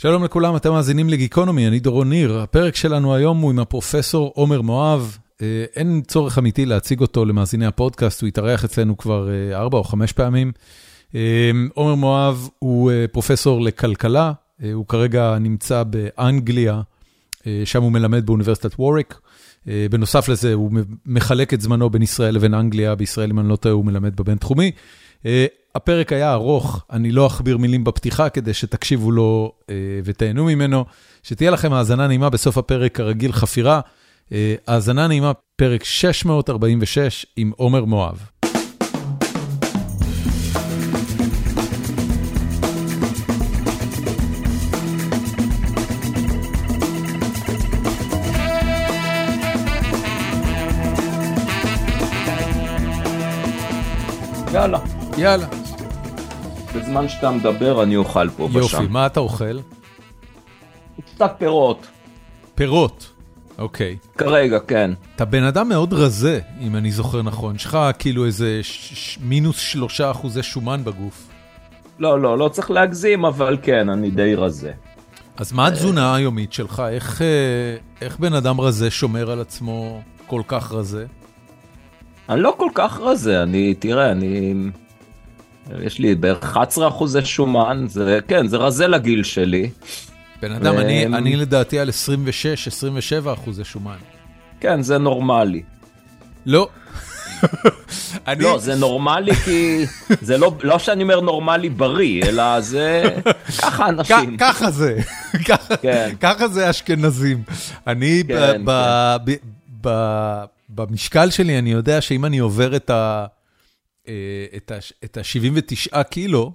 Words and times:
שלום 0.00 0.24
לכולם, 0.24 0.56
אתם 0.56 0.72
מאזינים 0.72 1.08
לגיקונומי, 1.08 1.68
אני 1.68 1.80
דורון 1.80 2.08
ניר. 2.08 2.38
הפרק 2.38 2.76
שלנו 2.76 3.14
היום 3.14 3.38
הוא 3.38 3.50
עם 3.50 3.58
הפרופסור 3.58 4.32
עומר 4.34 4.60
מואב. 4.60 5.18
אין 5.76 6.02
צורך 6.06 6.38
אמיתי 6.38 6.66
להציג 6.66 7.00
אותו 7.00 7.24
למאזיני 7.24 7.66
הפודקאסט, 7.66 8.20
הוא 8.20 8.28
התארח 8.28 8.64
אצלנו 8.64 8.96
כבר 8.96 9.28
ארבע 9.54 9.78
או 9.78 9.84
חמש 9.84 10.12
פעמים. 10.12 10.52
עומר 11.74 11.94
מואב 11.94 12.48
הוא 12.58 12.90
פרופסור 13.12 13.60
לכלכלה, 13.60 14.32
הוא 14.72 14.86
כרגע 14.86 15.38
נמצא 15.40 15.82
באנגליה, 15.82 16.80
שם 17.64 17.82
הוא 17.82 17.92
מלמד 17.92 18.26
באוניברסיטת 18.26 18.74
ווריק. 18.78 19.20
בנוסף 19.66 20.28
לזה, 20.28 20.54
הוא 20.54 20.70
מחלק 21.06 21.54
את 21.54 21.60
זמנו 21.60 21.90
בין 21.90 22.02
ישראל 22.02 22.34
לבין 22.34 22.54
אנגליה, 22.54 22.94
בישראל, 22.94 23.30
אם 23.30 23.40
אני 23.40 23.48
לא 23.48 23.56
טועה, 23.56 23.74
הוא 23.74 23.84
מלמד 23.84 24.16
בבינתחומי. 24.16 24.70
הפרק 25.74 26.12
היה 26.12 26.32
ארוך, 26.32 26.84
אני 26.92 27.12
לא 27.12 27.26
אכביר 27.26 27.56
מילים 27.56 27.84
בפתיחה 27.84 28.28
כדי 28.28 28.54
שתקשיבו 28.54 29.10
לו 29.10 29.52
ותהנו 30.04 30.44
ממנו. 30.44 30.84
שתהיה 31.22 31.50
לכם 31.50 31.72
האזנה 31.72 32.06
נעימה 32.06 32.30
בסוף 32.30 32.58
הפרק, 32.58 32.96
כרגיל 32.96 33.32
חפירה. 33.32 33.80
האזנה 34.66 35.08
נעימה, 35.08 35.32
פרק 35.56 35.84
646 35.84 37.26
עם 37.36 37.52
עומר 37.56 37.84
מואב. 37.84 38.26
יאללה. 54.54 54.95
יאללה. 55.18 55.46
בזמן 56.74 57.08
שאתה 57.08 57.30
מדבר 57.30 57.82
אני 57.82 57.96
אוכל 57.96 58.30
פה 58.30 58.42
ושם. 58.42 58.58
יופי, 58.58 58.86
מה 58.88 59.06
אתה 59.06 59.20
אוכל? 59.20 59.58
קצת 61.04 61.34
פירות. 61.38 61.86
פירות, 62.54 63.12
אוקיי. 63.58 63.96
כרגע, 64.18 64.58
כן. 64.58 64.90
אתה 65.16 65.24
בן 65.24 65.42
אדם 65.42 65.68
מאוד 65.68 65.92
רזה, 65.92 66.40
אם 66.60 66.76
אני 66.76 66.90
זוכר 66.90 67.22
נכון. 67.22 67.56
יש 67.56 67.64
לך 67.64 67.78
כאילו 67.98 68.24
איזה 68.24 68.60
מינוס 69.20 69.58
שלושה 69.58 70.10
אחוזי 70.10 70.42
שומן 70.42 70.84
בגוף. 70.84 71.28
לא, 71.98 72.20
לא, 72.20 72.38
לא 72.38 72.48
צריך 72.48 72.70
להגזים, 72.70 73.24
אבל 73.24 73.56
כן, 73.62 73.88
אני 73.88 74.10
די 74.10 74.34
רזה. 74.34 74.72
אז 75.36 75.52
מה 75.52 75.66
התזונה 75.66 76.14
היומית 76.14 76.52
שלך? 76.52 76.82
איך, 76.90 77.22
איך 78.00 78.18
בן 78.18 78.34
אדם 78.34 78.60
רזה 78.60 78.90
שומר 78.90 79.30
על 79.30 79.40
עצמו 79.40 80.00
כל 80.26 80.42
כך 80.48 80.72
רזה? 80.72 81.06
אני 82.28 82.40
לא 82.40 82.54
כל 82.58 82.70
כך 82.74 83.00
רזה, 83.00 83.42
אני, 83.42 83.74
תראה, 83.74 84.12
אני... 84.12 84.54
יש 85.82 85.98
לי 85.98 86.14
בערך 86.14 86.44
11 86.44 86.88
אחוזי 86.88 87.24
שומן, 87.24 87.86
זה, 87.88 88.18
כן, 88.28 88.46
זה 88.46 88.56
רזה 88.56 88.86
לגיל 88.86 89.22
שלי. 89.22 89.70
בן 90.42 90.52
אדם, 90.52 90.74
ו... 90.74 90.80
אני, 90.80 91.06
אני 91.06 91.36
לדעתי 91.36 91.78
על 91.78 91.88
26-27 93.26 93.32
אחוזי 93.32 93.64
שומן. 93.64 93.96
כן, 94.60 94.82
זה 94.82 94.98
נורמלי. 94.98 95.62
לא. 96.46 96.68
אני... 98.28 98.44
לא, 98.44 98.58
זה 98.58 98.74
נורמלי 98.74 99.34
כי... 99.34 99.84
זה 100.20 100.38
לא, 100.38 100.54
לא 100.62 100.78
שאני 100.78 101.02
אומר 101.02 101.20
נורמלי 101.20 101.68
בריא, 101.68 102.22
אלא 102.22 102.60
זה... 102.60 103.02
ככה 103.62 103.88
אנשים. 103.88 104.36
ככה 104.36 104.70
זה. 104.70 104.98
כן. 105.82 106.14
ככה 106.20 106.48
זה 106.48 106.70
אשכנזים. 106.70 107.42
אני 107.86 108.22
כן, 108.28 108.62
ב... 108.64 108.72
כן. 109.26 109.32
ב... 109.84 109.88
ב... 109.88 110.44
במשקל 110.68 111.30
שלי, 111.30 111.58
אני 111.58 111.72
יודע 111.72 112.00
שאם 112.00 112.24
אני 112.24 112.38
עובר 112.38 112.76
את 112.76 112.90
ה... 112.90 113.26
את 115.04 115.16
ה-79 115.16 116.02
קילו, 116.02 116.52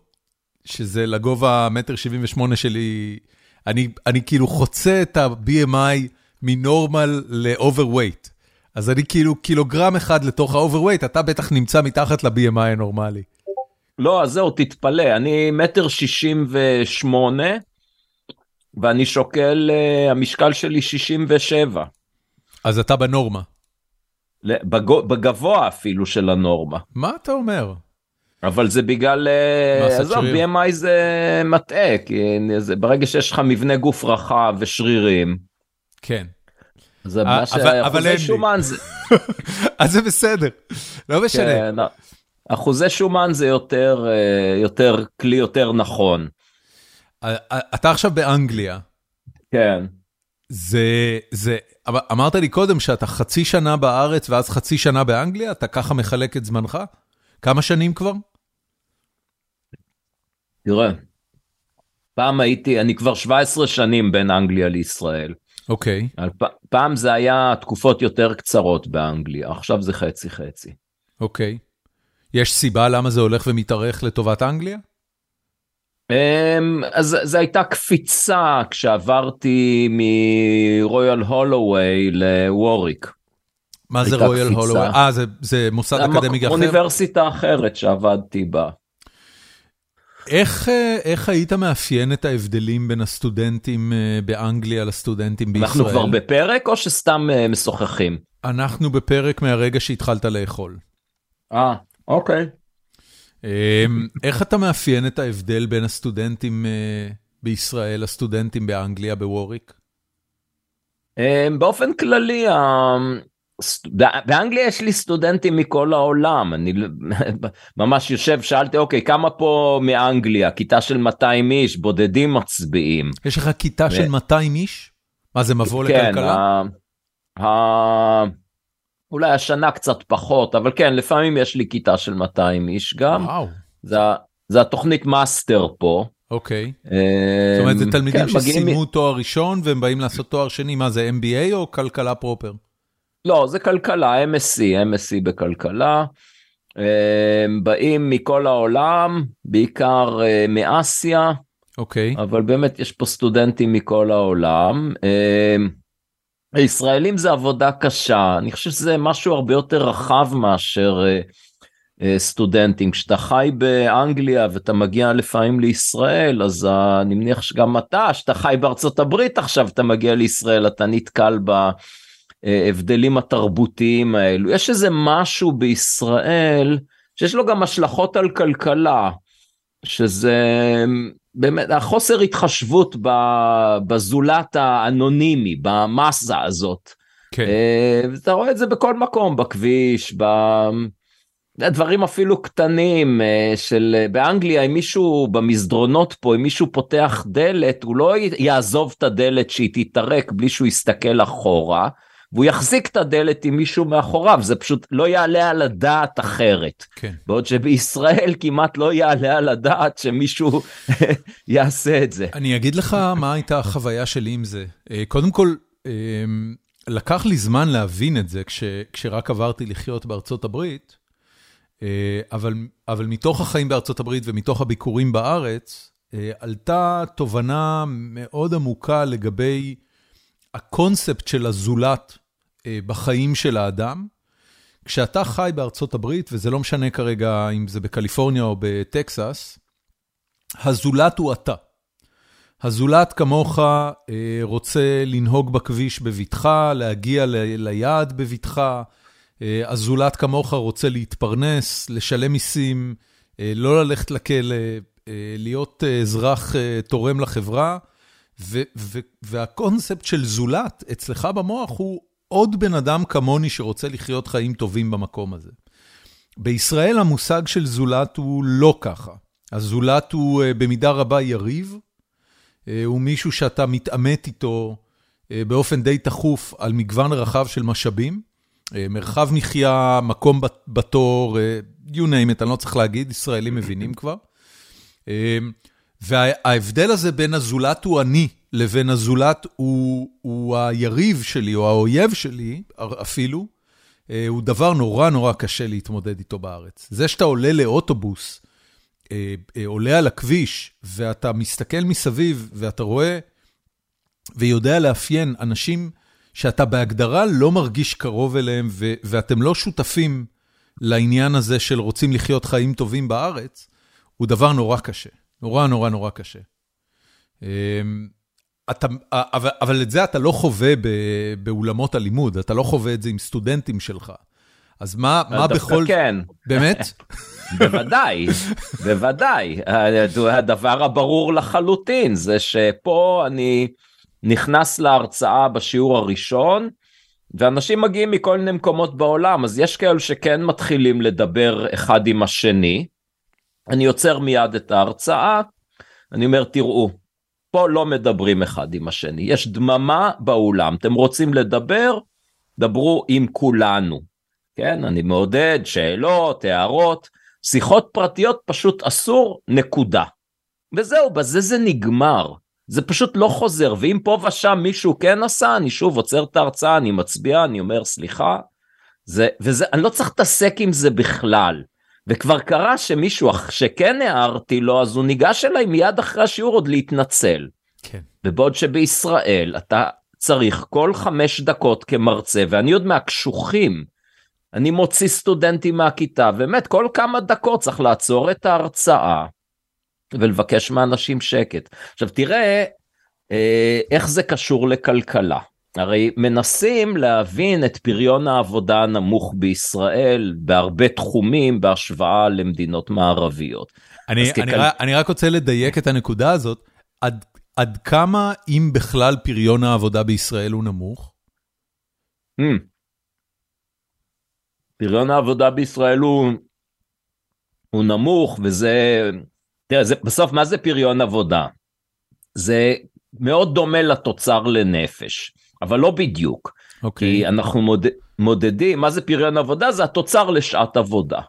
שזה 0.66 1.06
לגובה 1.06 1.68
מטר 1.72 1.96
78 1.96 2.56
שלי, 2.56 3.20
אני, 3.68 3.88
אני 4.08 4.22
כאילו 4.26 4.48
חוצה 4.48 5.02
את 5.02 5.18
ה-BMI 5.18 6.08
מנורמל 6.42 7.24
ל-overweight. 7.28 8.30
אז 8.76 8.90
אני 8.90 9.06
כאילו 9.06 9.36
קילוגרם 9.36 9.96
אחד 9.96 10.24
לתוך 10.24 10.56
ה-overweight, 10.56 11.06
אתה 11.06 11.22
בטח 11.22 11.52
נמצא 11.52 11.82
מתחת 11.82 12.24
ל-BMI 12.24 12.60
הנורמלי. 12.60 13.24
לא, 14.00 14.24
אז 14.24 14.32
זהו, 14.32 14.52
תתפלא, 14.52 15.16
אני 15.16 15.52
מטר 15.52 15.88
68, 15.88 17.44
ואני 18.78 19.06
שוקל, 19.06 19.70
uh, 19.70 20.12
המשקל 20.12 20.54
שלי 20.54 20.82
67. 20.82 21.84
אז 22.64 22.80
אתה 22.80 22.96
בנורמה. 22.96 23.42
בגבוה 24.44 25.68
אפילו 25.68 26.06
של 26.06 26.30
הנורמה. 26.30 26.80
מה 26.96 27.12
אתה 27.22 27.32
אומר? 27.32 27.74
אבל 28.44 28.70
זה 28.70 28.82
בגלל, 28.82 29.28
עזוב, 30.00 30.26
BMI 30.26 30.72
זה 30.72 31.02
מטעה, 31.46 31.98
כי 32.06 32.40
זה, 32.58 32.76
ברגע 32.76 33.06
שיש 33.06 33.32
לך 33.32 33.40
מבנה 33.40 33.76
גוף 33.76 34.04
רחב 34.04 34.56
ושרירים. 34.60 35.38
כן. 36.02 36.26
זה 37.04 37.24
מה 37.24 37.46
שאחוזי 37.46 38.18
שומן 38.18 38.58
זה... 38.60 38.76
אז 39.80 39.92
זה 39.92 40.02
בסדר, 40.02 40.48
לא 41.10 41.26
משנה. 41.26 41.46
כן, 41.46 41.76
אחוזי 42.50 42.90
שומן 42.90 43.30
זה 43.34 43.48
יותר, 43.48 44.06
יותר, 44.62 45.06
כלי 45.22 45.36
יותר 45.36 45.72
נכון. 45.72 46.28
אתה 47.76 47.92
עכשיו 47.92 48.12
באנגליה. 48.12 48.80
כן. 49.52 49.86
זה, 50.50 51.20
זה, 51.32 51.58
אמרת 51.88 52.36
לי 52.36 52.50
קודם 52.50 52.80
שאתה 52.80 53.08
חצי 53.08 53.46
שנה 53.46 53.78
בארץ 53.78 54.30
ואז 54.30 54.50
חצי 54.50 54.78
שנה 54.78 55.04
באנגליה? 55.04 55.52
אתה 55.52 55.68
ככה 55.68 55.94
מחלק 55.94 56.38
את 56.38 56.46
זמנך? 56.46 56.78
כמה 57.42 57.62
שנים 57.62 57.94
כבר? 57.94 58.12
תראה, 60.66 60.92
פעם 62.14 62.40
הייתי, 62.40 62.82
אני 62.82 62.96
כבר 62.96 63.14
17 63.14 63.68
שנים 63.68 64.12
בין 64.12 64.32
אנגליה 64.32 64.70
לישראל. 64.70 65.34
אוקיי. 65.70 66.08
Okay. 66.20 66.46
פעם 66.70 66.96
זה 66.96 67.14
היה 67.14 67.54
תקופות 67.62 68.02
יותר 68.02 68.34
קצרות 68.34 68.88
באנגליה, 68.88 69.52
עכשיו 69.52 69.82
זה 69.82 69.94
חצי 69.94 70.30
חצי. 70.30 70.74
אוקיי. 71.22 71.58
Okay. 71.62 71.72
יש 72.34 72.54
סיבה 72.54 72.90
למה 72.90 73.10
זה 73.10 73.22
הולך 73.22 73.48
ומתארך 73.48 74.04
לטובת 74.04 74.42
אנגליה? 74.42 74.78
אמ, 76.12 76.84
אז 76.94 77.18
זו 77.24 77.38
הייתה 77.38 77.64
קפיצה 77.64 78.62
כשעברתי 78.70 79.90
מרויאל 79.92 81.20
הולווי 81.20 82.12
לווריק. 82.12 83.12
מה 83.90 84.04
זה 84.04 84.16
רויאל 84.16 84.48
הולווי? 84.48 84.88
אה, 84.88 85.12
זה, 85.12 85.26
זה 85.42 85.70
מוסד 85.72 86.00
אקדמי 86.00 86.38
אחר? 86.40 86.48
אוניברסיטה 86.48 87.28
אחרת 87.28 87.76
שעבדתי 87.76 88.46
בה. 88.46 88.70
איך, 90.28 90.70
אה, 90.70 90.98
איך 91.04 91.30
היית 91.30 91.54
מאפיין 91.54 92.14
את 92.14 92.26
ההבדלים 92.26 92.88
בין 92.88 93.02
הסטודנטים 93.02 93.94
אה, 93.94 94.20
באנגליה 94.26 94.86
לסטודנטים 94.86 95.54
בישראל? 95.54 95.70
אנחנו 95.70 95.86
כבר 95.86 96.06
בפרק 96.06 96.68
או 96.68 96.76
שסתם 96.76 97.30
אה, 97.34 97.48
משוחחים? 97.48 98.18
אנחנו 98.44 98.90
בפרק 98.90 99.42
מהרגע 99.42 99.80
שהתחלת 99.80 100.26
לאכול. 100.26 100.78
אה, 101.54 101.74
אוקיי. 102.08 102.46
אמ, 103.44 104.08
איך 104.24 104.42
אתה 104.42 104.58
מאפיין 104.58 105.08
את 105.08 105.20
ההבדל 105.20 105.66
בין 105.66 105.84
הסטודנטים 105.84 106.66
בישראל 107.44 108.04
לסטודנטים 108.04 108.68
באנגליה, 108.68 109.16
בווריק? 109.16 109.74
אמ, 111.20 111.60
באופן 111.60 111.94
כללי, 111.94 112.46
באנגליה 114.26 114.68
יש 114.68 114.82
לי 114.82 114.94
סטודנטים 114.94 115.56
מכל 115.56 115.94
העולם, 115.94 116.54
אני 116.54 116.74
ממש 117.78 118.12
יושב, 118.12 118.42
שאלתי, 118.42 118.78
אוקיי, 118.78 119.02
כמה 119.02 119.30
פה 119.30 119.80
מאנגליה? 119.84 120.52
כיתה 120.52 120.82
של 120.82 120.98
200 120.98 121.52
איש, 121.52 121.78
בודדים 121.78 122.34
מצביעים. 122.34 123.12
יש 123.26 123.38
לך 123.38 123.50
כיתה 123.60 123.88
ו... 123.92 123.96
של 123.96 124.08
200 124.08 124.56
איש? 124.56 124.92
מה 125.36 125.44
זה 125.44 125.56
מבוא 125.56 125.88
כן, 125.88 126.06
לכלכלה? 126.06 126.62
ה... 127.40 127.44
ה... 127.46 128.24
אולי 129.12 129.32
השנה 129.32 129.72
קצת 129.72 130.04
פחות, 130.08 130.56
אבל 130.56 130.72
כן, 130.76 130.94
לפעמים 130.94 131.38
יש 131.38 131.56
לי 131.56 131.70
כיתה 131.70 131.98
של 131.98 132.14
200 132.14 132.70
איש 132.70 132.96
גם. 132.98 133.26
וואו. 133.26 133.48
זה, 133.84 133.98
זה 134.48 134.62
התוכנית 134.62 135.06
מאסטר 135.06 135.68
פה. 135.80 136.06
אוקיי. 136.32 136.64
אמ, 136.64 136.92
זאת 137.58 137.62
אומרת, 137.62 137.78
זה 137.78 137.92
תלמידים 137.92 138.22
כן, 138.22 138.28
שסיימו 138.28 138.82
מ... 138.82 138.86
תואר 138.86 139.16
ראשון 139.16 139.62
והם 139.64 139.82
באים 139.82 140.00
לעשות 140.00 140.32
תואר 140.32 140.48
שני, 140.48 140.76
מה 140.76 140.90
זה 140.90 141.10
MBA 141.20 141.54
או 141.54 141.72
כלכלה 141.72 142.16
proper? 142.16 142.52
לא, 143.26 143.48
זה 143.48 143.60
כלכלה, 143.60 144.24
MSc, 144.24 144.60
MSc 144.60 145.24
בכלכלה. 145.24 146.06
הם 147.46 147.64
באים 147.64 148.10
מכל 148.10 148.48
העולם, 148.48 149.26
בעיקר 149.46 150.20
אה, 150.22 150.46
מאסיה. 150.50 151.32
אוקיי. 151.78 152.16
Okay. 152.18 152.22
אבל 152.22 152.42
באמת 152.42 152.80
יש 152.80 152.92
פה 152.92 153.06
סטודנטים 153.06 153.74
מכל 153.74 154.12
העולם. 154.12 154.94
הישראלים 156.54 157.18
זה 157.18 157.32
עבודה 157.32 157.72
קשה, 157.72 158.38
אני 158.38 158.52
חושב 158.52 158.72
שזה 158.72 158.98
משהו 158.98 159.34
הרבה 159.34 159.54
יותר 159.54 159.90
רחב 159.90 160.30
מאשר 160.34 161.04
אה, 161.06 161.22
אה, 162.02 162.20
סטודנטים. 162.20 162.92
כשאתה 162.92 163.18
חי 163.18 163.52
באנגליה 163.58 164.48
ואתה 164.52 164.74
מגיע 164.74 165.14
לפעמים 165.14 165.60
לישראל, 165.60 166.44
אז 166.44 166.68
אני 167.02 167.16
מניח 167.16 167.42
שגם 167.42 167.78
אתה, 167.78 168.14
שאתה 168.14 168.34
חי 168.34 168.56
בארצות 168.60 169.00
הברית 169.00 169.38
עכשיו, 169.38 169.68
אתה 169.68 169.84
מגיע 169.84 170.16
לישראל, 170.16 170.68
אתה 170.68 170.86
נתקל 170.86 171.40
ב... 171.44 171.70
ההבדלים 172.44 173.18
התרבותיים 173.18 174.16
האלו. 174.16 174.50
יש 174.50 174.70
איזה 174.70 174.88
משהו 174.92 175.52
בישראל 175.52 176.80
שיש 177.16 177.36
לו 177.36 177.46
גם 177.46 177.64
השלכות 177.64 178.16
על 178.16 178.30
כלכלה, 178.30 179.12
שזה 179.86 180.36
באמת, 181.36 181.70
החוסר 181.72 182.20
התחשבות 182.20 182.96
בזולת 183.88 184.56
האנונימי, 184.56 185.56
במאסה 185.56 186.42
הזאת. 186.42 186.90
כן. 187.34 187.46
אתה 188.22 188.32
רואה 188.32 188.52
את 188.52 188.58
זה 188.58 188.66
בכל 188.66 188.98
מקום, 188.98 189.36
בכביש, 189.36 190.14
ב... 190.18 190.24
דברים 191.60 192.04
אפילו 192.04 192.42
קטנים 192.42 193.22
של 193.56 194.06
באנגליה 194.12 194.62
אם 194.62 194.74
מישהו 194.74 195.28
במסדרונות 195.32 196.14
פה 196.14 196.36
אם 196.36 196.44
מישהו 196.44 196.72
פותח 196.72 197.26
דלת 197.28 197.84
הוא 197.84 197.96
לא 197.96 198.14
יעזוב 198.18 198.94
את 198.98 199.04
הדלת 199.04 199.50
שהיא 199.50 199.70
תתערק 199.74 200.32
בלי 200.32 200.50
שהוא 200.50 200.68
יסתכל 200.68 201.22
אחורה 201.22 201.90
והוא 202.34 202.46
יחזיק 202.46 202.88
את 202.88 202.98
הדלת 202.98 203.46
עם 203.46 203.58
מישהו 203.58 203.86
מאחוריו, 203.86 204.40
זה 204.42 204.56
פשוט 204.56 204.88
לא 204.92 205.08
יעלה 205.08 205.50
על 205.50 205.62
הדעת 205.62 206.20
אחרת. 206.20 206.86
כן. 206.96 207.14
בעוד 207.28 207.46
שבישראל 207.46 208.34
כמעט 208.40 208.78
לא 208.78 208.94
יעלה 208.94 209.38
על 209.38 209.50
הדעת 209.50 209.98
שמישהו 209.98 210.62
יעשה 211.48 212.04
את 212.04 212.14
זה. 212.14 212.28
אני 212.34 212.56
אגיד 212.56 212.76
לך 212.76 212.94
מה 212.94 213.34
הייתה 213.34 213.60
החוויה 213.60 214.06
שלי 214.06 214.32
עם 214.32 214.44
זה. 214.44 214.66
אה, 214.92 215.04
קודם 215.08 215.32
כל, 215.32 215.56
אה, 215.86 215.92
לקח 216.88 217.26
לי 217.26 217.38
זמן 217.38 217.70
להבין 217.70 218.18
את 218.18 218.30
זה 218.30 218.44
כש, 218.44 218.64
כשרק 218.94 219.30
עברתי 219.30 219.66
לחיות 219.66 220.06
בארצות 220.06 220.44
הברית, 220.44 220.98
אה, 221.84 222.22
אבל, 222.32 222.54
אבל 222.88 223.06
מתוך 223.06 223.42
החיים 223.42 223.70
בארצות 223.70 224.00
הברית 224.00 224.24
ומתוך 224.26 224.62
הביקורים 224.62 225.12
בארץ, 225.12 225.88
עלתה 226.40 227.04
תובנה 227.16 227.86
מאוד 227.88 228.54
עמוקה 228.54 229.06
לגבי 229.06 229.76
הקונספט 230.54 231.28
של 231.28 231.46
הזולת 231.46 232.18
בחיים 232.68 233.36
של 233.36 233.58
האדם. 233.58 234.08
כשאתה 234.86 235.24
חי 235.24 235.52
בארצות 235.56 235.94
הברית, 235.94 236.30
וזה 236.34 236.50
לא 236.50 236.60
משנה 236.60 236.90
כרגע 236.90 237.50
אם 237.50 237.68
זה 237.68 237.80
בקליפורניה 237.80 238.44
או 238.44 238.56
בטקסס, 238.60 239.60
הזולת 240.64 241.20
הוא 241.20 241.34
אתה. 241.34 241.56
הזולת 242.62 243.14
כמוך 243.14 243.60
אה, 243.60 243.94
רוצה 244.42 245.04
לנהוג 245.06 245.54
בכביש 245.54 246.02
בבטחה, 246.02 246.74
להגיע 246.74 247.26
ליעד 247.58 248.18
בבטחה, 248.18 248.84
אה, 249.42 249.62
הזולת 249.68 250.16
כמוך 250.16 250.54
רוצה 250.54 250.90
להתפרנס, 250.90 251.90
לשלם 251.90 252.32
מיסים, 252.32 252.96
לא 253.40 253.84
ללכת 253.84 254.12
לכלא, 254.12 254.56
להיות 255.38 255.84
אזרח 256.02 256.56
תורם 256.88 257.20
לחברה, 257.20 257.78
והקונספט 259.22 260.06
של 260.06 260.26
זולת 260.26 260.84
אצלך 260.92 261.26
במוח 261.36 261.70
הוא 261.78 262.02
עוד 262.32 262.60
בן 262.60 262.74
אדם 262.74 263.06
כמוני 263.06 263.50
שרוצה 263.50 263.88
לחיות 263.88 264.28
חיים 264.28 264.54
טובים 264.54 264.92
במקום 264.92 265.34
הזה. 265.34 265.50
בישראל 266.38 267.00
המושג 267.00 267.48
של 267.48 267.66
זולת 267.66 268.18
הוא 268.18 268.44
לא 268.44 268.78
ככה. 268.82 269.12
הזולת 269.52 270.12
הוא 270.12 270.44
אה, 270.44 270.54
במידה 270.54 270.92
רבה 270.92 271.22
יריב, 271.22 271.76
אה, 272.68 272.86
הוא 272.86 273.02
מישהו 273.02 273.32
שאתה 273.32 273.66
מתעמת 273.66 274.28
איתו 274.28 274.78
אה, 275.32 275.46
באופן 275.48 275.84
די 275.84 275.98
תכוף 275.98 276.54
על 276.58 276.74
מגוון 276.74 277.14
רחב 277.14 277.48
של 277.48 277.64
משאבים. 277.64 278.22
מרחב 278.90 279.30
מחיה, 279.34 280.00
מקום 280.04 280.42
בתור, 280.68 281.38
you 281.88 282.02
name 282.02 282.38
it, 282.38 282.42
אני 282.42 282.50
לא 282.50 282.56
צריך 282.56 282.76
להגיד, 282.76 283.12
ישראלים 283.12 283.56
מבינים 283.56 283.94
כבר. 283.94 284.16
וההבדל 286.02 286.92
הזה 286.92 287.12
בין 287.12 287.34
הזולת 287.34 287.86
הוא 287.86 288.02
אני 288.02 288.28
לבין 288.54 288.90
הזולת 288.90 289.48
הוא, 289.56 290.10
הוא 290.22 290.58
היריב 290.58 291.24
שלי 291.24 291.56
או 291.56 291.70
האויב 291.70 292.14
שלי 292.14 292.64
אפילו, 292.78 293.48
אה, 294.10 294.28
הוא 294.28 294.42
דבר 294.42 294.74
נורא 294.74 295.10
נורא 295.10 295.34
קשה 295.34 295.68
להתמודד 295.68 296.20
איתו 296.20 296.40
בארץ. 296.40 296.88
זה 296.90 297.08
שאתה 297.08 297.24
עולה 297.24 297.54
לאוטובוס, 297.54 298.42
אה, 299.12 299.36
אה, 299.58 299.66
עולה 299.66 299.98
על 299.98 300.08
הכביש, 300.08 300.74
ואתה 300.84 301.34
מסתכל 301.34 301.82
מסביב 301.82 302.50
ואתה 302.54 302.84
רואה 302.84 303.20
ויודע 304.36 304.80
לאפיין 304.80 305.36
אנשים 305.40 305.92
שאתה 306.34 306.66
בהגדרה 306.66 307.26
לא 307.26 307.52
מרגיש 307.52 307.94
קרוב 307.94 308.36
אליהם 308.36 308.70
ואתם 309.04 309.42
לא 309.42 309.56
שותפים 309.56 310.26
לעניין 310.82 311.36
הזה 311.36 311.60
של 311.60 311.80
רוצים 311.80 312.14
לחיות 312.14 312.46
חיים 312.46 312.74
טובים 312.74 313.08
בארץ, 313.08 313.68
הוא 314.18 314.28
דבר 314.28 314.54
נורא 314.54 314.78
קשה. 314.78 315.10
נורא 315.42 315.68
נורא 315.68 315.90
נורא 315.90 316.10
קשה. 316.10 316.40
אתה, 318.72 318.88
אבל, 319.12 319.50
אבל 319.62 319.82
את 319.82 319.92
זה 319.92 320.04
אתה 320.04 320.20
לא 320.20 320.32
חווה 320.32 320.74
באולמות 321.44 321.96
הלימוד, 321.96 322.38
אתה 322.38 322.54
לא 322.54 322.64
חווה 322.64 322.94
את 322.94 323.02
זה 323.02 323.10
עם 323.10 323.18
סטודנטים 323.20 323.80
שלך. 323.80 324.12
אז 324.80 324.96
מה, 324.96 325.24
מה 325.30 325.48
בכל... 325.48 325.84
כן. 325.88 326.16
באמת? 326.48 326.88
בוודאי, 327.60 328.28
בוודאי. 328.84 329.62
הדבר 330.32 330.84
הברור 330.84 331.34
לחלוטין 331.34 332.16
זה 332.16 332.40
שפה 332.40 333.24
אני 333.28 333.68
נכנס 334.24 334.80
להרצאה 334.80 335.50
בשיעור 335.50 335.98
הראשון, 335.98 336.70
ואנשים 337.34 337.82
מגיעים 337.82 338.12
מכל 338.12 338.38
מיני 338.38 338.52
מקומות 338.52 338.98
בעולם, 338.98 339.44
אז 339.44 339.60
יש 339.60 339.78
כאלו 339.78 340.00
שכן 340.00 340.44
מתחילים 340.44 341.02
לדבר 341.02 341.74
אחד 341.74 342.08
עם 342.08 342.24
השני. 342.24 342.86
אני 343.70 343.86
עוצר 343.86 344.20
מיד 344.20 344.56
את 344.56 344.72
ההרצאה, 344.72 345.42
אני 346.12 346.26
אומר, 346.26 346.44
תראו, 346.44 346.92
פה 347.52 347.70
לא 347.70 347.86
מדברים 347.86 348.44
אחד 348.44 348.74
עם 348.74 348.88
השני, 348.88 349.22
יש 349.22 349.48
דממה 349.48 350.12
באולם, 350.20 350.76
אתם 350.76 350.94
רוצים 350.94 351.34
לדבר? 351.34 351.98
דברו 352.60 353.06
עם 353.08 353.28
כולנו. 353.32 354.02
כן, 354.56 354.84
אני 354.84 355.02
מעודד 355.02 355.60
שאלות, 355.64 356.46
הערות, 356.46 357.10
שיחות 357.42 357.90
פרטיות 357.94 358.42
פשוט 358.46 358.84
אסור, 358.84 359.40
נקודה. 359.48 360.04
וזהו, 360.76 361.10
בזה 361.10 361.42
זה 361.42 361.58
נגמר. 361.58 362.34
זה 362.68 362.82
פשוט 362.82 363.12
לא 363.16 363.28
חוזר, 363.28 363.74
ואם 363.80 364.00
פה 364.04 364.20
ושם 364.28 364.60
מישהו 364.64 365.00
כן 365.00 365.24
עשה, 365.24 365.58
אני 365.58 365.70
שוב 365.70 365.98
עוצר 365.98 366.24
את 366.24 366.36
ההרצאה, 366.36 366.78
אני 366.78 366.92
מצביע, 366.92 367.44
אני 367.44 367.60
אומר 367.60 367.86
סליחה. 367.86 368.40
זה, 369.06 369.28
וזה, 369.42 369.66
אני 369.74 369.82
לא 369.82 369.90
צריך 369.90 370.10
להתעסק 370.10 370.54
עם 370.60 370.74
זה 370.74 370.90
בכלל. 370.90 371.64
וכבר 372.08 372.40
קרה 372.40 372.78
שמישהו 372.78 373.32
שכן 373.50 374.02
הערתי 374.02 374.62
לו, 374.62 374.82
אז 374.82 374.96
הוא 374.96 375.06
ניגש 375.06 375.46
אליי 375.46 375.66
מיד 375.66 376.00
אחרי 376.00 376.24
השיעור 376.24 376.54
עוד 376.54 376.68
להתנצל. 376.68 377.48
כן. 377.84 378.00
ובעוד 378.26 378.56
שבישראל 378.56 379.54
אתה 379.58 379.90
צריך 380.18 380.66
כל 380.70 380.94
חמש 380.94 381.42
דקות 381.42 381.84
כמרצה, 381.84 382.44
ואני 382.50 382.72
עוד 382.72 382.86
מהקשוחים, 382.86 383.86
אני 384.54 384.72
מוציא 384.72 385.08
סטודנטים 385.08 385.78
מהכיתה, 385.78 386.32
באמת 386.32 386.68
כל 386.68 386.88
כמה 386.94 387.20
דקות 387.20 387.62
צריך 387.62 387.80
לעצור 387.80 388.32
את 388.32 388.46
ההרצאה 388.46 389.26
ולבקש 390.14 390.72
מאנשים 390.72 391.22
שקט. 391.22 391.76
עכשיו 391.94 392.10
תראה 392.10 392.66
אה, 393.32 393.80
איך 393.92 394.08
זה 394.08 394.24
קשור 394.24 394.70
לכלכלה. 394.70 395.40
הרי 395.76 396.12
מנסים 396.18 396.98
להבין 396.98 397.66
את 397.66 397.78
פריון 397.78 398.28
העבודה 398.28 398.84
הנמוך 398.84 399.34
בישראל 399.38 400.36
בהרבה 400.38 400.90
תחומים 400.90 401.62
בהשוואה 401.62 402.30
למדינות 402.30 402.90
מערביות. 402.90 403.72
אני, 404.10 404.22
אני, 404.22 404.34
ככל... 404.34 404.60
אני 404.80 404.96
רק 404.96 405.08
רוצה 405.08 405.30
לדייק 405.30 405.78
את 405.78 405.88
הנקודה 405.88 406.32
הזאת, 406.32 406.70
עד, 407.02 407.26
עד 407.56 407.78
כמה, 407.78 408.34
אם 408.48 408.72
בכלל, 408.74 409.16
פריון 409.24 409.64
העבודה 409.64 410.04
בישראל 410.04 410.52
הוא 410.52 410.64
נמוך? 410.64 411.14
Mm. 412.42 412.44
פריון 414.78 415.10
העבודה 415.12 415.50
בישראל 415.50 416.00
הוא, 416.00 416.32
הוא 417.70 417.84
נמוך, 417.84 418.40
וזה, 418.44 419.10
תראה, 419.68 419.84
זה, 419.84 419.96
בסוף 420.04 420.32
מה 420.32 420.46
זה 420.46 420.58
פריון 420.58 421.02
עבודה? 421.02 421.48
זה 422.36 422.74
מאוד 423.20 423.56
דומה 423.56 423.82
לתוצר 423.82 424.42
לנפש. 424.42 425.34
אבל 425.62 425.80
לא 425.80 425.92
בדיוק. 425.92 426.54
Okay. 426.54 426.84
אוקיי. 426.84 427.08
כי 427.08 427.28
אנחנו 427.28 427.62
מוד... 427.62 427.88
מודדים, 428.20 428.80
מה 428.80 428.90
זה 428.90 429.02
פריון 429.02 429.38
עבודה? 429.38 429.72
זה 429.72 429.84
התוצר 429.84 430.30
לשעת 430.30 430.78
עבודה. 430.78 431.22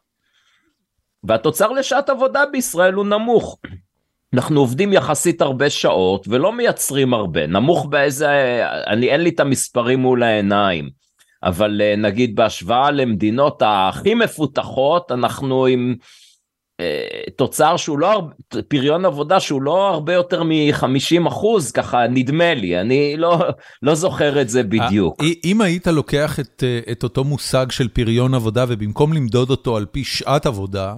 והתוצר 1.25 1.73
לשעת 1.73 2.09
עבודה 2.09 2.45
בישראל 2.53 2.95
הוא 2.95 3.07
נמוך. 3.07 3.59
אנחנו 4.35 4.61
עובדים 4.61 4.93
יחסית 4.93 5.43
הרבה 5.43 5.71
שעות 5.71 6.29
ולא 6.29 6.53
מייצרים 6.53 7.15
הרבה, 7.15 7.47
נמוך 7.47 7.87
באיזה, 7.87 8.62
אני 8.87 9.09
אין 9.09 9.21
לי 9.21 9.31
את 9.31 9.41
המספרים 9.41 9.99
מול 9.99 10.23
העיניים, 10.23 10.91
אבל 11.43 11.81
אה, 11.83 11.97
נגיד 11.97 12.37
בהשוואה 12.37 12.91
למדינות 12.91 13.62
הכי 13.67 14.15
מפותחות, 14.15 15.12
אנחנו 15.12 15.67
עם 15.67 15.95
תוצר 17.37 17.76
שהוא 17.76 17.99
לא, 17.99 18.23
פריון 18.69 19.05
עבודה 19.05 19.41
שהוא 19.41 19.62
לא 19.62 19.88
הרבה 19.88 20.12
יותר 20.12 20.43
מ-50 20.43 21.29
אחוז, 21.29 21.73
ככה 21.73 22.07
נדמה 22.11 22.55
לי, 22.55 22.81
אני 22.81 23.17
לא, 23.17 23.45
לא 23.83 23.95
זוכר 23.95 24.41
את 24.41 24.49
זה 24.49 24.62
בדיוק. 24.62 25.23
אם 25.45 25.61
היית 25.61 25.87
לוקח 25.87 26.41
את, 26.41 26.64
אה, 26.67 26.93
את 26.93 27.02
אותו 27.02 27.25
מושג 27.25 27.67
של 27.71 27.88
פריון 27.88 28.35
עבודה 28.35 28.64
ובמקום 28.69 29.12
למדוד 29.12 29.50
אותו 29.50 29.76
על 29.76 29.87
פי 29.87 30.05
שעת 30.05 30.47
עבודה, 30.47 30.95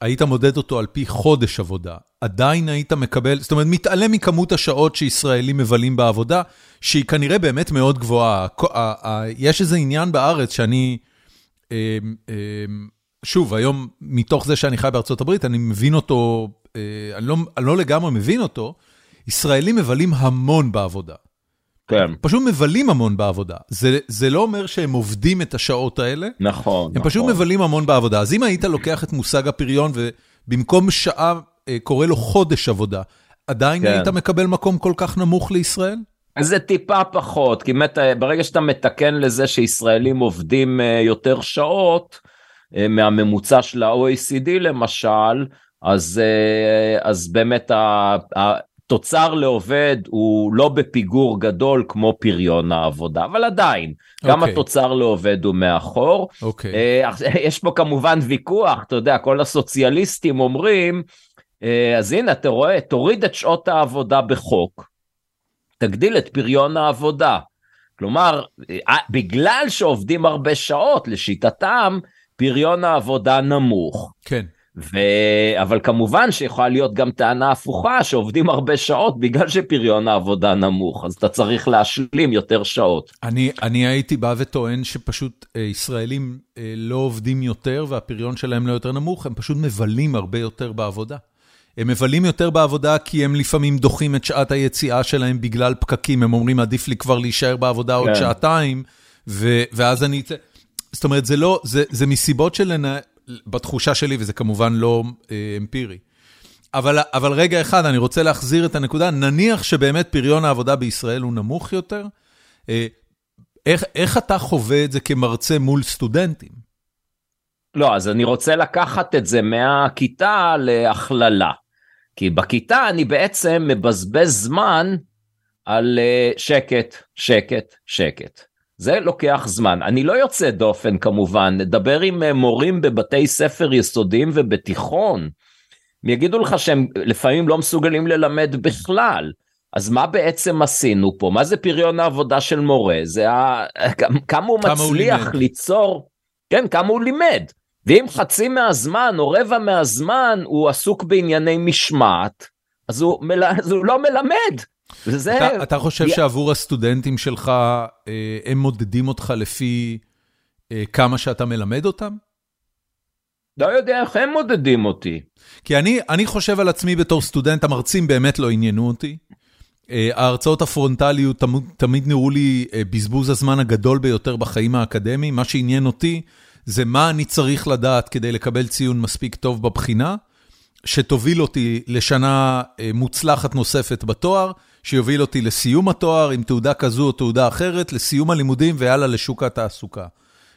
היית 0.00 0.22
מודד 0.22 0.56
אותו 0.56 0.78
על 0.78 0.86
פי 0.86 1.06
חודש 1.06 1.60
עבודה, 1.60 1.96
עדיין 2.20 2.68
היית 2.68 2.92
מקבל, 2.92 3.40
זאת 3.40 3.52
אומרת, 3.52 3.66
מתעלם 3.66 4.12
מכמות 4.12 4.52
השעות 4.52 4.96
שישראלים 4.96 5.56
מבלים 5.56 5.96
בעבודה, 5.96 6.42
שהיא 6.80 7.04
כנראה 7.04 7.38
באמת 7.38 7.70
מאוד 7.70 7.98
גבוהה. 7.98 8.46
יש 9.38 9.60
איזה 9.60 9.76
עניין 9.76 10.12
בארץ 10.12 10.52
שאני... 10.52 10.98
שוב, 13.24 13.54
היום, 13.54 13.88
מתוך 14.00 14.46
זה 14.46 14.56
שאני 14.56 14.76
חי 14.76 14.88
בארצות 14.92 15.20
הברית, 15.20 15.44
אני 15.44 15.58
מבין 15.58 15.94
אותו 15.94 16.48
אני 17.16 17.26
לא, 17.26 17.36
אני 17.56 17.66
לא 17.66 17.76
לגמרי 17.76 18.10
מבין 18.10 18.40
אותו, 18.40 18.74
ישראלים 19.28 19.76
מבלים 19.76 20.14
המון 20.14 20.72
בעבודה. 20.72 21.14
כן. 21.88 22.14
פשוט 22.20 22.42
מבלים 22.46 22.90
המון 22.90 23.16
בעבודה. 23.16 23.56
זה, 23.68 23.98
זה 24.08 24.30
לא 24.30 24.40
אומר 24.40 24.66
שהם 24.66 24.92
עובדים 24.92 25.42
את 25.42 25.54
השעות 25.54 25.98
האלה. 25.98 26.28
נכון, 26.40 26.86
הם 26.86 26.98
נכון. 26.98 27.10
פשוט 27.10 27.24
מבלים 27.28 27.62
המון 27.62 27.86
בעבודה. 27.86 28.20
אז 28.20 28.34
אם 28.34 28.42
היית 28.42 28.64
לוקח 28.64 29.04
את 29.04 29.12
מושג 29.12 29.48
הפריון 29.48 29.92
ובמקום 29.94 30.90
שעה 30.90 31.40
אה, 31.68 31.76
קורא 31.82 32.06
לו 32.06 32.16
חודש 32.16 32.68
עבודה, 32.68 33.02
עדיין 33.46 33.82
כן. 33.82 33.92
היית 33.92 34.08
מקבל 34.08 34.46
מקום 34.46 34.78
כל 34.78 34.92
כך 34.96 35.18
נמוך 35.18 35.52
לישראל? 35.52 35.96
זה 36.40 36.58
טיפה 36.58 37.04
פחות, 37.04 37.62
כי 37.62 37.72
באמת, 37.72 37.98
אה, 37.98 38.14
ברגע 38.14 38.44
שאתה 38.44 38.60
מתקן 38.60 39.14
לזה 39.14 39.46
שישראלים 39.46 40.18
עובדים 40.18 40.80
אה, 40.80 41.00
יותר 41.00 41.40
שעות 41.40 42.20
אה, 42.24 42.30
מהממוצע 42.88 43.62
של 43.62 43.82
ה-OECD 43.82 44.50
למשל, 44.60 45.46
אז, 45.82 46.20
אה, 46.24 46.98
אז 47.10 47.32
באמת 47.32 47.70
התוצר 48.36 49.34
לעובד 49.34 49.96
הוא 50.06 50.54
לא 50.54 50.68
בפיגור 50.68 51.40
גדול 51.40 51.84
כמו 51.88 52.16
פריון 52.20 52.72
העבודה, 52.72 53.24
אבל 53.24 53.44
עדיין, 53.44 53.94
גם 54.24 54.40
אוקיי. 54.40 54.52
התוצר 54.52 54.92
לעובד 54.92 55.44
הוא 55.44 55.54
מאחור. 55.54 56.28
אוקיי. 56.42 56.74
אה, 56.74 57.10
יש 57.40 57.58
פה 57.58 57.72
כמובן 57.76 58.18
ויכוח, 58.22 58.82
אתה 58.86 58.96
יודע, 58.96 59.18
כל 59.18 59.40
הסוציאליסטים 59.40 60.40
אומרים, 60.40 61.02
אה, 61.62 61.98
אז 61.98 62.12
הנה, 62.12 62.32
אתה 62.32 62.48
רואה, 62.48 62.80
תוריד 62.80 63.24
את 63.24 63.34
שעות 63.34 63.68
העבודה 63.68 64.20
בחוק, 64.20 64.90
תגדיל 65.78 66.18
את 66.18 66.28
פריון 66.28 66.76
העבודה. 66.76 67.38
כלומר, 67.98 68.44
אה, 68.88 68.96
בגלל 69.10 69.64
שעובדים 69.68 70.26
הרבה 70.26 70.54
שעות, 70.54 71.08
לשיטתם, 71.08 71.98
פריון 72.36 72.84
העבודה 72.84 73.40
נמוך. 73.40 74.12
כן. 74.24 74.44
ו... 74.76 74.98
אבל 75.62 75.80
כמובן 75.82 76.32
שיכולה 76.32 76.68
להיות 76.68 76.94
גם 76.94 77.10
טענה 77.10 77.50
הפוכה 77.50 78.04
שעובדים 78.04 78.50
הרבה 78.50 78.76
שעות 78.76 79.20
בגלל 79.20 79.48
שפריון 79.48 80.08
העבודה 80.08 80.54
נמוך 80.54 81.04
אז 81.04 81.14
אתה 81.14 81.28
צריך 81.28 81.68
להשלים 81.68 82.32
יותר 82.32 82.62
שעות. 82.62 83.12
אני, 83.22 83.52
אני 83.62 83.86
הייתי 83.86 84.16
בא 84.16 84.34
וטוען 84.38 84.84
שפשוט 84.84 85.46
אה, 85.56 85.60
ישראלים 85.60 86.38
אה, 86.58 86.74
לא 86.76 86.96
עובדים 86.96 87.42
יותר 87.42 87.86
והפריון 87.88 88.36
שלהם 88.36 88.66
לא 88.66 88.72
יותר 88.72 88.92
נמוך, 88.92 89.26
הם 89.26 89.34
פשוט 89.34 89.56
מבלים 89.56 90.14
הרבה 90.14 90.38
יותר 90.38 90.72
בעבודה. 90.72 91.16
הם 91.78 91.88
מבלים 91.88 92.24
יותר 92.24 92.50
בעבודה 92.50 92.98
כי 92.98 93.24
הם 93.24 93.34
לפעמים 93.34 93.78
דוחים 93.78 94.14
את 94.16 94.24
שעת 94.24 94.52
היציאה 94.52 95.02
שלהם 95.02 95.40
בגלל 95.40 95.74
פקקים, 95.80 96.22
הם 96.22 96.32
אומרים 96.32 96.60
עדיף 96.60 96.88
לי 96.88 96.96
כבר 96.96 97.18
להישאר 97.18 97.56
בעבודה 97.56 97.94
עוד 97.94 98.08
כן. 98.08 98.14
שעתיים, 98.14 98.82
ו, 99.28 99.62
ואז 99.72 100.04
אני 100.04 100.20
אצא... 100.20 100.34
זאת 100.94 101.04
אומרת, 101.04 101.26
זה 101.26 101.36
לא, 101.36 101.60
זה, 101.64 101.84
זה 101.90 102.06
מסיבות 102.06 102.54
של... 102.54 102.72
בתחושה 103.46 103.94
שלי, 103.94 104.16
וזה 104.20 104.32
כמובן 104.32 104.72
לא 104.72 105.02
אה, 105.30 105.54
אמפירי. 105.58 105.98
אבל, 106.74 106.98
אבל 107.14 107.32
רגע 107.32 107.60
אחד, 107.60 107.86
אני 107.86 107.98
רוצה 107.98 108.22
להחזיר 108.22 108.66
את 108.66 108.74
הנקודה, 108.74 109.10
נניח 109.10 109.62
שבאמת 109.62 110.08
פריון 110.12 110.44
העבודה 110.44 110.76
בישראל 110.76 111.22
הוא 111.22 111.32
נמוך 111.32 111.72
יותר, 111.72 112.06
אה, 112.68 112.86
איך, 113.66 113.84
איך 113.94 114.18
אתה 114.18 114.38
חווה 114.38 114.84
את 114.84 114.92
זה 114.92 115.00
כמרצה 115.00 115.58
מול 115.58 115.82
סטודנטים? 115.82 116.52
לא, 117.74 117.94
אז 117.96 118.08
אני 118.08 118.24
רוצה 118.24 118.56
לקחת 118.56 119.14
את 119.14 119.26
זה 119.26 119.42
מהכיתה 119.42 120.56
להכללה. 120.58 121.52
כי 122.16 122.30
בכיתה 122.30 122.88
אני 122.88 123.04
בעצם 123.04 123.64
מבזבז 123.68 124.44
זמן 124.44 124.96
על 125.64 125.98
אה, 125.98 126.30
שקט, 126.36 126.94
שקט, 127.14 127.74
שקט. 127.86 128.40
זה 128.84 129.00
לוקח 129.00 129.42
זמן. 129.46 129.82
אני 129.82 130.04
לא 130.04 130.12
יוצא 130.12 130.50
דופן 130.50 130.98
כמובן, 130.98 131.54
נדבר 131.58 132.00
עם 132.00 132.22
אה, 132.22 132.32
מורים 132.32 132.80
בבתי 132.80 133.26
ספר 133.26 133.72
יסודיים 133.72 134.30
ובתיכון. 134.34 135.28
הם 136.04 136.10
יגידו 136.10 136.38
לך 136.38 136.58
שהם 136.58 136.86
לפעמים 136.96 137.48
לא 137.48 137.58
מסוגלים 137.58 138.06
ללמד 138.06 138.56
בכלל. 138.60 139.32
אז 139.72 139.90
מה 139.90 140.06
בעצם 140.06 140.62
עשינו 140.62 141.18
פה? 141.18 141.30
מה 141.34 141.44
זה 141.44 141.56
פריון 141.56 142.00
העבודה 142.00 142.40
של 142.40 142.60
מורה? 142.60 143.00
זה 143.02 143.30
ה... 143.30 143.66
כמה 143.98 144.14
הוא 144.14 144.22
כמה 144.28 144.46
הוא 144.46 144.58
מצליח 144.58 145.20
לימד. 145.20 145.34
ליצור, 145.34 146.08
כן, 146.50 146.68
כמה 146.68 146.88
הוא 146.88 147.02
לימד. 147.02 147.42
ואם 147.86 148.04
חצי 148.08 148.48
מהזמן 148.48 149.14
או 149.18 149.30
רבע 149.30 149.58
מהזמן 149.58 150.40
הוא 150.44 150.68
עסוק 150.68 151.04
בענייני 151.04 151.56
משמעת, 151.58 152.48
אז 152.88 153.02
הוא, 153.02 153.24
מל... 153.24 153.44
אז 153.44 153.70
הוא 153.70 153.86
לא 153.86 153.98
מלמד. 153.98 154.60
וזה... 155.06 155.36
אתה, 155.36 155.62
אתה 155.62 155.78
חושב 155.78 156.04
י- 156.04 156.10
שעבור 156.10 156.50
הסטודנטים 156.50 157.18
שלך, 157.18 157.48
אה, 157.48 158.38
הם 158.44 158.58
מודדים 158.58 159.08
אותך 159.08 159.32
לפי 159.36 159.98
אה, 160.72 160.82
כמה 160.92 161.18
שאתה 161.18 161.44
מלמד 161.44 161.86
אותם? 161.86 162.16
לא 163.58 163.66
יודע 163.66 164.00
איך 164.00 164.16
הם 164.16 164.30
מודדים 164.30 164.84
אותי. 164.84 165.20
כי 165.64 165.78
אני, 165.78 166.00
אני 166.08 166.26
חושב 166.26 166.60
על 166.60 166.68
עצמי 166.68 166.96
בתור 166.96 167.22
סטודנט, 167.22 167.64
המרצים 167.64 168.06
באמת 168.06 168.38
לא 168.38 168.50
עניינו 168.50 168.86
אותי. 168.88 169.16
אה, 169.90 170.10
ההרצאות 170.14 170.62
הפרונטליות 170.62 171.38
תמיד, 171.40 171.62
תמיד 171.76 172.08
נראו 172.08 172.30
לי 172.30 172.64
בזבוז 172.90 173.30
הזמן 173.30 173.58
הגדול 173.58 173.98
ביותר 173.98 174.36
בחיים 174.36 174.74
האקדמיים. 174.74 175.36
מה 175.36 175.44
שעניין 175.44 175.86
אותי 175.86 176.22
זה 176.64 176.84
מה 176.84 177.10
אני 177.10 177.24
צריך 177.24 177.68
לדעת 177.68 178.08
כדי 178.08 178.32
לקבל 178.32 178.66
ציון 178.66 179.00
מספיק 179.00 179.34
טוב 179.34 179.62
בבחינה, 179.62 180.16
שתוביל 180.84 181.42
אותי 181.42 181.82
לשנה 181.86 182.62
מוצלחת 182.94 183.54
נוספת 183.54 184.04
בתואר, 184.04 184.52
שיוביל 184.84 185.20
אותי 185.20 185.40
לסיום 185.40 185.88
התואר 185.88 186.30
עם 186.30 186.42
תעודה 186.42 186.74
כזו 186.74 187.06
או 187.06 187.12
תעודה 187.12 187.48
אחרת, 187.48 187.92
לסיום 187.92 188.30
הלימודים 188.30 188.74
ויאללה 188.78 189.06
לשוק 189.06 189.42
התעסוקה. 189.42 190.06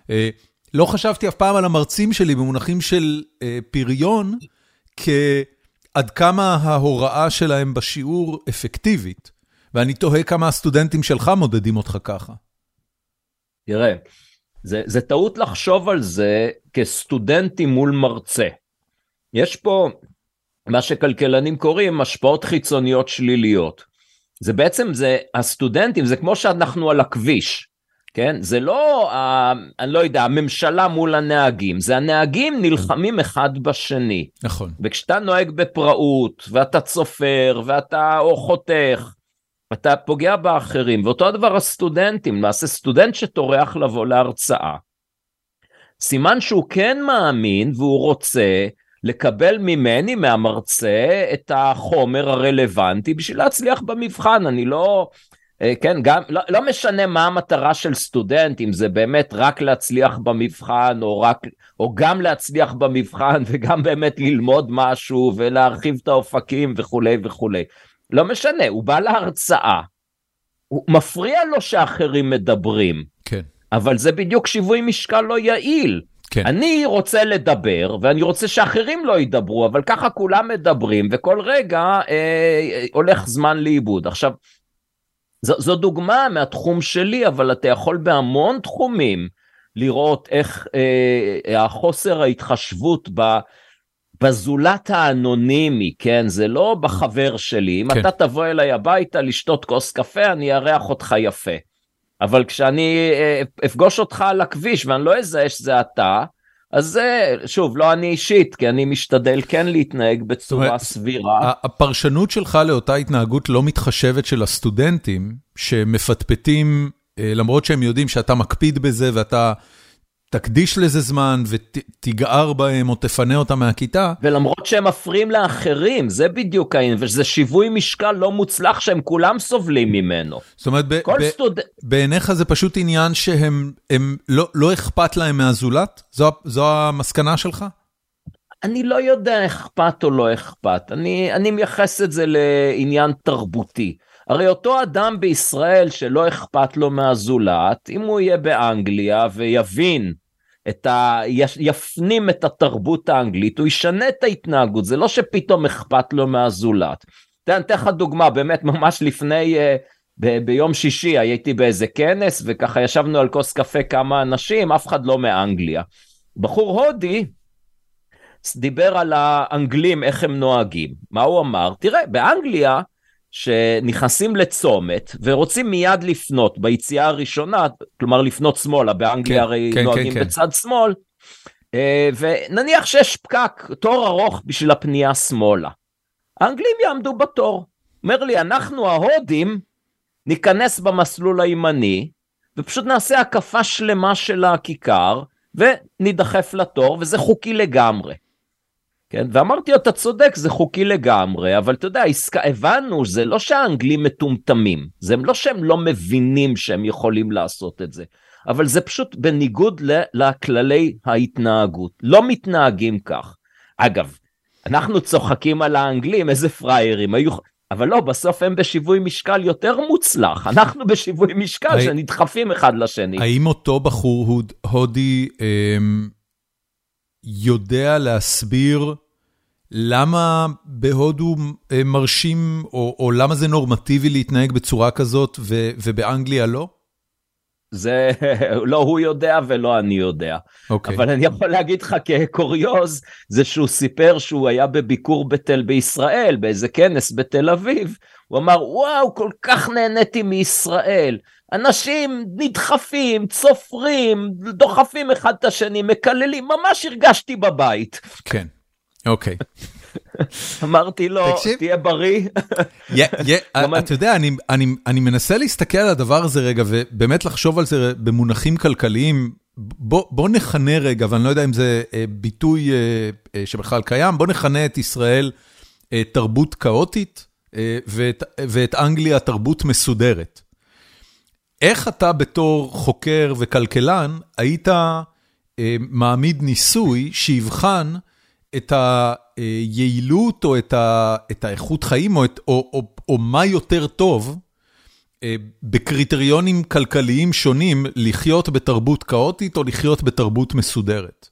אה, 0.10 0.30
לא 0.74 0.86
חשבתי 0.86 1.28
אף 1.28 1.36
פעם 1.36 1.56
על 1.56 1.66
המרצים 1.66 2.14
שלי 2.14 2.36
במונחים 2.36 2.82
של 2.82 3.24
אה, 3.44 3.60
פריון, 3.72 4.38
כעד 4.98 6.10
כמה 6.10 6.56
ההוראה 6.56 7.30
שלהם 7.30 7.74
בשיעור 7.74 8.40
אפקטיבית, 8.50 9.32
ואני 9.74 9.94
תוהה 9.94 10.24
כמה 10.24 10.48
הסטודנטים 10.48 11.04
שלך 11.04 11.32
מודדים 11.38 11.78
אותך 11.78 11.98
ככה. 12.04 12.34
תראה, 13.68 13.94
זה, 14.64 14.82
זה 14.86 15.02
טעות 15.02 15.38
לחשוב 15.38 15.90
על 15.90 16.02
זה 16.02 16.50
כסטודנטים 16.74 17.70
מול 17.70 17.92
מרצה. 17.92 18.48
יש 19.34 19.56
פה 19.56 19.90
מה 20.68 20.82
שכלכלנים 20.82 21.58
קוראים 21.58 22.02
השפעות 22.02 22.44
חיצוניות 22.44 23.08
שליליות. 23.08 23.97
זה 24.40 24.54
בעצם, 24.54 24.94
זה 24.94 25.18
הסטודנטים, 25.34 26.06
זה 26.06 26.16
כמו 26.16 26.36
שאנחנו 26.36 26.92
על 26.92 27.00
הכביש, 27.00 27.70
כן? 28.14 28.42
זה 28.42 28.60
לא, 28.60 29.12
ה- 29.12 29.54
אני 29.80 29.92
לא 29.94 30.00
יודע, 30.00 30.24
הממשלה 30.24 30.88
מול 30.88 31.16
הנהגים, 31.16 31.80
זה 31.80 31.98
הנהגים 31.98 32.62
נלחמים 32.62 33.20
אחד 33.20 33.58
בשני. 33.58 34.30
נכון. 34.44 34.72
וכשאתה 34.84 35.20
נוהג 35.20 35.52
בפראות, 35.52 36.50
ואתה 36.52 36.82
צופר, 36.82 37.62
ואתה 37.66 38.20
או 38.20 38.38
חותך, 38.38 39.14
אתה 39.74 39.96
פוגע 39.96 40.36
באחרים, 40.36 41.06
ואותו 41.06 41.28
הדבר 41.28 41.56
הסטודנטים, 41.56 42.36
למעשה 42.36 42.68
סטודנט 42.68 43.16
שטורח 43.16 43.76
לבוא 43.76 44.06
להרצאה, 44.06 44.76
סימן 46.02 46.42
שהוא 46.42 46.70
כן 46.70 46.98
מאמין 47.08 47.72
והוא 47.76 48.00
רוצה 48.00 48.68
לקבל 49.04 49.58
ממני, 49.58 50.16
מהמרצה, 50.16 51.30
את 51.34 51.52
החומר 51.56 52.30
הרלוונטי 52.30 53.14
בשביל 53.14 53.38
להצליח 53.38 53.82
במבחן, 53.82 54.48
אני 54.48 54.66
לא... 54.66 55.10
אה, 55.62 55.74
כן, 55.82 56.02
גם, 56.02 56.22
לא, 56.30 56.42
לא 56.50 56.66
משנה 56.66 57.08
מה 57.08 57.26
המטרה 57.26 57.74
של 57.74 57.94
סטודנט, 57.94 58.62
אם 58.62 58.74
זה 58.74 58.90
באמת 58.90 59.34
רק 59.34 59.62
להצליח 59.62 60.18
במבחן, 60.18 61.00
או, 61.02 61.22
רק, 61.22 61.38
או 61.80 61.96
גם 61.96 62.22
להצליח 62.22 62.74
במבחן, 62.74 63.44
וגם 63.48 63.84
באמת 63.84 64.20
ללמוד 64.20 64.68
משהו, 64.70 65.34
ולהרחיב 65.38 66.00
את 66.04 66.08
האופקים 66.08 66.74
וכולי 66.78 67.18
וכולי. 67.24 67.64
לא 68.12 68.26
משנה, 68.26 68.68
הוא 68.68 68.84
בא 68.84 69.00
להרצאה, 69.00 69.82
הוא 70.68 70.84
מפריע 70.90 71.46
לו 71.46 71.62
שאחרים 71.62 72.30
מדברים, 72.30 73.04
כן, 73.26 73.42
אבל 73.72 73.98
זה 73.98 74.12
בדיוק 74.12 74.48
שיווי 74.48 74.82
משקל 74.82 75.22
לא 75.22 75.40
יעיל. 75.40 76.02
כן. 76.38 76.46
אני 76.46 76.86
רוצה 76.86 77.24
לדבר, 77.24 77.98
ואני 78.02 78.22
רוצה 78.22 78.48
שאחרים 78.48 79.06
לא 79.06 79.20
ידברו, 79.20 79.66
אבל 79.66 79.82
ככה 79.82 80.10
כולם 80.10 80.48
מדברים, 80.48 81.10
וכל 81.12 81.42
רגע 81.42 82.00
אה, 82.10 82.86
הולך 82.94 83.28
זמן 83.28 83.58
לאיבוד. 83.58 84.08
עכשיו, 84.08 84.32
זו, 85.42 85.54
זו 85.58 85.76
דוגמה 85.76 86.30
מהתחום 86.30 86.82
שלי, 86.82 87.28
אבל 87.28 87.52
אתה 87.52 87.68
יכול 87.68 87.98
בהמון 87.98 88.60
תחומים 88.64 89.28
לראות 89.76 90.28
איך 90.32 90.68
אה, 90.76 91.64
החוסר 91.64 92.22
ההתחשבות 92.22 93.10
ב... 93.14 93.22
בזולת 94.22 94.90
האנונימי, 94.90 95.94
כן? 96.00 96.28
זה 96.28 96.48
לא 96.48 96.76
בחבר 96.82 97.38
שלי. 97.38 97.82
אם 97.82 97.94
כן. 97.94 98.00
אתה 98.00 98.12
תבוא 98.12 98.46
אליי 98.46 98.72
הביתה 98.72 99.22
לשתות 99.22 99.66
כוס 99.66 99.92
קפה, 99.92 100.26
אני 100.26 100.54
אארח 100.54 100.90
אותך 100.90 101.16
יפה. 101.20 101.52
אבל 102.22 102.44
כשאני 102.44 103.10
אה, 103.14 103.42
אפגוש 103.66 104.00
אותך 104.00 104.22
על 104.22 104.42
הכביש 104.42 104.86
ואני 104.86 105.06
לא 105.06 105.18
אזהה 105.18 105.50
שזה 105.50 105.80
אתה, 105.80 106.24
אז 106.72 106.86
זה, 106.86 107.36
שוב, 107.46 107.78
לא 107.78 107.94
אני 107.94 108.08
אישית, 108.08 108.56
כי 108.56 108.70
אני 108.70 108.86
משתדל 108.86 109.42
כן 109.48 109.68
להתנהג 109.68 110.24
בצורה 110.24 110.80
סבירה. 110.80 111.54
הפרשנות 111.64 112.32
שלך 112.32 112.60
לאותה 112.68 112.96
התנהגות 112.96 113.50
לא 113.50 113.64
מתחשבת 113.64 114.26
של 114.26 114.44
הסטודנטים, 114.44 115.36
שמפטפטים, 115.56 116.90
אה, 117.20 117.32
למרות 117.36 117.66
שהם 117.66 117.84
יודעים 117.84 118.08
שאתה 118.08 118.36
מקפיד 118.36 118.80
בזה 118.80 119.10
ואתה 119.14 119.54
תקדיש 120.30 120.78
לזה 120.78 121.02
זמן 121.02 121.44
ותגער 121.48 122.54
בהם 122.54 122.90
או 122.90 122.96
תפנה 122.96 123.36
אותם 123.36 123.60
מהכיתה. 123.60 124.14
ולמרות 124.22 124.66
שהם 124.66 124.84
מפריעים 124.84 125.32
לאחרים, 125.32 126.10
זה 126.10 126.30
בדיוק 126.30 126.76
העניין, 126.76 126.98
וזה 127.00 127.24
שיווי 127.24 127.70
משקל 127.70 128.12
לא 128.12 128.32
מוצלח 128.32 128.80
שהם 128.80 129.02
כולם 129.02 129.40
סובלים 129.40 129.92
ממנו. 129.92 130.40
זאת 130.58 130.68
אומרת, 130.68 130.86
סטוד... 131.30 131.60
בעיניך 131.84 132.34
זה 132.34 132.46
פשוט 132.46 132.78
עניין 132.78 133.14
שהם 133.14 133.72
לא, 134.30 134.50
לא 134.56 134.74
אכפת 134.74 135.18
להם 135.18 135.38
מהזולת? 135.38 136.04
זו, 136.12 136.32
זו 136.44 136.72
המסקנה 136.72 137.38
שלך? 137.38 137.66
אני 138.64 138.84
לא 138.84 139.02
יודע 139.02 139.46
אכפת 139.46 140.04
או 140.04 140.12
לא 140.12 140.34
אכפת, 140.34 140.82
אני, 140.92 141.34
אני 141.34 141.52
מייחס 141.52 142.02
את 142.02 142.12
זה 142.12 142.26
לעניין 142.28 143.12
תרבותי. 143.24 143.98
הרי 144.30 144.48
אותו 144.48 144.82
אדם 144.82 145.20
בישראל 145.20 145.90
שלא 145.90 146.28
אכפת 146.28 146.78
לו 146.78 146.90
מהזולת, 146.90 147.90
אם 147.90 148.02
הוא 148.02 148.20
יהיה 148.20 148.38
באנגליה 148.38 149.28
ויבין 149.34 150.14
את 150.70 150.86
ה... 150.86 151.22
יפנים 151.60 152.30
את 152.30 152.44
התרבות 152.44 153.10
האנגלית, 153.10 153.60
הוא 153.60 153.68
ישנה 153.68 154.10
את 154.10 154.24
ההתנהגות, 154.24 154.86
זה 154.86 154.98
לא 154.98 155.08
שפתאום 155.08 155.66
אכפת 155.66 156.14
לו 156.14 156.28
מהזולת. 156.28 157.06
אני 157.50 157.58
אתן 157.58 157.74
לך 157.74 157.88
דוגמה, 157.88 158.30
באמת 158.30 158.64
ממש 158.64 159.02
לפני, 159.02 159.58
אה, 159.58 159.76
ב- 160.18 160.38
ביום 160.46 160.74
שישי 160.74 161.18
הייתי 161.18 161.54
באיזה 161.54 161.88
כנס 161.88 162.44
וככה 162.46 162.82
ישבנו 162.82 163.20
על 163.20 163.28
כוס 163.28 163.54
קפה 163.54 163.84
כמה 163.84 164.22
אנשים, 164.22 164.72
אף 164.72 164.88
אחד 164.88 165.06
לא 165.06 165.18
מאנגליה. 165.18 165.82
בחור 166.38 166.86
הודי 166.86 167.26
דיבר 168.56 168.98
על 168.98 169.14
האנגלים, 169.16 170.04
איך 170.04 170.24
הם 170.24 170.36
נוהגים. 170.36 170.94
מה 171.12 171.22
הוא 171.24 171.40
אמר? 171.40 171.74
תראה, 171.80 172.06
באנגליה, 172.08 172.82
שנכנסים 173.38 174.36
לצומת 174.36 175.16
ורוצים 175.22 175.72
מיד 175.72 176.04
לפנות 176.04 176.60
ביציאה 176.60 177.08
הראשונה, 177.08 177.68
כלומר 178.00 178.22
לפנות 178.22 178.56
שמאלה, 178.56 178.94
באנגליה 178.94 179.38
כן, 179.38 179.44
הרי 179.44 179.72
כן, 179.74 179.84
נוהגים 179.84 180.14
כן, 180.14 180.20
כן. 180.20 180.26
בצד 180.26 180.48
שמאל, 180.52 180.94
אה, 181.74 182.10
ונניח 182.18 182.86
שיש 182.86 183.18
פקק, 183.18 183.68
תור 183.80 184.08
ארוך 184.08 184.42
בשביל 184.46 184.72
הפנייה 184.72 185.16
שמאלה. 185.16 185.70
האנגלים 186.40 186.76
יעמדו 186.84 187.14
בתור. 187.14 187.66
אומר 188.04 188.24
לי, 188.24 188.42
אנחנו 188.42 188.90
ההודים 188.90 189.60
ניכנס 190.26 190.80
במסלול 190.80 191.42
הימני, 191.42 192.10
ופשוט 192.58 192.86
נעשה 192.86 193.20
הקפה 193.20 193.64
שלמה 193.64 194.16
של 194.16 194.44
הכיכר, 194.44 195.24
ונידחף 195.56 196.54
לתור, 196.54 196.98
וזה 197.00 197.18
חוקי 197.18 197.54
לגמרי. 197.54 198.14
כן? 199.10 199.28
ואמרתי 199.32 199.72
לו, 199.72 199.78
אתה 199.78 199.92
צודק, 199.92 200.36
זה 200.36 200.50
חוקי 200.50 200.86
לגמרי, 200.86 201.58
אבל 201.58 201.74
אתה 201.74 201.88
יודע, 201.88 202.04
עסקה, 202.04 202.42
הבנו, 202.44 203.06
זה 203.06 203.26
לא 203.26 203.40
שהאנגלים 203.40 204.04
מטומטמים, 204.04 204.88
זה 205.00 205.16
לא 205.16 205.34
שהם 205.34 205.64
לא 205.64 205.78
מבינים 205.78 206.56
שהם 206.56 206.86
יכולים 206.86 207.32
לעשות 207.32 207.82
את 207.82 207.94
זה, 207.94 208.04
אבל 208.48 208.66
זה 208.66 208.82
פשוט 208.82 209.16
בניגוד 209.16 209.82
לכללי 210.14 210.98
ההתנהגות, 211.06 211.92
לא 212.04 212.28
מתנהגים 212.28 213.00
כך. 213.00 213.36
אגב, 213.78 214.18
אנחנו 214.66 215.02
צוחקים 215.02 215.62
על 215.62 215.76
האנגלים, 215.76 216.30
איזה 216.30 216.50
פראיירים, 216.50 217.14
היו... 217.14 217.32
אבל 217.72 217.88
לא, 217.88 218.02
בסוף 218.02 218.44
הם 218.44 218.56
בשיווי 218.56 219.00
משקל 219.00 219.44
יותר 219.44 219.78
מוצלח, 219.88 220.48
אנחנו 220.48 220.86
בשיווי 220.86 221.34
משקל 221.34 221.82
שנדחפים 221.82 222.52
אחד 222.52 222.76
לשני. 222.76 223.18
האם 223.20 223.48
אותו 223.48 223.80
בחור 223.80 224.42
הודי... 224.72 225.28
אמ... 225.42 226.17
יודע 227.28 227.98
להסביר 227.98 228.96
למה 229.72 230.48
בהודו 230.66 231.36
אה, 231.72 231.84
מרשים, 231.84 232.64
או, 232.74 232.96
או 233.00 233.12
למה 233.12 233.36
זה 233.36 233.48
נורמטיבי 233.48 234.10
להתנהג 234.10 234.52
בצורה 234.52 234.92
כזאת 234.92 235.38
ו, 235.40 235.70
ובאנגליה 235.84 236.46
לא? 236.46 236.70
זה 237.72 238.12
לא 238.72 238.78
הוא 238.78 239.00
יודע 239.00 239.40
ולא 239.48 239.80
אני 239.80 239.94
יודע. 239.94 240.38
Okay. 240.38 240.70
אוקיי. 240.70 240.96
אבל 240.96 241.10
אני 241.10 241.26
יכול 241.26 241.48
להגיד 241.48 241.82
לך 241.82 241.96
כקוריוז, 242.06 243.02
זה 243.30 243.44
שהוא 243.44 243.68
סיפר 243.68 244.18
שהוא 244.18 244.48
היה 244.48 244.68
בביקור 244.68 245.30
בתל 245.30 245.62
בישראל, 245.62 246.36
באיזה 246.36 246.68
כנס 246.68 247.12
בתל 247.16 247.50
אביב, 247.50 247.98
הוא 248.28 248.40
אמר, 248.40 248.64
וואו, 248.64 249.16
כל 249.16 249.30
כך 249.42 249.70
נהניתי 249.70 250.24
מישראל. 250.24 251.18
אנשים 251.54 252.26
נדחפים, 252.36 253.28
צופרים, 253.28 254.30
דוחפים 254.34 255.12
אחד 255.12 255.34
את 255.40 255.46
השני, 255.46 255.82
מקללים, 255.82 256.48
ממש 256.48 256.86
הרגשתי 256.86 257.36
בבית. 257.36 258.02
כן, 258.26 258.48
אוקיי. 259.06 259.38
אמרתי 260.64 261.10
לו, 261.10 261.26
תהיה 261.60 261.78
בריא. 261.78 262.28
אתה 263.80 263.94
יודע, 263.94 264.16
אני 264.88 265.00
מנסה 265.00 265.38
להסתכל 265.38 265.78
על 265.78 265.90
הדבר 265.90 266.24
הזה 266.24 266.42
רגע, 266.42 266.64
ובאמת 266.68 267.26
לחשוב 267.26 267.60
על 267.60 267.66
זה 267.66 267.94
במונחים 267.98 268.58
כלכליים. 268.58 269.32
בוא 270.12 270.30
נכנה 270.30 270.78
רגע, 270.78 271.08
ואני 271.10 271.24
לא 271.24 271.30
יודע 271.30 271.44
אם 271.44 271.54
זה 271.54 271.84
אה, 271.94 272.06
ביטוי 272.10 272.72
אה, 272.72 272.76
אה, 273.36 273.46
שבכלל 273.46 273.82
קיים, 273.82 274.18
בוא 274.18 274.28
נכנה 274.28 274.66
את 274.66 274.78
ישראל 274.78 275.32
תרבות 276.12 276.56
כאוטית, 276.56 277.28
ואת 278.38 278.76
אנגליה 278.76 279.20
תרבות 279.20 279.66
מסודרת. 279.66 280.42
איך 281.62 281.88
אתה 281.88 282.14
בתור 282.14 282.72
חוקר 282.72 283.34
וכלכלן 283.38 284.18
היית 284.38 284.68
אה, 284.68 285.76
מעמיד 285.80 286.42
ניסוי 286.42 287.10
שיבחן 287.14 287.94
את 288.56 288.74
היעילות 289.38 290.44
או 290.44 290.58
את, 290.58 290.74
ה, 290.74 291.16
את 291.32 291.44
האיכות 291.44 291.84
חיים 291.84 292.16
או, 292.16 292.26
את, 292.26 292.40
או, 292.48 292.70
או, 292.74 292.96
או 293.10 293.18
מה 293.18 293.46
יותר 293.46 293.88
טוב 293.88 294.40
אה, 295.24 295.36
בקריטריונים 295.64 296.64
כלכליים 296.64 297.34
שונים 297.34 297.86
לחיות 297.96 298.50
בתרבות 298.50 299.04
כאוטית 299.04 299.58
או 299.58 299.64
לחיות 299.64 300.04
בתרבות 300.04 300.56
מסודרת? 300.56 301.30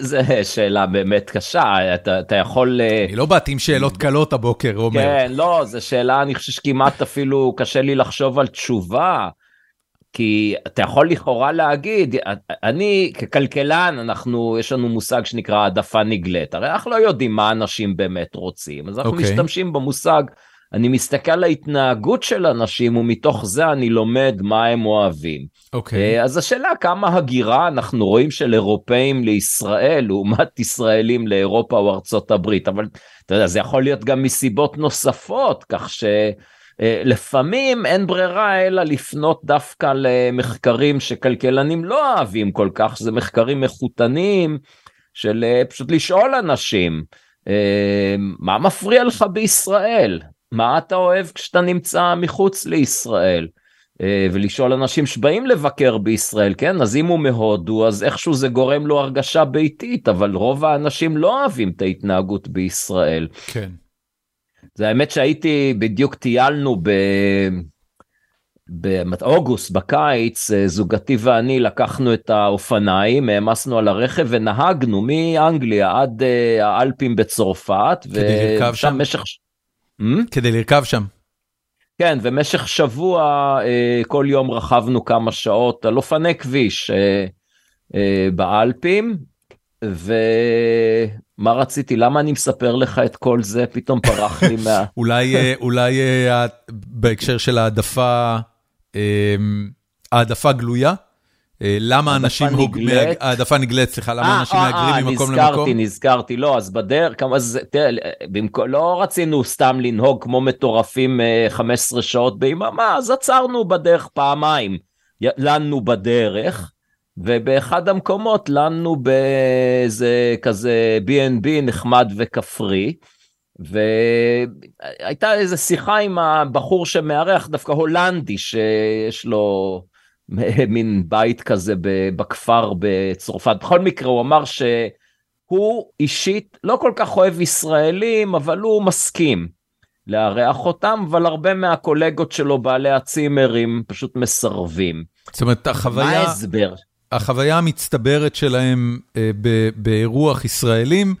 זו 0.00 0.18
שאלה 0.42 0.86
באמת 0.86 1.30
קשה, 1.30 1.94
אתה, 1.94 2.20
אתה 2.20 2.36
יכול... 2.36 2.80
אה, 2.80 3.04
אני 3.04 3.16
לא 3.16 3.26
באתי 3.26 3.52
עם 3.52 3.58
שאלות 3.58 3.96
קלות 3.96 4.32
הבוקר, 4.32 4.72
עומר. 4.76 5.00
כן, 5.00 5.32
לא, 5.34 5.64
זו 5.64 5.86
שאלה, 5.86 6.22
אני 6.22 6.34
חושב 6.34 6.52
שכמעט 6.52 7.02
אפילו 7.02 7.54
קשה 7.56 7.82
לי 7.82 7.94
לחשוב 7.94 8.38
על 8.38 8.46
תשובה, 8.46 9.28
כי 10.12 10.54
אתה 10.66 10.82
יכול 10.82 11.10
לכאורה 11.10 11.52
להגיד, 11.52 12.16
אני 12.62 13.12
ככלכלן, 13.18 13.96
אנחנו, 14.00 14.56
יש 14.58 14.72
לנו 14.72 14.88
מושג 14.88 15.24
שנקרא 15.24 15.56
העדפה 15.56 16.02
נגלית, 16.02 16.54
הרי 16.54 16.70
אנחנו 16.70 16.90
לא 16.90 16.96
יודעים 16.96 17.32
מה 17.32 17.50
אנשים 17.50 17.96
באמת 17.96 18.34
רוצים, 18.34 18.88
אז 18.88 18.98
אנחנו 18.98 19.12
okay. 19.12 19.14
אוקיי. 19.14 19.30
משתמשים 19.30 19.72
במושג 19.72 20.22
אני 20.72 20.88
מסתכל 20.88 21.30
על 21.30 21.44
ההתנהגות 21.44 22.22
של 22.22 22.46
אנשים 22.46 22.96
ומתוך 22.96 23.46
זה 23.46 23.72
אני 23.72 23.88
לומד 23.88 24.36
מה 24.40 24.66
הם 24.66 24.86
אוהבים. 24.86 25.46
אוקיי. 25.72 26.20
Okay. 26.20 26.24
אז 26.24 26.36
השאלה 26.36 26.68
כמה 26.80 27.16
הגירה 27.16 27.68
אנחנו 27.68 28.06
רואים 28.06 28.30
של 28.30 28.54
אירופאים 28.54 29.24
לישראל 29.24 30.04
לעומת 30.04 30.58
ישראלים 30.60 31.26
לאירופה 31.26 31.78
או 31.78 31.94
ארצות 31.94 32.30
הברית, 32.30 32.68
אבל 32.68 32.88
אתה 33.26 33.34
יודע 33.34 33.46
זה 33.46 33.58
יכול 33.58 33.82
להיות 33.82 34.04
גם 34.04 34.22
מסיבות 34.22 34.78
נוספות 34.78 35.64
כך 35.64 35.90
שלפעמים 36.80 37.86
אין 37.86 38.06
ברירה 38.06 38.66
אלא 38.66 38.82
לפנות 38.82 39.40
דווקא 39.44 39.92
למחקרים 39.94 41.00
שכלכלנים 41.00 41.84
לא 41.84 42.14
אוהבים 42.14 42.52
כל 42.52 42.70
כך, 42.74 42.96
שזה 42.96 43.12
מחקרים 43.12 43.64
איכותניים 43.64 44.58
של 45.14 45.44
אה, 45.44 45.62
פשוט 45.70 45.90
לשאול 45.90 46.34
אנשים. 46.34 47.02
אה, 47.48 48.16
מה 48.38 48.58
מפריע 48.58 49.04
לך 49.04 49.24
בישראל? 49.32 50.20
מה 50.52 50.78
אתה 50.78 50.94
אוהב 50.94 51.26
כשאתה 51.26 51.60
נמצא 51.60 52.14
מחוץ 52.14 52.66
לישראל? 52.66 53.48
אה, 54.02 54.26
ולשאול 54.32 54.72
אנשים 54.72 55.06
שבאים 55.06 55.46
לבקר 55.46 55.98
בישראל, 55.98 56.54
כן? 56.58 56.82
אז 56.82 56.96
אם 56.96 57.06
הוא 57.06 57.18
מהודו, 57.18 57.86
אז 57.86 58.04
איכשהו 58.04 58.34
זה 58.34 58.48
גורם 58.48 58.86
לו 58.86 58.98
הרגשה 58.98 59.44
ביתית, 59.44 60.08
אבל 60.08 60.34
רוב 60.34 60.64
האנשים 60.64 61.16
לא 61.16 61.40
אוהבים 61.40 61.72
את 61.76 61.82
ההתנהגות 61.82 62.48
בישראל. 62.48 63.28
כן. 63.46 63.70
זה 64.74 64.88
האמת 64.88 65.10
שהייתי, 65.10 65.74
בדיוק 65.78 66.14
טיילנו 66.14 66.76
ב... 66.82 66.90
באוגוסט, 68.70 69.70
בקיץ, 69.70 70.50
אה, 70.50 70.68
זוגתי 70.68 71.16
ואני 71.18 71.60
לקחנו 71.60 72.14
את 72.14 72.30
האופניים, 72.30 73.28
העמסנו 73.28 73.78
על 73.78 73.88
הרכב 73.88 74.26
ונהגנו 74.28 75.02
מאנגליה 75.02 76.00
עד 76.00 76.22
אה, 76.22 76.66
האלפים 76.66 77.16
בצרפת. 77.16 77.98
כדי 78.02 78.56
לרכב 78.58 78.74
שם? 78.74 78.98
משך... 78.98 79.22
Hmm? 80.00 80.30
כדי 80.30 80.52
לרכב 80.52 80.84
שם. 80.84 81.04
כן, 81.98 82.18
ומשך 82.22 82.68
שבוע 82.68 83.22
אה, 83.64 84.02
כל 84.06 84.26
יום 84.28 84.50
רכבנו 84.50 85.04
כמה 85.04 85.32
שעות 85.32 85.84
על 85.84 85.96
אופני 85.96 86.34
כביש 86.34 86.90
אה, 86.90 87.26
אה, 87.94 88.28
באלפים, 88.34 89.16
ומה 89.84 91.52
רציתי, 91.52 91.96
למה 91.96 92.20
אני 92.20 92.32
מספר 92.32 92.74
לך 92.76 92.98
את 93.04 93.16
כל 93.16 93.42
זה, 93.42 93.66
פתאום 93.66 94.00
פרח 94.00 94.42
לי 94.42 94.56
מה... 94.64 94.84
אולי, 94.96 95.54
אולי 95.54 96.00
בהקשר 96.70 97.38
של 97.38 97.58
העדפה, 97.58 98.36
העדפה 100.12 100.52
גלויה? 100.52 100.94
אה, 101.62 101.76
למה 101.80 102.16
אנשים, 102.16 102.46
העדפה 103.20 103.58
נגלית, 103.58 103.90
סליחה, 103.90 104.14
למה 104.14 104.26
אה, 104.28 104.40
אנשים 104.40 104.60
מהגרים 104.60 105.06
אה, 105.06 105.10
ממקום 105.10 105.32
למקום? 105.32 105.48
נזכרתי, 105.50 105.74
נזכרתי, 105.74 106.36
לא, 106.36 106.56
אז 106.56 106.70
בדרך, 106.70 107.20
כמה 107.20 107.38
זה, 107.38 107.60
תראה, 107.70 107.90
לא 108.66 109.02
רצינו 109.02 109.44
סתם 109.44 109.80
לנהוג 109.80 110.22
כמו 110.24 110.40
מטורפים 110.40 111.20
15 111.48 112.02
שעות 112.02 112.38
ביממה, 112.38 112.96
אז 112.96 113.10
עצרנו 113.10 113.68
בדרך 113.68 114.08
פעמיים, 114.08 114.78
לנו 115.20 115.84
בדרך, 115.84 116.72
ובאחד 117.16 117.88
המקומות 117.88 118.48
לנו 118.48 118.96
באיזה 118.96 120.36
כזה 120.42 120.98
B&B 121.06 121.48
נחמד 121.62 122.12
וכפרי. 122.16 122.94
והייתה 125.00 125.34
איזה 125.34 125.56
שיחה 125.56 125.98
עם 125.98 126.18
הבחור 126.18 126.86
שמארח, 126.86 127.46
דווקא 127.46 127.72
הולנדי, 127.72 128.38
שיש 128.38 129.24
לו 129.24 129.84
מין 130.68 131.04
בית 131.08 131.42
כזה 131.42 131.74
בכפר 132.16 132.72
בצרפת. 132.78 133.56
בכל 133.60 133.80
מקרה, 133.80 134.08
הוא 134.08 134.20
אמר 134.20 134.44
שהוא 134.44 135.84
אישית 136.00 136.58
לא 136.64 136.78
כל 136.80 136.92
כך 136.96 137.16
אוהב 137.16 137.40
ישראלים, 137.40 138.34
אבל 138.34 138.58
הוא 138.58 138.82
מסכים 138.82 139.48
לארח 140.06 140.56
אותם, 140.56 141.04
אבל 141.10 141.26
הרבה 141.26 141.54
מהקולגות 141.54 142.32
שלו, 142.32 142.58
בעלי 142.58 142.90
הצימרים, 142.90 143.82
פשוט 143.86 144.16
מסרבים. 144.16 145.04
זאת 145.32 145.42
אומרת, 145.42 145.66
החוויה... 145.66 146.06
מה 146.06 146.18
ההסבר? 146.18 146.74
החוויה 147.12 147.58
המצטברת 147.58 148.34
שלהם 148.34 148.98
אה, 149.16 149.30
באירוח 149.76 150.44
ישראלים, 150.44 151.14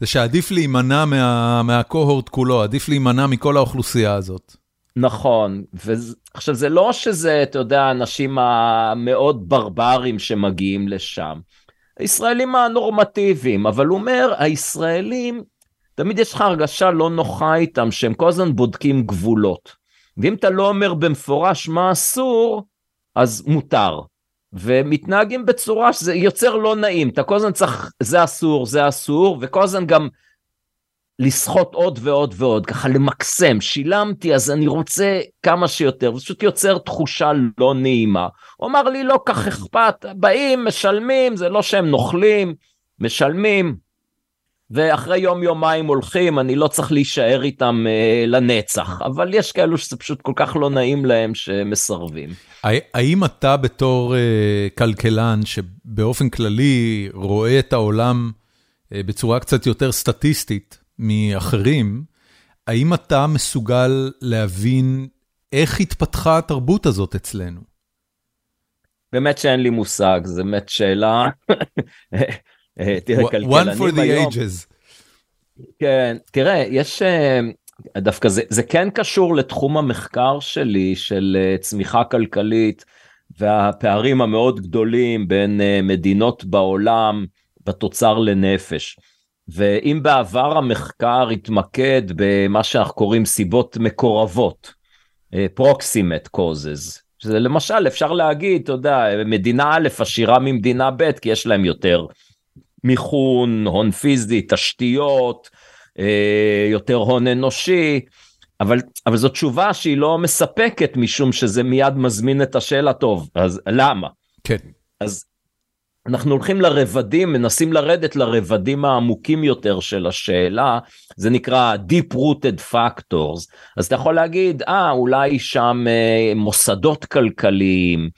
זה 0.00 0.06
שעדיף 0.06 0.50
להימנע 0.50 1.04
מה, 1.04 1.62
מהקוהורט 1.62 2.28
כולו, 2.28 2.62
עדיף 2.62 2.88
להימנע 2.88 3.26
מכל 3.26 3.56
האוכלוסייה 3.56 4.14
הזאת. 4.14 4.56
נכון, 5.00 5.64
ועכשיו 5.72 6.54
זה 6.54 6.68
לא 6.68 6.92
שזה, 6.92 7.42
אתה 7.42 7.58
יודע, 7.58 7.82
האנשים 7.82 8.38
המאוד 8.38 9.48
ברברים 9.48 10.18
שמגיעים 10.18 10.88
לשם. 10.88 11.40
הישראלים 11.98 12.54
הנורמטיביים, 12.54 13.66
אבל 13.66 13.86
הוא 13.86 13.98
אומר, 13.98 14.34
הישראלים, 14.38 15.42
תמיד 15.94 16.18
יש 16.18 16.34
לך 16.34 16.40
הרגשה 16.40 16.90
לא 16.90 17.10
נוחה 17.10 17.54
איתם, 17.54 17.90
שהם 17.90 18.14
כל 18.14 18.28
הזמן 18.28 18.56
בודקים 18.56 19.06
גבולות. 19.06 19.72
ואם 20.16 20.34
אתה 20.34 20.50
לא 20.50 20.68
אומר 20.68 20.94
במפורש 20.94 21.68
מה 21.68 21.92
אסור, 21.92 22.62
אז 23.14 23.44
מותר. 23.46 24.00
ומתנהגים 24.52 25.46
בצורה 25.46 25.92
שזה 25.92 26.14
יוצר 26.14 26.56
לא 26.56 26.76
נעים, 26.76 27.08
אתה 27.08 27.22
כל 27.22 27.36
הזמן 27.36 27.52
צריך, 27.52 27.90
זה 28.02 28.24
אסור, 28.24 28.66
זה 28.66 28.88
אסור, 28.88 29.38
וכל 29.40 29.62
הזמן 29.62 29.86
גם 29.86 30.08
לסחוט 31.18 31.74
עוד 31.74 31.98
ועוד 32.02 32.34
ועוד, 32.36 32.66
ככה 32.66 32.88
למקסם, 32.88 33.60
שילמתי 33.60 34.34
אז 34.34 34.50
אני 34.50 34.66
רוצה 34.66 35.20
כמה 35.42 35.68
שיותר, 35.68 36.14
זה 36.14 36.20
פשוט 36.20 36.42
יוצר 36.42 36.78
תחושה 36.78 37.32
לא 37.58 37.74
נעימה. 37.74 38.28
הוא 38.56 38.68
אמר 38.68 38.82
לי 38.82 39.04
לא 39.04 39.20
כך 39.26 39.46
אכפת, 39.46 40.04
באים, 40.16 40.64
משלמים, 40.64 41.36
זה 41.36 41.48
לא 41.48 41.62
שהם 41.62 41.86
נוכלים, 41.86 42.54
משלמים, 43.00 43.76
ואחרי 44.70 45.18
יום 45.18 45.42
יומיים 45.42 45.86
הולכים, 45.86 46.38
אני 46.38 46.56
לא 46.56 46.68
צריך 46.68 46.92
להישאר 46.92 47.42
איתם 47.42 47.84
אה, 47.88 48.24
לנצח, 48.26 49.02
אבל 49.02 49.34
יש 49.34 49.52
כאלו 49.52 49.78
שזה 49.78 49.96
פשוט 49.96 50.22
כל 50.22 50.32
כך 50.36 50.56
לא 50.56 50.70
נעים 50.70 51.04
להם 51.04 51.34
שמסרבים. 51.34 52.28
האם 52.94 53.24
אתה 53.24 53.56
בתור 53.56 54.16
אה, 54.16 54.68
כלכלן 54.78 55.40
שבאופן 55.44 56.28
כללי 56.28 57.08
רואה 57.14 57.58
את 57.58 57.72
העולם 57.72 58.30
אה, 58.92 59.00
בצורה 59.02 59.40
קצת 59.40 59.66
יותר 59.66 59.92
סטטיסטית 59.92 60.78
מאחרים, 60.98 62.04
האם 62.66 62.94
אתה 62.94 63.26
מסוגל 63.26 64.12
להבין 64.20 65.08
איך 65.52 65.80
התפתחה 65.80 66.38
התרבות 66.38 66.86
הזאת 66.86 67.14
אצלנו? 67.14 67.60
באמת 69.12 69.38
שאין 69.38 69.60
לי 69.60 69.70
מושג, 69.70 70.20
זו 70.24 70.44
באמת 70.44 70.68
שאלה. 70.68 71.28
אה, 72.80 72.98
תראה, 73.04 73.30
כלכלנים 73.30 73.50
One 73.50 73.78
for 73.78 73.94
the 73.96 74.00
היום, 74.00 74.32
ages. 74.32 74.66
כן, 75.78 76.16
תראה, 76.32 76.64
יש, 76.70 77.02
אה, 77.02 77.40
דווקא 77.98 78.28
זה, 78.28 78.42
זה 78.48 78.62
כן 78.62 78.90
קשור 78.90 79.36
לתחום 79.36 79.76
המחקר 79.76 80.40
שלי 80.40 80.96
של 80.96 81.36
אה, 81.40 81.58
צמיחה 81.58 82.04
כלכלית 82.04 82.84
והפערים 83.38 84.20
המאוד 84.20 84.60
גדולים 84.60 85.28
בין 85.28 85.60
מדינות 85.82 86.44
בעולם 86.44 87.26
בתוצר 87.66 88.18
לנפש. 88.18 88.96
ואם 89.48 90.00
בעבר 90.02 90.58
המחקר 90.58 91.28
התמקד 91.28 92.02
במה 92.16 92.62
שאנחנו 92.64 92.94
קוראים 92.94 93.24
סיבות 93.24 93.76
מקורבות, 93.76 94.74
proximate 95.34 96.36
causes, 96.36 97.00
שזה 97.18 97.38
למשל 97.38 97.86
אפשר 97.86 98.12
להגיד, 98.12 98.62
אתה 98.62 98.72
יודע, 98.72 99.04
מדינה 99.26 99.74
א' 99.74 99.88
עשירה 99.98 100.38
ממדינה 100.38 100.90
ב' 100.90 101.12
כי 101.12 101.28
יש 101.28 101.46
להם 101.46 101.64
יותר 101.64 102.06
מיכון, 102.84 103.66
הון 103.66 103.90
פיזי, 103.90 104.46
תשתיות, 104.48 105.50
אה, 105.98 106.68
יותר 106.70 106.94
הון 106.94 107.26
אנושי, 107.26 108.00
אבל, 108.60 108.78
אבל 109.06 109.16
זו 109.16 109.28
תשובה 109.28 109.74
שהיא 109.74 109.96
לא 109.96 110.18
מספקת 110.18 110.96
משום 110.96 111.32
שזה 111.32 111.62
מיד 111.62 111.94
מזמין 111.96 112.42
את 112.42 112.56
השאלה 112.56 112.92
טוב, 112.92 113.28
אז 113.34 113.60
למה? 113.66 114.08
כן. 114.44 114.56
אז 115.00 115.24
אנחנו 116.08 116.30
הולכים 116.30 116.60
לרבדים, 116.60 117.32
מנסים 117.32 117.72
לרדת 117.72 118.16
לרבדים 118.16 118.84
העמוקים 118.84 119.44
יותר 119.44 119.80
של 119.80 120.06
השאלה, 120.06 120.78
זה 121.16 121.30
נקרא 121.30 121.76
Deep 121.76 122.14
Rooted 122.14 122.72
Factors, 122.72 123.52
אז 123.76 123.86
אתה 123.86 123.94
יכול 123.94 124.14
להגיד, 124.14 124.62
אה, 124.62 124.90
אולי 124.90 125.38
שם 125.38 125.84
אה, 125.88 126.32
מוסדות 126.36 127.04
כלכליים, 127.04 128.10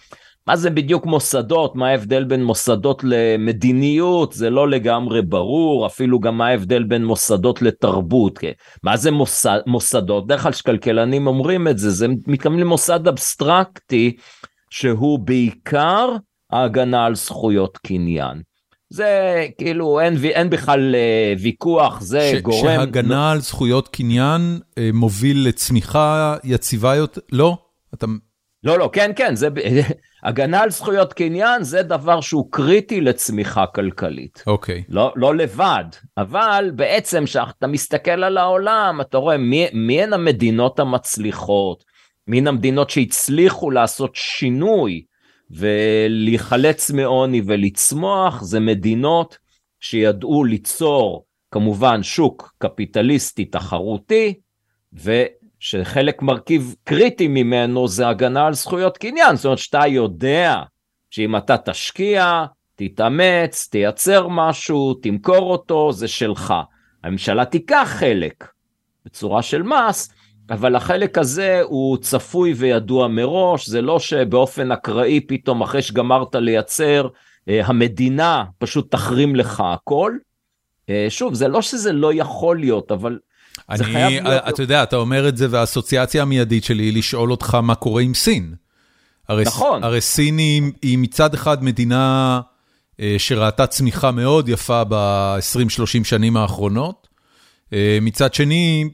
מה 0.46 0.57
זה 0.57 0.70
בדיוק 0.70 1.07
מוסדות, 1.07 1.76
מה 1.76 1.88
ההבדל 1.88 2.24
בין 2.24 2.44
מוסדות 2.44 3.05
למדיניות, 3.05 4.33
זה 4.33 4.50
לא 4.50 4.68
לגמרי 4.68 5.22
ברור, 5.22 5.87
אפילו 5.87 6.20
גם 6.20 6.38
מה 6.38 6.46
ההבדל 6.46 6.83
בין 6.83 7.05
מוסדות 7.05 7.62
לתרבות, 7.62 8.38
כן? 8.38 8.53
מה 8.83 8.96
זה 8.96 9.11
מוסד, 9.11 9.61
מוסדות, 9.66 10.26
בדרך 10.26 10.42
כלל 10.42 10.53
כשכלכלנים 10.53 11.26
אומרים 11.26 11.68
את 11.68 11.79
זה, 11.79 11.90
זה 11.90 12.07
מתכוונים 12.26 12.61
למוסד 12.61 13.09
אבסטרקטי, 13.09 14.16
שהוא 14.70 15.18
בעיקר 15.18 16.16
ההגנה 16.52 17.06
על 17.06 17.14
זכויות 17.14 17.78
קניין. 17.78 18.42
זה 18.90 19.46
כאילו 19.58 20.00
אין, 20.00 20.16
אין 20.24 20.50
בכלל 20.50 20.94
אה, 20.94 21.34
ויכוח, 21.38 22.00
זה 22.00 22.32
ש, 22.34 22.40
גורם... 22.40 22.76
שהגנה 22.76 23.32
על 23.32 23.40
זכויות 23.40 23.88
קניין 23.88 24.60
אה, 24.78 24.90
מוביל 24.92 25.48
לצמיחה 25.48 26.36
יציבה 26.44 26.94
יותר, 26.94 27.20
לא? 27.32 27.58
אתה... 27.94 28.06
לא, 28.64 28.78
לא, 28.78 28.90
כן, 28.92 29.10
כן, 29.16 29.36
זה, 29.36 29.48
הגנה 30.22 30.60
על 30.60 30.70
זכויות 30.70 31.12
קניין 31.12 31.62
זה 31.62 31.82
דבר 31.82 32.20
שהוא 32.20 32.48
קריטי 32.50 33.00
לצמיחה 33.00 33.66
כלכלית. 33.66 34.42
אוקיי. 34.46 34.78
Okay. 34.78 34.84
לא, 34.88 35.12
לא 35.16 35.34
לבד, 35.34 35.84
אבל 36.18 36.70
בעצם 36.74 37.24
כשאתה 37.24 37.66
מסתכל 37.66 38.24
על 38.24 38.38
העולם, 38.38 39.00
אתה 39.00 39.18
רואה 39.18 39.36
מי, 39.36 39.66
מי 39.72 40.02
הן 40.02 40.12
המדינות 40.12 40.80
המצליחות, 40.80 41.84
מי 42.26 42.38
הן 42.38 42.46
המדינות 42.46 42.90
שהצליחו 42.90 43.70
לעשות 43.70 44.10
שינוי 44.14 45.02
ולהיחלץ 45.50 46.90
מעוני 46.90 47.42
ולצמוח, 47.46 48.42
זה 48.42 48.60
מדינות 48.60 49.38
שידעו 49.80 50.44
ליצור 50.44 51.24
כמובן 51.50 52.02
שוק 52.02 52.54
קפיטליסטי 52.58 53.44
תחרותי, 53.44 54.34
ו... 54.98 55.22
שחלק 55.60 56.22
מרכיב 56.22 56.74
קריטי 56.84 57.28
ממנו 57.28 57.88
זה 57.88 58.08
הגנה 58.08 58.46
על 58.46 58.54
זכויות 58.54 58.98
קניין, 58.98 59.36
זאת 59.36 59.44
אומרת 59.44 59.58
שאתה 59.58 59.86
יודע 59.86 60.62
שאם 61.10 61.36
אתה 61.36 61.56
תשקיע, 61.56 62.44
תתאמץ, 62.76 63.68
תייצר 63.70 64.28
משהו, 64.28 64.94
תמכור 64.94 65.52
אותו, 65.52 65.92
זה 65.92 66.08
שלך. 66.08 66.54
הממשלה 67.04 67.44
תיקח 67.44 67.88
חלק 67.98 68.48
בצורה 69.04 69.42
של 69.42 69.62
מס, 69.62 70.12
אבל 70.50 70.76
החלק 70.76 71.18
הזה 71.18 71.60
הוא 71.64 71.96
צפוי 71.96 72.52
וידוע 72.52 73.08
מראש, 73.08 73.68
זה 73.68 73.82
לא 73.82 73.98
שבאופן 73.98 74.72
אקראי 74.72 75.20
פתאום 75.20 75.62
אחרי 75.62 75.82
שגמרת 75.82 76.34
לייצר, 76.34 77.08
אה, 77.48 77.60
המדינה 77.66 78.44
פשוט 78.58 78.90
תחרים 78.90 79.36
לך 79.36 79.62
הכל. 79.66 80.12
אה, 80.88 81.06
שוב, 81.08 81.34
זה 81.34 81.48
לא 81.48 81.62
שזה 81.62 81.92
לא 81.92 82.14
יכול 82.14 82.58
להיות, 82.58 82.92
אבל 82.92 83.18
אני, 83.70 84.20
אתה 84.20 84.62
יודע, 84.62 84.82
אתה 84.82 84.96
אומר 84.96 85.28
את 85.28 85.36
זה, 85.36 85.46
והאסוציאציה 85.50 86.22
המיידית 86.22 86.64
שלי 86.64 86.82
היא 86.82 86.98
לשאול 86.98 87.30
אותך 87.30 87.54
מה 87.54 87.74
קורה 87.74 88.02
עם 88.02 88.14
סין. 88.14 88.54
הרי, 89.28 89.44
נכון. 89.46 89.84
הרי 89.84 90.00
סין 90.00 90.38
היא, 90.38 90.62
היא 90.82 90.98
מצד 90.98 91.34
אחד 91.34 91.64
מדינה 91.64 92.40
אה, 93.00 93.14
שראתה 93.18 93.66
צמיחה 93.66 94.10
מאוד 94.10 94.48
יפה 94.48 94.84
ב-20-30 94.88 96.04
שנים 96.04 96.36
האחרונות. 96.36 97.08
אה, 97.72 97.98
מצד 98.02 98.34
שני, 98.34 98.84
אה, 98.84 98.88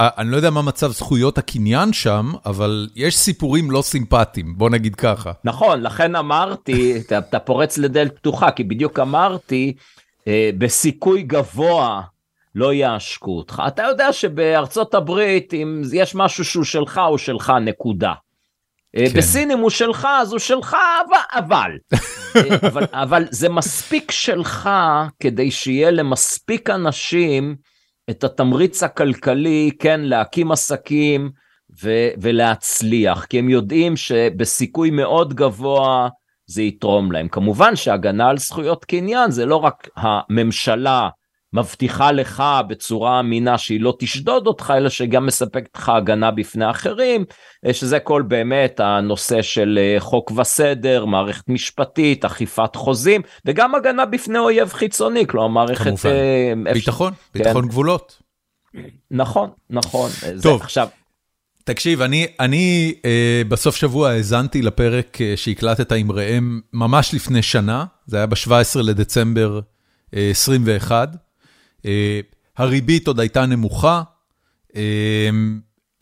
אני 0.00 0.30
לא 0.30 0.36
יודע 0.36 0.50
מה 0.50 0.62
מצב 0.62 0.90
זכויות 0.90 1.38
הקניין 1.38 1.92
שם, 1.92 2.32
אבל 2.46 2.88
יש 2.96 3.16
סיפורים 3.16 3.70
לא 3.70 3.82
סימפטיים, 3.82 4.58
בוא 4.58 4.70
נגיד 4.70 4.94
ככה. 4.94 5.32
נכון, 5.44 5.82
לכן 5.82 6.16
אמרתי, 6.16 6.94
אתה, 7.06 7.18
אתה 7.18 7.38
פורץ 7.38 7.78
לדלת 7.78 8.16
פתוחה, 8.16 8.50
כי 8.50 8.64
בדיוק 8.64 8.98
אמרתי, 8.98 9.74
אה, 10.28 10.50
בסיכוי 10.58 11.22
גבוה, 11.22 12.02
לא 12.54 12.72
יעשקו 12.72 13.36
אותך. 13.36 13.62
אתה 13.66 13.82
יודע 13.82 14.12
שבארצות 14.12 14.94
הברית, 14.94 15.54
אם 15.54 15.82
יש 15.92 16.14
משהו 16.14 16.44
שהוא 16.44 16.64
שלך, 16.64 17.00
הוא 17.08 17.18
שלך, 17.18 17.52
נקודה. 17.60 18.12
אה, 18.96 19.04
כן. 19.10 19.18
בסין 19.18 19.50
אם 19.50 19.58
הוא 19.58 19.70
שלך, 19.70 20.08
אז 20.20 20.32
הוא 20.32 20.38
שלך, 20.38 20.76
אבל. 21.32 21.70
אה, 22.36 22.68
אבל, 22.68 22.84
אבל 22.92 23.24
זה 23.30 23.48
מספיק 23.48 24.10
שלך 24.10 24.70
כדי 25.20 25.50
שיהיה 25.50 25.90
למספיק 25.90 26.70
אנשים 26.70 27.56
את 28.10 28.24
התמריץ 28.24 28.82
הכלכלי, 28.82 29.70
כן, 29.78 30.00
להקים 30.00 30.52
עסקים 30.52 31.30
ו- 31.82 32.08
ולהצליח, 32.20 33.24
כי 33.24 33.38
הם 33.38 33.48
יודעים 33.48 33.96
שבסיכוי 33.96 34.90
מאוד 34.90 35.34
גבוה 35.34 36.08
זה 36.46 36.62
יתרום 36.62 37.12
להם. 37.12 37.28
כמובן 37.28 37.76
שהגנה 37.76 38.28
על 38.28 38.38
זכויות 38.38 38.84
קניין 38.84 39.30
זה 39.30 39.46
לא 39.46 39.56
רק 39.56 39.88
הממשלה 39.96 41.08
מבטיחה 41.52 42.12
לך 42.12 42.42
בצורה 42.68 43.20
אמינה 43.20 43.58
שהיא 43.58 43.80
לא 43.80 43.96
תשדוד 43.98 44.46
אותך, 44.46 44.72
אלא 44.76 44.88
שגם 44.88 45.26
מספקת 45.26 45.76
לך 45.76 45.88
הגנה 45.88 46.30
בפני 46.30 46.70
אחרים, 46.70 47.24
אה, 47.66 47.74
שזה 47.74 47.98
כל 47.98 48.22
באמת 48.22 48.80
הנושא 48.80 49.42
של 49.42 49.78
אה, 49.82 50.00
חוק 50.00 50.30
וסדר, 50.30 51.04
מערכת 51.04 51.48
משפטית, 51.48 52.24
אכיפת 52.24 52.76
חוזים, 52.76 53.20
וגם 53.44 53.74
הגנה 53.74 54.06
בפני 54.06 54.38
אויב 54.38 54.72
חיצוני, 54.72 55.26
כלומר 55.26 55.48
מערכת... 55.48 55.84
כמובן, 55.84 56.10
אה, 56.66 56.72
ביטחון, 56.72 57.12
כן. 57.12 57.38
ביטחון 57.38 57.68
גבולות. 57.68 58.22
נכון, 59.10 59.50
נכון. 59.70 60.10
טוב, 60.42 60.58
זה, 60.58 60.64
עכשיו... 60.64 60.88
תקשיב, 61.64 62.02
אני, 62.02 62.26
אני 62.40 62.94
אה, 63.04 63.42
בסוף 63.48 63.76
שבוע 63.76 64.10
האזנתי 64.10 64.62
לפרק 64.62 65.18
אה, 65.20 65.32
שהקלטת 65.36 65.92
עם 65.92 66.12
ראם 66.12 66.60
ממש 66.72 67.14
לפני 67.14 67.42
שנה, 67.42 67.84
זה 68.06 68.16
היה 68.16 68.26
ב-17 68.26 68.82
לדצמבר 68.82 69.60
אה, 70.14 70.30
21. 70.30 71.25
אה, 71.86 72.20
הריבית 72.56 73.06
עוד 73.06 73.20
הייתה 73.20 73.46
נמוכה, 73.46 74.02
אה, 74.76 75.30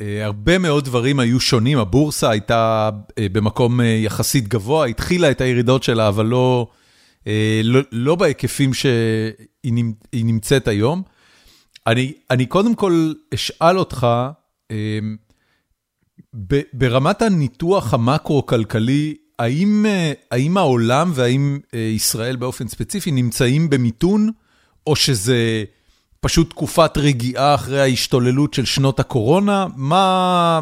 אה, 0.00 0.24
הרבה 0.24 0.58
מאוד 0.58 0.84
דברים 0.84 1.20
היו 1.20 1.40
שונים, 1.40 1.78
הבורסה 1.78 2.30
הייתה 2.30 2.90
במקום 3.20 3.80
יחסית 3.80 4.48
גבוה, 4.48 4.86
התחילה 4.86 5.30
את 5.30 5.40
הירידות 5.40 5.82
שלה, 5.82 6.08
אבל 6.08 6.26
לא, 6.26 6.66
לא, 7.64 7.80
לא 7.92 8.14
בהיקפים 8.14 8.74
שהיא 8.74 9.84
נמצאת 10.14 10.68
היום. 10.68 11.02
אני, 11.86 12.12
אני 12.30 12.46
קודם 12.46 12.74
כל 12.74 13.12
אשאל 13.34 13.78
אותך, 13.78 14.06
ברמת 16.72 17.22
הניתוח 17.22 17.94
המקרו-כלכלי, 17.94 19.16
האם, 19.38 19.86
האם 20.30 20.56
העולם 20.56 21.10
והאם 21.14 21.58
ישראל 21.72 22.36
באופן 22.36 22.68
ספציפי 22.68 23.10
נמצאים 23.10 23.70
במיתון, 23.70 24.30
או 24.86 24.96
שזה 24.96 25.64
פשוט 26.20 26.50
תקופת 26.50 26.98
רגיעה 26.98 27.54
אחרי 27.54 27.80
ההשתוללות 27.80 28.54
של 28.54 28.64
שנות 28.64 29.00
הקורונה? 29.00 29.66
מה, 29.76 30.60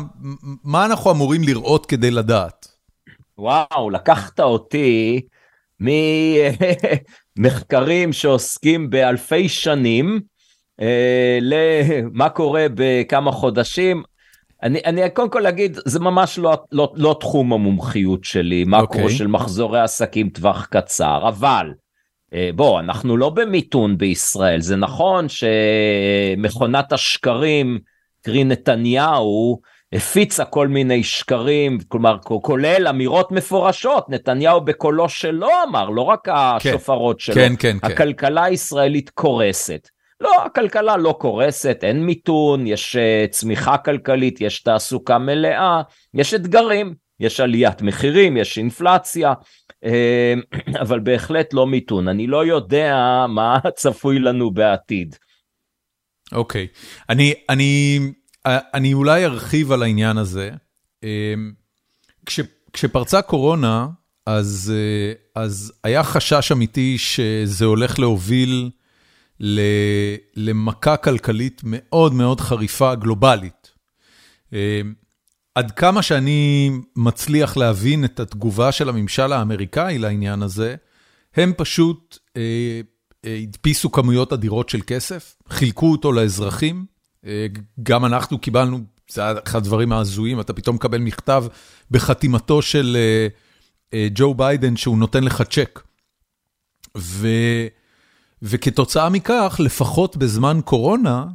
מה 0.65 0.85
אנחנו 0.85 1.11
אמורים 1.11 1.43
לראות 1.43 1.87
כדי 1.87 2.11
לדעת? 2.11 2.69
וואו, 3.39 3.91
לקחת 3.91 4.41
אותי 4.41 5.21
ממחקרים 7.39 8.13
שעוסקים 8.19 8.91
באלפי 8.91 9.49
שנים 9.49 10.21
אה, 10.81 11.39
למה 11.41 12.29
קורה 12.29 12.67
בכמה 12.75 13.33
חודשים. 13.33 14.03
אני, 14.63 14.81
אני 14.85 15.11
קודם 15.11 15.31
כל 15.31 15.47
אגיד, 15.47 15.79
זה 15.85 16.01
ממש 16.01 16.39
לא, 16.39 16.65
לא, 16.73 16.93
לא 16.97 17.17
תחום 17.21 17.53
המומחיות 17.53 18.25
שלי, 18.25 18.65
מקרו 18.67 18.81
okay. 18.81 19.03
אוקיי. 19.03 19.17
של 19.17 19.27
מחזורי 19.27 19.81
עסקים 19.81 20.29
טווח 20.29 20.67
קצר, 20.67 21.29
אבל 21.29 21.73
בוא, 22.55 22.81
אנחנו 22.81 23.17
לא 23.17 23.31
במיתון 23.31 23.99
בישראל, 23.99 24.61
זה 24.61 24.77
נכון 24.77 25.27
שמכונת 25.29 26.93
השקרים, 26.93 27.79
קרי 28.23 28.45
נתניהו, 28.45 29.61
הפיצה 29.93 30.45
כל 30.45 30.69
מיני 30.69 31.03
שקרים, 31.03 31.79
כלומר 31.89 32.19
כולל 32.23 32.87
אמירות 32.89 33.33
מפורשות, 33.33 34.11
נתניהו 34.11 34.61
בקולו 34.61 35.09
שלו 35.09 35.49
אמר, 35.69 35.91
לא 35.91 36.03
רק 36.03 36.29
השופרות 36.29 37.17
כן, 37.17 37.23
שלו, 37.23 37.35
כן, 37.35 37.55
כן, 37.59 37.79
כן. 37.79 37.87
הכלכלה 37.87 38.45
הישראלית 38.45 39.11
קורסת. 39.11 39.89
לא, 40.21 40.45
הכלכלה 40.45 40.97
לא 40.97 41.15
קורסת, 41.19 41.79
אין 41.83 42.07
מיתון, 42.07 42.67
יש 42.67 42.97
אה, 42.97 43.25
צמיחה 43.31 43.79
כלכלית, 43.79 44.41
יש 44.41 44.63
תעסוקה 44.63 45.19
מלאה, 45.19 45.83
יש 46.15 46.35
אתגרים, 46.35 46.95
יש 47.23 47.41
עליית 47.41 47.83
מחירים, 47.83 48.37
יש 48.37 48.59
אינפלציה, 48.59 49.33
אה, 49.85 50.35
אבל 50.83 51.01
בהחלט 51.01 51.55
לא 51.55 51.67
מיתון. 51.67 52.09
אני 52.09 52.27
לא 52.27 52.47
יודע 52.47 53.27
מה 53.29 53.59
צפוי 53.77 54.19
לנו 54.19 54.51
בעתיד. 54.51 55.17
אוקיי, 56.33 56.67
okay. 56.73 57.05
אני, 57.09 57.35
אני, 57.49 57.99
אני 58.47 58.95
אולי 58.95 59.25
ארחיב 59.25 59.73
על 59.73 59.83
העניין 59.83 60.19
הזה. 60.19 60.51
אה, 61.05 61.35
כש, 62.27 62.41
כשפרצה 62.73 63.23
קורונה, 63.23 63.89
אז, 64.27 64.73
אה, 64.75 65.43
אז 65.43 65.73
היה 65.85 66.03
חשש 66.03 66.53
אמיתי 66.53 66.99
שזה 66.99 67.65
הולך 67.65 67.99
להוביל 67.99 68.71
למכה 70.37 70.97
כלכלית 70.97 71.61
מאוד 71.65 72.15
מאוד 72.15 72.41
חריפה 72.41 72.95
גלובלית. 72.95 73.73
עד 75.55 75.71
כמה 75.71 76.03
שאני 76.03 76.71
מצליח 76.97 77.57
להבין 77.57 78.05
את 78.05 78.21
התגובה 78.21 78.73
של 78.73 78.89
הממשל 78.89 79.33
האמריקאי 79.33 79.99
לעניין 79.99 80.43
הזה, 80.43 80.75
הם 81.35 81.53
פשוט 81.57 82.19
אה, 82.37 82.81
אה, 83.25 83.39
הדפיסו 83.43 83.93
כמויות 83.93 84.33
אדירות 84.33 84.69
של 84.69 84.81
כסף, 84.87 85.37
חילקו 85.49 85.93
אותו 85.93 86.13
לאזרחים, 86.13 86.87
אה, 87.27 87.47
גם 87.83 88.05
אנחנו 88.05 88.39
קיבלנו, 88.39 88.81
זה 89.11 89.21
היה 89.21 89.35
אחד 89.47 89.59
הדברים 89.59 89.93
ההזויים, 89.93 90.41
אתה 90.41 90.53
פתאום 90.53 90.77
מקבל 90.77 90.99
מכתב 90.99 91.45
בחתימתו 91.91 92.63
של 92.63 92.97
אה, 92.97 93.29
אה, 93.95 94.09
ג'ו 94.15 94.35
ביידן 94.35 94.77
שהוא 94.77 94.99
נותן 94.99 95.25
לך 95.25 95.43
צ'ק. 95.43 95.83
ו, 96.99 97.29
וכתוצאה 98.43 99.09
מכך, 99.09 99.61
לפחות 99.65 100.17
בזמן 100.17 100.61
קורונה, 100.65 101.27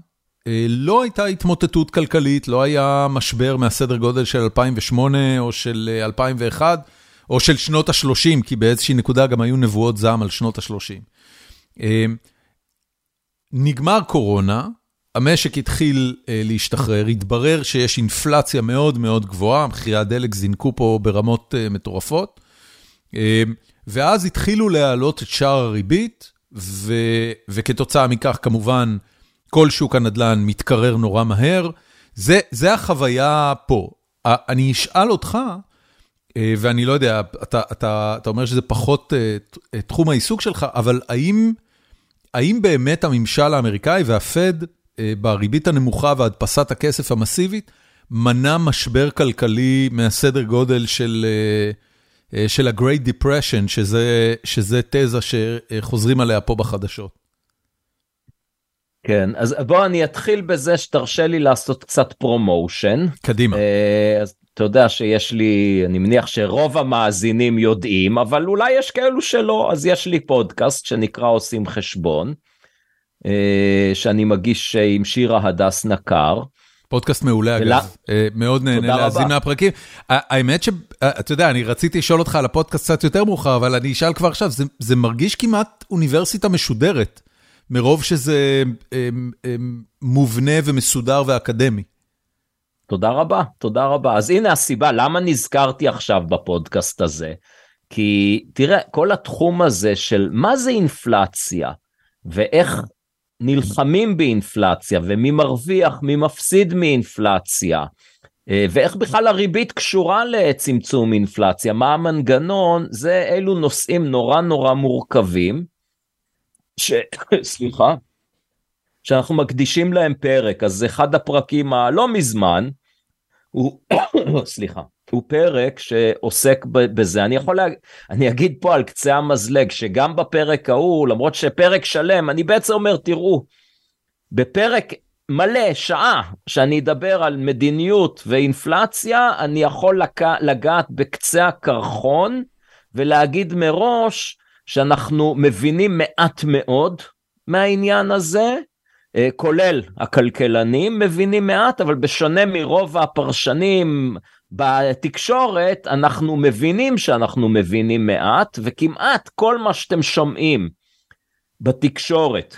לא 0.70 1.02
הייתה 1.02 1.26
התמוטטות 1.26 1.92
כלכלית, 1.92 2.48
לא 2.48 2.62
היה 2.62 3.08
משבר 3.10 3.58
מהסדר 3.58 3.98
גודל 3.98 4.26
של 4.26 4.40
2008 4.40 5.40
או 5.40 5.52
של 5.52 6.00
2001, 6.04 6.80
אה, 6.80 6.84
או 7.30 7.40
של 7.40 7.58
שנות 7.58 7.90
ה-30, 7.90 8.44
כי 8.46 8.56
באיזושהי 8.56 8.96
נקודה 8.96 9.28
גם 9.28 9.42
היו 9.42 9.58
נבואות 9.58 9.98
זעם 9.98 10.22
על 10.22 10.30
שנות 10.30 10.58
ה-30. 10.58 11.02
אה, 11.82 12.06
נגמר 13.54 14.00
קורונה, 14.08 14.68
המשק 15.16 15.58
התחיל 15.58 16.16
להשתחרר, 16.28 17.06
התברר 17.06 17.64
שיש 17.64 17.98
אינפלציה 17.98 18.62
מאוד 18.62 18.98
מאוד 18.98 19.26
גבוהה, 19.26 19.68
מחירי 19.68 19.96
הדלק 19.96 20.36
זינקו 20.36 20.76
פה 20.76 21.00
ברמות 21.02 21.54
מטורפות, 21.72 22.40
ואז 23.88 24.26
התחילו 24.26 24.70
להעלות 24.70 25.24
את 25.24 25.28
שער 25.28 25.60
הריבית, 25.60 26.32
ו... 26.56 26.94
וכתוצאה 27.50 28.08
מכך 28.08 28.40
כמובן, 28.42 28.98
כל 29.50 29.70
שוק 29.70 29.96
הנדל"ן 29.96 30.44
מתקרר 30.46 30.98
נורא 30.98 31.24
מהר, 31.24 31.70
זה, 32.16 32.40
זה 32.52 32.74
החוויה 32.74 33.54
פה. 33.68 33.90
אני 34.26 34.72
אשאל 34.72 35.12
אותך, 35.12 35.38
אה, 36.38 36.54
ואני 36.58 36.86
לא 36.86 36.94
יודע, 36.94 37.22
אתה, 37.44 37.62
אתה, 37.72 38.16
אתה 38.22 38.30
אומר 38.30 38.46
שזה 38.46 38.62
פחות 38.62 39.14
אה, 39.74 39.82
תחום 39.82 40.10
העיסוק 40.10 40.42
שלך, 40.42 40.66
אבל 40.74 41.02
האם, 41.10 41.52
האם 42.34 42.62
באמת 42.62 43.04
הממשל 43.04 43.54
האמריקאי 43.54 44.04
והפד, 44.06 44.54
אה, 45.00 45.14
בריבית 45.22 45.68
הנמוכה 45.68 46.14
והדפסת 46.18 46.72
הכסף 46.72 47.12
המסיבית, 47.12 47.72
מנע 48.12 48.58
משבר 48.58 49.10
כלכלי 49.10 49.90
מהסדר 49.92 50.44
גודל 50.44 50.86
של, 50.86 51.26
של 52.48 52.68
ה-Great 52.68 53.08
Depression, 53.08 53.68
שזה, 53.68 54.36
שזה 54.44 54.82
תזה 54.90 55.18
שחוזרים 55.22 56.20
עליה 56.20 56.42
פה 56.42 56.56
בחדשות? 56.56 57.17
כן, 59.08 59.30
אז 59.36 59.56
בוא 59.68 59.86
אני 59.86 60.04
אתחיל 60.04 60.42
בזה 60.42 60.78
שתרשה 60.78 61.28
לי 61.28 61.40
לעשות 61.40 61.84
קצת 61.84 62.14
promotion. 62.14 63.06
קדימה. 63.22 63.58
אה, 63.58 64.22
אז 64.22 64.34
אתה 64.54 64.64
יודע 64.64 64.90
שיש 64.90 65.32
לי, 65.32 65.84
אני 65.86 66.00
מניח 66.00 66.28
שרוב 66.28 66.78
המאזינים 66.78 67.60
יודעים, 67.60 68.18
אבל 68.18 68.46
אולי 68.46 68.72
יש 68.72 68.92
כאלו 68.92 69.22
שלא, 69.22 69.70
אז 69.72 69.86
יש 69.86 70.06
לי 70.06 70.20
פודקאסט 70.20 70.86
שנקרא 70.86 71.28
עושים 71.28 71.68
חשבון, 71.68 72.34
אה, 73.26 73.92
שאני 73.94 74.26
מגיש 74.26 74.76
עם 74.76 75.06
שירה 75.06 75.48
הדס 75.48 75.86
נקר. 75.86 76.42
פודקאסט 76.90 77.24
מעולה 77.24 77.58
אגב, 77.58 77.96
אה, 78.10 78.28
מאוד 78.36 78.64
נהנה 78.64 78.88
להאזין 78.88 79.28
מהפרקים. 79.28 79.72
האמת 80.10 80.64
שאתה 80.64 81.32
יודע, 81.32 81.50
אני 81.50 81.64
רציתי 81.64 81.98
לשאול 81.98 82.20
אותך 82.20 82.36
על 82.36 82.46
הפודקאסט 82.46 82.84
קצת 82.84 83.04
יותר 83.04 83.24
מאוחר, 83.24 83.56
אבל 83.56 83.76
אני 83.76 83.92
אשאל 83.92 84.14
כבר 84.14 84.28
עכשיו, 84.28 84.52
זה 84.80 84.96
מרגיש 84.96 85.36
כמעט 85.36 85.84
אוניברסיטה 85.92 86.50
משודרת. 86.50 87.22
מרוב 87.70 88.04
שזה 88.04 88.64
הם, 88.92 89.32
הם, 89.44 89.84
מובנה 90.02 90.52
ומסודר 90.66 91.24
ואקדמי. 91.28 91.84
תודה 92.88 93.10
רבה, 93.10 93.44
תודה 93.58 93.86
רבה. 93.86 94.18
אז 94.18 94.30
הנה 94.30 94.52
הסיבה, 94.52 94.92
למה 94.92 95.20
נזכרתי 95.20 95.88
עכשיו 95.88 96.22
בפודקאסט 96.30 97.02
הזה? 97.02 97.34
כי 97.90 98.44
תראה, 98.54 98.82
כל 98.92 99.12
התחום 99.12 99.62
הזה 99.62 99.96
של 99.96 100.30
מה 100.32 100.58
זה 100.58 100.70
אינפלציה, 100.70 101.72
ואיך 102.26 102.82
נלחמים 103.42 104.18
באינפלציה, 104.18 105.00
ומי 105.04 105.32
מרוויח, 105.32 106.00
מי 106.02 106.16
מפסיד 106.16 106.74
מאינפלציה, 106.74 107.86
אה, 108.50 108.66
ואיך 108.70 108.96
בכלל 108.96 109.28
הריבית 109.28 109.72
קשורה 109.72 110.26
לצמצום 110.26 111.14
אינפלציה, 111.14 111.74
מה 111.74 111.94
המנגנון, 111.94 112.88
זה 112.90 113.26
אלו 113.30 113.60
נושאים 113.60 114.06
נורא 114.06 114.42
נורא 114.42 114.74
מורכבים. 114.74 115.77
ש... 116.80 116.94
סליחה, 117.44 117.96
שאנחנו 119.04 119.36
מקדישים 119.36 119.94
להם 119.94 120.14
פרק, 120.14 120.64
אז 120.64 120.86
אחד 120.86 121.16
הפרקים 121.16 121.74
הלא 121.74 122.08
מזמן, 122.08 122.70
הוא, 123.52 123.80
סליחה, 124.46 124.82
הוא 125.12 125.24
פרק 125.28 125.80
שעוסק 125.80 126.66
בזה. 126.66 127.26
אני 127.26 127.36
יכול, 127.36 127.56
לה, 127.56 127.66
אני 128.10 128.30
אגיד 128.30 128.58
פה 128.62 128.76
על 128.76 128.84
קצה 128.84 129.16
המזלג, 129.16 129.72
שגם 129.72 130.16
בפרק 130.16 130.70
ההוא, 130.70 131.08
למרות 131.08 131.36
שפרק 131.36 131.86
שלם, 131.86 132.30
אני 132.30 132.44
בעצם 132.44 132.74
אומר, 132.74 132.98
תראו, 132.98 133.46
בפרק 134.32 134.94
מלא, 135.30 135.74
שעה, 135.74 136.32
שאני 136.50 136.80
אדבר 136.80 137.24
על 137.24 137.38
מדיניות 137.38 138.24
ואינפלציה, 138.26 139.32
אני 139.40 139.64
יכול 139.64 140.02
לק... 140.02 140.22
לגעת 140.42 140.86
בקצה 140.90 141.48
הקרחון 141.48 142.44
ולהגיד 142.96 143.54
מראש 143.54 144.38
שאנחנו 144.68 145.36
מבינים 145.36 145.98
מעט 145.98 146.44
מאוד 146.44 147.02
מהעניין 147.48 148.12
הזה, 148.12 148.58
אה, 149.16 149.30
כולל 149.36 149.82
הכלכלנים 149.98 151.00
מבינים 151.00 151.48
מעט, 151.48 151.82
אבל 151.82 151.96
בשונה 151.96 152.46
מרוב 152.46 152.98
הפרשנים 152.98 154.18
בתקשורת, 154.52 155.88
אנחנו 155.88 156.38
מבינים 156.38 156.98
שאנחנו 156.98 157.50
מבינים 157.50 158.06
מעט, 158.06 158.60
וכמעט 158.64 159.30
כל 159.36 159.58
מה 159.58 159.74
שאתם 159.74 160.02
שומעים 160.02 160.70
בתקשורת, 161.62 162.58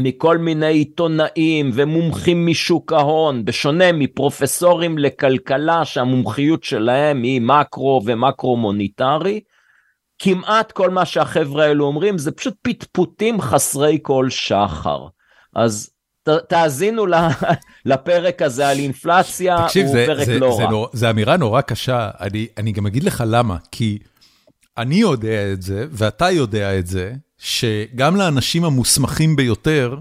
מכל 0.00 0.38
מיני 0.38 0.72
עיתונאים 0.72 1.70
ומומחים 1.74 2.46
משוק 2.46 2.92
ההון, 2.92 3.44
בשונה 3.44 3.92
מפרופסורים 3.92 4.98
לכלכלה 4.98 5.84
שהמומחיות 5.84 6.64
שלהם 6.64 7.22
היא 7.22 7.40
מקרו 7.40 8.02
ומקרו 8.04 8.56
מוניטרי, 8.56 9.40
כמעט 10.18 10.72
כל 10.72 10.90
מה 10.90 11.04
שהחבר'ה 11.04 11.64
האלו 11.64 11.86
אומרים 11.86 12.18
זה 12.18 12.32
פשוט 12.32 12.54
פטפוטים 12.62 13.40
חסרי 13.40 13.98
כל 14.02 14.30
שחר. 14.30 15.06
אז 15.54 15.90
ת, 16.22 16.28
תאזינו 16.28 17.06
לפרק 17.84 18.42
הזה 18.42 18.68
על 18.68 18.78
אינפלציה, 18.78 19.64
תקשיב, 19.66 19.86
הוא 19.86 19.92
זה, 19.92 20.04
פרק 20.06 20.26
זה, 20.26 20.38
לא 20.38 20.54
זה 20.56 20.64
רע. 20.64 20.70
נור, 20.70 20.88
זה 20.92 21.10
אמירה 21.10 21.36
נורא 21.36 21.60
קשה, 21.60 22.10
אני, 22.20 22.46
אני 22.58 22.72
גם 22.72 22.86
אגיד 22.86 23.04
לך 23.04 23.24
למה, 23.26 23.56
כי 23.70 23.98
אני 24.78 24.94
יודע 24.94 25.52
את 25.52 25.62
זה, 25.62 25.86
ואתה 25.90 26.30
יודע 26.30 26.78
את 26.78 26.86
זה, 26.86 27.12
שגם 27.38 28.16
לאנשים 28.16 28.64
המוסמכים 28.64 29.36
ביותר, 29.36 29.98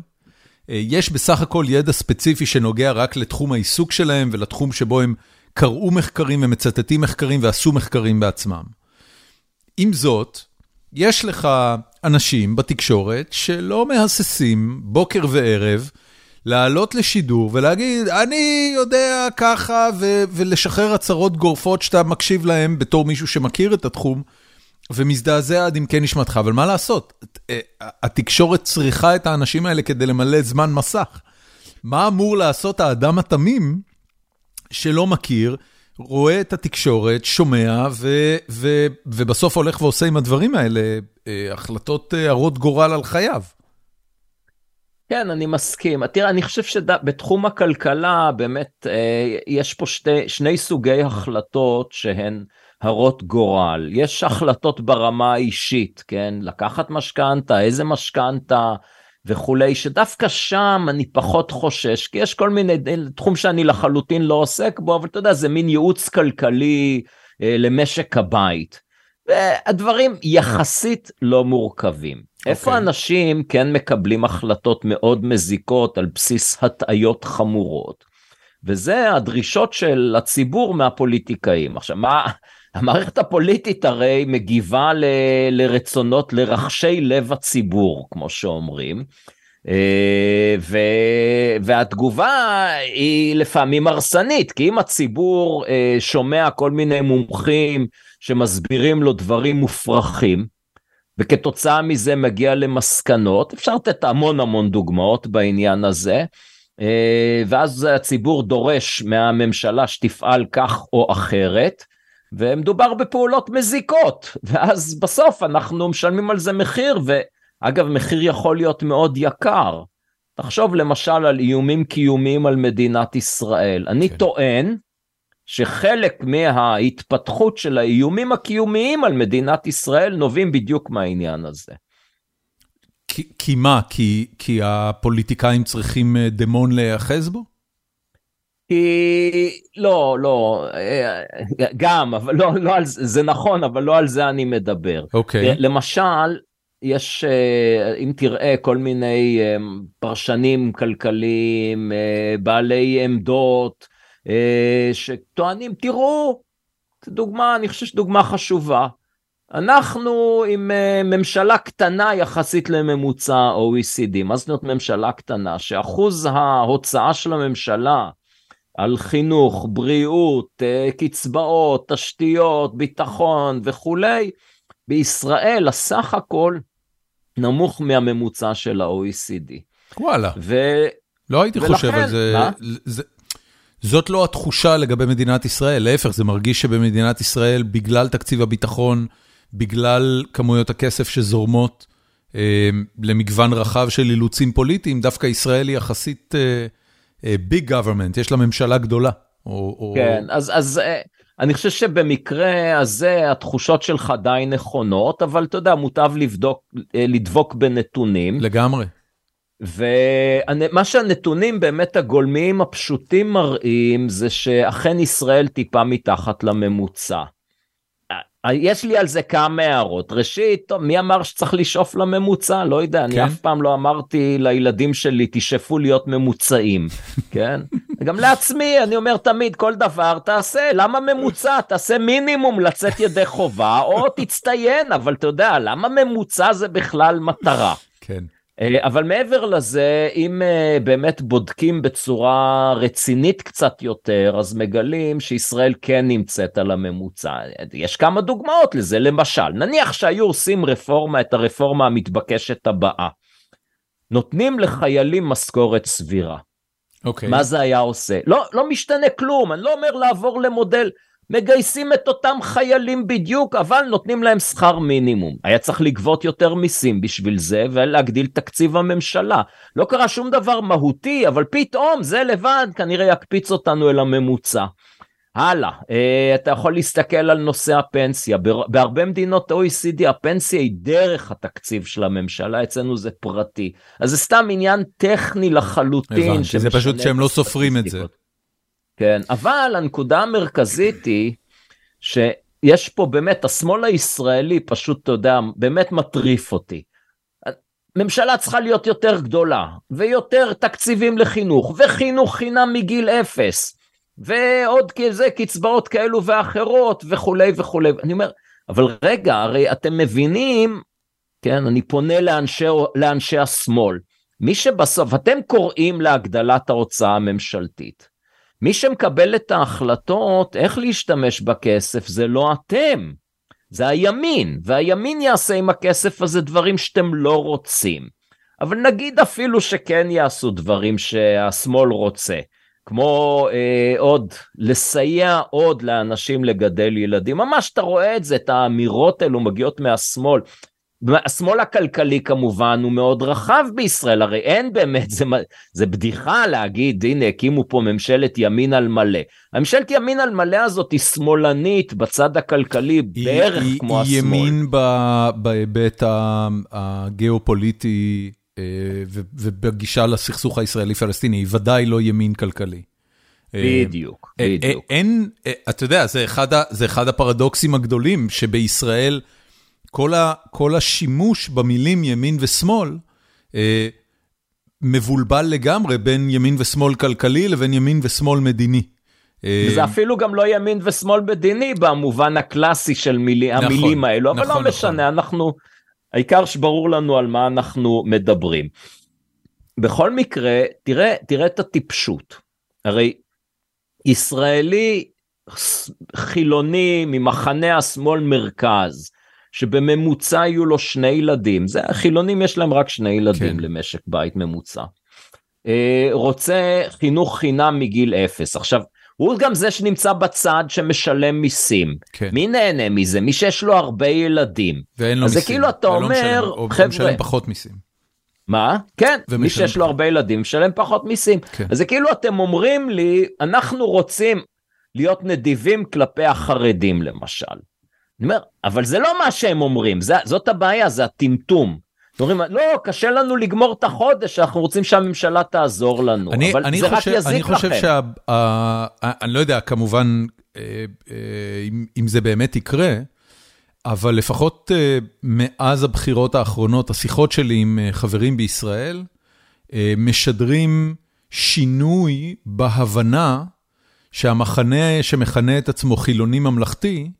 אה, 0.69 0.81
יש 0.83 1.09
בסך 1.11 1.41
הכל 1.41 1.65
ידע 1.67 1.91
ספציפי 1.91 2.45
שנוגע 2.45 2.91
רק 2.91 3.15
לתחום 3.15 3.51
העיסוק 3.51 3.91
שלהם 3.91 4.29
ולתחום 4.33 4.71
שבו 4.71 5.01
הם 5.01 5.13
קראו 5.53 5.91
מחקרים 5.91 6.43
ומצטטים 6.43 7.01
מחקרים 7.01 7.39
ועשו 7.43 7.71
מחקרים 7.71 8.19
בעצמם. 8.19 8.63
עם 9.77 9.93
זאת, 9.93 10.39
יש 10.93 11.25
לך 11.25 11.47
אנשים 12.03 12.55
בתקשורת 12.55 13.27
שלא 13.31 13.85
מהססים 13.85 14.79
בוקר 14.83 15.21
וערב 15.29 15.89
לעלות 16.45 16.95
לשידור 16.95 17.49
ולהגיד, 17.53 18.07
אני 18.07 18.73
יודע 18.75 19.27
ככה, 19.37 19.89
ו- 19.99 20.23
ולשחרר 20.31 20.93
הצהרות 20.93 21.37
גורפות 21.37 21.81
שאתה 21.81 22.03
מקשיב 22.03 22.45
להם 22.45 22.79
בתור 22.79 23.05
מישהו 23.05 23.27
שמכיר 23.27 23.73
את 23.73 23.85
התחום, 23.85 24.23
ומזדעזע 24.93 25.65
עד 25.65 25.77
עמקי 25.77 25.99
נשמתך, 25.99 26.37
אבל 26.39 26.53
מה 26.53 26.65
לעשות? 26.65 27.25
אה, 27.49 27.59
התקשורת 28.03 28.63
צריכה 28.63 29.15
את 29.15 29.27
האנשים 29.27 29.65
האלה 29.65 29.81
כדי 29.81 30.05
למלא 30.05 30.41
זמן 30.41 30.73
מסך. 30.73 31.21
מה 31.83 32.07
אמור 32.07 32.37
לעשות 32.37 32.79
האדם 32.79 33.19
התמים 33.19 33.81
שלא 34.71 35.07
מכיר, 35.07 35.55
רואה 35.99 36.41
את 36.41 36.53
התקשורת, 36.53 37.25
שומע, 37.25 37.87
ו- 37.91 38.37
ו- 38.51 38.87
ובסוף 39.05 39.57
הולך 39.57 39.81
ועושה 39.81 40.05
עם 40.05 40.17
הדברים 40.17 40.55
האלה 40.55 40.99
אה, 41.27 41.49
החלטות 41.53 42.13
אה, 42.13 42.29
הרות 42.29 42.57
גורל 42.57 42.93
על 42.93 43.03
חייו? 43.03 43.41
כן, 45.09 45.29
אני 45.29 45.45
מסכים. 45.45 46.07
תראה, 46.07 46.29
אני 46.29 46.41
חושב 46.41 46.63
שבתחום 46.63 47.45
הכלכלה 47.45 48.31
באמת 48.31 48.87
אה, 48.89 49.37
יש 49.47 49.73
פה 49.73 49.85
שתי, 49.85 50.29
שני 50.29 50.57
סוגי 50.57 51.01
החלטות 51.01 51.91
שהן 51.91 52.45
הרות 52.81 53.23
גורל. 53.23 53.89
יש 53.91 54.23
החלטות 54.23 54.81
ברמה 54.81 55.33
האישית, 55.33 56.03
כן? 56.07 56.33
לקחת 56.41 56.89
משכנתה, 56.89 57.61
איזה 57.61 57.83
משכנתה 57.83 58.73
וכולי, 59.25 59.75
שדווקא 59.75 60.27
שם 60.27 60.85
אני 60.89 61.05
פחות 61.05 61.51
חושש, 61.51 62.07
כי 62.07 62.17
יש 62.17 62.33
כל 62.33 62.49
מיני, 62.49 62.73
תחום 63.15 63.35
שאני 63.35 63.63
לחלוטין 63.63 64.21
לא 64.21 64.33
עוסק 64.33 64.79
בו, 64.79 64.95
אבל 64.95 65.07
אתה 65.07 65.19
יודע, 65.19 65.33
זה 65.33 65.49
מין 65.49 65.69
ייעוץ 65.69 66.09
כלכלי 66.09 67.01
אה, 67.41 67.55
למשק 67.57 68.17
הבית. 68.17 68.81
והדברים 69.27 70.15
יחסית 70.23 71.11
לא 71.21 71.43
מורכבים. 71.43 72.17
Okay. 72.17 72.49
איפה 72.49 72.71
אוקיי. 72.71 72.83
אנשים 72.83 73.43
כן 73.43 73.73
מקבלים 73.73 74.25
החלטות 74.25 74.85
מאוד 74.85 75.25
מזיקות 75.25 75.97
על 75.97 76.05
בסיס 76.05 76.63
הטעיות 76.63 77.23
חמורות? 77.23 78.03
וזה 78.63 79.13
הדרישות 79.13 79.73
של 79.73 80.15
הציבור 80.17 80.73
מהפוליטיקאים. 80.73 81.77
עכשיו, 81.77 81.97
מה, 81.97 82.25
המערכת 82.75 83.17
הפוליטית 83.17 83.85
הרי 83.85 84.25
מגיבה 84.27 84.93
ל, 84.93 85.05
לרצונות, 85.51 86.33
לרחשי 86.33 87.01
לב 87.01 87.33
הציבור, 87.33 88.07
כמו 88.11 88.29
שאומרים. 88.29 89.03
ו, 90.59 90.77
והתגובה 91.63 92.67
היא 92.93 93.35
לפעמים 93.35 93.87
הרסנית, 93.87 94.51
כי 94.51 94.69
אם 94.69 94.77
הציבור 94.77 95.65
שומע 95.99 96.49
כל 96.49 96.71
מיני 96.71 97.01
מומחים 97.01 97.87
שמסבירים 98.19 99.03
לו 99.03 99.13
דברים 99.13 99.55
מופרכים, 99.55 100.45
וכתוצאה 101.17 101.81
מזה 101.81 102.15
מגיע 102.15 102.55
למסקנות, 102.55 103.53
אפשר 103.53 103.75
לתת 103.75 104.03
המון 104.03 104.39
המון 104.39 104.69
דוגמאות 104.69 105.27
בעניין 105.27 105.85
הזה, 105.85 106.23
ואז 107.47 107.87
הציבור 107.95 108.43
דורש 108.43 109.01
מהממשלה 109.01 109.87
שתפעל 109.87 110.45
כך 110.51 110.85
או 110.93 111.07
אחרת, 111.11 111.83
ומדובר 112.37 112.93
בפעולות 112.93 113.49
מזיקות, 113.49 114.37
ואז 114.43 114.99
בסוף 114.99 115.43
אנחנו 115.43 115.89
משלמים 115.89 116.29
על 116.29 116.39
זה 116.39 116.53
מחיר, 116.53 116.99
ואגב 117.05 117.87
מחיר 117.87 118.21
יכול 118.21 118.57
להיות 118.57 118.83
מאוד 118.83 119.17
יקר. 119.17 119.83
תחשוב 120.35 120.75
למשל 120.75 121.25
על 121.25 121.39
איומים 121.39 121.83
קיומיים 121.83 122.45
על 122.45 122.55
מדינת 122.55 123.15
ישראל. 123.15 123.85
אני 123.87 124.09
כן. 124.09 124.17
טוען 124.17 124.77
שחלק 125.45 126.23
מההתפתחות 126.23 127.57
של 127.57 127.77
האיומים 127.77 128.31
הקיומיים 128.31 129.03
על 129.03 129.13
מדינת 129.13 129.67
ישראל 129.67 130.15
נובעים 130.15 130.51
בדיוק 130.51 130.89
מהעניין 130.89 131.45
הזה. 131.45 131.73
כי, 133.07 133.29
כי 133.39 133.55
מה? 133.55 133.81
כי, 133.89 134.27
כי 134.39 134.59
הפוליטיקאים 134.63 135.63
צריכים 135.63 136.17
דמון 136.31 136.71
להיאחז 136.71 137.29
בו? 137.29 137.54
כי 138.67 139.59
לא, 139.77 140.17
לא, 140.19 140.67
גם, 141.77 142.13
אבל 142.13 142.35
לא, 142.35 142.53
לא 142.61 142.75
על 142.75 142.85
זה, 142.85 143.05
זה 143.05 143.23
נכון, 143.23 143.63
אבל 143.63 143.83
לא 143.83 143.97
על 143.97 144.07
זה 144.07 144.29
אני 144.29 144.45
מדבר. 144.45 145.05
אוקיי. 145.13 145.51
Okay. 145.51 145.55
למשל, 145.57 146.39
יש, 146.81 147.23
אם 147.97 148.13
תראה 148.17 148.55
כל 148.61 148.77
מיני 148.77 149.39
פרשנים 149.99 150.71
כלכליים, 150.71 151.91
בעלי 152.43 153.03
עמדות, 153.03 153.87
שטוענים, 154.93 155.73
תראו, 155.81 156.41
דוגמה, 157.07 157.55
אני 157.55 157.67
חושב 157.67 157.85
שדוגמה 157.85 158.23
חשובה. 158.23 158.87
אנחנו 159.53 160.43
עם 160.49 160.71
ממשלה 161.05 161.57
קטנה 161.57 162.15
יחסית 162.15 162.69
לממוצע 162.69 163.51
OECD, 163.55 164.23
מה 164.23 164.35
זאת 164.35 164.49
אומרת 164.49 164.63
ממשלה 164.63 165.11
קטנה? 165.11 165.59
שאחוז 165.59 166.29
ההוצאה 166.31 167.13
של 167.13 167.33
הממשלה 167.33 168.09
על 168.77 168.97
חינוך, 168.97 169.67
בריאות, 169.69 170.61
קצבאות, 170.97 171.91
תשתיות, 171.93 172.77
ביטחון 172.77 173.61
וכולי, 173.63 174.31
בישראל 174.87 175.67
הסך 175.67 176.13
הכל 176.13 176.57
נמוך 177.37 177.81
מהממוצע 177.81 178.53
של 178.53 178.81
ה-OECD. 178.81 179.53
וואלה, 179.99 180.31
ו... 180.37 180.55
לא 181.29 181.41
הייתי 181.41 181.59
ולכן, 181.59 181.73
חושב 181.73 181.93
על 181.93 182.09
זה. 182.09 182.33
מה? 182.33 182.51
זה. 182.85 183.03
זאת 183.81 184.09
לא 184.09 184.23
התחושה 184.23 184.77
לגבי 184.77 185.05
מדינת 185.05 185.45
ישראל, 185.45 185.83
להפך, 185.83 186.09
זה 186.09 186.23
מרגיש 186.23 186.61
שבמדינת 186.61 187.21
ישראל, 187.21 187.63
בגלל 187.63 188.07
תקציב 188.07 188.41
הביטחון, 188.41 189.07
בגלל 189.53 190.23
כמויות 190.33 190.69
הכסף 190.69 191.09
שזורמות 191.09 191.85
אה, 192.35 192.69
למגוון 193.03 193.53
רחב 193.53 193.89
של 193.89 194.09
אילוצים 194.09 194.51
פוליטיים, 194.51 195.01
דווקא 195.01 195.27
ישראל 195.27 195.67
היא 195.67 195.77
יחסית 195.77 196.35
ביג 197.47 197.69
uh, 197.69 197.75
גוברמנט, 197.75 198.17
יש 198.17 198.31
לה 198.31 198.37
ממשלה 198.37 198.77
גדולה. 198.77 199.09
או, 199.45 199.93
כן, 199.95 200.25
או... 200.29 200.35
אז, 200.35 200.51
אז 200.55 200.81
אני 201.39 201.53
חושב 201.53 201.69
שבמקרה 201.69 202.79
הזה 202.79 203.31
התחושות 203.31 203.81
שלך 203.81 204.13
די 204.23 204.45
נכונות, 204.47 205.21
אבל 205.21 205.43
אתה 205.43 205.57
יודע, 205.57 205.75
מוטב 205.75 206.11
לבדוק, 206.15 206.63
לדבוק 206.93 207.53
בנתונים. 207.53 208.39
לגמרי. 208.41 208.85
ומה 209.61 210.83
שהנתונים 210.83 211.59
באמת 211.59 211.95
הגולמיים 211.95 212.61
הפשוטים 212.61 213.31
מראים 213.31 214.09
זה 214.09 214.29
שאכן 214.29 214.99
ישראל 214.99 215.47
טיפה 215.47 215.83
מתחת 215.83 216.43
לממוצע. 216.43 217.23
יש 218.53 218.83
לי 218.83 218.97
על 218.97 219.07
זה 219.07 219.21
כמה 219.21 219.63
הערות. 219.63 220.11
ראשית, 220.11 220.71
מי 220.71 220.99
אמר 220.99 221.23
שצריך 221.23 221.53
לשאוף 221.53 221.95
לממוצע? 221.95 222.63
לא 222.63 222.81
יודע, 222.81 222.99
כן. 222.99 223.03
אני 223.03 223.25
אף 223.25 223.35
פעם 223.39 223.61
לא 223.61 223.73
אמרתי 223.73 224.37
לילדים 224.39 224.93
שלי, 224.93 225.27
תשאפו 225.31 225.79
להיות 225.79 226.07
ממוצעים, 226.07 226.87
כן? 227.31 227.61
גם 228.03 228.19
לעצמי, 228.19 228.83
אני 228.83 228.95
אומר 228.95 229.17
תמיד, 229.17 229.55
כל 229.55 229.75
דבר 229.75 230.19
תעשה, 230.19 230.69
למה 230.73 230.99
ממוצע? 230.99 231.61
תעשה 231.61 231.97
מינימום 231.97 232.59
לצאת 232.59 232.99
ידי 232.99 233.25
חובה, 233.25 233.79
או 233.79 234.09
תצטיין, 234.09 234.91
אבל 234.91 235.13
אתה 235.13 235.27
יודע, 235.27 235.59
למה 235.59 235.89
ממוצע 235.89 236.53
זה 236.53 236.67
בכלל 236.67 237.19
מטרה? 237.19 237.73
כן. 238.01 238.23
אה, 238.61 238.87
אבל 238.87 239.03
מעבר 239.03 239.45
לזה, 239.45 240.09
אם 240.15 240.41
אה, 240.41 240.77
באמת 240.83 241.21
בודקים 241.21 241.81
בצורה 241.81 242.73
רצינית 242.73 243.41
קצת 243.41 243.81
יותר, 243.81 244.35
אז 244.39 244.55
מגלים 244.55 245.19
שישראל 245.19 245.73
כן 245.81 246.07
נמצאת 246.07 246.57
על 246.57 246.71
הממוצע. 246.71 247.33
יש 247.73 247.95
כמה 247.95 248.21
דוגמאות 248.21 248.75
לזה, 248.75 248.99
למשל, 248.99 249.49
נניח 249.49 249.93
שהיו 249.93 250.25
עושים 250.25 250.65
רפורמה, 250.65 251.21
את 251.21 251.33
הרפורמה 251.33 251.85
המתבקשת 251.85 252.67
הבאה. 252.67 253.07
נותנים 254.11 254.59
לחיילים 254.59 255.29
משכורת 255.29 255.85
סבירה. 255.85 256.37
אוקיי. 257.05 257.29
מה 257.29 257.43
זה 257.43 257.59
היה 257.59 257.79
עושה? 257.79 258.19
לא, 258.27 258.45
לא 258.53 258.69
משתנה 258.69 259.09
כלום, 259.09 259.51
אני 259.51 259.61
לא 259.61 259.73
אומר 259.73 259.91
לעבור 259.91 260.41
למודל, 260.41 260.89
מגייסים 261.29 261.93
את 261.93 262.07
אותם 262.07 262.37
חיילים 262.41 263.07
בדיוק, 263.07 263.55
אבל 263.55 263.85
נותנים 263.89 264.23
להם 264.23 264.39
שכר 264.39 264.79
מינימום. 264.79 265.35
היה 265.43 265.59
צריך 265.59 265.81
לגבות 265.81 266.25
יותר 266.25 266.53
מיסים 266.53 267.01
בשביל 267.01 267.37
זה, 267.37 267.65
ולהגדיל 267.71 268.27
תקציב 268.27 268.77
הממשלה. 268.77 269.41
לא 269.75 269.85
קרה 269.85 270.07
שום 270.07 270.29
דבר 270.29 270.61
מהותי, 270.61 271.27
אבל 271.27 271.43
פתאום 271.51 272.03
זה 272.03 272.23
לבד 272.23 272.67
כנראה 272.75 273.05
יקפיץ 273.05 273.51
אותנו 273.51 273.89
אל 273.89 273.99
הממוצע. 273.99 274.65
הלאה, 275.35 275.69
אה, 275.89 276.35
אתה 276.35 276.51
יכול 276.51 276.73
להסתכל 276.73 277.29
על 277.29 277.37
נושא 277.37 277.77
הפנסיה, 277.77 278.37
בהרבה 278.67 279.05
מדינות 279.05 279.51
OECD 279.51 280.09
הפנסיה 280.09 280.59
היא 280.59 280.71
דרך 280.75 281.31
התקציב 281.31 281.85
של 281.85 282.03
הממשלה, 282.03 282.63
אצלנו 282.63 282.97
זה 282.97 283.09
פרטי. 283.19 283.71
אז 283.99 284.09
זה 284.09 284.17
סתם 284.17 284.47
עניין 284.49 284.83
טכני 284.97 285.49
לחלוטין. 285.49 286.31
הבנתי, 286.31 286.59
זה 286.59 286.69
פשוט 286.69 286.99
שהם 286.99 287.19
לא 287.19 287.27
סופרים 287.27 287.77
את 287.77 287.89
זה. 287.89 288.03
כן, 288.97 289.21
אבל 289.29 289.73
הנקודה 289.77 290.19
המרכזית 290.19 291.05
היא 291.05 291.33
שיש 291.99 292.89
פה 292.89 293.05
באמת, 293.05 293.45
השמאל 293.45 293.83
הישראלי 293.83 294.59
פשוט, 294.59 295.03
אתה 295.03 295.11
יודע, 295.11 295.39
באמת 295.55 295.91
מטריף 295.91 296.51
אותי. 296.51 296.83
ממשלה 297.97 298.37
צריכה 298.37 298.59
להיות 298.59 298.87
יותר 298.87 299.21
גדולה, 299.21 299.67
ויותר 299.91 300.53
תקציבים 300.53 301.17
לחינוך, 301.17 301.75
וחינוך 301.79 302.35
חינם 302.35 302.73
מגיל 302.73 303.09
אפס. 303.09 303.77
ועוד 304.17 304.91
כזה 304.91 305.29
קצבאות 305.29 305.87
כאלו 305.87 306.23
ואחרות 306.23 307.03
וכולי 307.09 307.51
וכולי. 307.55 307.91
אני 308.03 308.13
אומר, 308.13 308.31
אבל 308.69 308.97
רגע, 309.03 309.35
הרי 309.35 309.71
אתם 309.71 309.97
מבינים, 309.97 310.81
כן, 311.41 311.65
אני 311.65 311.81
פונה 311.81 312.21
לאנשי, 312.21 312.65
לאנשי 312.95 313.37
השמאל, 313.37 313.99
מי 314.39 314.55
שבסוף, 314.55 315.13
אתם 315.13 315.37
קוראים 315.47 316.01
להגדלת 316.01 316.69
ההוצאה 316.69 317.15
הממשלתית. 317.15 318.14
מי 318.61 318.73
שמקבל 318.73 319.35
את 319.35 319.51
ההחלטות 319.51 320.55
איך 320.55 320.77
להשתמש 320.77 321.41
בכסף 321.41 322.07
זה 322.07 322.27
לא 322.27 322.53
אתם, 322.53 323.11
זה 323.69 323.87
הימין, 323.87 324.59
והימין 324.63 325.21
יעשה 325.21 325.55
עם 325.55 325.69
הכסף 325.69 326.21
הזה 326.21 326.41
דברים 326.41 326.77
שאתם 326.77 327.15
לא 327.15 327.43
רוצים. 327.43 328.07
אבל 328.61 328.77
נגיד 328.77 329.19
אפילו 329.19 329.61
שכן 329.61 330.11
יעשו 330.11 330.51
דברים 330.51 330.97
שהשמאל 330.97 331.89
רוצה. 331.89 332.39
כמו 332.85 333.47
אה, 333.51 333.99
עוד, 333.99 334.33
לסייע 334.57 335.41
עוד 335.49 335.81
לאנשים 335.81 336.43
לגדל 336.43 336.97
ילדים. 336.97 337.37
ממש 337.37 337.71
אתה 337.73 337.81
רואה 337.81 338.17
את 338.17 338.23
זה, 338.23 338.35
את 338.35 338.49
האמירות 338.49 339.21
האלו 339.21 339.39
מגיעות 339.39 339.79
מהשמאל. 339.79 340.41
השמאל 341.25 341.59
הכלכלי 341.59 342.21
כמובן 342.21 342.79
הוא 342.83 342.91
מאוד 342.91 343.23
רחב 343.23 343.65
בישראל, 343.75 344.21
הרי 344.21 344.39
אין 344.39 344.73
באמת, 344.73 345.11
זה, 345.11 345.25
זה 345.73 345.85
בדיחה 345.85 346.47
להגיד, 346.47 347.05
הנה 347.05 347.27
הקימו 347.27 347.67
פה 347.67 347.81
ממשלת 347.81 348.33
ימין 348.37 348.73
על 348.73 348.87
מלא. 348.87 349.19
הממשלת 349.53 349.91
ימין 349.91 350.19
על 350.19 350.29
מלא 350.29 350.57
הזאת 350.57 350.91
היא 350.91 350.99
שמאלנית 350.99 351.93
בצד 351.93 352.37
הכלכלי 352.37 352.93
היא, 352.93 353.03
בערך 353.25 353.63
היא, 353.63 353.79
כמו 353.79 354.01
היא 354.01 354.19
השמאל. 354.19 354.33
היא 354.33 354.47
ימין 354.47 354.65
בהיבט 355.35 356.03
הגיאופוליטי 356.71 358.31
אה, 358.57 358.63
ובגישה 359.33 360.05
לסכסוך 360.05 360.57
הישראלי-פלסטיני, 360.57 361.37
היא 361.37 361.47
ודאי 361.49 361.85
לא 361.85 362.01
ימין 362.01 362.33
כלכלי. 362.33 362.81
אה, 363.55 363.83
בדיוק, 363.85 364.33
אה, 364.39 364.55
בדיוק. 364.57 364.85
אין, 364.89 365.29
אתה 365.69 365.83
יודע, 365.83 366.07
זה 366.07 366.23
אחד, 366.23 366.47
זה 366.69 366.85
אחד 366.85 367.07
הפרדוקסים 367.07 367.75
הגדולים, 367.75 368.29
שבישראל 368.29 369.21
כל, 369.95 370.13
ה, 370.13 370.33
כל 370.51 370.75
השימוש 370.75 371.49
במילים 371.49 372.03
ימין 372.03 372.37
ושמאל, 372.39 372.97
מבולבל 374.81 375.45
לגמרי 375.45 375.97
בין 375.97 376.29
ימין 376.29 376.55
ושמאל 376.59 376.95
כלכלי 376.95 377.47
לבין 377.47 377.73
ימין 377.73 377.99
ושמאל 378.03 378.39
מדיני. 378.39 378.83
זה 379.75 379.83
אפילו 379.83 380.17
גם 380.17 380.35
לא 380.35 380.47
ימין 380.47 380.79
ושמאל 380.83 381.21
מדיני 381.21 381.73
במובן 381.73 382.37
הקלאסי 382.37 382.95
של 382.95 383.17
מילי, 383.17 383.51
נכון, 383.53 383.65
המילים 383.65 384.03
האלו, 384.03 384.31
אבל 384.31 384.41
נכון, 384.43 384.63
לא 384.63 384.69
משנה, 384.69 384.91
נכון. 384.91 385.03
אנחנו... 385.03 385.53
העיקר 386.13 386.45
שברור 386.45 386.89
לנו 386.89 387.17
על 387.17 387.27
מה 387.27 387.47
אנחנו 387.47 388.03
מדברים. 388.05 388.67
בכל 389.79 390.11
מקרה, 390.11 390.61
תראה, 390.83 391.15
תראה 391.27 391.45
את 391.45 391.59
הטיפשות. 391.59 392.37
הרי 392.85 393.13
ישראלי 394.05 395.07
חילוני 396.15 397.05
ממחנה 397.07 397.77
השמאל 397.77 398.19
מרכז, 398.19 399.11
שבממוצע 399.55 400.37
יהיו 400.47 400.65
לו 400.65 400.79
שני 400.79 401.07
ילדים, 401.07 401.67
זה 401.67 401.81
החילונים 401.83 402.41
יש 402.41 402.57
להם 402.57 402.73
רק 402.73 402.89
שני 402.89 403.09
ילדים 403.09 403.57
כן. 403.57 403.63
למשק 403.63 403.99
בית 404.07 404.35
ממוצע. 404.35 404.83
אה, 405.67 406.09
רוצה 406.11 406.81
חינוך 406.89 407.39
חינם 407.39 407.79
מגיל 407.79 408.13
אפס. 408.13 408.55
עכשיו, 408.55 408.81
הוא 409.15 409.37
גם 409.39 409.55
זה 409.55 409.71
שנמצא 409.71 410.13
בצד 410.13 410.63
שמשלם 410.67 411.41
מיסים. 411.41 411.95
כן. 412.13 412.29
מי 412.33 412.47
נהנה 412.47 412.89
מזה? 412.89 413.21
מי 413.21 413.33
שיש 413.33 413.63
לו 413.63 413.73
הרבה 413.73 414.07
ילדים. 414.07 414.81
ואין 414.97 415.17
לו 415.17 415.25
מיסים. 415.25 415.37
אז 415.37 415.43
זה 415.43 415.51
כאילו 415.51 415.69
אתה 415.69 415.87
אומר, 415.87 416.09
משלם, 416.09 416.43
או 416.43 416.67
חבר'ה... 416.69 416.87
משלם 416.87 417.17
פחות 417.17 417.47
מיסים. 417.47 417.71
מה? 418.47 418.77
כן, 418.97 419.19
מי 419.39 419.49
שיש 419.49 419.71
פחות. 419.71 419.77
לו 419.77 419.85
הרבה 419.85 420.05
ילדים 420.05 420.41
משלם 420.41 420.71
פחות 420.75 421.05
מיסים. 421.05 421.39
כן. 421.39 421.65
אז 421.69 421.77
זה 421.77 421.85
כאילו 421.85 422.11
אתם 422.11 422.39
אומרים 422.39 422.89
לי, 422.89 423.25
אנחנו 423.41 423.85
רוצים 423.85 424.41
להיות 424.95 425.23
נדיבים 425.23 425.85
כלפי 425.85 426.25
החרדים 426.25 427.01
למשל. 427.01 427.55
אני 428.19 428.27
אומר, 428.27 428.39
אבל 428.63 428.85
זה 428.85 428.99
לא 428.99 429.09
מה 429.25 429.31
שהם 429.31 429.61
אומרים, 429.61 430.01
זה, 430.01 430.15
זאת 430.25 430.47
הבעיה, 430.47 430.89
זה 430.89 431.05
הטמטום. 431.05 431.85
אומרים, 432.19 432.41
לא, 432.49 432.61
קשה 432.83 433.11
לנו 433.11 433.35
לגמור 433.35 433.75
את 433.79 433.83
החודש, 433.83 434.39
אנחנו 434.39 434.61
רוצים 434.61 434.83
שהממשלה 434.83 435.43
תעזור 435.43 436.03
לנו, 436.03 436.33
אני, 436.33 436.51
אבל 436.51 436.65
אני 436.65 436.79
זה 436.79 436.89
חושב, 436.89 437.11
רק 437.11 437.17
יזיק 437.17 437.33
אני 437.33 437.43
חושב 437.43 437.67
לכם. 437.67 437.81
שה... 437.81 437.99
uh, 438.29 438.33
אני 439.21 439.33
לא 439.33 439.39
יודע, 439.39 439.59
כמובן, 439.59 440.25
uh, 440.29 440.57
uh, 440.57 441.11
אם, 441.67 441.85
אם 441.97 442.07
זה 442.07 442.21
באמת 442.21 442.55
יקרה, 442.55 442.97
אבל 443.85 444.15
לפחות 444.15 444.71
uh, 444.71 445.05
מאז 445.23 445.83
הבחירות 445.83 446.35
האחרונות, 446.35 446.89
השיחות 446.89 447.31
שלי 447.31 447.55
עם 447.55 447.79
uh, 447.89 447.93
חברים 447.93 448.37
בישראל, 448.37 449.03
uh, 449.67 449.73
משדרים 449.97 450.95
שינוי 451.29 452.35
בהבנה 452.45 453.43
שהמחנה 454.11 455.03
שמכנה 455.03 455.57
את 455.57 455.69
עצמו 455.69 455.97
חילוני 455.97 456.39
ממלכתי, 456.39 457.11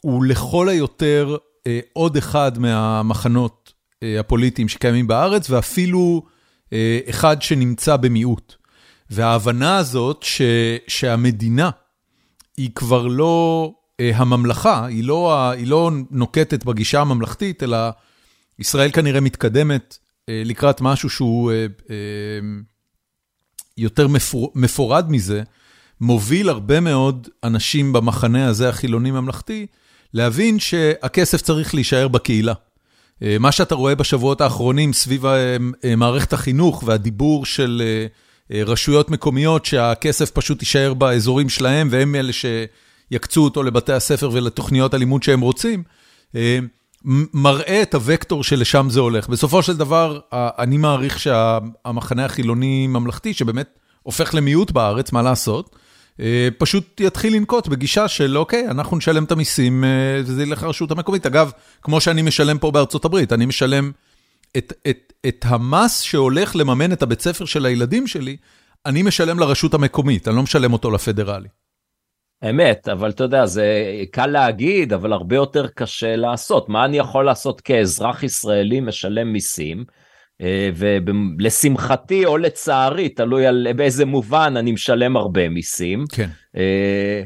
הוא 0.00 0.24
לכל 0.24 0.68
היותר 0.68 1.36
uh, 1.36 1.62
עוד 1.92 2.16
אחד 2.16 2.58
מהמחנות 2.58 3.60
אה, 4.02 4.20
הפוליטיים 4.20 4.68
שקיימים 4.68 5.06
בארץ, 5.06 5.50
ואפילו 5.50 6.22
אה, 6.72 6.98
אחד 7.10 7.42
שנמצא 7.42 7.96
במיעוט. 7.96 8.54
וההבנה 9.10 9.76
הזאת 9.76 10.22
ש, 10.22 10.42
שהמדינה 10.88 11.70
היא 12.56 12.70
כבר 12.74 13.06
לא 13.06 13.72
אה, 14.00 14.10
הממלכה, 14.14 14.86
היא 14.86 15.04
לא, 15.04 15.50
היא 15.50 15.66
לא 15.66 15.90
נוקטת 16.10 16.64
בגישה 16.64 17.00
הממלכתית, 17.00 17.62
אלא 17.62 17.78
ישראל 18.58 18.90
כנראה 18.90 19.20
מתקדמת 19.20 19.98
לקראת 20.28 20.80
משהו 20.80 21.10
שהוא 21.10 21.52
יותר 23.76 24.08
מפור, 24.08 24.52
מפורד 24.54 25.06
מזה, 25.10 25.42
מוביל 26.00 26.48
הרבה 26.48 26.80
מאוד 26.80 27.28
אנשים 27.44 27.92
במחנה 27.92 28.48
הזה, 28.48 28.68
החילוני-ממלכתי, 28.68 29.66
להבין 30.14 30.58
שהכסף 30.58 31.42
צריך 31.42 31.74
להישאר 31.74 32.08
בקהילה. 32.08 32.54
אה, 33.22 33.36
מה 33.40 33.52
שאתה 33.52 33.74
רואה 33.74 33.94
בשבועות 33.94 34.40
האחרונים 34.40 34.92
סביב 34.92 35.26
אה, 35.26 35.56
אה, 35.84 35.96
מערכת 35.96 36.32
החינוך 36.32 36.82
והדיבור 36.86 37.46
של 37.46 37.82
רשויות 38.52 39.10
מקומיות 39.10 39.64
שהכסף 39.64 40.30
פשוט 40.30 40.62
יישאר 40.62 40.94
באזורים 40.94 41.48
שלהם 41.48 41.88
והם 41.90 42.14
אלה 42.14 42.32
שיקצו 42.32 43.44
אותו 43.44 43.62
לבתי 43.62 43.92
הספר 43.92 44.30
ולתוכניות 44.32 44.94
הלימוד 44.94 45.22
שהם 45.22 45.40
רוצים, 45.40 45.82
מראה 47.34 47.82
את 47.82 47.94
הוקטור 47.94 48.44
שלשם 48.44 48.86
זה 48.90 49.00
הולך. 49.00 49.28
בסופו 49.28 49.62
של 49.62 49.76
דבר, 49.76 50.20
אני 50.32 50.76
מעריך 50.76 51.18
שהמחנה 51.18 52.24
החילוני-ממלכתי, 52.24 53.34
שבאמת 53.34 53.78
הופך 54.02 54.34
למיעוט 54.34 54.70
בארץ, 54.70 55.12
מה 55.12 55.22
לעשות, 55.22 55.76
פשוט 56.58 57.00
יתחיל 57.00 57.36
לנקוט 57.36 57.68
בגישה 57.68 58.08
של 58.08 58.38
אוקיי, 58.38 58.68
אנחנו 58.68 58.96
נשלם 58.96 59.24
את 59.24 59.32
המיסים 59.32 59.84
אה, 59.84 60.20
וזה 60.20 60.42
ילך 60.42 60.62
לרשות 60.62 60.90
המקומית. 60.90 61.26
אגב, 61.26 61.52
כמו 61.82 62.00
שאני 62.00 62.22
משלם 62.22 62.58
פה 62.58 62.70
בארצות 62.70 63.04
הברית, 63.04 63.32
אני 63.32 63.46
משלם 63.46 63.92
את, 64.56 64.72
את, 64.90 65.12
את 65.28 65.44
המס 65.48 66.00
שהולך 66.00 66.56
לממן 66.56 66.92
את 66.92 67.02
הבית 67.02 67.20
ספר 67.20 67.44
של 67.44 67.66
הילדים 67.66 68.06
שלי, 68.06 68.36
אני 68.86 69.02
משלם 69.02 69.38
לרשות 69.38 69.74
המקומית, 69.74 70.28
אני 70.28 70.36
לא 70.36 70.42
משלם 70.42 70.72
אותו 70.72 70.90
לפדרלי. 70.90 71.48
אמת, 72.50 72.88
אבל 72.88 73.10
אתה 73.10 73.24
יודע, 73.24 73.46
זה 73.46 73.64
קל 74.10 74.26
להגיד, 74.26 74.92
אבל 74.92 75.12
הרבה 75.12 75.36
יותר 75.36 75.66
קשה 75.68 76.16
לעשות. 76.16 76.68
מה 76.68 76.84
אני 76.84 76.98
יכול 76.98 77.24
לעשות 77.24 77.60
כאזרח 77.60 78.22
ישראלי 78.22 78.80
משלם 78.80 79.32
מיסים? 79.32 79.84
אה, 80.40 80.70
ולשמחתי 80.76 82.24
או 82.24 82.38
לצערי, 82.38 83.08
תלוי 83.08 83.46
על 83.46 83.66
באיזה 83.76 84.04
מובן, 84.04 84.54
אני 84.56 84.72
משלם 84.72 85.16
הרבה 85.16 85.48
מיסים. 85.48 86.04
כן. 86.12 86.28
אה, 86.56 87.22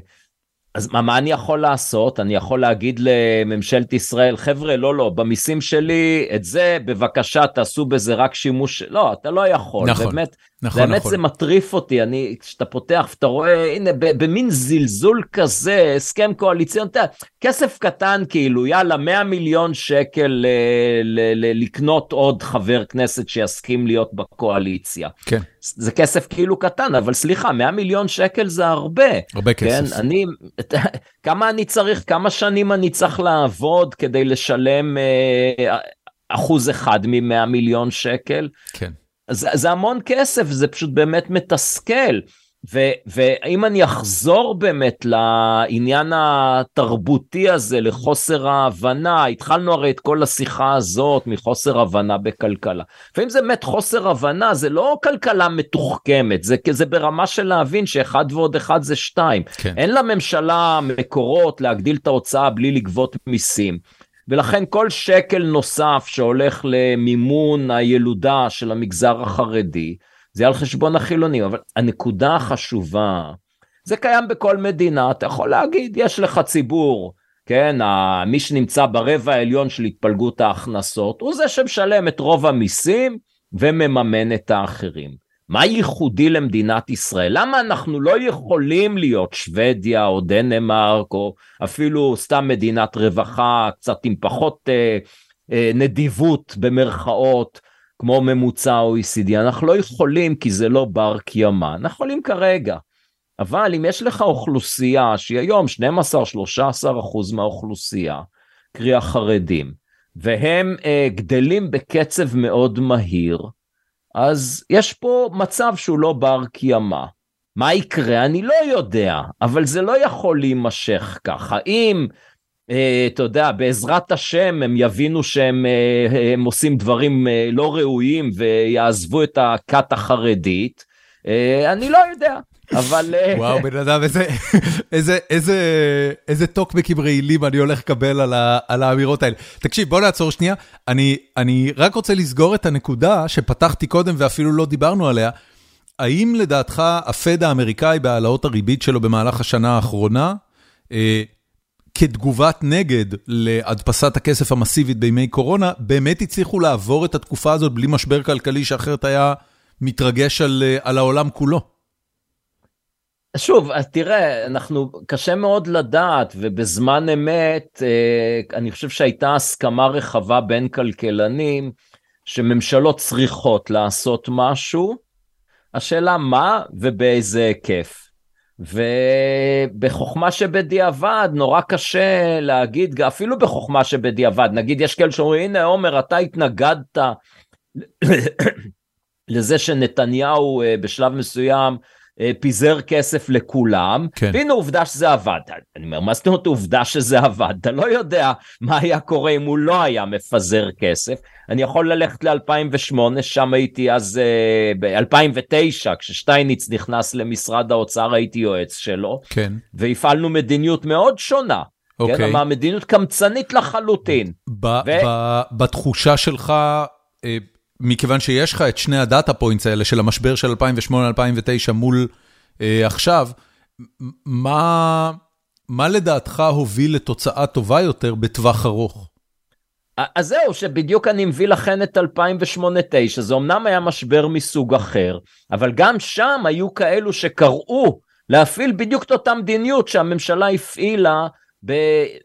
אז 0.75 0.89
מה, 0.93 1.03
מה 1.03 1.19
אני 1.19 1.31
יכול 1.31 1.61
לעשות? 1.61 2.21
אני 2.21 2.35
יכול 2.35 2.61
להגיד 2.61 3.01
לממשלת 3.03 3.93
ישראל, 3.93 4.37
חבר'ה, 4.37 4.77
לא, 4.77 4.95
לא, 4.95 5.09
במיסים 5.09 5.61
שלי, 5.61 6.29
את 6.35 6.45
זה, 6.45 6.79
בבקשה, 6.85 7.47
תעשו 7.47 7.85
בזה 7.85 8.15
רק 8.15 8.35
שימוש, 8.35 8.83
לא, 8.83 9.13
אתה 9.13 9.31
לא 9.31 9.49
יכול. 9.49 9.91
נכון, 9.91 10.07
באמת, 10.07 10.37
נכון, 10.65 10.83
באמת 10.83 10.99
נכון. 10.99 11.11
זה 11.11 11.19
מטריף 11.19 11.73
אותי, 11.73 12.03
אני, 12.03 12.37
כשאתה 12.41 12.65
פותח 12.65 13.07
ואתה 13.11 13.27
רואה, 13.27 13.73
הנה, 13.77 13.91
במין 13.99 14.51
זלזול 14.51 15.23
כזה, 15.33 15.93
הסכם 15.97 16.33
קואליציוני, 16.37 16.91
אתה 16.91 16.99
יודע, 16.99 17.11
כסף 17.41 17.79
קטן 17.79 18.23
כאילו, 18.29 18.67
יאללה, 18.67 18.97
100 18.97 19.25
מיליון 19.25 19.75
שקל 19.75 20.27
ל- 20.27 20.47
ל- 21.05 21.33
ל- 21.35 21.63
לקנות 21.63 22.13
עוד 22.13 22.43
חבר 22.43 22.85
כנסת 22.85 23.29
שיסכים 23.29 23.87
להיות 23.87 24.11
בקואליציה. 24.15 25.09
כן, 25.27 25.41
זה 25.61 25.93
כסף 25.93 26.27
כאילו 26.31 26.59
קטן, 26.59 26.95
אבל 26.95 27.13
סליחה, 27.13 27.53
100 27.53 27.71
מיליון 27.71 28.09
שקל 28.09 28.49
זה 28.49 28.67
הרבה. 28.67 29.05
הרבה 29.35 29.55
כסף. 29.55 29.95
כן, 29.95 30.01
אני, 30.01 30.25
כמה 31.27 31.51
אני 31.51 31.65
צריך, 31.65 32.05
כמה 32.07 32.31
שנים 32.31 32.73
אני 32.73 32.91
צריך 32.91 33.21
לעבוד 33.21 33.95
כדי 33.95 34.25
לשלם 34.25 34.99
אה, 34.99 35.79
אחוז 36.29 36.71
אחד 36.71 37.07
מ-100 37.07 37.47
מיליון 37.47 37.91
שקל? 37.91 38.49
כן. 38.73 38.91
זה, 39.31 39.49
זה 39.53 39.71
המון 39.71 39.99
כסף, 40.07 40.47
זה 40.47 40.69
פשוט 40.69 40.91
באמת 40.91 41.31
מתסכל. 41.31 42.21
ו, 42.73 42.81
ואם 43.07 43.65
אני 43.65 43.85
אחזור 43.85 44.55
באמת 44.55 45.05
לעניין 45.05 46.13
התרבותי 46.15 47.51
הזה, 47.51 47.81
לחוסר 47.81 48.49
ההבנה, 48.49 49.27
התחלנו 49.27 49.73
הרי 49.73 49.91
את 49.91 50.01
כל 50.01 50.23
השיחה 50.23 50.75
הזאת 50.75 51.27
מחוסר 51.27 51.81
הבנה 51.81 52.19
בכלכלה. 52.19 52.85
לפעמים 53.11 53.31
זה 53.31 53.41
באמת 53.41 53.65
חוסר 53.65 54.09
הבנה, 54.09 54.55
זה 54.55 54.69
לא 54.69 54.97
כלכלה 55.03 55.49
מתוחכמת, 55.49 56.45
זה, 56.45 56.57
זה 56.71 56.87
ברמה 56.87 57.27
של 57.27 57.43
להבין 57.43 57.87
שאחד 57.87 58.25
ועוד 58.33 58.57
אחד 58.57 58.83
זה 58.83 58.97
שתיים. 58.97 59.43
כן. 59.57 59.75
אין 59.77 59.95
לממשלה 59.95 60.81
מקורות 60.83 61.61
להגדיל 61.61 61.97
את 61.97 62.07
ההוצאה 62.07 62.51
בלי 62.51 62.73
לגבות 62.73 63.17
מיסים. 63.27 63.79
ולכן 64.29 64.65
כל 64.71 64.91
שקל 64.91 65.43
נוסף 65.43 66.05
שהולך 66.07 66.65
למימון 66.65 67.71
הילודה 67.71 68.51
של 68.51 68.73
המגזר 68.73 69.23
החרדי, 69.23 69.97
זה 70.33 70.47
על 70.47 70.55
חשבון 70.55 70.97
החילונים, 70.97 71.45
אבל 71.45 71.59
הנקודה 71.77 72.37
החשובה, 72.37 73.33
זה 73.85 73.97
קיים 73.97 74.29
בכל 74.29 74.57
מדינה, 74.57 75.11
אתה 75.11 75.27
יכול 75.27 75.51
להגיד, 75.51 75.97
יש 75.97 76.19
לך 76.19 76.41
ציבור, 76.45 77.15
כן, 77.47 77.77
מי 78.27 78.41
שנמצא 78.41 78.87
ברבע 78.87 79.35
העליון 79.35 79.69
של 79.69 79.85
התפלגות 79.85 80.41
ההכנסות, 80.41 81.21
הוא 81.21 81.35
זה 81.35 81.49
שמשלם 81.49 82.09
את 82.09 82.21
רוב 82.21 82.47
המיסים 82.47 83.19
ומממן 83.53 84.33
את 84.33 84.51
האחרים. 84.51 85.24
מה 85.49 85.67
ייחודי 85.67 86.31
למדינת 86.31 86.91
ישראל? 86.91 87.39
למה 87.39 87.61
אנחנו 87.61 88.01
לא 88.01 88.21
יכולים 88.21 88.99
להיות 88.99 89.33
שוודיה 89.33 90.07
או 90.07 90.21
דנמרק 90.21 91.13
או 91.13 91.35
אפילו 91.65 92.17
סתם 92.17 92.49
מדינת 92.49 92.97
רווחה 92.97 93.71
קצת 93.77 93.99
עם 94.05 94.15
פחות 94.21 94.59
אה, 94.69 94.99
אה, 95.53 95.71
נדיבות 95.75 96.55
במרכאות 96.59 97.61
כמו 97.99 98.21
ממוצע 98.21 98.81
OECD? 98.81 99.41
אנחנו 99.41 99.67
לא 99.67 99.77
יכולים 99.77 100.35
כי 100.35 100.51
זה 100.51 100.69
לא 100.69 100.85
בר 100.85 101.19
קיימא, 101.19 101.75
אנחנו 101.75 101.95
יכולים 101.95 102.23
כרגע. 102.23 102.77
אבל 103.39 103.75
אם 103.75 103.85
יש 103.85 104.03
לך 104.03 104.23
אוכלוסייה 104.23 105.19
שהיא 105.19 105.39
היום 105.39 105.67
12-13 106.87 107.01
אחוז 107.01 107.33
מהאוכלוסייה, 107.33 108.21
קרי 108.77 108.95
החרדים, 108.95 109.73
והם 110.17 110.77
אה, 110.85 111.09
גדלים 111.15 111.71
בקצב 111.71 112.37
מאוד 112.37 112.81
מהיר, 112.81 113.39
אז 114.15 114.65
יש 114.71 114.93
פה 114.93 115.31
מצב 115.33 115.73
שהוא 115.77 115.99
לא 115.99 116.13
בר 116.13 116.41
קיימא. 116.53 117.05
מה 117.57 117.75
יקרה? 117.75 118.25
אני 118.25 118.43
לא 118.43 118.55
יודע, 118.67 119.21
אבל 119.43 119.65
זה 119.65 119.83
לא 119.83 120.05
יכול 120.05 120.41
להימשך 120.41 121.19
ככה. 121.25 121.59
אם, 121.67 122.07
אה, 122.71 123.09
אתה 123.13 123.23
יודע, 123.23 123.53
בעזרת 123.53 124.13
השם 124.13 124.63
הם 124.63 124.75
יבינו 124.77 125.23
שהם 125.23 125.67
אה, 125.67 126.33
הם 126.33 126.45
עושים 126.45 126.77
דברים 126.77 127.29
אה, 127.29 127.49
לא 127.53 127.75
ראויים 127.75 128.31
ויעזבו 128.37 129.23
את 129.23 129.39
הכת 129.41 129.93
החרדית, 129.93 130.85
אה, 131.27 131.73
אני 131.73 131.89
לא 131.89 131.99
יודע. 132.13 132.39
אבל... 132.73 133.15
אה, 133.15 133.35
וואו, 133.39 133.63
בן 133.63 133.77
אדם, 133.77 134.03
איזה, 134.03 134.27
איזה, 134.93 135.19
איזה, 135.31 135.59
איזה 136.29 136.47
טוקבקים 136.47 137.01
רעילים 137.01 137.45
אני 137.45 137.57
הולך 137.57 137.79
לקבל 137.79 138.21
על, 138.21 138.33
ה, 138.33 138.59
על 138.69 138.83
האמירות 138.83 139.23
האלה. 139.23 139.37
תקשיב, 139.59 139.89
בוא 139.89 140.01
נעצור 140.01 140.31
שנייה. 140.31 140.55
אני, 140.89 141.17
אני 141.37 141.73
רק 141.77 141.95
רוצה 141.95 142.15
לסגור 142.15 142.55
את 142.55 142.67
הנקודה 142.67 143.29
שפתחתי 143.29 143.87
קודם 143.87 144.15
ואפילו 144.19 144.53
לא 144.53 144.67
דיברנו 144.67 145.09
עליה. 145.09 145.31
האם 145.99 146.35
לדעתך 146.39 146.83
הפד 147.07 147.43
האמריקאי 147.43 147.99
בהעלאות 147.99 148.45
הריבית 148.45 148.83
שלו 148.83 149.01
במהלך 149.01 149.41
השנה 149.41 149.77
האחרונה, 149.77 150.35
אה, 150.93 151.23
כתגובת 151.95 152.59
נגד 152.63 153.05
להדפסת 153.27 154.17
הכסף 154.17 154.53
המסיבית 154.53 154.99
בימי 154.99 155.29
קורונה, 155.29 155.73
באמת 155.79 156.23
הצליחו 156.23 156.61
לעבור 156.61 157.05
את 157.05 157.15
התקופה 157.15 157.53
הזאת 157.53 157.73
בלי 157.73 157.87
משבר 157.87 158.23
כלכלי 158.23 158.65
שאחרת 158.65 159.05
היה 159.05 159.35
מתרגש 159.81 160.41
על, 160.41 160.63
אה, 160.67 160.79
על 160.83 160.99
העולם 160.99 161.31
כולו? 161.31 161.74
שוב, 163.37 163.83
תראה, 163.83 164.47
אנחנו, 164.47 164.91
קשה 165.07 165.35
מאוד 165.35 165.67
לדעת, 165.67 166.33
ובזמן 166.37 167.09
אמת, 167.09 167.83
אה, 167.83 168.41
אני 168.59 168.71
חושב 168.71 168.89
שהייתה 168.89 169.35
הסכמה 169.35 169.87
רחבה 169.87 170.41
בין 170.41 170.69
כלכלנים, 170.69 171.73
שממשלות 172.25 172.99
צריכות 172.99 173.71
לעשות 173.71 174.29
משהו, 174.31 174.97
השאלה 175.75 176.19
מה 176.19 176.63
ובאיזה 176.73 177.45
היקף. 177.45 178.05
ובחוכמה 178.59 180.31
שבדיעבד 180.31 181.29
נורא 181.33 181.61
קשה 181.61 182.41
להגיד, 182.41 183.01
אפילו 183.01 183.39
בחוכמה 183.39 183.85
שבדיעבד, 183.85 184.49
נגיד 184.53 184.81
יש 184.81 184.95
כאלה 184.95 185.13
שאומרים, 185.13 185.51
הנה 185.51 185.65
עומר, 185.65 185.99
אתה 185.99 186.17
התנגדת 186.17 186.99
לזה 189.29 189.59
שנתניהו 189.59 190.63
אה, 190.63 190.77
בשלב 190.81 191.13
מסוים 191.13 191.77
פיזר 192.41 192.81
כסף 192.81 193.29
לכולם, 193.29 194.07
כן. 194.15 194.31
והנה 194.35 194.53
עובדה 194.53 194.87
שזה 194.87 195.13
עבד. 195.13 195.41
אני 195.77 195.85
אומר, 195.85 196.01
מה 196.01 196.15
זאת 196.15 196.27
אומרת 196.27 196.47
עובדה 196.47 196.85
שזה 196.85 197.19
עבד? 197.19 197.55
אתה 197.61 197.71
לא 197.71 197.91
יודע 197.91 198.33
מה 198.61 198.79
היה 198.79 199.01
קורה 199.01 199.31
אם 199.31 199.43
הוא 199.43 199.59
לא 199.59 199.83
היה 199.83 200.05
מפזר 200.05 200.69
כסף. 200.79 201.19
אני 201.49 201.63
יכול 201.63 201.93
ללכת 201.93 202.25
ל-2008, 202.25 203.23
שם 203.23 203.55
הייתי 203.55 203.93
אז, 203.93 204.21
uh, 204.21 204.79
ב-2009, 204.81 205.97
כששטייניץ 205.99 206.71
נכנס 206.71 207.15
למשרד 207.15 207.73
האוצר, 207.73 208.15
הייתי 208.15 208.39
יועץ 208.39 208.77
שלו, 208.77 209.21
כן. 209.31 209.53
והפעלנו 209.75 210.29
מדיניות 210.29 210.85
מאוד 210.85 211.19
שונה. 211.19 211.63
אוקיי. 212.01 212.17
כן, 212.17 212.25
אבל 212.25 212.45
מדיניות 212.45 212.85
קמצנית 212.85 213.53
לחלוטין. 213.53 214.33
ב- 214.61 214.81
ב- 214.87 215.41
בתחושה 215.53 216.17
שלך, 216.17 216.53
אה, 217.25 217.37
מכיוון 217.85 218.21
שיש 218.21 218.53
לך 218.53 218.63
את 218.63 218.79
שני 218.79 218.99
הדאטה 218.99 219.35
פוינטס 219.35 219.67
האלה 219.67 219.85
של 219.85 220.01
המשבר 220.01 220.35
של 220.35 220.53
2008-2009 220.53 221.73
מול 221.73 222.09
אה, 222.61 222.87
עכשיו, 222.87 223.29
מה, 224.27 225.13
מה 225.69 225.89
לדעתך 225.89 226.41
הוביל 226.41 226.95
לתוצאה 226.95 227.47
טובה 227.47 227.81
יותר 227.81 228.15
בטווח 228.15 228.67
ארוך? 228.67 229.09
אז 230.15 230.27
זהו, 230.27 230.55
שבדיוק 230.55 231.09
אני 231.09 231.25
מביא 231.25 231.49
לכן 231.49 231.83
את 231.83 231.99
2008-2009, 231.99 232.01
זה 233.21 233.35
אמנם 233.35 233.67
היה 233.67 233.81
משבר 233.81 234.29
מסוג 234.29 234.75
אחר, 234.75 235.19
אבל 235.53 235.73
גם 235.73 236.01
שם 236.01 236.41
היו 236.45 236.75
כאלו 236.75 237.13
שקראו 237.13 238.01
להפעיל 238.29 238.73
בדיוק 238.77 239.03
את 239.03 239.13
אותה 239.13 239.35
מדיניות 239.35 239.89
שהממשלה 239.89 240.49
הפעילה 240.49 241.27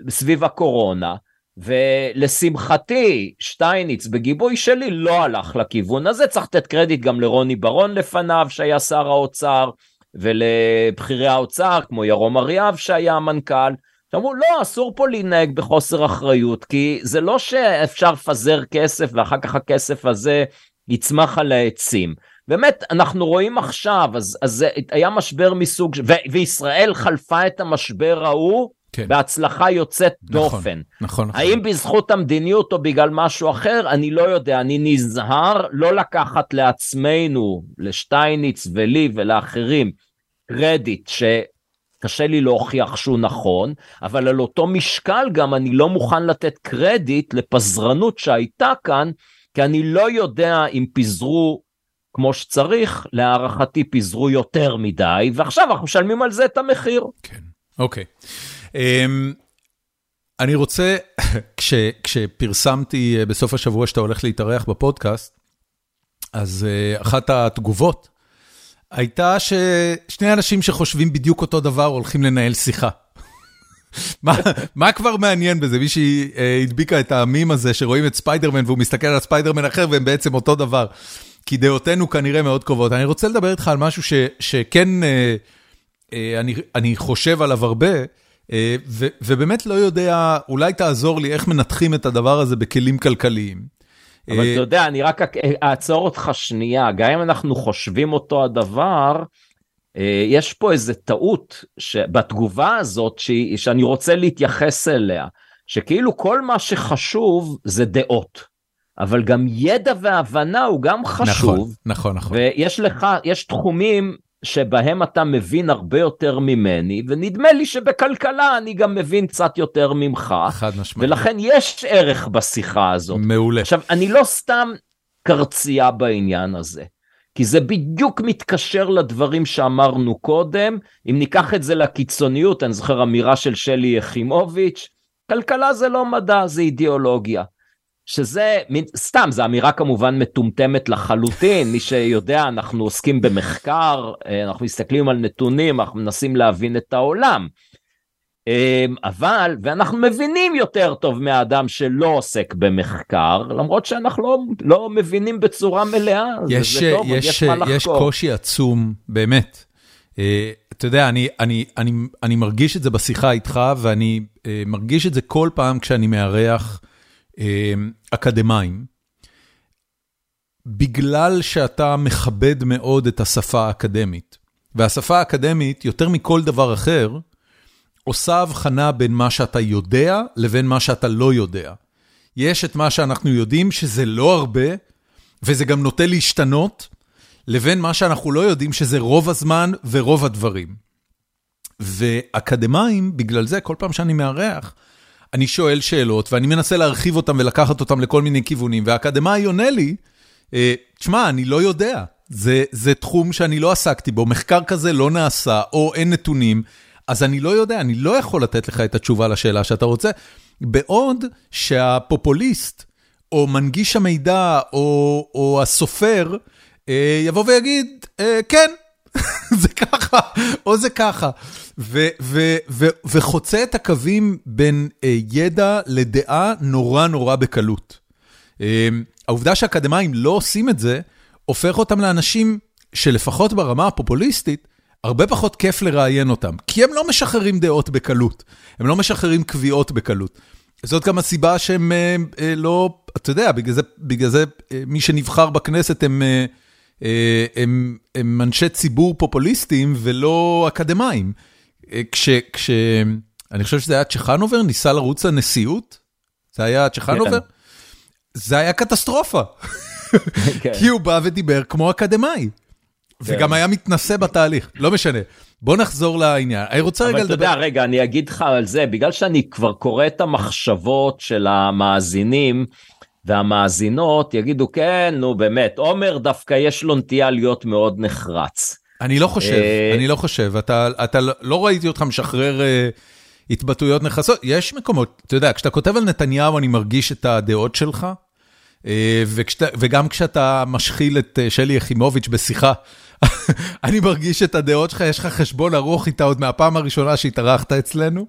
סביב 0.09 0.43
הקורונה, 0.43 1.15
ולשמחתי 1.63 3.33
שטייניץ 3.39 4.07
בגיבוי 4.07 4.57
שלי 4.57 4.91
לא 4.91 5.23
הלך 5.23 5.55
לכיוון 5.55 6.07
הזה, 6.07 6.27
צריך 6.27 6.45
לתת 6.45 6.67
קרדיט 6.67 6.99
גם 6.99 7.21
לרוני 7.21 7.55
ברון 7.55 7.95
לפניו 7.95 8.47
שהיה 8.49 8.79
שר 8.79 9.07
האוצר, 9.07 9.69
ולבכירי 10.13 11.27
האוצר 11.27 11.79
כמו 11.89 12.05
ירום 12.05 12.37
אריאב 12.37 12.75
שהיה 12.75 13.13
המנכ"ל, 13.13 13.73
שאמרו 14.11 14.33
לא 14.33 14.61
אסור 14.61 14.93
פה 14.95 15.07
להתנהג 15.07 15.55
בחוסר 15.55 16.05
אחריות 16.05 16.65
כי 16.65 16.99
זה 17.03 17.21
לא 17.21 17.39
שאפשר 17.39 18.11
לפזר 18.11 18.65
כסף 18.65 19.09
ואחר 19.13 19.39
כך 19.41 19.55
הכסף 19.55 20.05
הזה 20.05 20.45
יצמח 20.87 21.37
על 21.37 21.51
העצים. 21.51 22.15
באמת 22.47 22.83
אנחנו 22.91 23.25
רואים 23.25 23.57
עכשיו 23.57 24.09
אז, 24.15 24.37
אז 24.41 24.65
היה 24.91 25.09
משבר 25.09 25.53
מסוג 25.53 25.95
ו, 26.05 26.13
וישראל 26.31 26.93
חלפה 26.93 27.47
את 27.47 27.59
המשבר 27.59 28.25
ההוא 28.25 28.69
כן. 28.91 29.07
בהצלחה 29.07 29.71
יוצאת 29.71 30.13
נכון, 30.29 30.41
דופן. 30.41 30.81
נכון, 31.01 31.27
נכון. 31.27 31.41
האם 31.41 31.63
בזכות 31.63 32.11
המדיניות 32.11 32.73
או 32.73 32.81
בגלל 32.81 33.09
משהו 33.09 33.49
אחר, 33.49 33.89
אני 33.89 34.11
לא 34.11 34.21
יודע, 34.21 34.61
אני 34.61 34.77
נזהר 34.79 35.67
לא 35.71 35.95
לקחת 35.95 36.53
לעצמנו, 36.53 37.63
לשטייניץ 37.77 38.67
ולי 38.73 39.09
ולאחרים, 39.13 39.91
קרדיט 40.47 41.09
שקשה 41.09 42.27
לי 42.27 42.41
להוכיח 42.41 42.95
שהוא 42.95 43.19
נכון, 43.19 43.73
אבל 44.01 44.27
על 44.27 44.39
אותו 44.39 44.67
משקל 44.67 45.27
גם 45.31 45.53
אני 45.53 45.71
לא 45.71 45.89
מוכן 45.89 46.23
לתת 46.23 46.57
קרדיט 46.61 47.33
לפזרנות 47.33 48.17
שהייתה 48.17 48.73
כאן, 48.83 49.11
כי 49.53 49.63
אני 49.63 49.83
לא 49.83 50.11
יודע 50.11 50.65
אם 50.65 50.85
פיזרו 50.93 51.61
כמו 52.13 52.33
שצריך, 52.33 53.07
להערכתי 53.13 53.83
פיזרו 53.83 54.29
יותר 54.29 54.75
מדי, 54.75 55.31
ועכשיו 55.33 55.71
אנחנו 55.71 55.83
משלמים 55.83 56.21
על 56.21 56.31
זה 56.31 56.45
את 56.45 56.57
המחיר. 56.57 57.03
כן, 57.23 57.39
אוקיי. 57.79 58.03
Um, 58.03 58.58
אני 60.39 60.55
רוצה, 60.55 60.97
כש, 61.57 61.73
כשפרסמתי 62.03 63.15
אה, 63.19 63.25
בסוף 63.25 63.53
השבוע 63.53 63.87
שאתה 63.87 63.99
הולך 63.99 64.23
להתארח 64.23 64.65
בפודקאסט, 64.69 65.39
אז 66.33 66.67
אה, 66.67 67.01
אחת 67.01 67.29
התגובות 67.29 68.09
הייתה 68.91 69.37
ששני 69.39 70.33
אנשים 70.33 70.61
שחושבים 70.61 71.13
בדיוק 71.13 71.41
אותו 71.41 71.59
דבר 71.59 71.85
הולכים 71.85 72.23
לנהל 72.23 72.53
שיחה. 72.53 72.89
מה, 74.23 74.35
מה 74.75 74.91
כבר 74.91 75.17
מעניין 75.17 75.59
בזה? 75.59 75.79
מישהי 75.79 76.31
אה, 76.37 76.59
הדביקה 76.63 76.99
את 76.99 77.11
ה-meme 77.11 77.51
הזה 77.51 77.73
שרואים 77.73 78.05
את 78.05 78.15
ספיידרמן 78.15 78.65
והוא 78.65 78.77
מסתכל 78.77 79.07
על 79.07 79.19
ספיידרמן 79.19 79.65
אחר 79.65 79.87
והם 79.89 80.05
בעצם 80.05 80.33
אותו 80.33 80.55
דבר. 80.55 80.85
כי 81.45 81.57
דעותינו 81.57 82.09
כנראה 82.09 82.41
מאוד 82.41 82.63
קרובות. 82.63 82.91
אני 82.91 83.05
רוצה 83.05 83.27
לדבר 83.27 83.51
איתך 83.51 83.67
על 83.67 83.77
משהו 83.77 84.03
ש, 84.03 84.13
שכן 84.39 85.03
אה, 85.03 85.35
אה, 86.13 86.39
אני, 86.39 86.55
אני 86.75 86.95
חושב 86.95 87.41
עליו 87.41 87.65
הרבה, 87.65 87.95
אה, 87.95 88.03
ובאמת 89.21 89.65
לא 89.65 89.73
יודע, 89.73 90.37
אולי 90.49 90.73
תעזור 90.73 91.19
לי 91.19 91.33
איך 91.33 91.47
מנתחים 91.47 91.93
את 91.93 92.05
הדבר 92.05 92.39
הזה 92.39 92.55
בכלים 92.55 92.97
כלכליים. 92.97 93.79
אבל 94.29 94.39
אה, 94.39 94.53
אתה 94.53 94.61
יודע, 94.61 94.85
אני 94.85 95.01
רק 95.01 95.21
אעצור 95.63 96.05
אותך 96.05 96.29
שנייה, 96.33 96.91
גם 96.91 97.11
אם 97.11 97.21
אנחנו 97.21 97.55
חושבים 97.55 98.13
אותו 98.13 98.43
הדבר, 98.43 99.23
אה, 99.97 100.25
יש 100.27 100.53
פה 100.53 100.71
איזה 100.71 100.93
טעות 100.93 101.65
בתגובה 102.11 102.75
הזאת 102.77 103.19
ש... 103.19 103.31
שאני 103.55 103.83
רוצה 103.83 104.15
להתייחס 104.15 104.87
אליה, 104.87 105.27
שכאילו 105.67 106.17
כל 106.17 106.41
מה 106.41 106.59
שחשוב 106.59 107.57
זה 107.63 107.85
דעות. 107.85 108.49
אבל 108.99 109.23
גם 109.23 109.45
ידע 109.49 109.93
והבנה 110.01 110.65
הוא 110.65 110.81
גם 110.81 111.05
חשוב. 111.05 111.55
נכון, 111.55 111.69
נכון, 111.85 112.15
נכון. 112.15 112.37
ויש 112.37 112.79
לך, 112.79 113.07
יש 113.23 113.43
תחומים 113.43 114.17
שבהם 114.45 115.03
אתה 115.03 115.23
מבין 115.23 115.69
הרבה 115.69 115.99
יותר 115.99 116.39
ממני, 116.39 117.03
ונדמה 117.07 117.51
לי 117.51 117.65
שבכלכלה 117.65 118.57
אני 118.57 118.73
גם 118.73 118.95
מבין 118.95 119.27
קצת 119.27 119.57
יותר 119.57 119.93
ממך. 119.93 120.35
חד 120.51 120.71
משמעית. 120.81 121.09
ולכן 121.09 121.35
יש 121.39 121.85
ערך 121.87 122.27
בשיחה 122.27 122.91
הזאת. 122.91 123.17
מעולה. 123.19 123.61
עכשיו, 123.61 123.81
אני 123.89 124.07
לא 124.07 124.23
סתם 124.23 124.71
קרצייה 125.27 125.91
בעניין 125.91 126.55
הזה. 126.55 126.83
כי 127.35 127.45
זה 127.45 127.59
בדיוק 127.59 128.21
מתקשר 128.21 128.89
לדברים 128.89 129.45
שאמרנו 129.45 130.19
קודם, 130.19 130.77
אם 131.09 131.19
ניקח 131.19 131.53
את 131.53 131.63
זה 131.63 131.75
לקיצוניות, 131.75 132.63
אני 132.63 132.73
זוכר 132.73 133.03
אמירה 133.03 133.35
של 133.35 133.55
שלי 133.55 133.87
יחימוביץ', 133.87 134.87
כלכלה 135.31 135.73
זה 135.73 135.89
לא 135.89 136.05
מדע, 136.05 136.47
זה 136.47 136.61
אידיאולוגיה. 136.61 137.43
שזה 138.09 138.57
סתם, 138.97 139.27
זו 139.31 139.45
אמירה 139.45 139.71
כמובן 139.71 140.19
מטומטמת 140.19 140.89
לחלוטין, 140.89 141.71
מי 141.71 141.79
שיודע, 141.79 142.43
אנחנו 142.43 142.83
עוסקים 142.83 143.21
במחקר, 143.21 144.13
אה, 144.25 144.43
אנחנו 144.43 144.65
מסתכלים 144.65 145.09
על 145.09 145.17
נתונים, 145.17 145.81
אנחנו 145.81 145.99
מנסים 145.99 146.35
להבין 146.35 146.77
את 146.77 146.93
העולם. 146.93 147.47
אמ, 148.47 148.95
אבל, 149.03 149.57
ואנחנו 149.63 149.97
מבינים 149.97 150.55
יותר 150.55 150.95
טוב 150.95 151.21
מהאדם 151.21 151.67
שלא 151.67 152.07
עוסק 152.07 152.53
במחקר, 152.53 153.41
למרות 153.41 153.85
שאנחנו 153.85 154.23
לא, 154.23 154.39
לא 154.61 154.89
מבינים 154.89 155.39
בצורה 155.39 155.85
מלאה, 155.85 156.27
יש, 156.49 156.77
זה, 156.77 156.93
טוב, 156.97 157.05
יש, 157.09 157.25
יש 157.25 157.43
מה 157.43 157.55
לחקור. 157.55 157.75
יש 157.75 157.85
קושי 157.85 158.31
עצום, 158.31 158.93
באמת. 159.09 159.65
Uh, 160.11 160.17
אתה 160.73 160.87
יודע, 160.87 161.09
אני, 161.09 161.27
אני, 161.39 161.65
אני, 161.77 161.91
אני 162.23 162.35
מרגיש 162.35 162.77
את 162.77 162.83
זה 162.83 162.89
בשיחה 162.89 163.31
איתך, 163.31 163.59
ואני 163.77 164.19
uh, 164.37 164.41
מרגיש 164.65 165.07
את 165.07 165.13
זה 165.13 165.21
כל 165.21 165.49
פעם 165.55 165.79
כשאני 165.79 166.07
מארח 166.07 166.81
אקדמאים. 168.11 168.85
בגלל 170.65 171.41
שאתה 171.41 171.97
מכבד 171.97 172.63
מאוד 172.63 173.07
את 173.07 173.19
השפה 173.19 173.67
האקדמית, 173.67 174.37
והשפה 174.75 175.19
האקדמית, 175.19 175.85
יותר 175.85 176.09
מכל 176.09 176.43
דבר 176.43 176.73
אחר, 176.73 177.17
עושה 178.03 178.41
הבחנה 178.41 178.91
בין 178.91 179.11
מה 179.11 179.29
שאתה 179.29 179.59
יודע 179.59 180.21
לבין 180.35 180.67
מה 180.67 180.79
שאתה 180.79 181.07
לא 181.07 181.33
יודע. 181.33 181.73
יש 182.37 182.65
את 182.65 182.75
מה 182.75 182.89
שאנחנו 182.89 183.29
יודעים 183.29 183.71
שזה 183.71 184.05
לא 184.05 184.35
הרבה, 184.35 184.67
וזה 185.43 185.65
גם 185.65 185.83
נוטה 185.83 186.05
להשתנות, 186.05 186.87
לבין 187.47 187.81
מה 187.81 187.93
שאנחנו 187.93 188.31
לא 188.31 188.39
יודעים 188.39 188.73
שזה 188.73 188.99
רוב 188.99 189.29
הזמן 189.29 189.71
ורוב 189.89 190.25
הדברים. 190.25 190.75
ואקדמאים, 191.79 193.17
בגלל 193.17 193.47
זה, 193.47 193.61
כל 193.61 193.75
פעם 193.79 193.93
שאני 193.93 194.13
מארח, 194.13 194.73
אני 195.33 195.47
שואל 195.47 195.81
שאלות 195.81 196.33
ואני 196.33 196.47
מנסה 196.47 196.77
להרחיב 196.77 197.15
אותם 197.15 197.39
ולקחת 197.39 197.79
אותם 197.79 198.01
לכל 198.01 198.21
מיני 198.21 198.43
כיוונים, 198.43 198.83
והאקדמאי 198.85 199.43
עונה 199.43 199.69
לי, 199.69 199.95
אה, 200.53 200.73
תשמע, 200.99 201.29
אני 201.29 201.45
לא 201.45 201.61
יודע, 201.61 202.03
זה, 202.29 202.63
זה 202.71 202.93
תחום 202.93 203.33
שאני 203.33 203.59
לא 203.59 203.71
עסקתי 203.71 204.11
בו, 204.11 204.25
מחקר 204.25 204.63
כזה 204.63 204.93
לא 204.93 205.11
נעשה, 205.11 205.61
או 205.73 205.93
אין 205.95 206.09
נתונים, 206.09 206.63
אז 207.07 207.23
אני 207.23 207.39
לא 207.39 207.49
יודע, 207.49 207.81
אני 207.81 207.95
לא 207.95 208.17
יכול 208.17 208.43
לתת 208.43 208.67
לך 208.67 208.81
את 208.81 208.95
התשובה 208.95 209.27
לשאלה 209.27 209.63
שאתה 209.63 209.85
רוצה. 209.85 210.09
בעוד 210.61 211.25
שהפופוליסט, 211.51 212.83
או 213.31 213.47
מנגיש 213.47 213.95
המידע, 213.95 214.59
או, 214.73 215.27
או 215.35 215.59
הסופר, 215.61 216.37
אה, 216.89 217.21
יבוא 217.25 217.43
ויגיד, 217.47 218.05
אה, 218.19 218.39
כן, 218.49 218.71
זה 219.61 219.67
ככה, 219.67 220.19
או 220.65 220.77
זה 220.77 220.89
ככה. 220.89 221.29
ו, 221.79 222.07
ו, 222.21 222.57
ו, 222.69 222.87
וחוצה 223.05 223.63
את 223.63 223.75
הקווים 223.75 224.37
בין 224.45 224.89
אה, 225.03 225.17
ידע 225.31 225.81
לדעה 225.87 226.53
נורא 226.61 227.07
נורא 227.07 227.35
בקלות. 227.35 227.99
אה, 228.61 228.89
העובדה 229.27 229.55
שאקדמאים 229.55 230.13
לא 230.13 230.29
עושים 230.29 230.69
את 230.69 230.79
זה, 230.79 230.99
הופך 231.45 231.77
אותם 231.77 232.01
לאנשים 232.01 232.59
שלפחות 232.93 233.53
ברמה 233.53 233.87
הפופוליסטית, 233.87 234.67
הרבה 235.03 235.27
פחות 235.27 235.55
כיף 235.55 235.81
לראיין 235.81 236.29
אותם, 236.29 236.55
כי 236.67 236.83
הם 236.83 236.89
לא 236.93 237.07
משחררים 237.07 237.59
דעות 237.59 237.89
בקלות, 237.89 238.43
הם 238.79 238.87
לא 238.87 238.95
משחררים 238.95 239.43
קביעות 239.43 239.91
בקלות. 239.91 240.39
זאת 240.83 241.05
גם 241.05 241.17
הסיבה 241.17 241.59
שהם 241.59 241.91
אה, 241.91 242.15
אה, 242.39 242.55
לא, 242.55 242.99
אתה 243.17 243.31
יודע, 243.31 243.51
בגלל 243.51 243.73
זה, 243.73 243.81
בגלל 243.97 244.29
זה 244.29 244.43
אה, 244.71 244.83
מי 244.87 245.01
שנבחר 245.01 245.49
בכנסת 245.49 246.03
הם, 246.03 246.21
אה, 246.21 246.45
אה, 247.03 247.45
הם, 247.55 247.97
הם 248.15 248.41
אנשי 248.41 248.69
ציבור 248.69 249.15
פופוליסטיים 249.17 249.93
ולא 249.97 250.65
אקדמאים. 250.67 251.33
אה, 251.93 252.01
כש, 252.11 252.29
כש, 252.53 252.69
אני 253.51 253.63
חושב 253.63 253.79
שזה 253.79 253.93
היה 253.93 254.03
צ'חנובר, 254.03 254.61
ניסה 254.61 254.93
לרוץ 254.93 255.25
לנשיאות, 255.25 255.97
זה 256.55 256.63
היה 256.63 256.89
צ'חנובר, 256.89 257.39
כן. 257.39 257.45
זה 258.33 258.57
היה 258.57 258.73
קטסטרופה. 258.73 259.41
כן. 260.61 260.71
כי 260.79 260.87
הוא 260.87 261.01
בא 261.01 261.19
ודיבר 261.23 261.63
כמו 261.63 261.91
אקדמאי. 261.91 262.49
וגם 263.21 263.53
היה 263.53 263.67
מתנשא 263.67 264.17
בתהליך, 264.17 264.71
לא 264.75 264.91
משנה. 264.91 265.19
בוא 265.61 265.77
נחזור 265.77 266.19
לעניין. 266.19 266.65
אני 266.69 266.81
רוצה 266.81 267.05
רגע 267.05 267.17
לדבר... 267.17 267.25
אבל 267.25 267.33
אתה 267.33 267.43
יודע, 267.43 267.53
רגע, 267.53 267.83
אני 267.83 268.03
אגיד 268.03 268.29
לך 268.29 268.41
על 268.41 268.65
זה, 268.65 268.85
בגלל 268.85 269.11
שאני 269.11 269.49
כבר 269.49 269.73
קורא 269.73 270.07
את 270.07 270.21
המחשבות 270.21 271.19
של 271.19 271.47
המאזינים 271.47 272.65
והמאזינות, 273.25 274.33
יגידו, 274.33 274.71
כן, 274.71 275.15
נו 275.17 275.35
באמת, 275.35 275.77
עומר 275.77 276.17
דווקא 276.17 276.53
יש 276.53 276.83
לו 276.83 276.95
נטייה 276.95 277.29
להיות 277.29 277.65
מאוד 277.65 277.99
נחרץ. 277.99 278.77
אני 279.01 279.19
לא 279.19 279.27
חושב, 279.27 279.51
אה, 279.51 279.91
אני 279.95 280.07
לא 280.07 280.15
חושב. 280.15 280.53
אתה, 280.59 280.89
אתה 281.03 281.19
לא 281.41 281.65
ראיתי 281.65 281.87
אותך 281.87 282.01
משחרר 282.01 282.61
אה, 282.61 282.89
התבטאויות 283.49 284.03
נחרצות. 284.03 284.39
יש 284.43 284.73
מקומות, 284.73 285.21
אתה 285.27 285.35
יודע, 285.35 285.53
כשאתה 285.53 285.69
כותב 285.69 285.97
על 285.97 286.03
נתניהו, 286.03 286.57
אני 286.57 286.67
מרגיש 286.67 287.11
את 287.11 287.25
הדעות 287.25 287.75
שלך. 287.75 288.07
אה, 288.85 289.23
וכשת, 289.27 289.63
וגם 289.79 290.07
כשאתה 290.07 290.63
משחיל 290.67 291.17
את 291.17 291.39
שלי 291.49 291.73
יחימוביץ' 291.73 292.27
בשיחה, 292.27 292.73
אני 293.83 293.99
מרגיש 293.99 294.43
את 294.43 294.55
הדעות 294.55 294.89
שלך, 294.89 295.01
יש 295.01 295.19
לך 295.19 295.25
חשבון 295.25 295.75
ארוך 295.75 296.07
איתה 296.07 296.23
עוד 296.23 296.39
מהפעם 296.39 296.77
הראשונה 296.77 297.17
שהתארחת 297.17 297.71
אצלנו. 297.71 298.25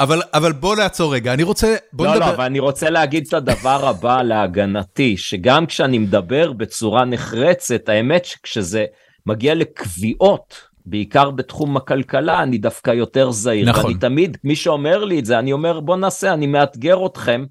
אבל, 0.00 0.22
אבל 0.34 0.52
בוא 0.52 0.76
נעצור 0.76 1.14
רגע, 1.14 1.32
אני 1.32 1.42
רוצה... 1.42 1.76
בוא 1.92 2.06
לא, 2.06 2.10
לא 2.10 2.16
נדבר... 2.16 2.30
לא, 2.30 2.34
אבל 2.34 2.44
אני 2.44 2.58
רוצה 2.58 2.90
להגיד 2.90 3.24
את 3.28 3.34
הדבר 3.34 3.88
הבא 3.88 4.22
להגנתי, 4.22 5.16
שגם 5.16 5.66
כשאני 5.66 5.98
מדבר 5.98 6.52
בצורה 6.52 7.04
נחרצת, 7.04 7.88
האמת 7.88 8.24
שכשזה 8.24 8.84
מגיע 9.28 9.54
לקביעות, 9.54 10.54
בעיקר 10.86 11.30
בתחום 11.30 11.76
הכלכלה, 11.76 12.42
אני 12.42 12.58
דווקא 12.58 12.90
יותר 12.90 13.30
זהיר. 13.30 13.68
נכון. 13.68 13.84
ואני 13.84 13.98
תמיד, 13.98 14.36
מי 14.44 14.56
שאומר 14.56 15.04
לי 15.04 15.18
את 15.18 15.24
זה, 15.24 15.38
אני 15.38 15.52
אומר, 15.52 15.80
בוא 15.80 15.96
נעשה, 15.96 16.34
אני 16.34 16.46
מאתגר 16.46 17.06
אתכם. 17.06 17.44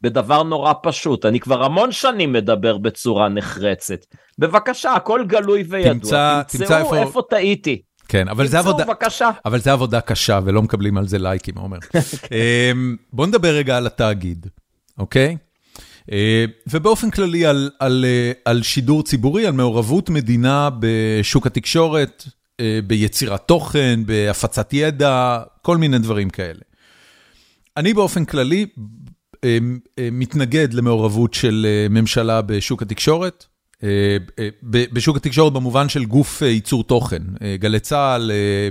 בדבר 0.00 0.42
נורא 0.42 0.72
פשוט. 0.82 1.24
אני 1.24 1.40
כבר 1.40 1.64
המון 1.64 1.92
שנים 1.92 2.32
מדבר 2.32 2.78
בצורה 2.78 3.28
נחרצת. 3.28 4.04
בבקשה, 4.38 4.92
הכל 4.92 5.24
גלוי 5.26 5.64
וידוע. 5.68 5.92
תמצא, 5.92 6.42
תמצאו 6.48 6.60
תמצא 6.60 6.78
איפה... 6.78 6.98
איפה 6.98 7.22
טעיתי. 7.30 7.82
כן, 8.08 8.28
אבל 8.28 8.46
זה 8.46 8.58
עבודה, 8.58 8.84
בבקשה. 8.84 9.30
אבל 9.44 9.60
זה 9.60 9.72
עבודה 9.72 10.00
קשה 10.00 10.40
ולא 10.44 10.62
מקבלים 10.62 10.98
על 10.98 11.08
זה 11.08 11.18
לייקים, 11.18 11.54
עומר. 11.58 11.78
אמ, 12.32 12.96
בוא 13.12 13.26
נדבר 13.26 13.48
רגע 13.48 13.76
על 13.76 13.86
התאגיד, 13.86 14.46
אוקיי? 14.98 15.28
אה, 15.28 15.34
ובאופן 16.66 17.10
כללי 17.10 17.46
על, 17.46 17.70
על, 17.78 18.04
אה, 18.08 18.32
על 18.44 18.62
שידור 18.62 19.02
ציבורי, 19.02 19.46
על 19.46 19.52
מעורבות 19.52 20.10
מדינה 20.10 20.68
בשוק 20.78 21.46
התקשורת, 21.46 22.24
אה, 22.60 22.78
ביצירת 22.86 23.48
תוכן, 23.48 24.00
בהפצת 24.06 24.72
ידע, 24.72 25.42
כל 25.62 25.76
מיני 25.76 25.98
דברים 25.98 26.30
כאלה. 26.30 26.60
אני 27.76 27.94
באופן 27.94 28.24
כללי 28.24 28.66
אה, 29.44 29.58
אה, 29.98 30.08
מתנגד 30.12 30.74
למעורבות 30.74 31.34
של 31.34 31.66
אה, 31.68 31.86
ממשלה 31.90 32.42
בשוק 32.42 32.82
התקשורת. 32.82 33.46
אה, 33.82 34.16
אה, 34.38 34.48
בשוק 34.64 35.16
התקשורת 35.16 35.52
במובן 35.52 35.88
של 35.88 36.04
גוף 36.04 36.42
אה, 36.42 36.48
ייצור 36.48 36.84
תוכן, 36.84 37.22
אה, 37.42 37.56
גלי 37.58 37.80
צה"ל, 37.80 38.30
אה, 38.30 38.68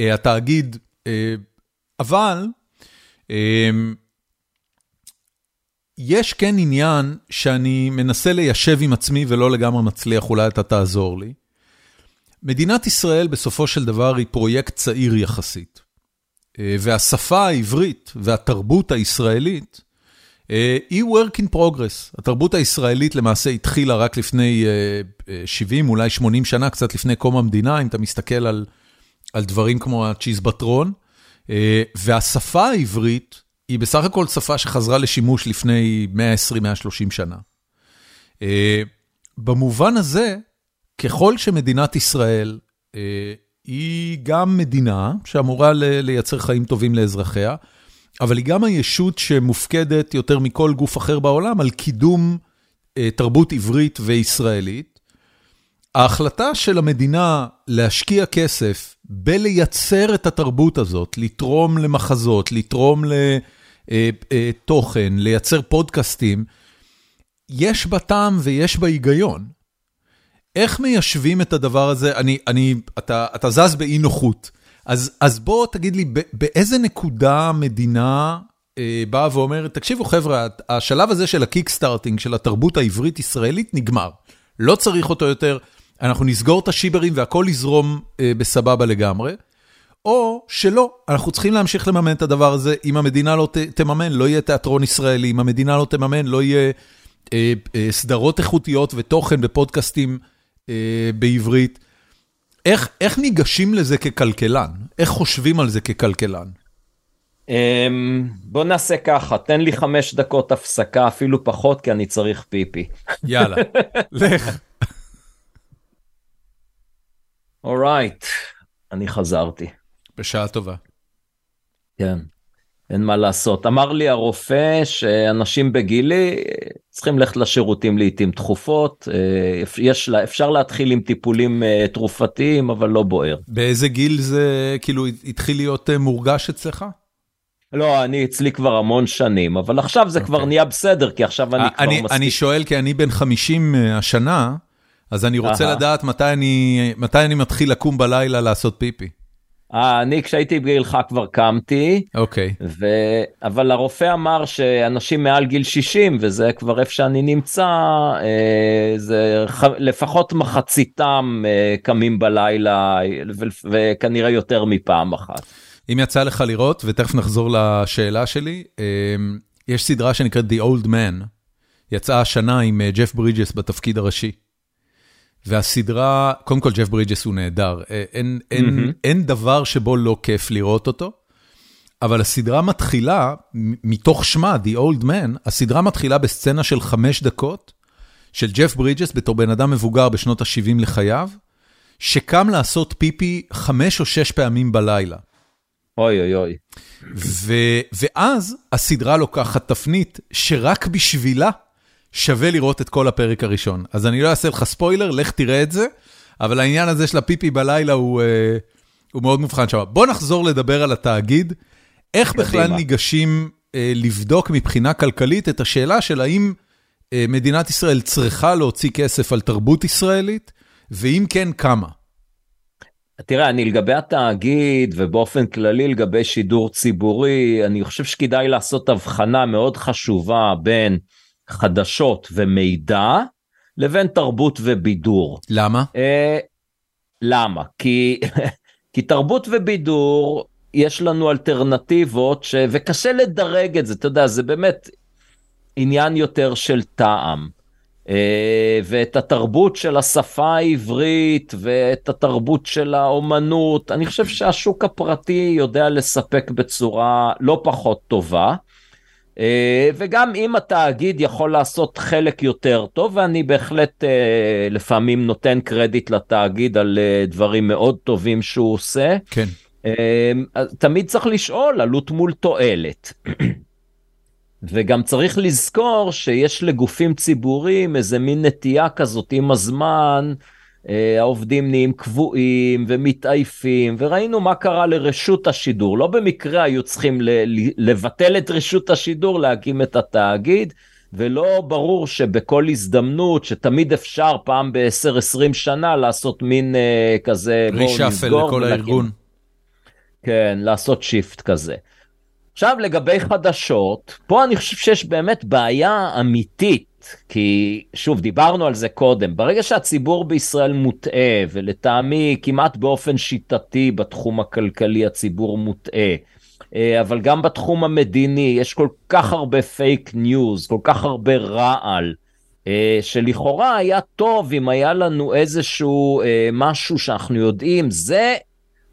אה, 0.00 0.14
התאגיד, 0.14 0.76
אה, 1.06 1.34
אבל 2.00 2.46
אה, 3.30 3.70
יש 5.98 6.32
כן 6.32 6.58
עניין 6.58 7.16
שאני 7.30 7.90
מנסה 7.90 8.32
ליישב 8.32 8.78
עם 8.80 8.92
עצמי 8.92 9.24
ולא 9.28 9.50
לגמרי 9.50 9.82
מצליח, 9.82 10.30
אולי 10.30 10.46
אתה 10.46 10.62
תעזור 10.62 11.18
לי. 11.20 11.32
מדינת 12.42 12.86
ישראל 12.86 13.26
בסופו 13.26 13.66
של 13.66 13.84
דבר 13.84 14.16
היא 14.16 14.26
פרויקט 14.30 14.76
צעיר 14.76 15.16
יחסית. 15.16 15.80
אה, 16.58 16.76
והשפה 16.80 17.46
העברית 17.46 18.12
והתרבות 18.16 18.92
הישראלית 18.92 19.80
אה, 20.50 20.78
היא 20.90 21.04
work 21.04 21.42
in 21.42 21.56
progress. 21.56 22.18
התרבות 22.18 22.54
הישראלית 22.54 23.14
למעשה 23.14 23.50
התחילה 23.50 23.96
רק 23.96 24.16
לפני 24.16 24.64
אה, 24.66 25.00
אה, 25.28 25.42
70, 25.46 25.88
אולי 25.88 26.10
80 26.10 26.44
שנה, 26.44 26.70
קצת 26.70 26.94
לפני 26.94 27.16
קום 27.16 27.36
המדינה, 27.36 27.80
אם 27.80 27.86
אתה 27.86 27.98
מסתכל 27.98 28.46
על, 28.46 28.66
על 29.32 29.44
דברים 29.44 29.78
כמו 29.78 30.06
הצ'יזבטרון. 30.06 30.92
והשפה 31.94 32.68
העברית 32.68 33.42
היא 33.68 33.78
בסך 33.78 34.04
הכל 34.04 34.26
שפה 34.26 34.58
שחזרה 34.58 34.98
לשימוש 34.98 35.46
לפני 35.46 36.06
120-130 36.14 37.10
שנה. 37.10 37.36
אה, 38.42 38.82
במובן 39.38 39.96
הזה, 39.96 40.36
ככל 40.98 41.38
שמדינת 41.38 41.96
ישראל 41.96 42.58
אה, 42.94 43.34
היא 43.64 44.18
גם 44.22 44.56
מדינה 44.56 45.12
שאמורה 45.24 45.72
ל- 45.72 46.00
לייצר 46.00 46.38
חיים 46.38 46.64
טובים 46.64 46.94
לאזרחיה, 46.94 47.56
אבל 48.20 48.36
היא 48.36 48.44
גם 48.44 48.64
הישות 48.64 49.18
שמופקדת 49.18 50.14
יותר 50.14 50.38
מכל 50.38 50.74
גוף 50.74 50.96
אחר 50.96 51.18
בעולם 51.18 51.60
על 51.60 51.70
קידום 51.70 52.38
אה, 52.98 53.08
תרבות 53.16 53.52
עברית 53.52 53.98
וישראלית. 54.02 54.98
ההחלטה 55.94 56.54
של 56.54 56.78
המדינה 56.78 57.46
להשקיע 57.68 58.26
כסף 58.26 58.96
בלייצר 59.04 60.14
את 60.14 60.26
התרבות 60.26 60.78
הזאת, 60.78 61.18
לתרום 61.18 61.78
למחזות, 61.78 62.52
לתרום 62.52 63.04
לתוכן, 63.88 65.12
לייצר 65.16 65.62
פודקאסטים, 65.62 66.44
יש 67.50 67.86
בה 67.86 67.98
טעם 67.98 68.38
ויש 68.40 68.76
בה 68.76 68.86
היגיון. 68.86 69.44
איך 70.56 70.80
מיישבים 70.80 71.40
את 71.40 71.52
הדבר 71.52 71.88
הזה? 71.88 72.16
אני, 72.16 72.38
אני, 72.46 72.74
אתה, 72.98 73.26
אתה 73.34 73.50
זז 73.50 73.74
באי 73.74 73.98
נוחות. 73.98 74.50
אז, 74.86 75.10
אז 75.20 75.38
בוא 75.38 75.66
תגיד 75.72 75.96
לי, 75.96 76.04
באיזה 76.32 76.78
נקודה 76.78 77.48
המדינה 77.48 78.38
אה, 78.78 79.02
באה 79.10 79.28
ואומרת, 79.32 79.74
תקשיבו 79.74 80.04
חבר'ה, 80.04 80.46
השלב 80.68 81.10
הזה 81.10 81.26
של 81.26 81.42
הקיקסטארטינג 81.42 82.18
של 82.18 82.34
התרבות 82.34 82.76
העברית-ישראלית 82.76 83.74
נגמר. 83.74 84.10
לא 84.58 84.76
צריך 84.76 85.10
אותו 85.10 85.24
יותר, 85.24 85.58
אנחנו 86.02 86.24
נסגור 86.24 86.60
את 86.60 86.68
השיברים 86.68 87.12
והכל 87.16 87.46
יזרום 87.48 88.00
אה, 88.20 88.32
בסבבה 88.38 88.86
לגמרי. 88.86 89.34
או 90.04 90.44
שלא, 90.48 90.90
אנחנו 91.08 91.32
צריכים 91.32 91.52
להמשיך 91.52 91.88
לממן 91.88 92.12
את 92.12 92.22
הדבר 92.22 92.52
הזה, 92.52 92.74
אם 92.84 92.96
המדינה 92.96 93.36
לא 93.36 93.48
ת, 93.52 93.56
תממן, 93.56 94.12
לא 94.12 94.28
יהיה 94.28 94.40
תיאטרון 94.40 94.82
ישראלי, 94.82 95.30
אם 95.30 95.40
המדינה 95.40 95.76
לא 95.76 95.86
תממן, 95.90 96.26
לא 96.26 96.42
יהיה 96.42 96.72
אה, 97.32 97.52
אה, 97.74 97.88
סדרות 97.90 98.38
איכותיות 98.38 98.94
ותוכן 98.96 99.36
ופודקאסטים 99.42 100.18
אה, 100.68 101.10
בעברית. 101.14 101.78
איך, 102.66 102.88
איך 103.00 103.18
ניגשים 103.18 103.74
לזה 103.74 103.98
ככלכלן? 103.98 104.70
איך 104.98 105.08
חושבים 105.08 105.60
על 105.60 105.68
זה 105.68 105.80
ככלכלן? 105.80 106.48
אמ, 107.48 108.28
בוא 108.44 108.64
נעשה 108.64 108.96
ככה, 108.96 109.38
תן 109.38 109.60
לי 109.60 109.72
חמש 109.72 110.14
דקות 110.14 110.52
הפסקה, 110.52 111.08
אפילו 111.08 111.44
פחות, 111.44 111.80
כי 111.80 111.92
אני 111.92 112.06
צריך 112.06 112.44
פיפי. 112.48 112.88
יאללה, 113.24 113.56
לך. 114.12 114.58
אורייט, 117.64 118.24
אני 118.92 119.08
חזרתי. 119.08 119.66
בשעה 120.18 120.48
טובה. 120.48 120.74
כן, 121.98 122.18
אין 122.90 123.04
מה 123.04 123.16
לעשות. 123.16 123.66
אמר 123.66 123.92
לי 123.92 124.08
הרופא 124.08 124.84
שאנשים 124.84 125.72
בגילי 125.72 126.36
אה, 126.36 126.66
צריכים 126.90 127.18
ללכת 127.18 127.36
לשירותים 127.36 127.98
לעיתים 127.98 128.30
תכופות, 128.30 129.08
אה, 129.12 129.62
יש, 129.78 130.08
אפשר 130.08 130.50
להתחיל 130.50 130.90
עם 130.90 131.00
טיפולים 131.00 131.62
אה, 131.62 131.86
תרופתיים, 131.92 132.70
אבל 132.70 132.88
לא 132.88 133.02
בוער. 133.02 133.36
באיזה 133.48 133.88
גיל 133.88 134.20
זה 134.20 134.76
כאילו 134.80 135.06
התחיל 135.06 135.56
להיות 135.56 135.90
מורגש 135.90 136.50
אצלך? 136.50 136.84
לא, 137.72 138.04
אני 138.04 138.24
אצלי 138.24 138.52
כבר 138.52 138.76
המון 138.76 139.06
שנים, 139.06 139.56
אבל 139.56 139.78
עכשיו 139.78 140.10
זה 140.10 140.20
כבר 140.20 140.36
אוקיי. 140.36 140.48
נהיה 140.48 140.64
בסדר, 140.64 141.10
כי 141.10 141.24
עכשיו 141.24 141.56
אני 141.56 141.64
כבר 141.74 141.84
אני, 141.84 142.00
מספיק. 142.02 142.16
אני 142.20 142.30
שואל 142.30 142.64
כי 142.64 142.78
אני 142.78 142.94
בן 142.94 143.10
50 143.10 143.74
השנה, 143.74 144.56
אז 145.10 145.24
אני 145.24 145.38
רוצה 145.38 145.64
אהה. 145.64 145.74
לדעת 145.74 146.04
מתי 146.04 146.24
אני, 146.24 146.94
מתי 146.96 147.24
אני 147.24 147.34
מתחיל 147.34 147.70
לקום 147.70 147.98
בלילה 147.98 148.40
לעשות 148.40 148.74
פיפי. 148.78 149.08
אה, 149.74 150.02
אני 150.02 150.22
כשהייתי 150.22 150.60
בגילך 150.60 150.98
כבר 151.08 151.26
קמתי, 151.26 152.04
אוקיי. 152.14 152.54
ו... 152.60 152.86
אבל 153.42 153.70
הרופא 153.70 154.12
אמר 154.12 154.44
שאנשים 154.44 155.22
מעל 155.22 155.46
גיל 155.46 155.62
60, 155.62 156.18
וזה 156.20 156.52
כבר 156.52 156.80
איפה 156.80 156.90
שאני 156.92 157.22
נמצא, 157.22 157.66
אה, 157.66 158.94
זה 158.96 159.44
ח... 159.48 159.64
לפחות 159.78 160.32
מחציתם 160.32 161.44
אה, 161.46 161.74
קמים 161.82 162.18
בלילה, 162.18 163.00
ו... 163.38 163.44
וכנראה 163.70 164.30
יותר 164.30 164.64
מפעם 164.64 165.12
אחת. 165.12 165.46
אם 165.92 165.98
יצא 165.98 166.22
לך 166.22 166.44
לראות, 166.46 166.82
ותכף 166.86 167.14
נחזור 167.14 167.50
לשאלה 167.50 168.26
שלי, 168.26 168.64
יש 169.68 169.84
סדרה 169.84 170.14
שנקראת 170.14 170.44
The 170.44 170.62
Old 170.62 170.86
Man, 170.86 171.24
יצאה 171.92 172.20
השנה 172.20 172.60
עם 172.60 172.80
ג'ף 172.94 173.14
ברידג'ס 173.14 173.52
בתפקיד 173.56 173.98
הראשי. 173.98 174.32
והסדרה, 175.48 176.32
קודם 176.44 176.60
כל 176.60 176.70
ג'ף 176.70 176.88
ברידג'ס 176.88 177.24
הוא 177.24 177.34
נהדר, 177.34 177.82
אה, 177.90 178.04
אין, 178.12 178.38
אין, 178.50 178.64
מהמם. 178.64 178.92
אין 179.04 179.26
דבר 179.26 179.64
שבו 179.64 179.96
לא 179.96 180.16
כיף 180.22 180.50
לראות 180.50 180.86
אותו, 180.86 181.12
אבל 182.02 182.20
הסדרה 182.20 182.62
מתחילה, 182.62 183.34
מתוך 183.84 184.24
שמה, 184.24 184.56
The 184.64 184.76
Old 184.76 185.04
Man, 185.04 185.38
הסדרה 185.46 185.82
מתחילה 185.82 186.18
בסצנה 186.18 186.62
של 186.62 186.80
חמש 186.80 187.22
דקות, 187.22 187.72
של 188.32 188.50
ג'ף 188.52 188.76
ברידג'ס 188.76 189.12
בתור 189.14 189.34
בן 189.34 189.50
אדם 189.50 189.70
מבוגר 189.70 190.08
בשנות 190.08 190.40
ה-70 190.40 190.82
לחייו, 190.82 191.30
שקם 191.98 192.48
לעשות 192.48 192.94
פיפי 192.98 193.42
חמש 193.52 194.00
או 194.00 194.04
שש 194.04 194.32
פעמים 194.32 194.72
בלילה. 194.72 195.16
אוי 195.98 196.20
אוי 196.20 196.34
אוי. 196.34 196.56
ו, 197.16 197.54
ואז 198.02 198.56
הסדרה 198.72 199.16
לוקחת 199.16 199.68
תפנית 199.68 200.20
שרק 200.32 200.86
בשבילה 200.86 201.50
שווה 202.12 202.50
לראות 202.50 202.80
את 202.80 202.88
כל 202.88 203.08
הפרק 203.08 203.44
הראשון. 203.44 203.84
אז 203.92 204.06
אני 204.06 204.22
לא 204.22 204.30
אעשה 204.30 204.48
לך 204.48 204.64
ספוילר, 204.64 205.10
לך 205.10 205.30
תראה 205.30 205.62
את 205.62 205.72
זה, 205.72 205.86
אבל 206.40 206.60
העניין 206.60 206.88
הזה 206.88 207.06
של 207.06 207.18
הפיפי 207.18 207.50
בלילה 207.50 207.92
הוא, 207.92 208.22
אה, 208.22 208.56
הוא 209.12 209.22
מאוד 209.22 209.40
מובחן 209.40 209.68
שם. 209.68 209.84
בוא 209.88 210.06
נחזור 210.06 210.44
לדבר 210.44 210.82
על 210.82 210.92
התאגיד. 210.92 211.52
איך 212.14 212.34
בכלל 212.34 212.62
קדימה. 212.62 212.76
ניגשים 212.76 213.50
אה, 213.74 213.92
לבדוק 213.96 214.50
מבחינה 214.50 214.92
כלכלית 214.92 215.48
את 215.48 215.60
השאלה 215.60 216.00
של 216.00 216.20
האם 216.20 216.52
אה, 217.12 217.24
מדינת 217.28 217.70
ישראל 217.70 218.00
צריכה 218.00 218.54
להוציא 218.54 218.90
כסף 218.90 219.32
על 219.32 219.40
תרבות 219.40 219.84
ישראלית, 219.84 220.52
ואם 220.90 221.24
כן, 221.30 221.52
כמה? 221.52 221.86
תראה, 223.26 223.48
אני 223.48 223.64
לגבי 223.64 223.94
התאגיד 223.94 224.94
ובאופן 224.96 225.46
כללי 225.46 225.88
לגבי 225.88 226.24
שידור 226.24 226.70
ציבורי, 226.70 227.66
אני 227.66 227.84
חושב 227.84 228.04
שכדאי 228.04 228.48
לעשות 228.48 228.88
הבחנה 228.88 229.46
מאוד 229.46 229.76
חשובה 229.76 230.54
בין 230.62 230.98
חדשות 231.48 232.28
ומידע 232.32 233.18
לבין 233.78 234.06
תרבות 234.06 234.58
ובידור. 234.62 235.40
למה? 235.50 235.84
אה, 235.96 236.38
למה? 237.22 237.62
כי, 237.78 238.20
כי 238.92 239.02
תרבות 239.02 239.48
ובידור, 239.52 240.48
יש 240.74 241.02
לנו 241.02 241.30
אלטרנטיבות, 241.30 242.44
ש... 242.44 242.54
וקשה 242.70 243.12
לדרג 243.12 243.78
את 243.78 243.86
זה, 243.86 243.94
אתה 243.94 244.06
יודע, 244.06 244.26
זה 244.26 244.42
באמת 244.42 244.90
עניין 245.76 246.16
יותר 246.16 246.54
של 246.54 246.82
טעם. 246.82 247.48
אה, 248.08 248.80
ואת 248.84 249.16
התרבות 249.16 249.76
של 249.76 249.96
השפה 249.96 250.56
העברית 250.56 251.54
ואת 251.58 252.08
התרבות 252.08 252.66
של 252.66 252.94
האומנות, 252.94 253.92
אני 253.92 254.06
חושב 254.06 254.26
שהשוק 254.26 254.84
הפרטי 254.84 255.54
יודע 255.56 255.88
לספק 255.88 256.50
בצורה 256.50 257.32
לא 257.40 257.60
פחות 257.64 258.00
טובה. 258.08 258.54
אה, 259.38 259.90
וגם 259.94 260.34
אם 260.34 260.56
התאגיד 260.56 261.20
יכול 261.20 261.52
לעשות 261.52 261.98
חלק 261.98 262.42
יותר 262.42 262.86
טוב, 262.92 263.16
ואני 263.16 263.42
בהחלט 263.42 264.04
אה, 264.04 264.68
לפעמים 264.70 265.26
נותן 265.26 265.60
קרדיט 265.60 266.10
לתאגיד 266.10 266.78
על 266.78 266.98
אה, 266.98 267.24
דברים 267.26 267.68
מאוד 267.68 267.96
טובים 268.04 268.42
שהוא 268.42 268.74
עושה. 268.74 269.16
כן. 269.30 269.44
תמיד 270.78 271.06
צריך 271.06 271.26
לשאול 271.26 271.80
עלות 271.80 272.10
מול 272.10 272.32
תועלת. 272.32 273.12
וגם 274.62 275.02
צריך 275.02 275.38
לזכור 275.38 276.12
שיש 276.12 276.62
לגופים 276.62 277.14
ציבוריים 277.14 277.96
איזה 277.96 278.18
מין 278.18 278.44
נטייה 278.44 278.88
כזאת 278.88 279.32
עם 279.32 279.50
הזמן, 279.50 280.34
העובדים 281.18 281.70
נהיים 281.70 281.92
קבועים 281.92 282.84
ומתעייפים, 282.88 283.96
וראינו 283.98 284.40
מה 284.40 284.54
קרה 284.54 284.86
לרשות 284.86 285.46
השידור. 285.46 285.98
לא 285.98 286.06
במקרה 286.06 286.62
היו 286.62 286.82
צריכים 286.82 287.18
לבטל 287.76 288.36
את 288.36 288.50
רשות 288.50 288.90
השידור, 288.90 289.40
להקים 289.40 289.82
את 289.82 289.96
התאגיד, 289.96 290.72
ולא 291.12 291.62
ברור 291.68 292.06
שבכל 292.06 292.68
הזדמנות, 292.68 293.44
שתמיד 293.44 293.92
אפשר 293.92 294.36
פעם 294.44 294.72
ב-10-20 294.72 295.52
שנה 295.52 295.96
לעשות 295.96 296.42
מין 296.42 296.76
אה, 296.76 297.16
כזה, 297.24 297.68
בואו 297.72 297.84
נסגור. 297.84 298.06
reshuffle 298.06 298.46
לכל 298.46 298.64
הארגון. 298.64 299.10
כן, 300.22 300.58
לעשות 300.62 301.02
shift 301.02 301.40
כזה. 301.40 301.74
עכשיו 302.52 302.76
לגבי 302.80 303.20
חדשות, 303.20 304.18
פה 304.26 304.44
אני 304.44 304.56
חושב 304.56 304.76
שיש 304.76 305.04
באמת 305.04 305.44
בעיה 305.44 306.20
אמיתית, 306.20 306.87
כי 307.28 307.84
שוב, 307.94 308.20
דיברנו 308.20 308.66
על 308.66 308.74
זה 308.74 308.88
קודם, 308.88 309.36
ברגע 309.36 309.62
שהציבור 309.62 310.24
בישראל 310.24 310.72
מוטעה, 310.72 311.44
ולטעמי 311.50 312.36
כמעט 312.42 312.76
באופן 312.76 313.16
שיטתי 313.16 313.90
בתחום 313.90 314.40
הכלכלי 314.40 315.06
הציבור 315.06 315.58
מוטעה, 315.58 316.14
אה, 316.74 317.00
אבל 317.00 317.20
גם 317.20 317.42
בתחום 317.42 317.84
המדיני 317.84 318.56
יש 318.60 318.74
כל 318.74 318.88
כך 319.08 319.32
הרבה 319.32 319.62
פייק 319.62 320.10
ניוז, 320.14 320.66
כל 320.66 320.78
כך 320.84 321.04
הרבה 321.04 321.36
רעל, 321.36 322.14
אה, 322.66 322.98
שלכאורה 323.00 323.76
היה 323.76 324.00
טוב 324.00 324.52
אם 324.52 324.68
היה 324.68 324.94
לנו 324.94 325.34
איזשהו 325.34 326.22
אה, 326.22 326.48
משהו 326.52 326.98
שאנחנו 326.98 327.36
יודעים, 327.38 327.90
זה 327.90 328.36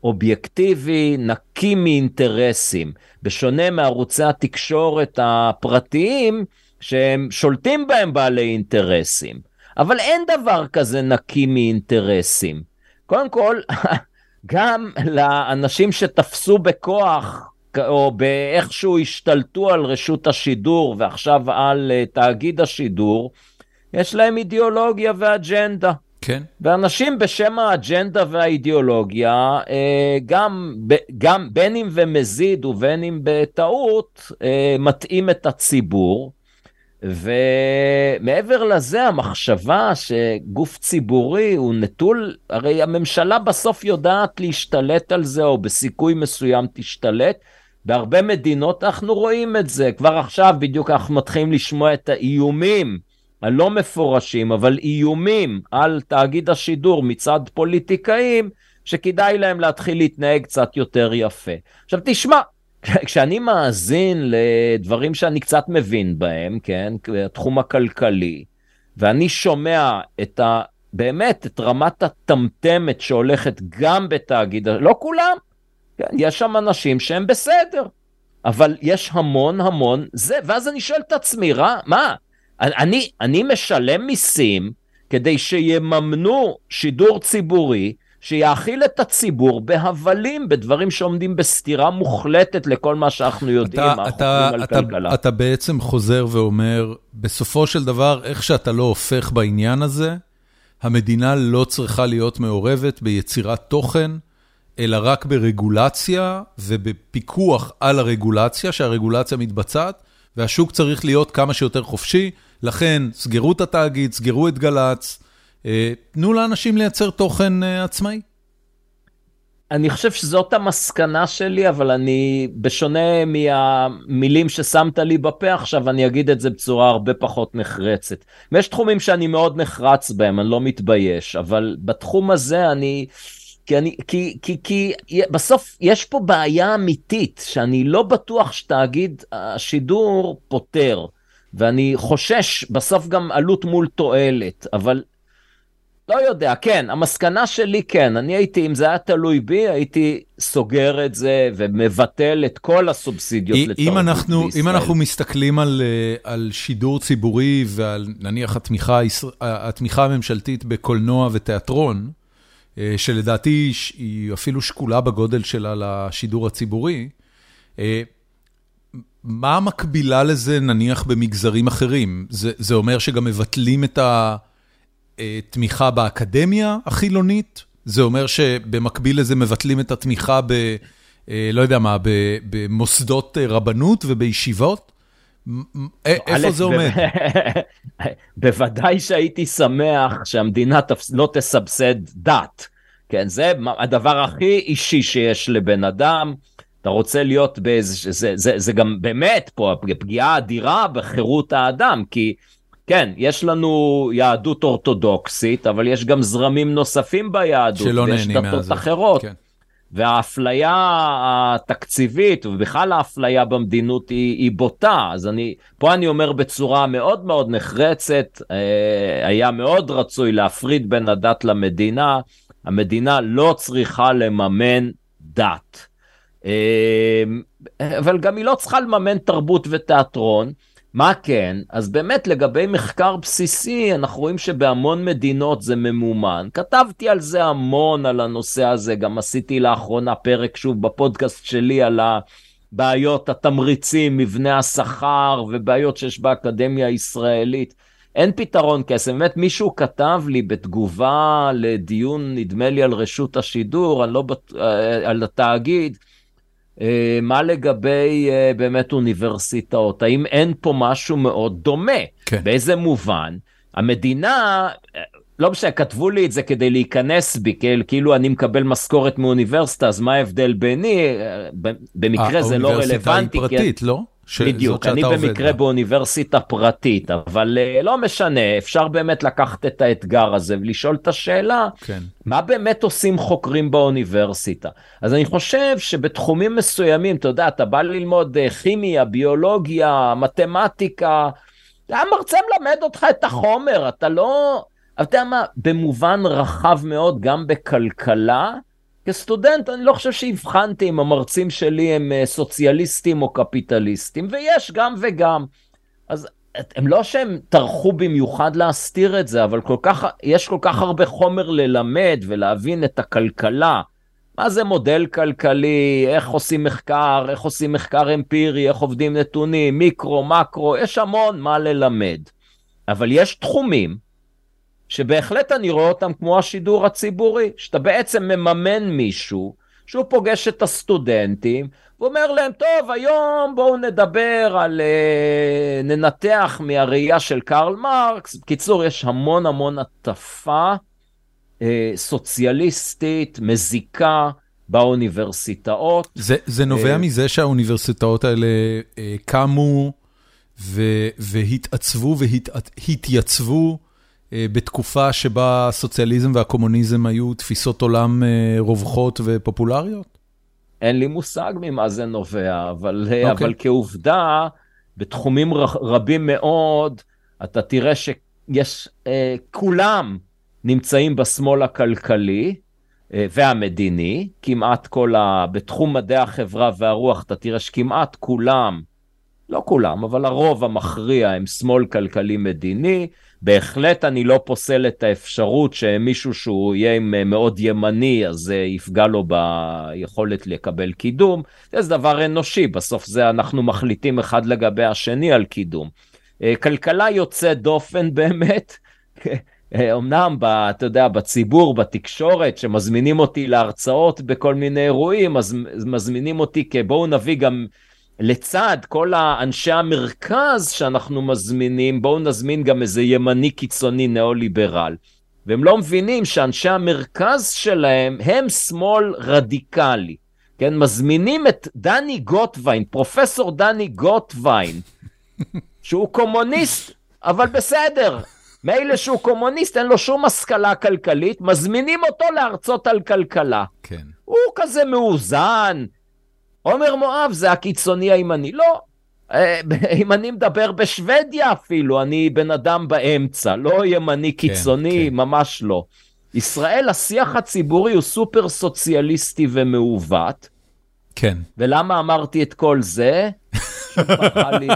אובייקטיבי, 0.03 1.15
נקי 1.19 1.75
מאינטרסים, 1.75 2.91
בשונה 3.23 3.69
מערוצי 3.69 4.23
התקשורת 4.23 5.19
הפרטיים, 5.21 6.45
שהם 6.79 7.27
שולטים 7.31 7.87
בהם 7.87 8.13
בעלי 8.13 8.41
אינטרסים. 8.41 9.39
אבל 9.77 9.99
אין 9.99 10.21
דבר 10.27 10.67
כזה 10.67 11.01
נקי 11.01 11.45
מאינטרסים. 11.45 12.63
קודם 13.05 13.29
כל, 13.29 13.59
גם 14.45 14.91
לאנשים 15.05 15.91
שתפסו 15.91 16.57
בכוח, 16.57 17.51
או 17.77 18.11
באיכשהו 18.11 18.99
השתלטו 18.99 19.69
על 19.69 19.85
רשות 19.85 20.27
השידור 20.27 20.95
ועכשיו 20.99 21.51
על 21.51 21.91
אה, 21.91 22.03
תאגיד 22.13 22.61
השידור, 22.61 23.31
יש 23.93 24.15
להם 24.15 24.37
אידיאולוגיה 24.37 25.13
ואג'נדה. 25.17 25.93
כן. 26.21 26.43
ואנשים 26.61 27.19
בשם 27.19 27.59
האג'נדה 27.59 28.23
והאידיאולוגיה, 28.29 29.59
אה, 29.69 30.17
גם, 30.25 30.75
גם 31.17 31.49
בין 31.53 31.75
אם 31.75 31.89
במזיד 31.95 32.65
ובין 32.65 33.03
אם 33.03 33.19
בטעות, 33.23 34.31
אה, 34.41 34.75
מטעים 34.79 35.29
את 35.29 35.45
הציבור. 35.45 36.31
ומעבר 37.03 38.63
לזה, 38.63 39.03
המחשבה 39.07 39.91
שגוף 39.95 40.77
ציבורי 40.77 41.55
הוא 41.55 41.73
נטול, 41.73 42.35
הרי 42.49 42.81
הממשלה 42.81 43.39
בסוף 43.39 43.83
יודעת 43.83 44.39
להשתלט 44.39 45.11
על 45.11 45.23
זה, 45.23 45.43
או 45.43 45.57
בסיכוי 45.57 46.13
מסוים 46.13 46.65
תשתלט. 46.73 47.37
בהרבה 47.85 48.21
מדינות 48.21 48.83
אנחנו 48.83 49.13
רואים 49.13 49.55
את 49.55 49.69
זה. 49.69 49.91
כבר 49.91 50.17
עכשיו 50.17 50.55
בדיוק 50.59 50.89
אנחנו 50.89 51.15
מתחילים 51.15 51.51
לשמוע 51.51 51.93
את 51.93 52.09
האיומים 52.09 52.99
הלא 53.41 53.69
מפורשים, 53.69 54.51
אבל 54.51 54.77
איומים 54.83 55.61
על 55.71 56.01
תאגיד 56.07 56.49
השידור 56.49 57.03
מצד 57.03 57.39
פוליטיקאים, 57.53 58.49
שכדאי 58.85 59.37
להם 59.37 59.59
להתחיל 59.59 59.97
להתנהג 59.97 60.43
קצת 60.43 60.77
יותר 60.77 61.13
יפה. 61.13 61.51
עכשיו 61.85 61.99
תשמע, 62.05 62.41
כשאני 63.05 63.39
מאזין 63.39 64.31
לדברים 64.31 65.13
שאני 65.13 65.39
קצת 65.39 65.63
מבין 65.67 66.19
בהם, 66.19 66.59
כן, 66.63 66.93
התחום 67.25 67.59
הכלכלי, 67.59 68.45
ואני 68.97 69.29
שומע 69.29 69.99
את 70.21 70.39
ה... 70.39 70.61
באמת, 70.93 71.45
את 71.45 71.59
רמת 71.59 72.03
הטמטמת 72.03 73.01
שהולכת 73.01 73.61
גם 73.79 74.09
בתאגיד, 74.09 74.67
לא 74.69 74.95
כולם, 74.99 75.37
כן, 75.97 76.05
יש 76.17 76.39
שם 76.39 76.57
אנשים 76.57 76.99
שהם 76.99 77.27
בסדר, 77.27 77.83
אבל 78.45 78.77
יש 78.81 79.09
המון 79.13 79.61
המון 79.61 80.07
זה, 80.13 80.35
ואז 80.43 80.67
אני 80.67 80.81
שואל 80.81 81.01
את 81.07 81.11
עצמי, 81.11 81.53
רע, 81.53 81.79
מה, 81.85 82.15
אני, 82.59 83.09
אני 83.21 83.43
משלם 83.43 84.05
מיסים 84.05 84.71
כדי 85.09 85.37
שיממנו 85.37 86.57
שידור 86.69 87.19
ציבורי 87.19 87.93
שיאכיל 88.25 88.83
את 88.83 88.99
הציבור 88.99 89.61
בהבלים, 89.61 90.49
בדברים 90.49 90.91
שעומדים 90.91 91.35
בסתירה 91.35 91.89
מוחלטת 91.89 92.67
לכל 92.67 92.95
מה 92.95 93.09
שאנחנו 93.09 93.51
יודעים, 93.51 93.83
אתה, 93.93 94.07
אתה, 94.07 94.49
על 94.53 94.63
אתה, 94.63 94.81
כלכלה. 94.81 95.13
אתה 95.13 95.31
בעצם 95.31 95.81
חוזר 95.81 96.25
ואומר, 96.29 96.93
בסופו 97.13 97.67
של 97.67 97.85
דבר, 97.85 98.21
איך 98.23 98.43
שאתה 98.43 98.71
לא 98.71 98.83
הופך 98.83 99.31
בעניין 99.31 99.81
הזה, 99.81 100.15
המדינה 100.81 101.35
לא 101.35 101.65
צריכה 101.65 102.05
להיות 102.05 102.39
מעורבת 102.39 103.01
ביצירת 103.01 103.59
תוכן, 103.67 104.11
אלא 104.79 104.97
רק 105.01 105.25
ברגולציה 105.25 106.41
ובפיקוח 106.59 107.71
על 107.79 107.99
הרגולציה, 107.99 108.71
שהרגולציה 108.71 109.37
מתבצעת, 109.37 110.03
והשוק 110.37 110.71
צריך 110.71 111.05
להיות 111.05 111.31
כמה 111.31 111.53
שיותר 111.53 111.83
חופשי. 111.83 112.31
לכן, 112.63 113.03
סגרו 113.13 113.51
את 113.51 113.61
התאגיד, 113.61 114.13
סגרו 114.13 114.47
את 114.47 114.59
גל"צ, 114.59 115.19
תנו 116.11 116.33
לאנשים 116.33 116.77
לייצר 116.77 117.09
תוכן 117.09 117.63
אה, 117.63 117.83
עצמאי. 117.83 118.21
אני 119.71 119.89
חושב 119.89 120.11
שזאת 120.11 120.53
המסקנה 120.53 121.27
שלי, 121.27 121.69
אבל 121.69 121.91
אני, 121.91 122.47
בשונה 122.55 123.25
מהמילים 123.25 124.49
ששמת 124.49 124.99
לי 124.99 125.17
בפה 125.17 125.53
עכשיו, 125.53 125.89
אני 125.89 126.07
אגיד 126.07 126.29
את 126.29 126.41
זה 126.41 126.49
בצורה 126.49 126.89
הרבה 126.89 127.13
פחות 127.13 127.55
נחרצת. 127.55 128.25
ויש 128.51 128.67
תחומים 128.67 128.99
שאני 128.99 129.27
מאוד 129.27 129.61
נחרץ 129.61 130.11
בהם, 130.11 130.39
אני 130.39 130.49
לא 130.49 130.61
מתבייש, 130.61 131.35
אבל 131.35 131.77
בתחום 131.79 132.31
הזה 132.31 132.71
אני... 132.71 133.05
כי 133.65 133.77
אני, 133.77 133.95
כי, 134.07 134.37
כי, 134.41 134.57
כי 134.63 134.93
בסוף 135.29 135.77
יש 135.81 136.05
פה 136.05 136.19
בעיה 136.19 136.75
אמיתית, 136.75 137.45
שאני 137.47 137.83
לא 137.83 138.03
בטוח 138.03 138.51
שתאגיד 138.51 139.23
השידור 139.31 140.41
פותר. 140.47 141.05
ואני 141.53 141.93
חושש 141.95 142.65
בסוף 142.71 143.07
גם 143.07 143.31
עלות 143.31 143.65
מול 143.65 143.87
תועלת, 143.95 144.67
אבל 144.73 145.03
לא 146.09 146.15
יודע, 146.27 146.55
כן, 146.55 146.89
המסקנה 146.89 147.47
שלי 147.47 147.83
כן, 147.83 148.17
אני 148.17 148.35
הייתי, 148.35 148.65
אם 148.65 148.75
זה 148.75 148.85
היה 148.85 148.97
תלוי 148.97 149.39
בי, 149.39 149.67
הייתי 149.67 150.23
סוגר 150.39 151.05
את 151.05 151.15
זה 151.15 151.49
ומבטל 151.55 152.43
את 152.45 152.59
כל 152.59 152.89
הסובסידיות 152.89 153.67
לתרבות 153.67 153.97
אנחנו, 153.97 154.43
בישראל. 154.43 154.61
אם 154.61 154.69
אנחנו 154.69 154.95
מסתכלים 154.95 155.59
על, 155.59 155.81
אה, 155.85 156.31
על 156.31 156.49
שידור 156.51 156.99
ציבורי 156.99 157.65
ועל 157.67 158.07
נניח 158.19 158.55
התמיכה, 158.55 158.99
התמיכה 159.41 160.05
הממשלתית 160.05 160.65
בקולנוע 160.65 161.29
ותיאטרון, 161.31 162.11
אה, 162.77 162.93
שלדעתי 162.97 163.71
היא 163.97 164.33
אפילו 164.33 164.61
שקולה 164.61 165.01
בגודל 165.01 165.43
שלה 165.43 165.73
לשידור 165.77 166.47
הציבורי, 166.47 167.09
אה, 167.79 168.03
מה 169.23 169.57
המקבילה 169.57 170.23
לזה 170.23 170.59
נניח 170.59 171.03
במגזרים 171.03 171.67
אחרים? 171.67 172.27
זה, 172.29 172.51
זה 172.57 172.73
אומר 172.73 172.97
שגם 172.97 173.23
מבטלים 173.23 173.83
את 173.83 173.99
התמיכה 175.19 175.91
באקדמיה 175.91 176.77
החילונית? 176.85 177.63
זה 177.85 178.01
אומר 178.01 178.27
שבמקביל 178.27 179.19
לזה 179.19 179.35
מבטלים 179.35 179.79
את 179.79 179.91
התמיכה 179.91 180.41
ב... 180.41 180.75
אה, 181.29 181.49
לא 181.53 181.61
יודע 181.61 181.79
מה, 181.79 181.97
במוסדות 182.49 183.37
רבנות 183.49 184.05
ובישיבות? 184.07 184.91
איפה 186.05 186.51
זה 186.51 186.63
עומד? 186.63 186.89
בוודאי 188.37 188.99
שהייתי 188.99 189.45
שמח 189.45 190.13
שהמדינה 190.25 190.79
לא 191.13 191.29
תסבסד 191.33 191.95
דת. 192.15 192.67
כן, 193.09 193.27
זה 193.27 193.51
הדבר 193.79 194.23
הכי 194.23 194.57
אישי 194.57 195.03
שיש 195.03 195.49
לבן 195.49 195.83
אדם. 195.83 196.33
אתה 196.81 196.89
רוצה 196.89 197.23
להיות 197.23 197.59
באיזה, 197.59 198.11
זה, 198.11 198.31
זה, 198.35 198.53
זה 198.57 198.73
גם 198.73 198.97
באמת 199.01 199.51
פה 199.55 199.75
פגיעה 199.99 200.37
אדירה 200.37 200.87
בחירות 200.87 201.53
האדם, 201.53 202.03
כי 202.11 202.35
כן, 202.87 203.09
יש 203.17 203.43
לנו 203.43 204.09
יהדות 204.13 204.63
אורתודוקסית, 204.63 205.67
אבל 205.67 205.87
יש 205.87 206.05
גם 206.05 206.21
זרמים 206.21 206.73
נוספים 206.73 207.31
ביהדות, 207.31 207.87
שלא 207.87 208.07
נהנים 208.07 208.27
מהזה. 208.33 208.39
ויש 208.39 208.53
דתות 208.53 208.71
אחרות. 208.71 209.21
כן. 209.21 209.33
והאפליה 209.91 210.73
התקציבית 211.55 212.45
ובכלל 212.45 212.91
האפליה 212.91 213.45
במדינות 213.45 214.09
היא, 214.09 214.37
היא 214.37 214.51
בוטה 214.55 215.09
אז 215.13 215.27
אני 215.27 215.55
פה 215.77 215.93
אני 215.93 216.07
אומר 216.07 216.31
בצורה 216.31 216.87
מאוד 216.87 217.25
מאוד 217.25 217.49
נחרצת 217.49 218.41
אה, 218.51 219.27
היה 219.27 219.51
מאוד 219.51 219.91
רצוי 219.91 220.31
להפריד 220.31 220.89
בין 220.89 221.09
הדת 221.09 221.43
למדינה 221.43 222.19
המדינה 222.65 223.21
לא 223.21 223.55
צריכה 223.57 224.13
לממן 224.13 224.89
דת. 225.21 225.87
אבל 227.99 228.17
גם 228.17 228.37
היא 228.37 228.45
לא 228.45 228.55
צריכה 228.55 228.79
לממן 228.79 229.17
תרבות 229.17 229.67
ותיאטרון. 229.69 230.51
מה 230.95 231.13
כן? 231.13 231.57
אז 231.69 231.89
באמת 231.89 232.27
לגבי 232.27 232.67
מחקר 232.67 233.15
בסיסי, 233.15 233.95
אנחנו 233.95 234.21
רואים 234.21 234.37
שבהמון 234.37 235.05
מדינות 235.05 235.61
זה 235.61 235.75
ממומן. 235.75 236.47
כתבתי 236.53 237.09
על 237.09 237.19
זה 237.19 237.43
המון, 237.43 238.05
על 238.05 238.19
הנושא 238.19 238.65
הזה, 238.65 238.95
גם 238.95 239.17
עשיתי 239.17 239.59
לאחרונה 239.59 240.15
פרק 240.15 240.57
שוב 240.57 240.81
בפודקאסט 240.81 241.45
שלי 241.45 241.83
על 241.83 241.99
הבעיות, 241.99 243.29
התמריצים, 243.29 244.17
מבנה 244.17 244.57
השכר 244.57 245.43
ובעיות 245.47 245.97
שיש 245.97 246.19
באקדמיה 246.19 246.87
הישראלית. 246.87 247.73
אין 248.15 248.31
פתרון 248.35 248.83
כסף, 248.87 249.11
באמת 249.11 249.37
מישהו 249.37 249.75
כתב 249.75 250.23
לי 250.27 250.41
בתגובה 250.41 251.51
לדיון, 251.53 252.35
נדמה 252.35 252.69
לי 252.69 252.83
על 252.83 252.93
רשות 252.93 253.37
השידור, 253.37 254.03
אני 254.03 254.13
לא, 254.13 254.23
אה, 254.59 255.09
על 255.09 255.23
התאגיד, 255.23 255.97
מה 257.21 257.41
לגבי 257.41 258.29
אה, 258.29 258.51
באמת 258.57 258.93
אוניברסיטאות? 258.93 260.03
האם 260.03 260.25
אין 260.25 260.53
פה 260.61 260.73
משהו 260.77 261.17
מאוד 261.17 261.59
דומה? 261.63 261.91
כן. 262.25 262.41
באיזה 262.43 262.75
מובן? 262.75 263.37
המדינה, 263.73 264.67
אה, 264.95 265.01
לא 265.39 265.51
משנה, 265.51 265.71
כתבו 265.71 266.09
לי 266.09 266.25
את 266.25 266.31
זה 266.31 266.43
כדי 266.43 266.69
להיכנס 266.69 267.37
בי, 267.37 267.59
כאילו 267.87 268.15
אני 268.15 268.29
מקבל 268.29 268.63
משכורת 268.63 269.17
מאוניברסיטה, 269.17 269.87
אז 269.87 269.99
מה 269.99 270.13
ההבדל 270.13 270.53
ביני? 270.53 271.07
במקרה 271.95 272.41
זה 272.41 272.57
לא 272.57 272.67
רלוונטי. 272.67 272.93
האוניברסיטה 273.07 273.15
היא 273.15 273.49
פרטית, 273.49 273.79
כן? 273.79 273.85
לא? 273.85 273.99
בדיוק, 274.39 274.85
אני 274.85 275.03
במקרה 275.03 275.51
בה. 275.51 275.57
באוניברסיטה 275.57 276.39
פרטית, 276.39 277.11
אבל 277.11 277.57
uh, 277.57 277.83
לא 277.83 277.97
משנה, 277.97 278.57
אפשר 278.57 278.87
באמת 278.87 279.23
לקחת 279.23 279.65
את 279.65 279.81
האתגר 279.81 280.35
הזה 280.35 280.55
ולשאול 280.61 280.95
את 280.95 281.07
השאלה, 281.07 281.67
כן. 281.81 281.99
מה 282.25 282.41
באמת 282.41 282.83
עושים 282.83 283.17
חוקרים 283.17 283.71
באוניברסיטה? 283.71 284.69
אז 285.01 285.13
אני 285.13 285.25
חושב 285.25 285.77
שבתחומים 285.77 286.55
מסוימים, 286.55 287.15
אתה 287.15 287.27
יודע, 287.27 287.47
אתה 287.47 287.65
בא 287.65 287.81
ללמוד 287.81 288.37
uh, 288.37 288.53
כימיה, 288.53 289.05
ביולוגיה, 289.05 290.13
מתמטיקה, 290.17 291.29
המרצה 291.89 292.37
מלמד 292.51 292.77
אותך 292.81 293.05
את 293.09 293.23
החומר, 293.23 293.89
אתה 293.89 294.09
לא... 294.09 294.63
אתה 294.95 295.03
יודע 295.03 295.23
מה, 295.23 295.43
במובן 295.57 296.21
רחב 296.25 296.79
מאוד, 296.83 297.21
גם 297.21 297.47
בכלכלה, 297.47 298.53
כסטודנט 299.05 299.69
אני 299.69 299.83
לא 299.83 299.93
חושב 299.93 300.11
שהבחנתי 300.11 300.89
אם 300.89 300.99
המרצים 300.99 301.49
שלי 301.49 301.93
הם 301.93 302.11
אה, 302.11 302.25
סוציאליסטים 302.25 303.21
או 303.21 303.33
קפיטליסטים, 303.33 304.27
ויש 304.31 304.71
גם 304.71 304.95
וגם. 305.01 305.45
אז 306.09 306.27
הם 306.75 306.87
לא 306.87 307.03
שהם 307.03 307.39
טרחו 307.49 307.93
במיוחד 307.93 308.55
להסתיר 308.55 309.19
את 309.19 309.27
זה, 309.27 309.43
אבל 309.43 309.61
כל 309.61 309.77
כך, 309.81 310.05
יש 310.23 310.47
כל 310.47 310.57
כך 310.61 310.81
הרבה 310.81 311.05
חומר 311.05 311.49
ללמד 311.49 312.19
ולהבין 312.27 312.83
את 312.83 312.99
הכלכלה. 312.99 313.81
מה 314.37 314.49
זה 314.49 314.63
מודל 314.63 315.05
כלכלי, 315.05 316.05
איך 316.07 316.29
עושים 316.29 316.63
מחקר, 316.63 317.25
איך 317.29 317.41
עושים 317.41 317.71
מחקר 317.71 318.13
אמפירי, 318.13 318.69
איך 318.69 318.77
עובדים 318.77 319.17
נתונים, 319.17 319.77
מיקרו, 319.77 320.23
מקרו, 320.23 320.77
יש 320.77 320.97
המון 320.97 321.39
מה 321.39 321.59
ללמד. 321.59 322.19
אבל 322.87 323.11
יש 323.11 323.35
תחומים 323.35 324.04
שבהחלט 324.95 325.51
אני 325.51 325.69
רואה 325.69 325.89
אותם 325.89 326.13
כמו 326.13 326.39
השידור 326.39 326.85
הציבורי, 326.85 327.51
שאתה 327.57 327.79
בעצם 327.79 328.23
מממן 328.23 328.83
מישהו, 328.83 329.55
שהוא 329.87 330.05
פוגש 330.09 330.47
את 330.47 330.61
הסטודנטים, 330.61 331.67
ואומר 331.99 332.31
להם, 332.31 332.51
טוב, 332.51 332.91
היום 332.91 333.53
בואו 333.55 333.77
נדבר 333.77 334.57
על, 334.59 334.81
אה, 334.81 335.81
ננתח 335.83 336.61
מהראייה 336.63 337.19
של 337.19 337.41
קרל 337.41 337.75
מרקס. 337.75 338.35
בקיצור, 338.35 338.83
יש 338.83 339.05
המון 339.05 339.45
המון 339.45 339.79
הטפה 339.79 340.73
אה, 341.61 341.91
סוציאליסטית, 341.95 343.39
מזיקה, 343.41 344.29
באוניברסיטאות. 344.69 346.07
זה, 346.15 346.35
זה 346.45 346.65
נובע 346.65 346.91
אה, 346.91 346.97
מזה 346.97 347.27
שהאוניברסיטאות 347.27 348.23
האלה 348.23 348.47
אה, 348.97 349.15
קמו 349.25 349.93
ו, 350.59 350.81
והתעצבו 351.17 352.17
והתייצבו 352.17 353.79
אה, 353.81 353.84
בתקופה 354.51 355.13
שבה 355.13 355.67
הסוציאליזם 355.67 356.31
והקומוניזם 356.35 357.05
היו 357.05 357.33
תפיסות 357.33 357.81
עולם 357.81 358.23
אה, 358.23 358.55
רווחות 358.59 359.21
ופופולריות? 359.23 360.17
אין 360.81 360.99
לי 360.99 361.07
מושג 361.07 361.53
ממה 361.61 361.89
זה 361.89 362.05
נובע, 362.05 362.69
אבל, 362.71 363.07
okay. 363.09 363.13
אה, 363.13 363.31
אוקיי. 363.31 363.47
אבל 363.47 363.53
כעובדה, 363.59 364.47
בתחומים 364.97 365.53
רבים 365.81 366.25
מאוד, 366.25 367.01
אתה 367.43 367.61
תראה 367.61 367.95
שיש, 367.95 368.89
אה, 369.07 369.35
כולם 369.51 370.17
נמצאים 370.63 371.15
בשמאל 371.15 371.61
הכלכלי 371.61 372.55
אה, 373.13 373.25
והמדיני, 373.29 374.29
כמעט 374.41 374.87
כל 374.87 375.15
ה... 375.15 375.45
בתחום 375.51 375.93
מדעי 375.93 376.17
החברה 376.17 376.71
והרוח, 376.77 377.23
אתה 377.23 377.35
תראה 377.35 377.59
שכמעט 377.59 378.15
כולם, 378.19 378.81
לא 379.49 379.63
כולם, 379.65 380.03
אבל 380.03 380.25
הרוב 380.25 380.63
המכריע 380.63 381.29
הם 381.29 381.45
שמאל 381.45 381.85
כלכלי 381.85 382.37
מדיני, 382.37 383.07
בהחלט 383.41 384.05
אני 384.05 384.23
לא 384.23 384.39
פוסל 384.45 384.87
את 384.87 385.03
האפשרות 385.03 385.73
שמישהו 385.73 386.33
שהוא 386.33 386.75
יהיה 386.75 386.99
מאוד 386.99 387.59
ימני, 387.59 388.27
אז 388.27 388.35
זה 388.35 388.55
יפגע 388.55 389.07
לו 389.07 389.23
ביכולת 389.23 390.47
לקבל 390.47 390.91
קידום. 390.93 391.43
זה 391.71 391.89
דבר 391.89 392.25
אנושי, 392.25 392.67
בסוף 392.67 393.05
זה 393.05 393.29
אנחנו 393.29 393.63
מחליטים 393.63 394.19
אחד 394.19 394.45
לגבי 394.45 394.83
השני 394.83 395.31
על 395.31 395.45
קידום. 395.45 395.89
אה, 396.43 396.55
כלכלה 396.55 397.09
יוצאת 397.11 397.61
דופן 397.61 398.13
באמת. 398.13 398.77
אמנם, 399.97 400.37
אתה 400.43 400.85
יודע, 400.85 401.07
בציבור, 401.07 401.75
בתקשורת, 401.75 402.57
שמזמינים 402.57 403.19
אותי 403.19 403.47
להרצאות 403.47 404.21
בכל 404.21 404.55
מיני 404.55 404.83
אירועים, 404.85 405.37
אז 405.37 405.55
מזמינים 405.85 406.39
אותי 406.39 406.69
כבואו 406.69 407.07
נביא 407.07 407.35
גם 407.35 407.65
לצד 408.19 408.77
כל 408.89 409.13
האנשי 409.13 409.71
המרכז 409.71 410.71
שאנחנו 410.71 411.21
מזמינים, 411.21 412.01
בואו 412.01 412.19
נזמין 412.19 412.63
גם 412.63 412.81
איזה 412.81 413.01
ימני 413.01 413.51
קיצוני 413.51 414.07
ניאו-ליברל. 414.07 414.95
והם 415.45 415.63
לא 415.63 415.77
מבינים 415.77 416.25
שאנשי 416.25 416.69
המרכז 416.69 417.51
שלהם 417.51 418.17
הם 418.25 418.49
שמאל 418.49 419.13
רדיקלי. 419.17 420.15
כן, 420.57 420.77
מזמינים 420.77 421.47
את 421.47 421.67
דני 421.75 422.19
גוטווין, 422.19 422.83
פרופסור 422.83 423.51
דני 423.51 423.87
גוטווין, 423.87 424.81
שהוא 425.81 426.09
קומוניסט, 426.09 426.91
אבל 427.23 427.47
בסדר. 427.47 428.19
מילא 428.63 428.95
שהוא 428.95 429.19
קומוניסט, 429.19 429.77
אין 429.77 429.85
לו 429.85 429.97
שום 429.97 430.25
השכלה 430.25 430.75
כלכלית, 430.75 431.41
מזמינים 431.41 431.99
אותו 432.09 432.25
להרצות 432.35 432.87
על 432.87 433.01
כלכלה. 433.01 433.65
כן. 433.83 434.03
הוא 434.25 434.37
כזה 434.55 434.85
מאוזן, 434.85 435.85
עומר 436.65 436.95
מואב 436.95 437.31
זה 437.31 437.51
הקיצוני 437.51 438.11
הימני. 438.11 438.51
לא, 438.51 438.81
אה, 439.33 439.61
אם 440.01 440.11
אני 440.11 440.31
מדבר 440.31 440.71
בשוודיה 440.71 441.51
אפילו, 441.51 442.01
אני 442.01 442.29
בן 442.29 442.51
אדם 442.51 442.87
באמצע, 442.87 443.55
לא 443.55 443.85
ימני 443.85 444.33
כן, 444.33 444.37
קיצוני, 444.37 444.91
כן, 444.91 445.09
כן. 445.09 445.15
ממש 445.15 445.61
לא. 445.63 445.83
ישראל, 446.33 446.89
השיח 446.89 447.35
הציבורי 447.35 447.93
הוא 447.93 448.01
סופר 448.01 448.49
סוציאליסטי 448.49 449.47
ומעוות. 449.49 450.49
כן. 451.15 451.37
ולמה 451.57 451.99
אמרתי 451.99 452.43
את 452.43 452.53
כל 452.53 452.81
זה? 452.81 453.29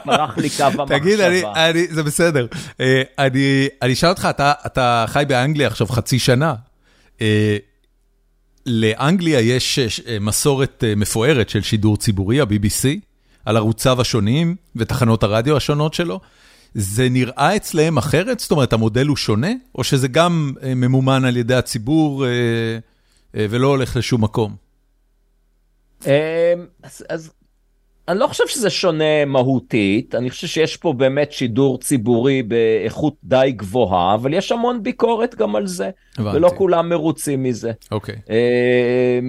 פרח 0.05 0.37
לי 0.37 0.49
קו 0.49 0.63
המחשבה. 0.63 0.85
תגיד, 0.99 1.19
אני, 1.19 1.41
אני, 1.55 1.87
זה 1.87 2.03
בסדר. 2.03 2.47
אה, 2.79 3.01
אני, 3.19 3.67
אני 3.81 3.93
אשאל 3.93 4.09
אותך, 4.09 4.27
אתה, 4.29 4.53
אתה 4.65 5.05
חי 5.07 5.23
באנגליה 5.27 5.67
עכשיו 5.67 5.87
חצי 5.87 6.19
שנה. 6.19 6.53
אה, 8.67 8.71
לאנגליה 8.71 9.39
יש 9.39 9.79
אה, 9.79 10.17
מסורת 10.21 10.83
אה, 10.87 10.95
מפוארת 10.95 11.49
של 11.49 11.61
שידור 11.61 11.97
ציבורי, 11.97 12.41
ה-BBC, 12.41 12.87
על 13.45 13.57
ערוציו 13.57 14.01
השונים 14.01 14.55
ותחנות 14.75 15.23
הרדיו 15.23 15.57
השונות 15.57 15.93
שלו. 15.93 16.19
זה 16.73 17.09
נראה 17.09 17.55
אצלהם 17.55 17.97
אחרת? 17.97 18.39
זאת 18.39 18.51
אומרת, 18.51 18.73
המודל 18.73 19.07
הוא 19.07 19.17
שונה? 19.17 19.51
או 19.75 19.83
שזה 19.83 20.07
גם 20.07 20.53
אה, 20.63 20.75
ממומן 20.75 21.25
על 21.25 21.37
ידי 21.37 21.55
הציבור 21.55 22.25
ולא 23.33 23.67
הולך 23.67 23.95
לשום 23.95 24.23
מקום? 24.23 24.55
אז 27.09 27.31
אני 28.09 28.19
לא 28.19 28.27
חושב 28.27 28.47
שזה 28.47 28.69
שונה 28.69 29.25
מהותית, 29.25 30.15
אני 30.15 30.29
חושב 30.29 30.47
שיש 30.47 30.77
פה 30.77 30.93
באמת 30.93 31.31
שידור 31.31 31.79
ציבורי 31.79 32.43
באיכות 32.43 33.15
די 33.23 33.53
גבוהה, 33.55 34.15
אבל 34.15 34.33
יש 34.33 34.51
המון 34.51 34.83
ביקורת 34.83 35.35
גם 35.35 35.55
על 35.55 35.67
זה, 35.67 35.89
הבנתי. 36.17 36.37
ולא 36.37 36.51
כולם 36.57 36.89
מרוצים 36.89 37.43
מזה. 37.43 37.71
אוקיי. 37.91 38.15
אה, 38.29 39.19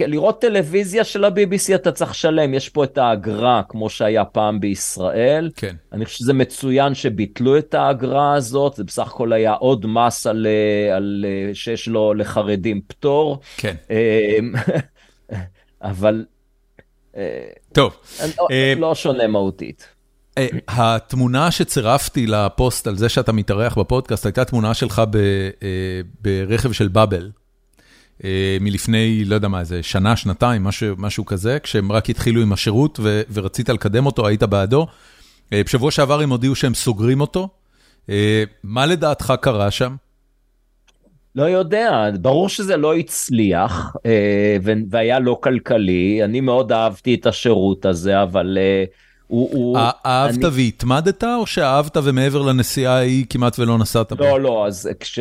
לראות 0.00 0.40
טלוויזיה 0.40 1.04
של 1.04 1.24
ה-BBC 1.24 1.74
אתה 1.74 1.92
צריך 1.92 2.10
לשלם, 2.10 2.54
יש 2.54 2.68
פה 2.68 2.84
את 2.84 2.98
האגרה 2.98 3.62
כמו 3.68 3.90
שהיה 3.90 4.24
פעם 4.24 4.60
בישראל. 4.60 5.50
כן. 5.56 5.76
אני 5.92 6.04
חושב 6.04 6.18
שזה 6.18 6.32
מצוין 6.32 6.94
שביטלו 6.94 7.58
את 7.58 7.74
האגרה 7.74 8.34
הזאת, 8.34 8.74
זה 8.74 8.84
בסך 8.84 9.06
הכל 9.06 9.32
היה 9.32 9.52
עוד 9.52 9.86
מס 9.86 10.26
על, 10.26 10.46
אה, 10.46 10.96
על 10.96 11.24
אה, 11.28 11.54
שיש 11.54 11.88
לו 11.88 12.14
לחרדים 12.14 12.80
פטור. 12.86 13.38
כן. 13.56 13.74
אה, 13.90 14.38
אבל 15.82 16.24
טוב. 17.72 17.96
לא, 18.38 18.48
אה, 18.50 18.74
לא 18.76 18.94
שונה 18.94 19.26
מהותית. 19.26 19.88
אה, 20.38 20.46
התמונה 20.68 21.50
שצירפתי 21.50 22.26
לפוסט 22.26 22.86
על 22.86 22.96
זה 22.96 23.08
שאתה 23.08 23.32
מתארח 23.32 23.78
בפודקאסט 23.78 24.26
הייתה 24.26 24.44
תמונה 24.44 24.74
שלך 24.74 24.98
אה, 24.98 26.00
ברכב 26.20 26.72
של 26.72 26.88
באבל. 26.88 27.30
מלפני, 28.60 29.24
לא 29.24 29.34
יודע 29.34 29.48
מה, 29.48 29.60
איזה 29.60 29.82
שנה, 29.82 30.16
שנתיים, 30.16 30.64
משהו, 30.64 30.94
משהו 30.98 31.26
כזה, 31.26 31.58
כשהם 31.62 31.92
רק 31.92 32.10
התחילו 32.10 32.42
עם 32.42 32.52
השירות 32.52 33.00
ו, 33.02 33.22
ורצית 33.32 33.68
לקדם 33.68 34.06
אותו, 34.06 34.26
היית 34.26 34.42
בעדו. 34.42 34.86
בשבוע 35.54 35.90
שעבר 35.90 36.20
הם 36.20 36.30
הודיעו 36.30 36.54
שהם 36.54 36.74
סוגרים 36.74 37.20
אותו. 37.20 37.48
מה 38.64 38.86
לדעתך 38.86 39.34
קרה 39.40 39.70
שם? 39.70 39.96
לא 41.38 41.42
יודע, 41.42 42.10
ברור 42.20 42.48
שזה 42.48 42.76
לא 42.76 42.94
הצליח 42.96 43.96
והיה 44.90 45.18
לא 45.18 45.38
כלכלי, 45.42 46.24
אני 46.24 46.40
מאוד 46.40 46.72
אהבתי 46.72 47.14
את 47.14 47.26
השירות 47.26 47.86
הזה, 47.86 48.22
אבל... 48.22 48.58
הוא, 49.26 49.48
הוא, 49.52 49.78
אהבת 50.06 50.44
אני... 50.44 50.46
והתמדת, 50.52 51.24
או 51.24 51.46
שאהבת 51.46 51.96
ומעבר 51.96 52.42
לנסיעה 52.42 52.96
ההיא 52.96 53.24
כמעט 53.30 53.58
ולא 53.58 53.78
נסעת? 53.78 54.12
לא, 54.12 54.40
לא, 54.40 54.66
אז 54.66 54.88
כש... 55.00 55.18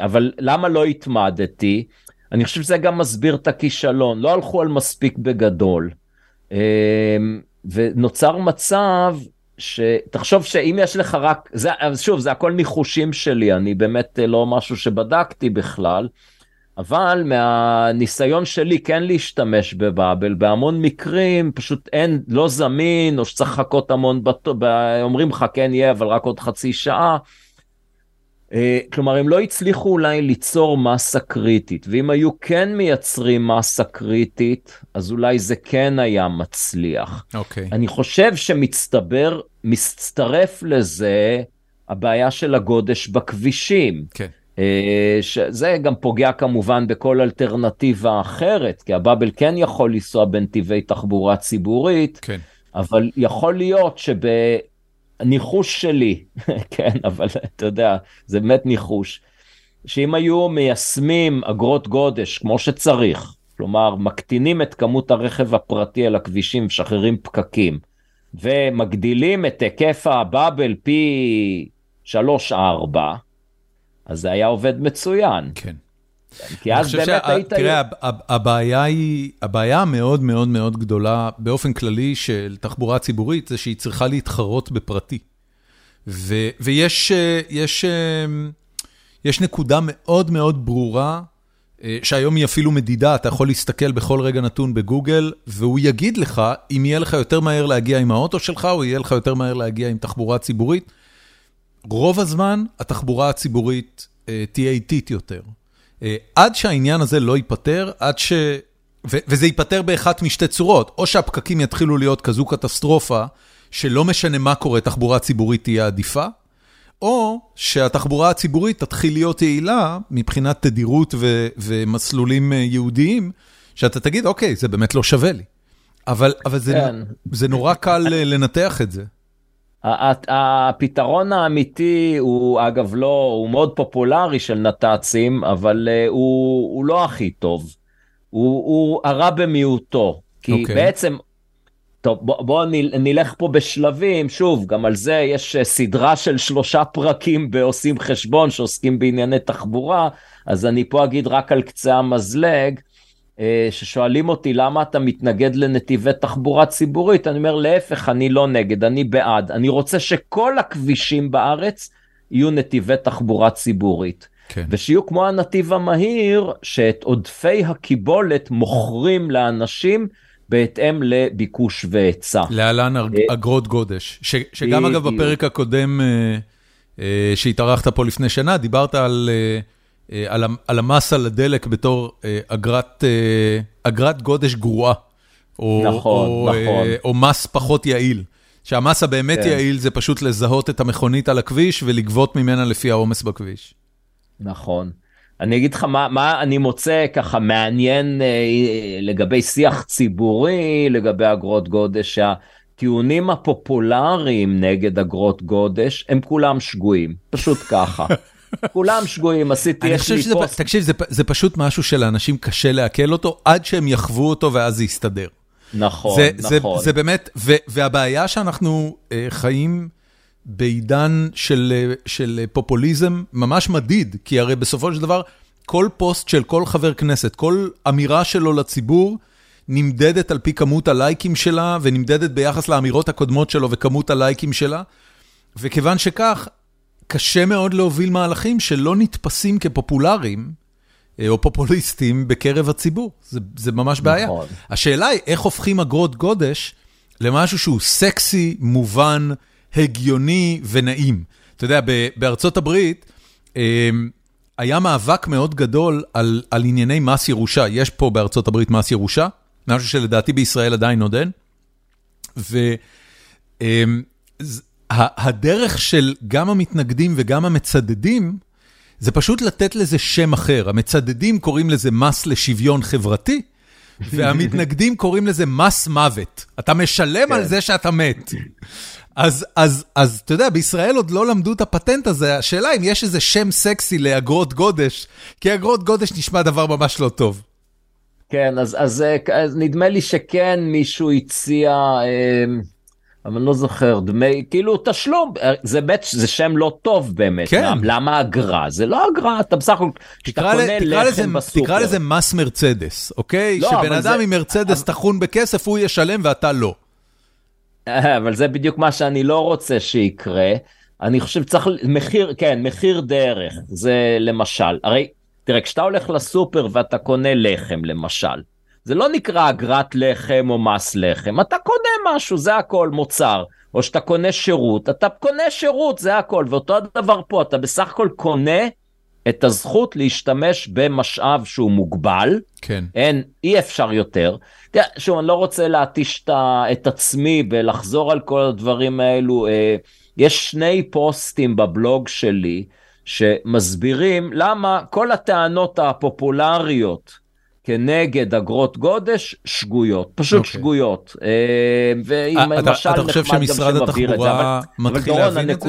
אבל 0.00 0.32
למה 0.38 0.68
לא 0.68 0.84
התמדתי? 0.84 1.86
אני 2.32 2.44
חושב 2.44 2.62
שזה 2.62 2.78
גם 2.78 2.98
מסביר 2.98 3.34
את 3.34 3.48
הכישלון, 3.48 4.20
לא 4.20 4.34
הלכו 4.34 4.60
על 4.62 4.68
מספיק 4.68 5.18
בגדול. 5.18 5.90
ונוצר 7.64 8.36
מצב 8.36 9.16
שתחשוב 9.58 10.44
שאם 10.44 10.78
יש 10.82 10.96
לך 10.96 11.14
רק, 11.14 11.50
זה, 11.52 11.70
שוב, 11.96 12.20
זה 12.20 12.32
הכל 12.32 12.52
ניחושים 12.52 13.12
שלי, 13.12 13.52
אני 13.52 13.74
באמת 13.74 14.18
לא 14.28 14.46
משהו 14.46 14.76
שבדקתי 14.76 15.50
בכלל. 15.50 16.08
אבל 16.78 17.22
מהניסיון 17.24 18.44
שלי 18.44 18.78
כן 18.78 19.02
להשתמש 19.02 19.74
בבאבל, 19.74 20.34
בהמון 20.34 20.82
מקרים 20.82 21.52
פשוט 21.52 21.88
אין, 21.92 22.22
לא 22.28 22.48
זמין, 22.48 23.18
או 23.18 23.24
שצריך 23.24 23.50
לחכות 23.50 23.90
המון, 23.90 24.24
בת... 24.24 24.48
אומרים 25.02 25.28
לך 25.30 25.44
כן 25.54 25.74
יהיה, 25.74 25.90
אבל 25.90 26.06
רק 26.06 26.22
עוד 26.22 26.40
חצי 26.40 26.72
שעה. 26.72 27.18
אה, 28.52 28.78
כלומר, 28.92 29.16
הם 29.16 29.28
לא 29.28 29.40
הצליחו 29.40 29.88
אולי 29.88 30.22
ליצור 30.22 30.78
מסה 30.78 31.20
קריטית, 31.20 31.86
ואם 31.90 32.10
היו 32.10 32.40
כן 32.40 32.76
מייצרים 32.76 33.48
מסה 33.48 33.84
קריטית, 33.84 34.80
אז 34.94 35.12
אולי 35.12 35.38
זה 35.38 35.56
כן 35.56 35.98
היה 35.98 36.28
מצליח. 36.28 37.24
אוקיי. 37.34 37.64
Okay. 37.64 37.74
אני 37.74 37.88
חושב 37.88 38.36
שמצטבר, 38.36 39.40
מצטרף 39.64 40.62
לזה 40.62 41.42
הבעיה 41.88 42.30
של 42.30 42.54
הגודש 42.54 43.08
בכבישים. 43.08 44.04
כן. 44.14 44.24
Okay. 44.24 44.38
אה, 44.58 45.18
שזה 45.20 45.78
גם 45.82 45.94
פוגע 45.94 46.32
כמובן 46.32 46.86
בכל 46.86 47.20
אלטרנטיבה 47.20 48.20
אחרת, 48.20 48.82
כי 48.82 48.94
הבאבל 48.94 49.30
כן 49.36 49.54
יכול 49.56 49.92
לנסוע 49.92 50.24
בנתיבי 50.24 50.80
תחבורה 50.80 51.36
ציבורית, 51.36 52.18
כן. 52.22 52.38
אבל 52.74 53.10
יכול 53.16 53.56
להיות 53.56 53.98
שבניחוש 55.22 55.82
שלי, 55.82 56.24
כן, 56.70 56.92
אבל 57.04 57.26
אתה 57.44 57.66
יודע, 57.66 57.96
זה 58.26 58.40
באמת 58.40 58.66
ניחוש, 58.66 59.20
שאם 59.86 60.14
היו 60.14 60.48
מיישמים 60.48 61.44
אגרות 61.44 61.88
גודש 61.88 62.38
כמו 62.38 62.58
שצריך, 62.58 63.34
כלומר 63.56 63.94
מקטינים 63.94 64.62
את 64.62 64.74
כמות 64.74 65.10
הרכב 65.10 65.54
הפרטי 65.54 66.06
על 66.06 66.16
הכבישים, 66.16 66.66
משחררים 66.66 67.16
פקקים, 67.22 67.78
ומגדילים 68.34 69.46
את 69.46 69.62
היקף 69.62 70.06
הבאבל 70.06 70.74
פי 70.82 71.68
3-4, 72.06 72.16
אז 74.06 74.20
זה 74.20 74.30
היה 74.30 74.46
עובד 74.46 74.80
מצוין. 74.80 75.50
כן. 75.54 75.74
כי 76.60 76.74
אז 76.74 76.92
באמת 76.92 77.06
שה... 77.06 77.18
היית... 77.24 77.48
תראה, 77.48 77.82
הבעיה 78.02 78.82
היא, 78.82 79.30
הבעיה 79.42 79.82
המאוד 79.82 80.22
מאוד 80.22 80.48
מאוד 80.48 80.78
גדולה 80.78 81.30
באופן 81.38 81.72
כללי 81.72 82.14
של 82.14 82.56
תחבורה 82.60 82.98
ציבורית, 82.98 83.48
זה 83.48 83.58
שהיא 83.58 83.76
צריכה 83.76 84.06
להתחרות 84.06 84.72
בפרטי. 84.72 85.18
ו, 86.06 86.34
ויש 86.60 87.12
יש, 87.50 87.84
יש 89.24 89.40
נקודה 89.40 89.78
מאוד 89.82 90.30
מאוד 90.30 90.66
ברורה, 90.66 91.22
אה, 91.84 91.98
שהיום 92.02 92.36
היא 92.36 92.44
אפילו 92.44 92.70
מדידה, 92.70 93.14
אתה 93.14 93.28
יכול 93.28 93.46
להסתכל 93.46 93.92
בכל 93.92 94.20
רגע 94.20 94.40
נתון 94.40 94.74
בגוגל, 94.74 95.32
והוא 95.46 95.78
יגיד 95.82 96.16
לך 96.16 96.42
אם 96.70 96.84
יהיה 96.84 96.98
לך 96.98 97.12
יותר 97.12 97.40
מהר 97.40 97.66
להגיע 97.66 97.98
עם 97.98 98.10
האוטו 98.10 98.38
שלך, 98.38 98.64
או 98.64 98.84
יהיה 98.84 98.98
לך 98.98 99.12
יותר 99.12 99.34
מהר 99.34 99.54
להגיע 99.54 99.88
עם 99.88 99.98
תחבורה 99.98 100.38
ציבורית. 100.38 100.92
רוב 101.90 102.20
הזמן 102.20 102.64
התחבורה 102.78 103.28
הציבורית 103.28 104.08
אה, 104.28 104.44
תהיה 104.52 104.70
איטית 104.70 105.10
יותר. 105.10 105.40
אה, 106.02 106.16
עד 106.34 106.54
שהעניין 106.54 107.00
הזה 107.00 107.20
לא 107.20 107.36
ייפתר, 107.36 107.90
עד 107.98 108.18
ש... 108.18 108.32
ו- 109.10 109.18
וזה 109.28 109.46
ייפתר 109.46 109.82
באחת 109.82 110.22
משתי 110.22 110.48
צורות, 110.48 110.94
או 110.98 111.06
שהפקקים 111.06 111.60
יתחילו 111.60 111.96
להיות 111.96 112.20
כזו 112.20 112.44
קטסטרופה, 112.44 113.24
שלא 113.70 114.04
משנה 114.04 114.38
מה 114.38 114.54
קורה, 114.54 114.80
תחבורה 114.80 115.18
ציבורית 115.18 115.64
תהיה 115.64 115.86
עדיפה, 115.86 116.26
או 117.02 117.40
שהתחבורה 117.54 118.30
הציבורית 118.30 118.78
תתחיל 118.78 119.12
להיות 119.12 119.42
יעילה 119.42 119.98
מבחינת 120.10 120.62
תדירות 120.62 121.14
ו- 121.18 121.48
ומסלולים 121.56 122.52
אה, 122.52 122.58
ייעודיים, 122.58 123.30
שאתה 123.74 124.00
תגיד, 124.00 124.26
אוקיי, 124.26 124.56
זה 124.56 124.68
באמת 124.68 124.94
לא 124.94 125.02
שווה 125.02 125.32
לי. 125.32 125.42
אבל, 126.06 126.34
אבל 126.46 126.58
זה, 126.58 126.72
כן. 126.72 126.96
זה 127.32 127.48
נורא 127.48 127.74
קל 127.74 128.06
אה, 128.12 128.24
לנתח 128.24 128.80
את 128.80 128.92
זה. 128.92 129.04
הפתרון 129.84 131.32
האמיתי 131.32 132.16
הוא 132.18 132.60
אגב 132.60 132.94
לא, 132.94 133.32
הוא 133.32 133.50
מאוד 133.50 133.76
פופולרי 133.76 134.38
של 134.38 134.54
נת"צים, 134.54 135.44
אבל 135.44 135.88
uh, 135.88 136.08
הוא, 136.08 136.76
הוא 136.76 136.84
לא 136.84 137.04
הכי 137.04 137.30
טוב. 137.30 137.74
הוא, 138.30 138.66
הוא 138.66 139.00
הרע 139.04 139.30
במיעוטו. 139.30 140.20
כי 140.42 140.52
okay. 140.52 140.60
אוקיי. 140.60 140.74
בעצם, 140.74 141.16
טוב 142.00 142.18
בוא, 142.22 142.42
בוא 142.42 142.64
נלך 142.98 143.34
פה 143.38 143.48
בשלבים, 143.48 144.28
שוב, 144.28 144.66
גם 144.66 144.84
על 144.84 144.94
זה 144.94 145.14
יש 145.14 145.56
אה, 145.56 145.64
סדרה 145.64 146.16
של 146.16 146.38
שלושה 146.38 146.84
פרקים 146.84 147.50
בעושים 147.50 147.98
חשבון 147.98 148.50
שעוסקים 148.50 148.98
בענייני 148.98 149.38
תחבורה, 149.38 150.08
אז 150.46 150.66
אני 150.66 150.88
פה 150.88 151.04
אגיד 151.04 151.26
רק 151.26 151.52
על 151.52 151.62
קצה 151.62 151.96
המזלג. 151.96 152.80
אה, 153.40 153.68
ששואלים 153.70 154.28
אותי 154.28 154.54
למה 154.54 154.82
אתה 154.82 154.98
מתנגד 154.98 155.54
לנתיבי 155.54 156.10
תחבורה 156.20 156.66
ציבורית, 156.66 157.26
אני 157.26 157.38
אומר 157.38 157.54
להפך, 157.54 158.08
אני 158.08 158.28
לא 158.28 158.46
נגד, 158.46 158.84
אני 158.84 159.04
בעד. 159.04 159.50
אני 159.50 159.68
רוצה 159.68 160.00
שכל 160.00 160.58
הכבישים 160.58 161.30
בארץ 161.30 161.90
יהיו 162.30 162.50
נתיבי 162.50 162.94
תחבורה 163.04 163.50
ציבורית. 163.50 164.28
כן. 164.48 164.64
ושיהיו 164.70 165.06
כמו 165.06 165.26
הנתיב 165.26 165.72
המהיר, 165.72 166.52
שאת 166.62 167.04
עודפי 167.04 167.64
הקיבולת 167.64 168.50
מוכרים 168.50 169.30
לאנשים 169.30 170.08
בהתאם 170.48 171.02
לביקוש 171.02 171.86
והיצע. 171.90 172.42
להלן 172.50 172.96
אה, 172.96 173.02
אגרות 173.30 173.68
גודש, 173.68 174.18
ש, 174.22 174.34
שגם 174.52 174.84
אגב 174.84 175.08
בפרק 175.08 175.44
הקודם 175.44 176.00
אה, 176.98 177.32
שהתארחת 177.34 177.88
פה 177.88 178.04
לפני 178.04 178.28
שנה, 178.28 178.56
דיברת 178.56 178.94
על... 178.94 179.30
על 180.28 180.44
על 180.66 180.78
המס 180.78 181.12
על 181.12 181.26
הדלק 181.26 181.66
בתור 181.66 182.12
אה, 182.24 182.40
אגרת 182.48 183.04
אה, 183.04 183.60
אגרת 183.82 184.22
גודש 184.22 184.54
גרועה. 184.54 184.94
או 185.58 185.82
נכון, 185.86 186.26
או, 186.28 186.48
נכון. 186.48 186.86
או 187.04 187.14
מס 187.14 187.46
פחות 187.46 187.86
יעיל. 187.86 188.22
שהמס 188.64 189.02
הבאמת 189.02 189.38
כן. 189.38 189.48
יעיל 189.48 189.78
זה 189.78 189.90
פשוט 189.90 190.22
לזהות 190.22 190.70
את 190.70 190.80
המכונית 190.80 191.28
על 191.28 191.38
הכביש 191.38 191.82
ולגבות 191.82 192.36
ממנה 192.36 192.64
לפי 192.64 192.90
העומס 192.90 193.22
בכביש. 193.22 193.74
נכון. 194.40 194.90
אני 195.40 195.56
אגיד 195.56 195.74
לך 195.74 195.84
מה, 195.84 196.08
מה 196.08 196.42
אני 196.42 196.58
מוצא 196.58 197.06
ככה 197.12 197.38
מעניין 197.38 198.22
אה, 198.22 198.98
לגבי 199.00 199.42
שיח 199.42 199.82
ציבורי, 199.82 200.88
לגבי 200.90 201.24
אגרות 201.32 201.68
גודש, 201.68 202.14
שהטיעונים 202.14 203.30
הפופולריים 203.30 204.60
נגד 204.60 204.98
אגרות 204.98 205.42
גודש 205.42 206.06
הם 206.08 206.20
כולם 206.20 206.60
שגויים, 206.60 207.14
פשוט 207.30 207.58
ככה. 207.70 208.06
כולם 208.72 209.06
שגויים, 209.06 209.52
עשיתי 209.52 209.88
יש 209.88 210.10
לי 210.10 210.22
פוסט. 210.32 210.60
תקשיב, 210.60 210.82
זה, 210.82 210.92
זה 211.08 211.24
פשוט 211.24 211.56
משהו 211.56 211.82
שלאנשים 211.82 212.36
קשה 212.36 212.72
לעכל 212.72 213.12
אותו, 213.12 213.38
עד 213.44 213.64
שהם 213.64 213.88
יחוו 213.88 214.28
אותו 214.28 214.52
ואז 214.52 214.76
זה 214.76 214.84
יסתדר. 214.84 215.26
נכון, 215.74 216.16
זה, 216.16 216.30
נכון. 216.58 216.78
זה, 216.78 216.84
זה 216.84 216.92
באמת, 216.92 217.30
ו, 217.36 217.54
והבעיה 217.68 218.28
שאנחנו 218.28 218.96
uh, 219.08 219.12
חיים 219.28 219.88
בעידן 220.44 221.28
של, 221.34 221.72
uh, 221.96 222.00
של 222.06 222.40
uh, 222.44 222.50
פופוליזם 222.52 223.22
ממש 223.32 223.70
מדיד, 223.70 224.16
כי 224.24 224.40
הרי 224.40 224.56
בסופו 224.56 224.94
של 224.94 225.00
דבר, 225.00 225.22
כל 225.66 225.88
פוסט 225.96 226.28
של 226.28 226.42
כל 226.42 226.66
חבר 226.66 226.94
כנסת, 226.94 227.36
כל 227.36 227.68
אמירה 227.88 228.24
שלו 228.24 228.52
לציבור, 228.52 229.18
נמדדת 229.68 230.30
על 230.30 230.38
פי 230.38 230.52
כמות 230.52 230.88
הלייקים 230.88 231.36
שלה, 231.36 231.78
ונמדדת 231.82 232.30
ביחס 232.30 232.68
לאמירות 232.68 233.08
הקודמות 233.08 233.50
שלו 233.50 233.70
וכמות 233.70 234.10
הלייקים 234.10 234.52
שלה. 234.52 234.82
וכיוון 235.56 235.98
שכך, 235.98 236.48
קשה 237.08 237.46
מאוד 237.46 237.74
להוביל 237.74 238.10
מהלכים 238.10 238.60
שלא 238.60 238.96
נתפסים 238.96 239.58
כפופולריים, 239.58 240.52
אה, 241.20 241.28
או 241.28 241.40
פופוליסטים 241.40 242.28
בקרב 242.28 242.68
הציבור. 242.68 243.12
זה, 243.28 243.40
זה 243.56 243.72
ממש 243.72 244.00
בעיה. 244.00 244.26
נכון. 244.26 244.46
השאלה 244.70 245.06
היא, 245.06 245.20
איך 245.26 245.40
הופכים 245.40 245.80
אגרות 245.80 246.16
גודש 246.16 246.74
למשהו 247.20 247.58
שהוא 247.58 247.80
סקסי, 247.80 248.56
מובן, 248.60 249.28
הגיוני 249.76 250.60
ונעים. 250.64 251.24
אתה 251.56 251.64
יודע, 251.64 251.80
בארצות 252.16 252.56
הברית, 252.56 253.12
אה, 253.56 253.90
היה 254.58 254.80
מאבק 254.80 255.26
מאוד 255.26 255.54
גדול 255.54 256.04
על, 256.14 256.42
על 256.50 256.64
ענייני 256.64 257.00
מס 257.00 257.28
ירושה. 257.28 257.68
יש 257.68 257.90
פה 257.90 258.10
בארצות 258.10 258.48
הברית 258.48 258.70
מס 258.70 258.90
ירושה, 258.90 259.28
משהו 259.68 259.88
שלדעתי 259.88 260.32
בישראל 260.32 260.72
עדיין 260.72 261.02
עוד 261.02 261.14
אין. 261.14 261.30
ו... 262.36 262.58
אה, 264.90 265.06
הדרך 265.16 265.78
של 265.78 266.14
גם 266.28 266.50
המתנגדים 266.50 267.14
וגם 267.16 267.44
המצדדים, 267.44 268.38
זה 268.98 269.10
פשוט 269.10 269.42
לתת 269.42 269.74
לזה 269.74 269.98
שם 269.98 270.32
אחר. 270.32 270.68
המצדדים 270.68 271.38
קוראים 271.38 271.70
לזה 271.70 271.90
מס 271.90 272.26
לשוויון 272.26 272.82
חברתי, 272.82 273.42
והמתנגדים 274.00 274.96
קוראים 275.02 275.26
לזה 275.26 275.46
מס 275.46 275.88
מוות. 275.88 276.44
אתה 276.58 276.74
משלם 276.74 277.32
על 277.32 277.42
כן. 277.42 277.48
זה 277.48 277.60
שאתה 277.60 277.90
מת. 277.90 278.32
אז, 279.16 279.46
אז, 279.56 279.84
אז 279.94 280.20
אתה 280.24 280.34
יודע, 280.34 280.50
בישראל 280.50 280.96
עוד 280.96 281.10
לא 281.10 281.26
למדו 281.26 281.52
את 281.52 281.60
הפטנט 281.60 282.06
הזה, 282.06 282.38
השאלה 282.38 282.68
אם 282.76 282.80
יש 282.84 283.04
איזה 283.04 283.20
שם 283.20 283.50
סקסי 283.50 283.98
לאגרות 283.98 284.54
גודש, 284.54 285.06
כי 285.40 285.54
אגרות 285.54 285.84
גודש 285.84 286.12
נשמע 286.12 286.42
דבר 286.42 286.66
ממש 286.66 287.00
לא 287.00 287.08
טוב. 287.08 287.42
כן, 288.28 288.58
אז, 288.58 288.76
אז, 288.78 289.02
אה, 289.02 289.16
אז 289.32 289.56
נדמה 289.56 289.88
לי 289.88 290.00
שכן 290.00 290.60
מישהו 290.60 291.10
הציע, 291.10 291.70
אה, 291.70 292.44
אבל 293.28 293.36
אני 293.36 293.46
לא 293.46 293.54
זוכר, 293.54 294.00
דמי, 294.00 294.44
כאילו 294.50 294.76
תשלום, 294.84 295.34
אה, 295.42 295.52
זה 295.62 295.80
באמת, 295.80 296.04
זה 296.10 296.26
שם 296.26 296.56
לא 296.56 296.78
טוב 296.82 297.14
באמת. 297.16 297.48
כן. 297.48 297.64
למה, 297.64 297.80
למה 297.84 298.20
אגרה? 298.20 298.70
זה 298.70 298.86
לא 298.86 299.04
אגרה, 299.12 299.40
אתה 299.40 299.56
בסך 299.56 299.72
הכל, 299.72 299.88
כשאתה 300.24 300.40
תקרא, 300.40 300.52
קונה 300.52 300.78
ל- 300.78 300.86
תקרא, 300.86 301.04
לזה, 301.04 301.22
לחם 301.22 301.32
בסופר. 301.32 301.60
תקרא 301.64 301.78
לזה 301.80 301.98
מס 301.98 302.34
מרצדס, 302.34 303.12
אוקיי? 303.18 303.58
לא, 303.60 303.68
שבן 303.68 303.78
אבל 303.78 303.92
אדם 303.92 304.02
זה- 304.02 304.22
עם 304.22 304.30
מרצדס 304.30 304.82
טחון 304.82 305.20
בכסף, 305.20 305.68
הוא 305.68 305.78
ישלם 305.78 306.20
ואתה 306.24 306.52
לא. 306.52 306.74
אבל 307.88 308.34
זה 308.34 308.48
בדיוק 308.48 308.78
מה 308.78 308.92
שאני 308.92 309.22
לא 309.22 309.38
רוצה 309.44 309.80
שיקרה. 309.80 310.52
אני 311.02 311.20
חושב 311.20 311.42
שצריך, 311.42 311.68
מחיר, 311.84 312.34
כן, 312.38 312.62
מחיר 312.62 313.00
דרך, 313.00 313.52
זה 313.68 313.92
למשל, 314.20 314.78
הרי, 314.84 315.08
תראה, 315.44 315.60
כשאתה 315.60 315.82
הולך 315.82 316.10
לסופר 316.10 316.68
ואתה 316.72 316.98
קונה 316.98 317.34
לחם, 317.34 317.84
למשל, 317.84 318.26
זה 318.84 318.94
לא 318.94 319.08
נקרא 319.08 319.50
אגרת 319.50 319.94
לחם 319.94 320.46
או 320.50 320.58
מס 320.58 320.94
לחם, 320.94 321.40
אתה 321.40 321.56
קונה 321.58 322.16
משהו, 322.16 322.36
זה 322.36 322.56
הכל, 322.56 322.88
מוצר. 322.88 323.44
או 323.74 323.82
שאתה 323.82 324.00
קונה 324.00 324.32
שירות, 324.32 324.88
אתה 324.88 325.08
קונה 325.08 325.50
שירות, 325.50 325.98
זה 325.98 326.18
הכל. 326.18 326.44
ואותו 326.48 326.76
הדבר 326.76 327.20
פה, 327.28 327.42
אתה 327.42 327.58
בסך 327.58 327.90
הכל 327.90 328.08
קונה 328.16 328.68
את 329.28 329.44
הזכות 329.44 329.96
להשתמש 329.96 330.68
במשאב 330.68 331.44
שהוא 331.44 331.70
מוגבל, 331.70 332.40
כן. 332.62 332.84
אין, 332.94 333.22
אי 333.44 333.58
אפשר 333.58 333.92
יותר. 333.92 334.36
תראה, 334.70 334.84
שוב, 334.98 335.18
אני 335.18 335.26
לא 335.26 335.34
רוצה 335.34 335.68
להתיש 335.68 336.24
את 336.72 336.86
עצמי 336.86 337.48
ולחזור 337.50 338.12
על 338.12 338.20
כל 338.20 338.40
הדברים 338.40 339.00
האלו. 339.00 339.46
אה, 339.46 339.76
יש 340.16 340.50
שני 340.50 340.90
פוסטים 340.90 341.56
בבלוג 341.56 342.08
שלי 342.08 342.64
שמסבירים 343.04 344.32
למה 344.32 344.82
כל 344.90 345.12
הטענות 345.12 345.78
הפופולריות 345.78 347.27
כנגד 347.72 348.34
אגרות 348.34 348.78
גודש 348.78 349.36
שגויות, 349.44 350.10
פשוט 350.14 350.38
אוקיי. 350.38 350.52
שגויות. 350.52 351.16
אה, 351.22 351.28
ועם 352.04 352.52
אה, 352.52 352.58
אתה- 352.60 352.72
אתה 352.92 353.02
חושב 353.02 353.20
נחמד 353.20 353.40
גם 353.40 353.46
שמשרד 353.46 353.74
שמבהיר 353.76 354.14
את 354.14 354.20
זה, 354.20 354.24
התחבורה 354.30 354.58
אבל- 354.58 354.66
מתחיל 354.78 354.98
אבל 354.98 355.06
דורון, 355.06 355.20
להבין 355.34 355.50
את 355.50 355.60
זה? 355.60 355.68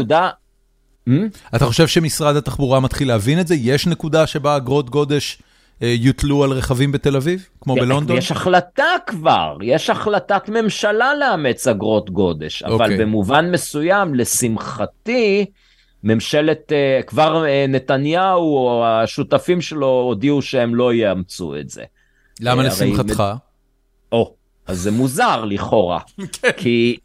Hmm? 1.09 1.55
אתה 1.55 1.65
חושב 1.65 1.87
שמשרד 1.87 2.35
התחבורה 2.35 2.79
מתחיל 2.79 3.07
להבין 3.07 3.39
את 3.39 3.47
זה? 3.47 3.55
יש 3.55 3.87
נקודה 3.87 4.27
שבה 4.27 4.57
אגרות 4.57 4.89
גודש 4.89 5.37
אה, 5.83 5.93
יוטלו 5.97 6.43
על 6.43 6.51
רכבים 6.51 6.91
בתל 6.91 7.15
אביב, 7.15 7.47
כמו 7.61 7.75
בלונדון? 7.75 8.17
יש 8.17 8.31
החלטה 8.31 8.83
כבר, 9.07 9.57
יש 9.61 9.89
החלטת 9.89 10.49
ממשלה 10.49 11.13
לאמץ 11.15 11.67
אגרות 11.67 12.09
גודש, 12.09 12.63
אבל 12.63 12.73
אוקיי. 12.73 12.97
במובן 12.97 13.51
מסוים, 13.51 14.15
לשמחתי, 14.15 15.45
ממשלת, 16.03 16.71
אה, 16.71 17.01
כבר 17.07 17.45
אה, 17.45 17.65
נתניהו 17.69 18.57
או 18.57 18.85
השותפים 18.85 19.61
שלו 19.61 19.87
הודיעו 19.87 20.41
שהם 20.41 20.75
לא 20.75 20.93
יאמצו 20.93 21.55
את 21.55 21.69
זה. 21.69 21.83
למה 22.41 22.61
אה, 22.61 22.67
לשמחתך? 22.67 23.23
או, 24.11 24.33
אז 24.67 24.79
זה 24.79 24.91
מוזר 24.91 25.45
לכאורה, 25.45 25.99
כי 26.57 26.97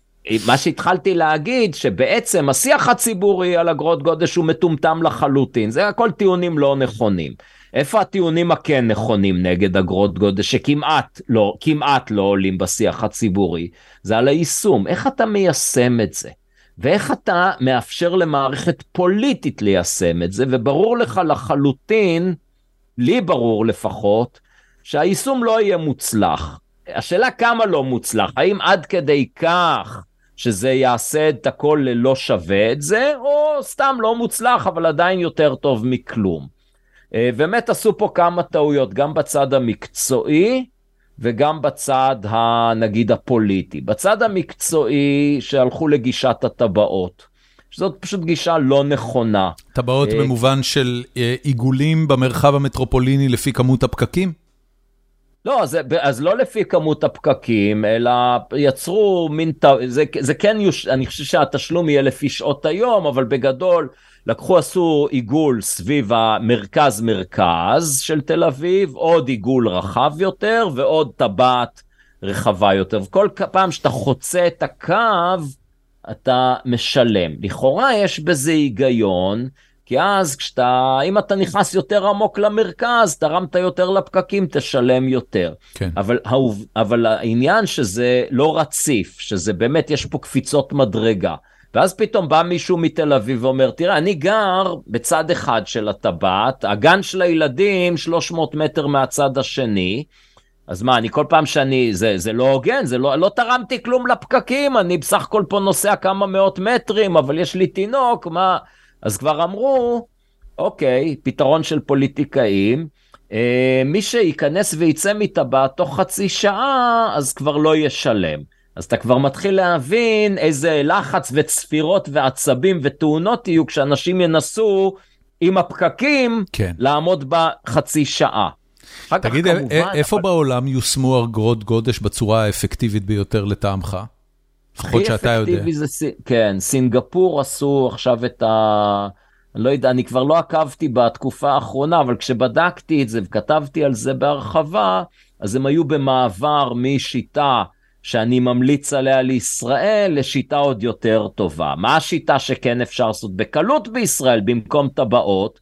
מה 0.47 0.57
שהתחלתי 0.57 1.15
להגיד, 1.15 1.75
שבעצם 1.75 2.49
השיח 2.49 2.89
הציבורי 2.89 3.57
על 3.57 3.69
אגרות 3.69 4.03
גודש 4.03 4.35
הוא 4.35 4.45
מטומטם 4.45 5.03
לחלוטין, 5.03 5.71
זה 5.71 5.89
הכל 5.89 6.11
טיעונים 6.11 6.59
לא 6.59 6.77
נכונים. 6.77 7.33
איפה 7.75 8.01
הטיעונים 8.01 8.51
הכן 8.51 8.87
נכונים 8.87 9.43
נגד 9.43 9.77
אגרות 9.77 10.19
גודש 10.19 10.51
שכמעט 10.51 11.21
לא, 11.29 11.55
כמעט 11.61 12.11
לא 12.11 12.23
עולים 12.23 12.59
בשיח 12.59 13.05
הציבורי? 13.05 13.69
זה 14.03 14.19
על 14.19 14.29
היישום, 14.29 14.87
איך 14.87 15.07
אתה 15.07 15.27
מיישם 15.27 16.01
את 16.01 16.15
זה? 16.15 16.31
ואיך 16.79 17.13
אתה 17.13 17.53
מאפשר 17.61 18.15
למערכת 18.15 18.83
פוליטית 18.93 19.63
ליישם 19.63 20.23
את 20.23 20.33
זה, 20.33 20.45
וברור 20.51 20.99
לך 20.99 21.21
לחלוטין, 21.27 22.35
לי 22.99 23.21
ברור 23.21 23.67
לפחות, 23.67 24.41
שהיישום 24.83 25.45
לא 25.45 25.61
יהיה 25.61 25.77
מוצלח. 25.77 26.61
השאלה 26.89 27.31
כמה 27.31 27.67
לא 27.67 27.85
מוצלח, 27.85 28.31
האם 28.37 28.61
עד 28.61 28.87
כדי 28.87 29.29
כך 29.37 30.03
שזה 30.37 30.73
יעשה 30.73 31.29
את 31.29 31.47
הכל 31.47 31.81
ללא 31.85 32.17
שווה 32.17 32.73
את 32.73 32.83
זה, 32.83 33.13
או 33.17 33.63
סתם 33.63 33.97
לא 34.01 34.17
מוצלח 34.17 34.67
אבל 34.67 34.87
עדיין 34.87 35.21
יותר 35.21 35.55
טוב 35.55 35.87
מכלום. 35.87 36.47
אה, 37.15 37.31
באמת 37.37 37.69
עשו 37.69 37.99
פה 37.99 38.11
כמה 38.15 38.43
טעויות, 38.43 38.95
גם 38.95 39.15
בצד 39.15 39.55
המקצועי 39.55 40.67
וגם 41.19 41.63
בצד 41.63 42.17
הנגיד 42.23 43.13
הפוליטי. 43.13 43.81
בצד 43.81 44.23
המקצועי 44.23 45.37
שהלכו 45.41 45.89
לגישת 45.89 46.37
הטבעות, 46.45 47.27
שזאת 47.71 47.97
פשוט 48.01 48.25
גישה 48.25 48.59
לא 48.59 48.85
נכונה. 48.85 49.51
טבעות 49.73 50.09
אה, 50.09 50.19
במובן 50.19 50.63
של 50.63 51.05
אה, 51.17 51.35
עיגולים 51.43 52.09
במרחב 52.09 52.55
המטרופוליני 52.55 53.29
לפי 53.29 53.53
כמות 53.53 53.83
הפקקים? 53.83 54.44
לא, 55.45 55.67
זה, 55.67 55.81
אז 56.01 56.23
לא 56.23 56.37
לפי 56.37 56.65
כמות 56.65 57.05
הפקקים, 57.05 57.85
אלא 57.85 58.11
יצרו 58.57 59.29
מין, 59.33 59.53
זה, 59.87 60.05
זה 60.21 60.35
כן, 60.35 60.57
יוש, 60.61 60.89
אני 60.89 61.07
חושב 61.07 61.25
שהתשלום 61.25 61.89
יהיה 61.89 62.03
לפי 62.03 62.29
שעות 62.29 62.67
היום, 62.67 63.07
אבל 63.07 63.25
בגדול 63.25 63.89
לקחו, 64.27 64.59
עשו 64.59 65.09
עיגול 65.11 65.61
סביב 65.61 66.13
המרכז-מרכז 66.13 68.01
של 68.01 68.21
תל 68.21 68.45
אביב, 68.45 68.95
עוד 68.95 69.29
עיגול 69.29 69.69
רחב 69.69 70.13
יותר 70.19 70.69
ועוד 70.75 71.13
טבעת 71.17 71.83
רחבה 72.23 72.75
יותר. 72.75 73.01
וכל 73.03 73.29
פעם 73.53 73.71
שאתה 73.71 73.89
חוצה 73.89 74.47
את 74.47 74.63
הקו, 74.63 75.45
אתה 76.11 76.55
משלם. 76.65 77.33
לכאורה 77.43 77.95
יש 77.95 78.21
בזה 78.21 78.51
היגיון, 78.51 79.49
כי 79.87 80.01
אז 80.01 80.37
כשאתה, 80.37 80.99
אם 81.05 81.19
אתה 81.19 81.35
נכנס 81.35 81.75
יותר 81.75 82.07
עמוק 82.07 82.39
למרכז, 82.39 83.17
תרמת 83.19 83.55
יותר 83.55 83.91
לפקקים, 83.91 84.47
תשלם 84.51 85.09
יותר. 85.09 85.55
כן. 85.75 85.91
אבל, 85.97 86.19
אבל 86.77 87.07
העניין 87.07 87.67
שזה 87.67 88.25
לא 88.31 88.59
רציף, 88.59 89.21
שזה 89.21 89.53
באמת, 89.53 89.91
יש 89.91 90.07
פה 90.07 90.19
קפיצות 90.19 90.73
מדרגה. 90.73 91.35
ואז 91.75 91.95
פתאום 91.95 92.29
בא 92.29 92.43
מישהו 92.43 92.77
מתל 92.77 93.13
אביב 93.13 93.45
ואומר, 93.45 93.71
תראה, 93.71 93.99
אני 93.99 94.15
גר 94.15 94.75
בצד 94.87 95.31
אחד 95.31 95.63
של 95.67 95.89
הטבעת, 95.89 96.65
הגן 96.65 97.03
של 97.03 97.23
הילדים 97.23 97.97
300 97.97 98.55
מטר 98.55 98.87
מהצד 98.87 99.39
השני, 99.39 100.05
אז 100.67 100.83
מה, 100.83 100.99
אני 100.99 101.11
כל 101.11 101.25
פעם 101.29 101.47
שאני, 101.47 101.95
זה, 101.95 102.13
זה 102.17 102.33
לא 102.33 102.51
הוגן, 102.53 102.85
זה 102.85 102.99
לא, 102.99 103.17
לא 103.17 103.31
תרמתי 103.37 103.83
כלום 103.83 104.07
לפקקים, 104.07 104.77
אני 104.77 104.99
בסך 104.99 105.23
הכל 105.23 105.45
פה 105.49 105.61
נוסע 105.61 105.97
כמה 105.97 106.27
מאות 106.27 106.59
מטרים, 106.59 107.17
אבל 107.17 107.39
יש 107.39 107.55
לי 107.55 107.67
תינוק, 107.67 108.27
מה? 108.27 108.59
אז 109.05 109.17
כבר 109.17 109.45
אמרו, 109.45 110.07
אוקיי, 110.59 111.17
פתרון 111.23 111.63
של 111.63 111.81
פוליטיקאים, 111.81 112.87
אה, 113.33 113.83
מי 113.85 114.03
שייכנס 114.03 114.75
וייצא 114.79 115.13
מטבעת 115.15 115.71
תוך 115.77 115.97
חצי 116.01 116.29
שעה, 116.29 117.13
אז 117.17 117.33
כבר 117.33 117.57
לא 117.57 117.77
ישלם. 117.77 118.41
אז 118.77 118.85
אתה 118.85 118.97
כבר 118.97 119.19
מתחיל 119.19 119.55
להבין 119.55 120.39
איזה 120.39 120.81
לחץ 120.85 121.33
וצפירות 121.35 122.09
ועצבים 122.13 122.81
ותאונות 122.83 123.49
יהיו 123.49 123.67
כשאנשים 123.67 124.21
ינסו 124.21 124.95
עם 125.41 125.59
הפקקים 125.59 126.45
כן. 126.53 126.73
לעמוד 126.79 127.25
בחצי 127.29 128.05
שעה. 128.05 128.51
תגיד, 129.09 129.45
כמובן, 129.49 129.69
איפה 129.95 130.17
אבל- 130.17 130.23
בעולם 130.23 130.69
יושמו 130.69 131.25
אגרות 131.25 131.65
גודש 131.65 131.99
בצורה 131.99 132.45
האפקטיבית 132.45 133.05
ביותר 133.05 133.45
לטעמך? 133.45 133.97
לפחות 134.79 135.05
שאתה 135.05 135.31
יודע. 135.31 135.65
זה, 135.71 136.11
כן, 136.25 136.57
סינגפור 136.59 137.41
עשו 137.41 137.89
עכשיו 137.93 138.25
את 138.25 138.43
ה... 138.43 139.09
אני 139.55 139.65
לא 139.65 139.71
יודע, 139.71 139.91
אני 139.91 140.05
כבר 140.05 140.23
לא 140.23 140.39
עקבתי 140.39 140.89
בתקופה 140.89 141.53
האחרונה, 141.53 142.01
אבל 142.01 142.17
כשבדקתי 142.17 143.03
את 143.03 143.09
זה 143.09 143.21
וכתבתי 143.25 143.85
על 143.85 143.95
זה 143.95 144.15
בהרחבה, 144.15 145.03
אז 145.41 145.57
הם 145.57 145.67
היו 145.67 145.85
במעבר 145.85 146.73
משיטה 146.75 147.63
שאני 148.03 148.41
ממליץ 148.41 148.93
עליה 148.93 149.23
לישראל 149.23 150.13
לשיטה 150.19 150.57
עוד 150.57 150.83
יותר 150.83 151.29
טובה. 151.35 151.75
מה 151.79 151.97
השיטה 151.97 152.39
שכן 152.39 152.81
אפשר 152.81 153.07
לעשות 153.07 153.37
בקלות 153.37 153.89
בישראל 153.89 154.41
במקום 154.45 154.89
טבעות? 154.89 155.61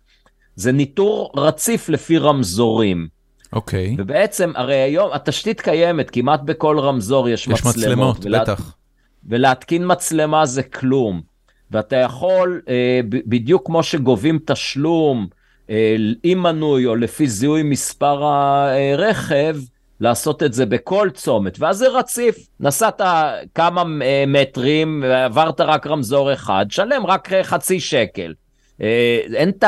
זה 0.57 0.73
ניטור 0.73 1.33
רציף 1.37 1.89
לפי 1.89 2.19
רמזורים. 2.19 3.09
אוקיי. 3.53 3.97
ובעצם, 3.99 4.53
הרי 4.55 4.75
היום 4.75 5.11
התשתית 5.13 5.61
קיימת, 5.61 6.11
כמעט 6.11 6.41
בכל 6.45 6.79
רמזור 6.79 7.29
יש, 7.29 7.49
יש 7.49 7.67
מצלמות, 7.67 8.25
ולה- 8.25 8.41
בטח. 8.43 8.75
ולהתקין 9.29 9.83
מצלמה 9.87 10.47
זה 10.47 10.63
כלום. 10.63 11.21
ואתה 11.71 11.97
יכול, 11.97 12.61
אה, 12.69 13.01
בדיוק 13.07 13.67
כמו 13.67 13.83
שגובים 13.83 14.39
תשלום 14.45 15.27
אה, 15.71 15.97
עם 16.23 16.43
מנוי 16.43 16.87
או 16.87 16.97
לפי 16.97 17.27
זיהוי 17.27 17.63
מספר 17.63 18.25
הרכב, 18.25 19.57
לעשות 20.01 20.43
את 20.43 20.53
זה 20.53 20.67
בכל 20.67 21.11
צומת, 21.15 21.57
ואז 21.59 21.77
זה 21.77 21.89
רציף. 21.89 22.37
נסעת 22.61 23.01
כמה 23.55 23.83
אה, 24.03 24.25
מטרים 24.27 25.05
ועברת 25.07 25.61
רק 25.61 25.87
רמזור 25.87 26.33
אחד, 26.33 26.67
שלם 26.71 27.07
רק 27.07 27.33
אה, 27.33 27.45
חצי 27.45 27.81
שקל. 27.81 28.35
אין 29.35 29.49
את 29.49 29.65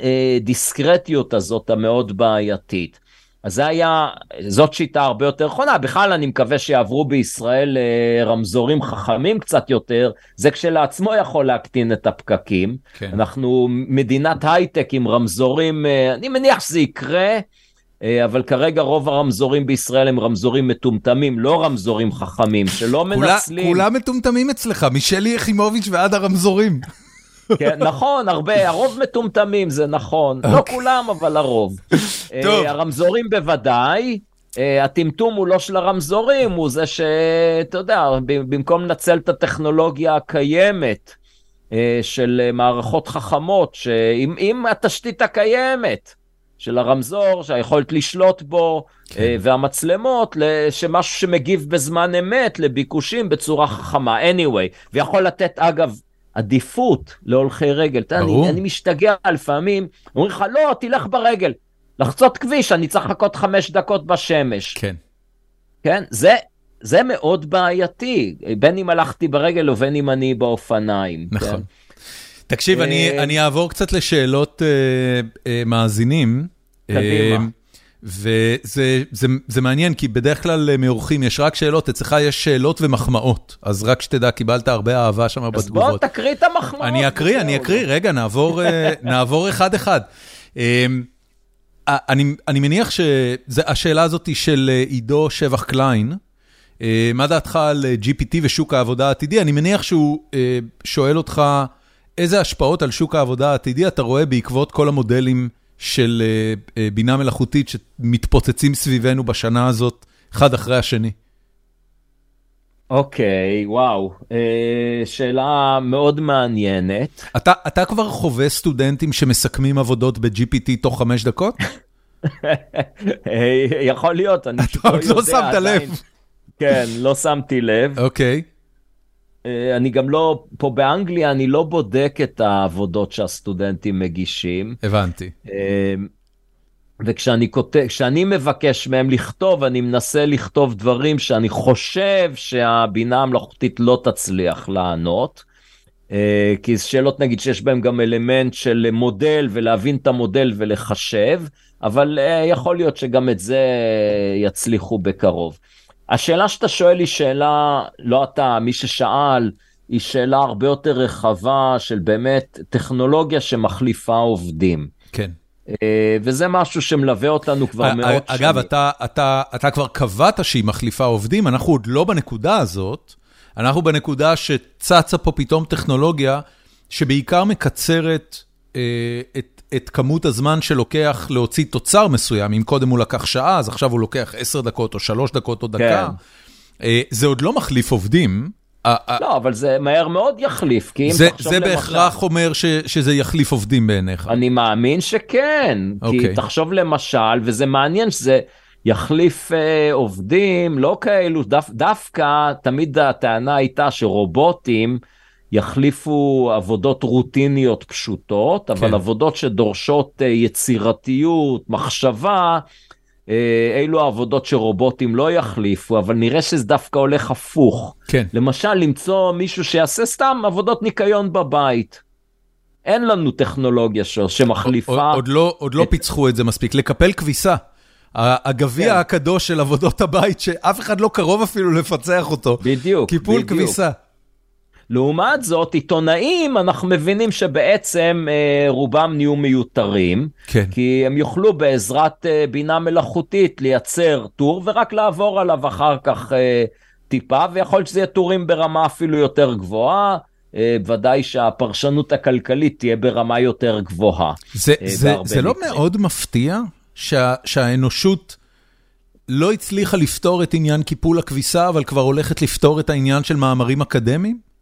הדיסקרטיות 0.00 1.34
הזאת 1.34 1.70
המאוד 1.70 2.16
בעייתית. 2.16 3.00
אז 3.44 3.54
זה 3.54 3.66
היה, 3.66 4.08
זאת 4.48 4.74
שיטה 4.74 5.02
הרבה 5.02 5.26
יותר 5.26 5.46
נכונה, 5.46 5.78
בכלל 5.78 6.12
אני 6.12 6.26
מקווה 6.26 6.58
שיעברו 6.58 7.04
בישראל 7.04 7.78
אה, 7.78 8.24
רמזורים 8.24 8.82
חכמים 8.82 9.38
קצת 9.38 9.70
יותר, 9.70 10.10
זה 10.36 10.50
כשלעצמו 10.50 11.14
יכול 11.14 11.46
להקטין 11.46 11.92
את 11.92 12.06
הפקקים. 12.06 12.76
כן. 12.98 13.10
אנחנו 13.12 13.68
מדינת 13.70 14.44
הייטק 14.44 14.88
עם 14.92 15.08
רמזורים, 15.08 15.86
אה, 15.86 16.14
אני 16.14 16.28
מניח 16.28 16.60
שזה 16.60 16.80
יקרה, 16.80 17.38
אה, 18.02 18.24
אבל 18.24 18.42
כרגע 18.42 18.82
רוב 18.82 19.08
הרמזורים 19.08 19.66
בישראל 19.66 20.08
הם 20.08 20.20
רמזורים 20.20 20.68
מטומטמים, 20.68 21.38
לא 21.38 21.64
רמזורים 21.64 22.12
חכמים, 22.12 22.66
שלא 22.66 23.04
מנצלים. 23.04 23.66
כולם 23.66 23.94
מטומטמים 23.94 24.50
אצלך, 24.50 24.86
משלי 24.92 25.34
יחימוביץ' 25.34 25.88
ועד 25.90 26.14
הרמזורים. 26.14 26.80
כן, 27.58 27.82
נכון, 27.82 28.28
הרבה, 28.28 28.68
הרוב 28.68 28.98
מטומטמים, 29.02 29.70
זה 29.70 29.86
נכון. 29.86 30.40
לא 30.44 30.58
אוקיי. 30.58 30.74
כולם, 30.74 31.06
אבל 31.10 31.36
הרוב. 31.36 31.76
טוב. 32.42 32.64
Uh, 32.64 32.68
הרמזורים 32.68 33.30
בוודאי. 33.30 34.18
Uh, 34.52 34.58
הטמטום 34.82 35.34
הוא 35.34 35.46
לא 35.46 35.58
של 35.58 35.76
הרמזורים, 35.76 36.50
הוא 36.50 36.70
זה 36.70 36.86
שאתה 36.86 37.78
יודע, 37.78 38.08
במקום 38.26 38.82
לנצל 38.82 39.18
את 39.18 39.28
הטכנולוגיה 39.28 40.16
הקיימת 40.16 41.10
uh, 41.70 41.74
של 42.02 42.50
מערכות 42.52 43.08
חכמות, 43.08 43.74
שאם 43.74 44.64
התשתית 44.70 45.22
הקיימת 45.22 46.14
של 46.58 46.78
הרמזור, 46.78 47.42
שהיכולת 47.42 47.92
לשלוט 47.92 48.42
בו, 48.42 48.84
כן. 49.08 49.36
והמצלמות, 49.40 50.36
שמשהו 50.70 51.20
שמגיב 51.20 51.66
בזמן 51.68 52.14
אמת 52.14 52.58
לביקושים 52.58 53.28
בצורה 53.28 53.66
חכמה, 53.66 54.30
anyway, 54.30 54.92
ויכול 54.92 55.22
לתת 55.22 55.58
אגב 55.58 55.98
עדיפות 56.34 57.14
להולכי 57.24 57.72
רגל. 57.72 58.00
אתה 58.00 58.18
אני, 58.18 58.48
אני 58.48 58.60
משתגע 58.60 59.14
לפעמים, 59.32 59.88
אומרים 60.16 60.30
לך, 60.30 60.44
לא, 60.54 60.76
תלך 60.80 61.06
ברגל. 61.10 61.52
לחצות 61.98 62.38
כביש, 62.38 62.72
אני 62.72 62.88
צריך 62.88 63.06
לחכות 63.06 63.36
חמש 63.36 63.70
דקות 63.70 64.06
בשמש. 64.06 64.74
כן. 64.74 64.94
כן? 65.82 66.04
זה, 66.10 66.34
זה 66.80 67.02
מאוד 67.02 67.50
בעייתי, 67.50 68.36
בין 68.58 68.78
אם 68.78 68.90
הלכתי 68.90 69.28
ברגל 69.28 69.70
ובין 69.70 69.96
אם 69.96 70.10
אני 70.10 70.34
באופניים. 70.34 71.28
נכון. 71.32 71.50
כן? 71.50 71.62
תקשיב, 72.46 72.80
אני, 72.80 73.10
אה, 73.10 73.22
אני 73.22 73.40
אעבור 73.40 73.70
קצת 73.70 73.92
לשאלות 73.92 74.62
uh, 74.62 75.36
uh, 75.36 75.48
מאזינים. 75.66 76.46
קדימה. 76.86 77.46
וזה 78.04 79.02
זה, 79.12 79.26
זה 79.48 79.60
מעניין, 79.60 79.94
כי 79.94 80.08
בדרך 80.08 80.42
כלל 80.42 80.70
אה, 80.70 80.76
מאורחים 80.76 81.22
יש 81.22 81.40
רק 81.40 81.54
שאלות, 81.54 81.88
אצלך 81.88 82.16
יש 82.20 82.44
שאלות 82.44 82.82
ומחמאות. 82.82 83.56
אז 83.62 83.82
רק 83.82 84.02
שתדע, 84.02 84.30
קיבלת 84.30 84.68
הרבה 84.68 84.96
אהבה 84.96 85.28
שם 85.28 85.50
בתגובות. 85.50 85.84
אז 85.84 85.90
בוא 85.90 85.98
תקריא 85.98 86.32
את 86.32 86.42
המחמאות. 86.42 86.84
אני 86.84 87.08
אקריא, 87.08 87.40
אני 87.40 87.56
אקריא, 87.56 87.86
רגע, 87.86 88.12
נעבור 88.12 88.62
אה, 88.62 88.92
נעבור 89.02 89.48
אחד-אחד. 89.48 90.00
אמ, 90.56 91.02
אני 91.88 92.34
אני 92.48 92.60
מניח 92.60 92.90
שהשאלה 92.90 94.02
הזאת 94.02 94.26
היא 94.26 94.34
של 94.34 94.70
אה, 94.72 94.84
עידו 94.88 95.30
שבח 95.30 95.62
קליין. 95.62 96.12
מה 97.14 97.26
דעתך 97.26 97.56
על 97.56 97.84
GPT 98.02 98.38
ושוק 98.42 98.74
העבודה 98.74 99.08
העתידי? 99.08 99.40
אני 99.40 99.52
מניח 99.52 99.82
שהוא 99.82 100.18
שואל 100.84 101.16
אותך, 101.16 101.42
איזה 102.18 102.40
השפעות 102.40 102.82
על 102.82 102.90
שוק 102.90 103.14
העבודה 103.14 103.50
העתידי 103.50 103.86
אתה 103.86 104.02
רואה 104.02 104.26
בעקבות 104.26 104.72
כל 104.72 104.88
המודלים 104.88 105.48
של 105.78 106.22
אה, 106.24 106.54
אה, 106.82 106.88
בינה 106.94 107.16
מלאכותית 107.16 107.68
שמתפוצצים 107.68 108.74
סביבנו 108.74 109.24
בשנה 109.24 109.66
הזאת, 109.66 110.06
אחד 110.32 110.54
אחרי 110.54 110.76
השני? 110.76 111.10
אוקיי, 112.90 113.64
okay, 113.64 113.68
וואו, 113.68 114.12
אה, 114.32 115.02
שאלה 115.04 115.78
מאוד 115.82 116.20
מעניינת. 116.20 117.24
אתה, 117.36 117.52
אתה 117.66 117.84
כבר 117.84 118.08
חווה 118.08 118.48
סטודנטים 118.48 119.12
שמסכמים 119.12 119.78
עבודות 119.78 120.18
ב-GPT 120.18 120.70
תוך 120.82 120.98
חמש 120.98 121.24
דקות? 121.24 121.56
יכול 123.80 124.14
להיות, 124.14 124.46
אני 124.46 124.62
פשוט 124.62 124.84
לא 124.84 124.90
יודע. 124.90 125.00
אתה 125.04 125.12
עוד 125.12 125.26
לא 125.26 125.52
שמת 125.52 125.62
לב. 125.62 126.00
כן, 126.58 126.84
לא 126.98 127.14
שמתי 127.14 127.60
לב. 127.60 127.98
אוקיי. 127.98 128.42
Okay. 128.44 128.53
אה, 129.46 129.76
אני 129.76 129.90
גם 129.90 130.10
לא, 130.10 130.44
פה 130.58 130.70
באנגליה 130.70 131.30
אני 131.30 131.46
לא 131.46 131.62
בודק 131.62 132.18
את 132.22 132.40
העבודות 132.40 133.12
שהסטודנטים 133.12 133.98
מגישים. 133.98 134.74
הבנתי. 134.82 135.30
אה, 135.52 135.94
וכשאני 137.06 137.50
כותב, 137.50 137.84
כשאני 137.88 138.24
מבקש 138.24 138.88
מהם 138.88 139.10
לכתוב, 139.10 139.64
אני 139.64 139.80
מנסה 139.80 140.26
לכתוב 140.26 140.74
דברים 140.74 141.18
שאני 141.18 141.48
חושב 141.48 142.32
שהבינה 142.34 143.22
המלאכותית 143.22 143.80
לא 143.80 144.00
תצליח 144.04 144.68
לענות. 144.68 145.44
אה, 146.12 146.54
כי 146.62 146.78
שאלות 146.78 147.20
נגיד 147.20 147.40
שיש 147.40 147.62
בהם 147.62 147.80
גם 147.80 148.00
אלמנט 148.00 148.54
של 148.54 148.88
מודל 148.92 149.48
ולהבין 149.50 149.96
את 149.96 150.06
המודל 150.06 150.52
ולחשב, 150.56 151.42
אבל 151.82 152.18
יכול 152.46 152.76
להיות 152.76 152.96
שגם 152.96 153.28
את 153.28 153.38
זה 153.38 153.60
יצליחו 154.36 154.98
בקרוב. 154.98 155.58
השאלה 156.08 156.48
שאתה 156.48 156.68
שואל 156.68 156.98
היא 156.98 157.06
שאלה, 157.06 157.82
לא 157.98 158.24
אתה, 158.24 158.58
מי 158.60 158.72
ששאל, 158.72 159.50
היא 159.88 160.00
שאלה 160.00 160.36
הרבה 160.36 160.66
יותר 160.66 160.92
רחבה 160.92 161.76
של 161.78 161.98
באמת 161.98 162.58
טכנולוגיה 162.70 163.40
שמחליפה 163.40 164.16
עובדים. 164.16 164.88
כן. 165.12 165.30
אה, 165.68 166.16
וזה 166.22 166.48
משהו 166.48 166.82
שמלווה 166.82 167.28
אותנו 167.28 167.70
כבר 167.70 167.94
מאות 167.94 168.28
שנים. 168.28 168.40
אגב, 168.40 168.58
אתה, 168.58 168.90
אתה, 169.04 169.42
אתה 169.54 169.70
כבר 169.70 169.86
קבעת 169.86 170.44
שהיא 170.44 170.64
מחליפה 170.64 171.04
עובדים, 171.04 171.48
אנחנו 171.48 171.72
עוד 171.72 171.86
לא 171.86 172.04
בנקודה 172.04 172.56
הזאת, 172.56 173.14
אנחנו 173.56 173.82
בנקודה 173.82 174.36
שצצה 174.36 175.18
פה 175.18 175.32
פתאום 175.32 175.64
טכנולוגיה 175.64 176.40
שבעיקר 176.90 177.44
מקצרת 177.44 178.36
אה, 178.76 179.20
את 179.38 179.53
את 179.76 179.90
כמות 179.90 180.24
הזמן 180.24 180.62
שלוקח 180.62 181.26
להוציא 181.30 181.64
תוצר 181.70 182.08
מסוים, 182.08 182.52
אם 182.52 182.62
קודם 182.62 182.88
הוא 182.88 182.98
לקח 182.98 183.26
שעה, 183.26 183.58
אז 183.58 183.68
עכשיו 183.68 183.90
הוא 183.90 184.00
לוקח 184.00 184.34
עשר 184.38 184.60
דקות 184.60 184.94
או 184.94 185.00
שלוש 185.00 185.32
דקות 185.32 185.62
או 185.62 185.68
דקה. 185.68 186.08
כן. 186.08 186.86
אה, 186.86 187.02
זה 187.10 187.26
עוד 187.26 187.40
לא 187.40 187.52
מחליף 187.52 187.92
עובדים. 187.92 188.50
לא, 189.20 189.36
אבל 189.36 189.52
זה 189.52 189.78
מהר 189.80 190.08
מאוד 190.08 190.34
יחליף, 190.38 190.92
כי 190.94 191.06
אם 191.06 191.12
זה, 191.12 191.30
תחשוב 191.30 191.52
זה 191.52 191.58
למשל... 191.58 191.68
זה 191.68 191.74
בהכרח 191.74 192.22
אומר 192.22 192.52
ש, 192.52 192.64
שזה 192.86 193.14
יחליף 193.14 193.52
עובדים 193.52 193.86
בעיניך. 193.86 194.28
אני 194.28 194.48
מאמין 194.48 195.00
שכן, 195.00 195.78
okay. 196.02 196.10
כי 196.10 196.16
אוקיי. 196.16 196.34
תחשוב 196.34 196.72
למשל, 196.72 197.38
וזה 197.42 197.66
מעניין 197.66 198.10
שזה 198.10 198.40
יחליף 198.84 199.52
אה, 199.52 199.92
עובדים, 199.92 200.78
לא 200.78 200.98
כאלו, 201.00 201.42
דו, 201.42 201.58
דווקא 201.70 202.52
תמיד 202.62 202.98
הטענה 202.98 203.56
הייתה 203.56 203.90
שרובוטים, 203.90 204.98
יחליפו 205.52 206.50
עבודות 206.56 207.02
רוטיניות 207.02 207.84
פשוטות, 207.84 208.70
אבל 208.70 208.88
כן. 208.88 208.94
עבודות 208.94 209.36
שדורשות 209.36 210.22
אה, 210.22 210.26
יצירתיות, 210.26 211.62
מחשבה, 211.68 212.58
אה, 213.28 213.82
אלו 213.84 214.00
העבודות 214.00 214.46
שרובוטים 214.46 215.16
לא 215.16 215.32
יחליפו, 215.32 215.98
אבל 215.98 216.14
נראה 216.14 216.42
שזה 216.42 216.64
דווקא 216.64 216.98
הולך 216.98 217.30
הפוך. 217.30 217.96
כן. 218.08 218.26
למשל, 218.32 218.74
למצוא 218.74 219.32
מישהו 219.32 219.64
שיעשה 219.64 220.06
סתם 220.06 220.42
עבודות 220.44 220.82
ניקיון 220.82 221.32
בבית. 221.32 222.02
אין 222.84 223.06
לנו 223.06 223.30
טכנולוגיה 223.30 224.04
ש... 224.04 224.18
שמחליפה. 224.28 224.92
עוד, 224.92 225.14
עוד, 225.14 225.28
לא, 225.28 225.54
עוד 225.58 225.74
לא 225.74 225.82
את... 225.82 225.86
לא 225.86 225.90
פיצחו 225.90 226.28
את 226.28 226.36
זה 226.36 226.44
מספיק. 226.44 226.74
לקפל 226.74 227.12
כביסה. 227.12 227.56
הגביע 228.14 228.94
כן. 228.94 229.00
הקדוש 229.00 229.46
של 229.46 229.60
עבודות 229.60 230.00
הבית, 230.00 230.40
שאף 230.40 230.80
אחד 230.80 231.00
לא 231.00 231.10
קרוב 231.14 231.42
אפילו 231.42 231.70
לפצח 231.70 232.30
אותו. 232.30 232.58
בדיוק, 232.62 233.10
קיפול 233.10 233.42
בדיוק. 233.42 233.50
כביסה. 233.60 233.90
לעומת 234.90 235.42
זאת, 235.42 235.74
עיתונאים, 235.74 236.58
אנחנו 236.58 236.88
מבינים 236.88 237.30
שבעצם 237.30 238.26
אה, 238.30 238.70
רובם 238.70 239.12
נהיו 239.16 239.36
מיותרים, 239.36 240.28
כן. 240.46 240.64
כי 240.70 241.02
הם 241.06 241.16
יוכלו 241.16 241.52
בעזרת 241.52 242.26
אה, 242.26 242.44
בינה 242.50 242.78
מלאכותית 242.78 243.60
לייצר 243.60 244.26
טור 244.36 244.62
ורק 244.64 244.92
לעבור 244.92 245.40
עליו 245.40 245.68
אחר 245.68 245.96
כך 246.04 246.32
אה, 246.32 246.64
טיפה, 247.08 247.44
ויכול 247.52 247.78
להיות 247.78 247.88
שזה 247.88 247.98
יהיה 247.98 248.06
טורים 248.06 248.46
ברמה 248.46 248.86
אפילו 248.86 249.18
יותר 249.18 249.54
גבוהה. 249.54 250.18
אה, 250.56 250.76
ודאי 250.86 251.22
שהפרשנות 251.22 252.12
הכלכלית 252.12 252.78
תהיה 252.78 252.96
ברמה 252.96 253.40
יותר 253.40 253.80
גבוהה. 253.80 254.32
זה, 254.54 254.74
אה, 254.82 254.88
זה, 254.88 255.14
זה 255.24 255.42
לא 255.42 255.54
מאוד 255.66 255.96
מפתיע 255.96 256.60
שה, 256.94 257.34
שהאנושות 257.44 258.36
לא 259.28 259.52
הצליחה 259.52 259.96
לפתור 259.96 260.42
את 260.42 260.54
עניין 260.54 260.82
קיפול 260.82 261.18
הכביסה, 261.18 261.68
אבל 261.68 261.84
כבר 261.84 262.00
הולכת 262.00 262.42
לפתור 262.42 262.80
את 262.80 262.90
העניין 262.90 263.24
של 263.24 263.36
מאמרים 263.36 263.82
אקדמיים? 263.82 264.53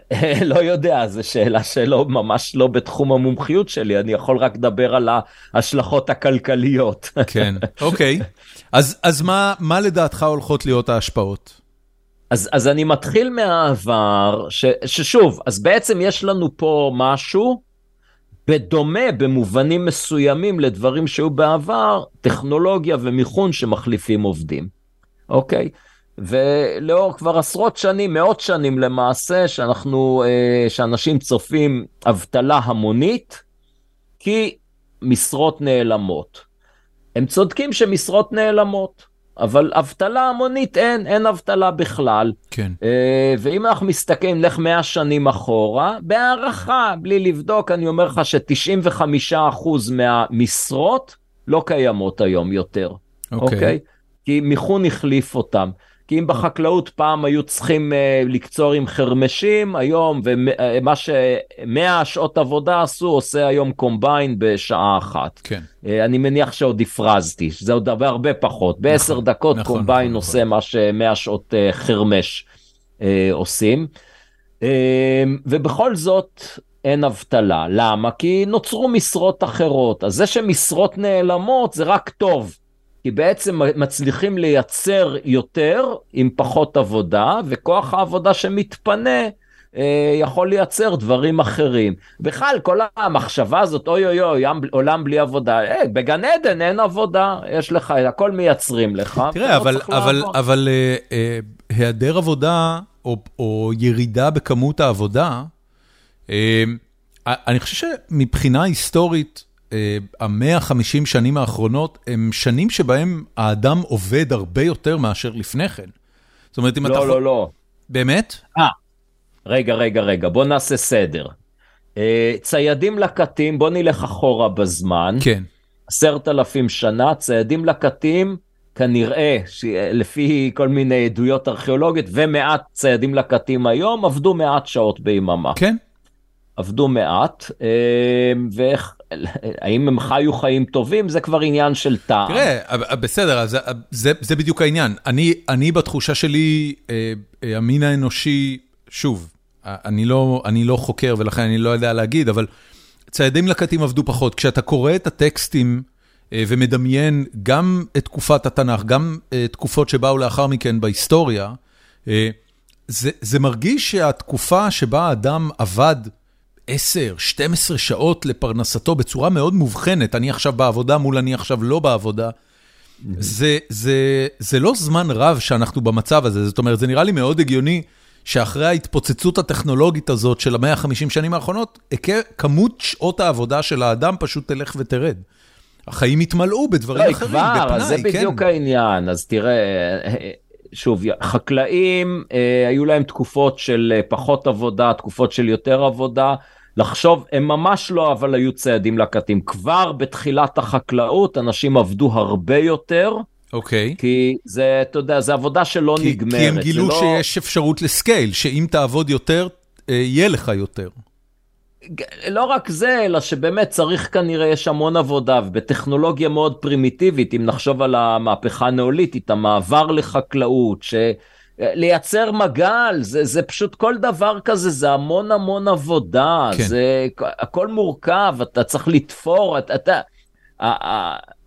לא 0.44 0.58
יודע, 0.58 1.06
זו 1.06 1.22
שאלה 1.22 1.62
שלא, 1.62 2.04
ממש 2.08 2.56
לא 2.56 2.66
בתחום 2.66 3.12
המומחיות 3.12 3.68
שלי, 3.68 4.00
אני 4.00 4.12
יכול 4.12 4.38
רק 4.38 4.56
לדבר 4.56 4.94
על 4.94 5.08
ההשלכות 5.54 6.10
הכלכליות. 6.10 7.10
כן, 7.32 7.54
אוקיי. 7.80 8.20
אז, 8.72 8.98
אז 9.02 9.22
מה, 9.22 9.54
מה 9.60 9.80
לדעתך 9.80 10.22
הולכות 10.22 10.66
להיות 10.66 10.88
ההשפעות? 10.88 11.60
אז, 12.30 12.48
אז 12.52 12.68
אני 12.68 12.84
מתחיל 12.84 13.30
מהעבר, 13.30 14.46
ש, 14.50 14.64
ששוב, 14.84 15.40
אז 15.46 15.62
בעצם 15.62 16.00
יש 16.00 16.24
לנו 16.24 16.56
פה 16.56 16.92
משהו 16.96 17.62
בדומה 18.48 19.12
במובנים 19.18 19.84
מסוימים 19.84 20.60
לדברים 20.60 21.06
שהיו 21.06 21.30
בעבר, 21.30 22.04
טכנולוגיה 22.20 22.96
ומיכון 23.00 23.52
שמחליפים 23.52 24.22
עובדים, 24.22 24.68
אוקיי? 25.28 25.68
ולאור 26.18 27.16
כבר 27.16 27.38
עשרות 27.38 27.76
שנים, 27.76 28.14
מאות 28.14 28.40
שנים 28.40 28.78
למעשה, 28.78 29.48
שאנחנו, 29.48 30.24
אה, 30.26 30.66
שאנשים 30.68 31.18
צופים 31.18 31.84
אבטלה 32.06 32.60
המונית, 32.64 33.42
כי 34.18 34.56
משרות 35.02 35.60
נעלמות. 35.60 36.40
הם 37.16 37.26
צודקים 37.26 37.72
שמשרות 37.72 38.32
נעלמות, 38.32 39.06
אבל 39.38 39.72
אבטלה 39.74 40.28
המונית 40.28 40.76
אין, 40.76 41.06
אין 41.06 41.26
אבטלה 41.26 41.70
בכלל. 41.70 42.32
כן. 42.50 42.72
אה, 42.82 43.34
ואם 43.38 43.66
אנחנו 43.66 43.86
מסתכלים, 43.86 44.38
נלך 44.38 44.58
100 44.58 44.82
שנים 44.82 45.28
אחורה, 45.28 45.98
בהערכה, 46.02 46.94
בלי 47.02 47.18
לבדוק, 47.18 47.70
אני 47.70 47.88
אומר 47.88 48.04
לך 48.04 48.20
ש-95% 48.24 49.92
מהמשרות 49.92 51.16
לא 51.48 51.62
קיימות 51.66 52.20
היום 52.20 52.52
יותר. 52.52 52.92
אוקיי. 53.32 53.56
אוקיי? 53.56 53.78
כי 54.24 54.40
מיכון 54.40 54.84
החליף 54.84 55.34
אותם. 55.34 55.70
כי 56.08 56.18
אם 56.18 56.26
בחקלאות 56.26 56.88
פעם 56.88 57.24
היו 57.24 57.42
צריכים 57.42 57.92
uh, 57.92 58.28
לקצור 58.28 58.72
עם 58.72 58.86
חרמשים, 58.86 59.76
היום, 59.76 60.20
ומה 60.24 60.92
שמאה 60.96 62.04
שעות 62.04 62.38
עבודה 62.38 62.82
עשו, 62.82 63.08
עושה 63.08 63.46
היום 63.46 63.72
קומביין 63.72 64.34
בשעה 64.38 64.98
אחת. 64.98 65.40
כן. 65.44 65.60
Uh, 65.84 65.88
אני 66.04 66.18
מניח 66.18 66.52
שעוד 66.52 66.80
הפרזתי, 66.80 67.50
שזה 67.50 67.72
עוד 67.72 67.88
הרבה 67.88 68.08
הרבה 68.08 68.34
פחות. 68.34 68.80
בעשר 68.80 69.12
נכון, 69.12 69.24
דקות 69.24 69.56
נכון, 69.56 69.76
קומביין 69.76 70.06
נכון, 70.06 70.14
עושה 70.16 70.38
נכון. 70.38 70.48
מה 70.48 70.60
שמאה 70.60 71.14
שעות 71.14 71.54
חרמש 71.72 72.46
עושים. 73.32 73.86
ובכל 75.46 75.96
זאת, 75.96 76.42
אין 76.84 77.04
אבטלה. 77.04 77.66
למה? 77.70 78.10
כי 78.10 78.44
נוצרו 78.46 78.88
משרות 78.88 79.44
אחרות. 79.44 80.04
אז 80.04 80.14
זה 80.14 80.26
שמשרות 80.26 80.98
נעלמות 80.98 81.72
זה 81.72 81.84
רק 81.84 82.08
טוב. 82.10 82.56
כי 83.06 83.10
בעצם 83.10 83.60
מצליחים 83.76 84.38
לייצר 84.38 85.16
יותר 85.24 85.94
עם 86.12 86.30
פחות 86.36 86.76
עבודה, 86.76 87.40
וכוח 87.44 87.94
העבודה 87.94 88.34
שמתפנה 88.34 89.20
אה, 89.76 90.14
יכול 90.20 90.48
לייצר 90.48 90.96
דברים 90.96 91.40
אחרים. 91.40 91.94
בכלל, 92.20 92.56
כל 92.62 92.78
המחשבה 92.96 93.60
הזאת, 93.60 93.88
אוי 93.88 94.06
אוי 94.06 94.20
אוי, 94.20 94.44
עולם 94.70 95.04
בלי 95.04 95.18
עבודה, 95.18 95.64
אה, 95.64 95.88
בגן 95.92 96.22
עדן 96.24 96.62
אין 96.62 96.80
עבודה, 96.80 97.38
יש 97.50 97.72
לך, 97.72 97.90
הכל 97.90 98.30
מייצרים 98.30 98.96
לך. 98.96 99.22
תראה, 99.32 99.48
לא 99.48 99.56
אבל, 99.56 99.72
צריך 99.72 99.90
אבל, 99.90 100.12
לעבוד. 100.12 100.36
אבל 100.36 100.68
אה, 100.70 100.96
אה, 101.12 101.38
היעדר 101.68 102.16
עבודה, 102.16 102.78
או, 103.04 103.16
או 103.38 103.70
ירידה 103.78 104.30
בכמות 104.30 104.80
העבודה, 104.80 105.42
אה, 106.30 106.64
אני 107.26 107.60
חושב 107.60 107.86
שמבחינה 108.10 108.62
היסטורית, 108.62 109.44
אה, 109.44 109.45
המאה 110.20 110.56
החמישים 110.56 111.06
שנים 111.06 111.36
האחרונות, 111.36 111.98
הם 112.06 112.30
שנים 112.32 112.70
שבהם 112.70 113.24
האדם 113.36 113.78
עובד 113.78 114.32
הרבה 114.32 114.62
יותר 114.62 114.96
מאשר 114.96 115.30
לפני 115.34 115.68
כן. 115.68 115.90
זאת 116.48 116.58
אומרת, 116.58 116.78
אם 116.78 116.86
אתה... 116.86 116.94
לא, 116.94 117.08
לא, 117.08 117.22
לא. 117.22 117.48
באמת? 117.88 118.34
אה, 118.58 118.68
רגע, 119.46 119.74
רגע, 119.74 120.00
רגע, 120.00 120.28
בוא 120.28 120.44
נעשה 120.44 120.76
סדר. 120.76 121.26
אה, 121.98 122.34
ציידים 122.42 122.98
לקטים, 122.98 123.58
בוא 123.58 123.70
נלך 123.70 124.04
אחורה 124.04 124.48
בזמן. 124.48 125.16
כן. 125.20 125.42
עשרת 125.86 126.28
אלפים 126.28 126.68
שנה, 126.68 127.14
ציידים 127.14 127.64
לקטים, 127.64 128.36
כנראה, 128.74 129.38
ש- 129.46 129.64
לפי 129.92 130.50
כל 130.54 130.68
מיני 130.68 131.04
עדויות 131.04 131.48
ארכיאולוגיות, 131.48 132.06
ומעט 132.12 132.62
ציידים 132.72 133.14
לקטים 133.14 133.66
היום, 133.66 134.04
עבדו 134.04 134.34
מעט 134.34 134.66
שעות 134.66 135.00
ביממה. 135.00 135.52
כן. 135.56 135.76
עבדו 136.56 136.88
מעט, 136.88 137.44
אה, 137.62 138.32
ואיך, 138.52 138.95
האם 139.60 139.88
הם 139.88 140.00
חיו 140.00 140.32
חיים 140.32 140.64
טובים, 140.64 141.08
זה 141.08 141.20
כבר 141.20 141.40
עניין 141.40 141.74
של 141.74 141.96
טעם. 141.96 142.28
תראה, 142.28 142.58
אה, 142.68 142.96
בסדר, 142.96 143.38
אז 143.38 143.56
זה, 143.90 144.12
זה 144.20 144.36
בדיוק 144.36 144.62
העניין. 144.62 144.94
אני, 145.06 145.34
אני 145.48 145.72
בתחושה 145.72 146.14
שלי, 146.14 146.74
אה, 146.90 147.12
אה, 147.44 147.56
המין 147.56 147.82
האנושי, 147.82 148.58
שוב, 148.88 149.30
אני 149.64 150.04
לא, 150.04 150.42
אני 150.44 150.64
לא 150.64 150.76
חוקר 150.76 151.14
ולכן 151.18 151.42
אני 151.42 151.58
לא 151.58 151.70
יודע 151.70 151.92
להגיד, 151.92 152.28
אבל 152.28 152.46
ציידים 153.10 153.48
לקטים 153.48 153.82
עבדו 153.82 154.04
פחות. 154.04 154.34
כשאתה 154.34 154.62
קורא 154.62 154.94
את 154.94 155.06
הטקסטים 155.06 155.82
אה, 156.32 156.44
ומדמיין 156.48 157.24
גם 157.42 157.84
את 157.96 158.04
תקופת 158.04 158.46
התנ"ך, 158.46 158.84
גם 158.84 159.18
תקופות 159.52 159.88
שבאו 159.88 160.18
לאחר 160.18 160.46
מכן 160.46 160.80
בהיסטוריה, 160.80 161.52
זה, 162.88 163.10
זה 163.20 163.38
מרגיש 163.38 163.90
שהתקופה 163.90 164.70
שבה 164.70 165.08
האדם 165.08 165.50
עבד 165.58 165.96
10, 166.66 167.14
12 167.18 167.78
שעות 167.78 168.26
לפרנסתו 168.26 168.94
בצורה 168.94 169.30
מאוד 169.30 169.54
מובחנת, 169.54 170.14
אני 170.14 170.30
עכשיו 170.30 170.52
בעבודה 170.52 170.98
מול 170.98 171.18
אני 171.18 171.34
עכשיו 171.34 171.62
לא 171.62 171.78
בעבודה, 171.78 172.30
זה, 173.18 173.58
זה, 173.68 174.26
זה 174.38 174.60
לא 174.60 174.72
זמן 174.76 175.10
רב 175.10 175.38
שאנחנו 175.38 175.80
במצב 175.80 176.26
הזה, 176.26 176.46
זאת 176.46 176.58
אומרת, 176.58 176.78
זה 176.78 176.86
נראה 176.86 177.04
לי 177.04 177.12
מאוד 177.12 177.40
הגיוני 177.40 177.82
שאחרי 178.24 178.66
ההתפוצצות 178.66 179.38
הטכנולוגית 179.38 180.10
הזאת 180.10 180.40
של 180.40 180.54
המאה 180.54 180.72
ה-50 180.72 181.10
שנים 181.10 181.34
האחרונות, 181.34 181.78
כמות 182.38 182.80
שעות 182.80 183.20
העבודה 183.20 183.62
של 183.62 183.82
האדם 183.82 184.14
פשוט 184.20 184.48
תלך 184.48 184.76
ותרד. 184.78 185.16
החיים 185.88 186.20
יתמלאו 186.20 186.70
בדברים 186.70 187.04
לא, 187.04 187.10
אחרים, 187.10 187.30
כבר, 187.30 187.52
בפנאי, 187.54 187.76
אז 187.76 187.88
זה 187.88 187.96
בדיוק 188.04 188.38
כן. 188.38 188.46
העניין. 188.46 189.08
אז 189.08 189.26
תראה, 189.26 189.52
אה, 190.04 190.30
שוב, 190.72 191.04
חקלאים, 191.22 192.24
אה, 192.32 192.68
היו 192.68 192.84
להם 192.84 193.02
תקופות 193.02 193.58
של 193.58 193.92
אה, 193.96 194.00
פחות 194.08 194.46
עבודה, 194.46 194.92
תקופות 194.92 195.32
של 195.32 195.48
יותר 195.48 195.84
עבודה. 195.84 196.34
לחשוב, 196.76 197.26
הם 197.32 197.48
ממש 197.48 197.90
לא, 197.90 198.12
אבל 198.12 198.34
היו 198.34 198.52
ציידים 198.52 198.98
לקטים. 198.98 199.40
כבר 199.40 199.92
בתחילת 199.92 200.58
החקלאות, 200.58 201.38
אנשים 201.38 201.76
עבדו 201.76 202.12
הרבה 202.12 202.58
יותר, 202.58 203.16
אוקיי. 203.52 203.94
כי 203.98 204.36
זה, 204.44 204.78
אתה 204.82 204.98
יודע, 204.98 205.20
זה 205.20 205.32
עבודה 205.32 205.64
שלא 205.64 205.96
כי, 206.00 206.10
נגמרת. 206.10 206.40
כי 206.40 206.48
הם 206.48 206.58
גילו 206.60 206.88
לא... 206.88 207.00
שיש 207.00 207.38
אפשרות 207.38 207.82
לסקייל, 207.82 208.32
שאם 208.32 208.66
תעבוד 208.70 209.10
יותר, 209.10 209.48
אה, 209.88 209.94
יהיה 209.94 210.28
לך 210.28 210.50
יותר. 210.54 210.88
לא 212.28 212.44
רק 212.44 212.68
זה, 212.68 213.04
אלא 213.04 213.20
שבאמת 213.20 213.70
צריך 213.70 214.12
כנראה, 214.12 214.46
יש 214.46 214.68
המון 214.68 214.96
עבודה, 214.96 215.40
ובטכנולוגיה 215.46 216.28
מאוד 216.28 216.54
פרימיטיבית, 216.54 217.34
אם 217.34 217.44
נחשוב 217.44 217.82
על 217.82 217.94
המהפכה 217.94 218.66
הנאוליתית, 218.66 219.30
המעבר 219.30 219.86
לחקלאות, 219.86 220.82
ש... 220.82 220.94
לייצר 221.58 222.32
מגל, 222.32 222.98
זה, 223.00 223.24
זה 223.24 223.42
פשוט 223.42 223.74
כל 223.74 223.96
דבר 223.98 224.38
כזה, 224.44 224.70
זה 224.70 224.90
המון 224.90 225.32
המון 225.32 225.68
עבודה, 225.68 226.50
כן. 226.56 226.62
זה 226.62 227.06
הכל 227.18 227.68
מורכב, 227.68 228.36
אתה 228.42 228.64
צריך 228.64 228.88
לתפור, 228.88 229.58
אתה, 229.58 229.74
אתה 229.74 230.00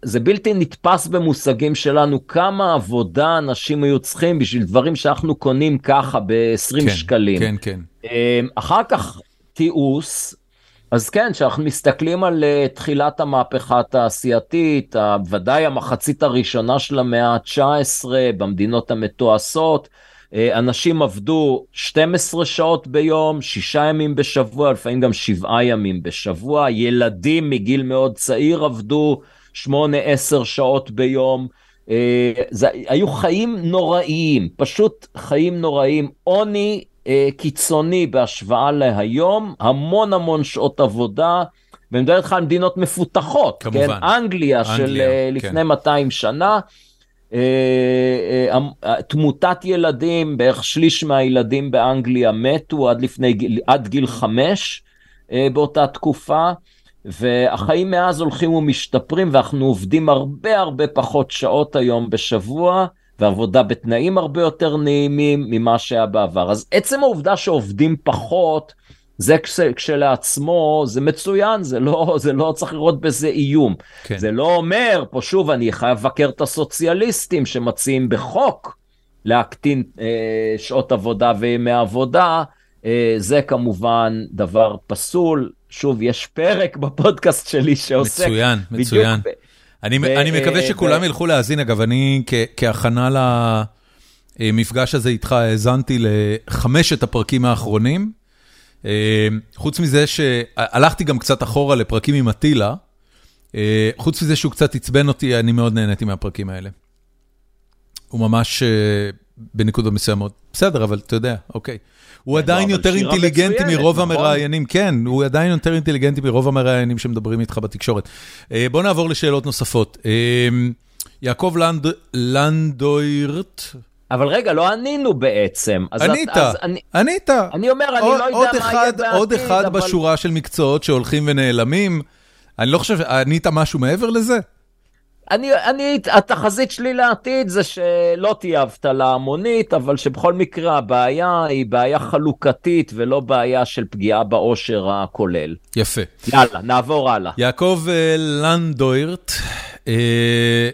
זה 0.01 0.19
בלתי 0.19 0.53
נתפס 0.53 1.07
במושגים 1.07 1.75
שלנו, 1.75 2.27
כמה 2.27 2.73
עבודה 2.73 3.37
אנשים 3.37 3.83
היו 3.83 3.99
צריכים 3.99 4.39
בשביל 4.39 4.63
דברים 4.63 4.95
שאנחנו 4.95 5.35
קונים 5.35 5.77
ככה 5.77 6.19
ב-20 6.19 6.81
כן, 6.81 6.89
שקלים. 6.89 7.39
כן, 7.39 7.55
כן. 7.61 7.79
אמ, 8.03 8.47
אחר 8.55 8.81
כך 8.89 9.19
תיעוש, 9.53 10.33
אז 10.91 11.09
כן, 11.09 11.29
כשאנחנו 11.33 11.63
מסתכלים 11.63 12.23
על 12.23 12.43
uh, 12.43 12.75
תחילת 12.75 13.19
המהפכה 13.19 13.79
התעשייתית, 13.79 14.95
ודאי 15.29 15.65
המחצית 15.65 16.23
הראשונה 16.23 16.79
של 16.79 16.99
המאה 16.99 17.27
ה-19 17.27 18.05
במדינות 18.37 18.91
המתועשות, 18.91 19.89
uh, 19.89 20.35
אנשים 20.53 21.01
עבדו 21.01 21.65
12 21.71 22.45
שעות 22.45 22.87
ביום, 22.87 23.41
שישה 23.41 23.85
ימים 23.85 24.15
בשבוע, 24.15 24.71
לפעמים 24.71 24.99
גם 24.99 25.13
שבעה 25.13 25.63
ימים 25.63 26.03
בשבוע, 26.03 26.71
ילדים 26.71 27.49
מגיל 27.49 27.83
מאוד 27.83 28.15
צעיר 28.15 28.65
עבדו 28.65 29.21
8-10 29.55 29.67
שעות 30.43 30.91
ביום. 30.91 31.47
Uh, 31.87 31.91
זה, 32.49 32.67
היו 32.87 33.07
חיים 33.07 33.57
נוראיים, 33.57 34.49
פשוט 34.57 35.07
חיים 35.17 35.61
נוראיים, 35.61 36.09
עוני 36.23 36.83
אה, 36.83 36.89
קיצוני 37.37 38.07
בהשוואה 38.07 38.71
להיום, 38.71 39.53
המון 39.59 40.13
המון 40.13 40.43
שעות 40.43 40.79
עבודה, 40.79 41.43
ואני 41.91 42.03
מדבר 42.03 42.17
איתך 42.17 42.33
על 42.33 42.43
מדינות 42.43 42.77
מפותחות, 42.77 43.63
כמובן. 43.63 43.87
כן? 43.87 44.03
אנגליה, 44.03 44.63
של 44.63 44.81
אנגליה, 44.81 45.09
אה, 45.09 45.29
כן. 45.29 45.35
לפני 45.35 45.63
200 45.63 46.11
שנה, 46.11 46.59
אה, 47.33 47.39
אה, 48.51 48.57
אה, 48.83 49.01
תמותת 49.01 49.65
ילדים, 49.65 50.37
בערך 50.37 50.63
שליש 50.63 51.03
מהילדים 51.03 51.71
באנגליה 51.71 52.31
מתו 52.31 52.89
עד, 52.89 53.01
לפני, 53.01 53.37
עד 53.67 53.87
גיל 53.87 54.07
חמש 54.07 54.83
אה, 55.31 55.47
באותה 55.53 55.87
תקופה. 55.87 56.51
והחיים 57.05 57.91
מאז 57.91 58.21
הולכים 58.21 58.53
ומשתפרים 58.53 59.29
ואנחנו 59.31 59.65
עובדים 59.65 60.09
הרבה 60.09 60.59
הרבה 60.59 60.87
פחות 60.87 61.31
שעות 61.31 61.75
היום 61.75 62.09
בשבוע 62.09 62.85
ועבודה 63.19 63.63
בתנאים 63.63 64.17
הרבה 64.17 64.41
יותר 64.41 64.77
נעימים 64.77 65.45
ממה 65.49 65.79
שהיה 65.79 66.05
בעבר. 66.05 66.51
אז 66.51 66.65
עצם 66.71 67.03
העובדה 67.03 67.37
שעובדים 67.37 67.95
פחות, 68.03 68.73
זה 69.17 69.37
כש, 69.37 69.59
כשלעצמו, 69.59 70.83
זה 70.87 71.01
מצוין, 71.01 71.63
זה 71.63 71.79
לא, 71.79 72.15
זה 72.23 72.33
לא 72.33 72.53
צריך 72.55 72.73
לראות 72.73 73.01
בזה 73.01 73.27
איום. 73.27 73.75
כן. 74.03 74.17
זה 74.17 74.31
לא 74.31 74.55
אומר, 74.55 75.03
פה 75.11 75.21
שוב, 75.21 75.49
אני 75.49 75.71
חייב 75.71 75.97
לבקר 75.97 76.29
את 76.29 76.41
הסוציאליסטים 76.41 77.45
שמציעים 77.45 78.09
בחוק 78.09 78.77
להקטין 79.25 79.83
אה, 79.99 80.05
שעות 80.57 80.91
עבודה 80.91 81.33
וימי 81.39 81.71
עבודה, 81.71 82.43
אה, 82.85 83.15
זה 83.17 83.41
כמובן 83.41 84.13
דבר 84.31 84.75
פסול. 84.87 85.51
שוב, 85.69 86.01
יש 86.01 86.25
פרק 86.27 86.77
בפודקאסט 86.77 87.47
שלי 87.47 87.75
שעוסק 87.75 88.23
מצוין, 88.23 88.59
בדיוק 88.71 88.87
מצוין. 88.87 89.19
ב- 89.19 89.48
אני, 89.83 89.97
ו- 90.01 90.19
אני 90.21 90.31
מקווה 90.41 90.61
אה, 90.61 90.67
שכולם 90.67 91.01
ו- 91.01 91.05
ילכו 91.05 91.25
להאזין, 91.25 91.59
אגב, 91.59 91.81
אני 91.81 92.23
כ- 92.27 92.33
כהכנה 92.57 93.09
ל... 93.09 93.17
המפגש 94.39 94.95
הזה 94.95 95.09
איתך 95.09 95.31
האזנתי 95.31 95.97
לחמשת 95.99 97.03
הפרקים 97.03 97.45
האחרונים. 97.45 98.11
חוץ 99.55 99.79
מזה 99.79 100.07
שהלכתי 100.07 101.03
גם 101.03 101.19
קצת 101.19 101.43
אחורה 101.43 101.75
לפרקים 101.75 102.15
עם 102.15 102.29
אטילה, 102.29 102.73
חוץ 103.97 104.21
מזה 104.21 104.35
שהוא 104.35 104.51
קצת 104.51 104.75
עצבן 104.75 105.07
אותי, 105.07 105.39
אני 105.39 105.51
מאוד 105.51 105.73
נהניתי 105.73 106.05
מהפרקים 106.05 106.49
האלה. 106.49 106.69
הוא 108.07 108.21
ממש 108.21 108.63
בנקודות 109.53 109.93
מסוימות, 109.93 110.33
בסדר, 110.53 110.83
אבל 110.83 110.97
אתה 111.05 111.15
יודע, 111.15 111.35
אוקיי. 111.55 111.77
הוא 112.29 112.37
עדיין 112.39 112.69
יותר 112.69 112.95
אינטליגנטי 112.95 113.63
מרוב 113.63 113.99
נכון? 113.99 114.11
המראיינים, 114.11 114.65
כן, 114.65 114.95
הוא 115.05 115.25
עדיין 115.25 115.51
יותר 115.51 115.73
אינטליגנטי 115.73 116.21
מרוב 116.21 116.47
המראיינים 116.47 116.97
שמדברים 116.97 117.39
איתך 117.39 117.57
בתקשורת. 117.57 118.09
אה, 118.51 118.67
בוא 118.71 118.83
נעבור 118.83 119.09
לשאלות 119.09 119.45
נוספות. 119.45 119.97
אה, 120.05 120.49
יעקב 121.21 121.55
לנדוירט. 122.13 123.61
אבל 124.11 124.27
רגע, 124.27 124.53
לא 124.53 124.67
ענינו 124.67 125.13
בעצם. 125.13 125.85
ענית, 126.01 126.29
ענית. 126.95 127.29
אני 127.29 127.69
אומר, 127.69 127.85
אני 127.97 128.07
לא 128.07 128.23
יודע 128.23 128.59
מה 128.59 128.73
יהיה 128.73 128.91
בעתיד, 128.91 129.01
אבל... 129.01 129.17
עוד 129.17 129.33
אחד 129.33 129.73
בשורה 129.73 130.17
של 130.17 130.31
מקצועות 130.31 130.83
שהולכים 130.83 131.23
ונעלמים. 131.27 132.01
אני 132.59 132.71
לא 132.71 132.77
חושב, 132.77 133.01
ענית 133.01 133.47
משהו 133.47 133.79
מעבר 133.79 134.09
לזה? 134.09 134.37
אני, 135.31 135.53
אני, 135.53 135.99
התחזית 136.11 136.71
שלי 136.71 136.93
לעתיד 136.93 137.49
זה 137.49 137.63
שלא 137.63 138.35
תהיה 138.39 138.61
אבטלה 138.61 139.13
המונית, 139.13 139.73
אבל 139.73 139.97
שבכל 139.97 140.33
מקרה 140.33 140.77
הבעיה 140.77 141.43
היא 141.43 141.65
בעיה 141.65 141.99
חלוקתית 141.99 142.91
ולא 142.95 143.19
בעיה 143.19 143.65
של 143.65 143.83
פגיעה 143.89 144.23
בעושר 144.23 144.89
הכולל. 144.89 145.55
יפה. 145.75 146.01
יאללה, 146.33 146.61
נעבור 146.63 147.11
הלאה. 147.11 147.31
יעקב 147.37 147.81
אה, 147.89 148.15
לנדוירט, 148.17 149.31
אה, 149.87 150.69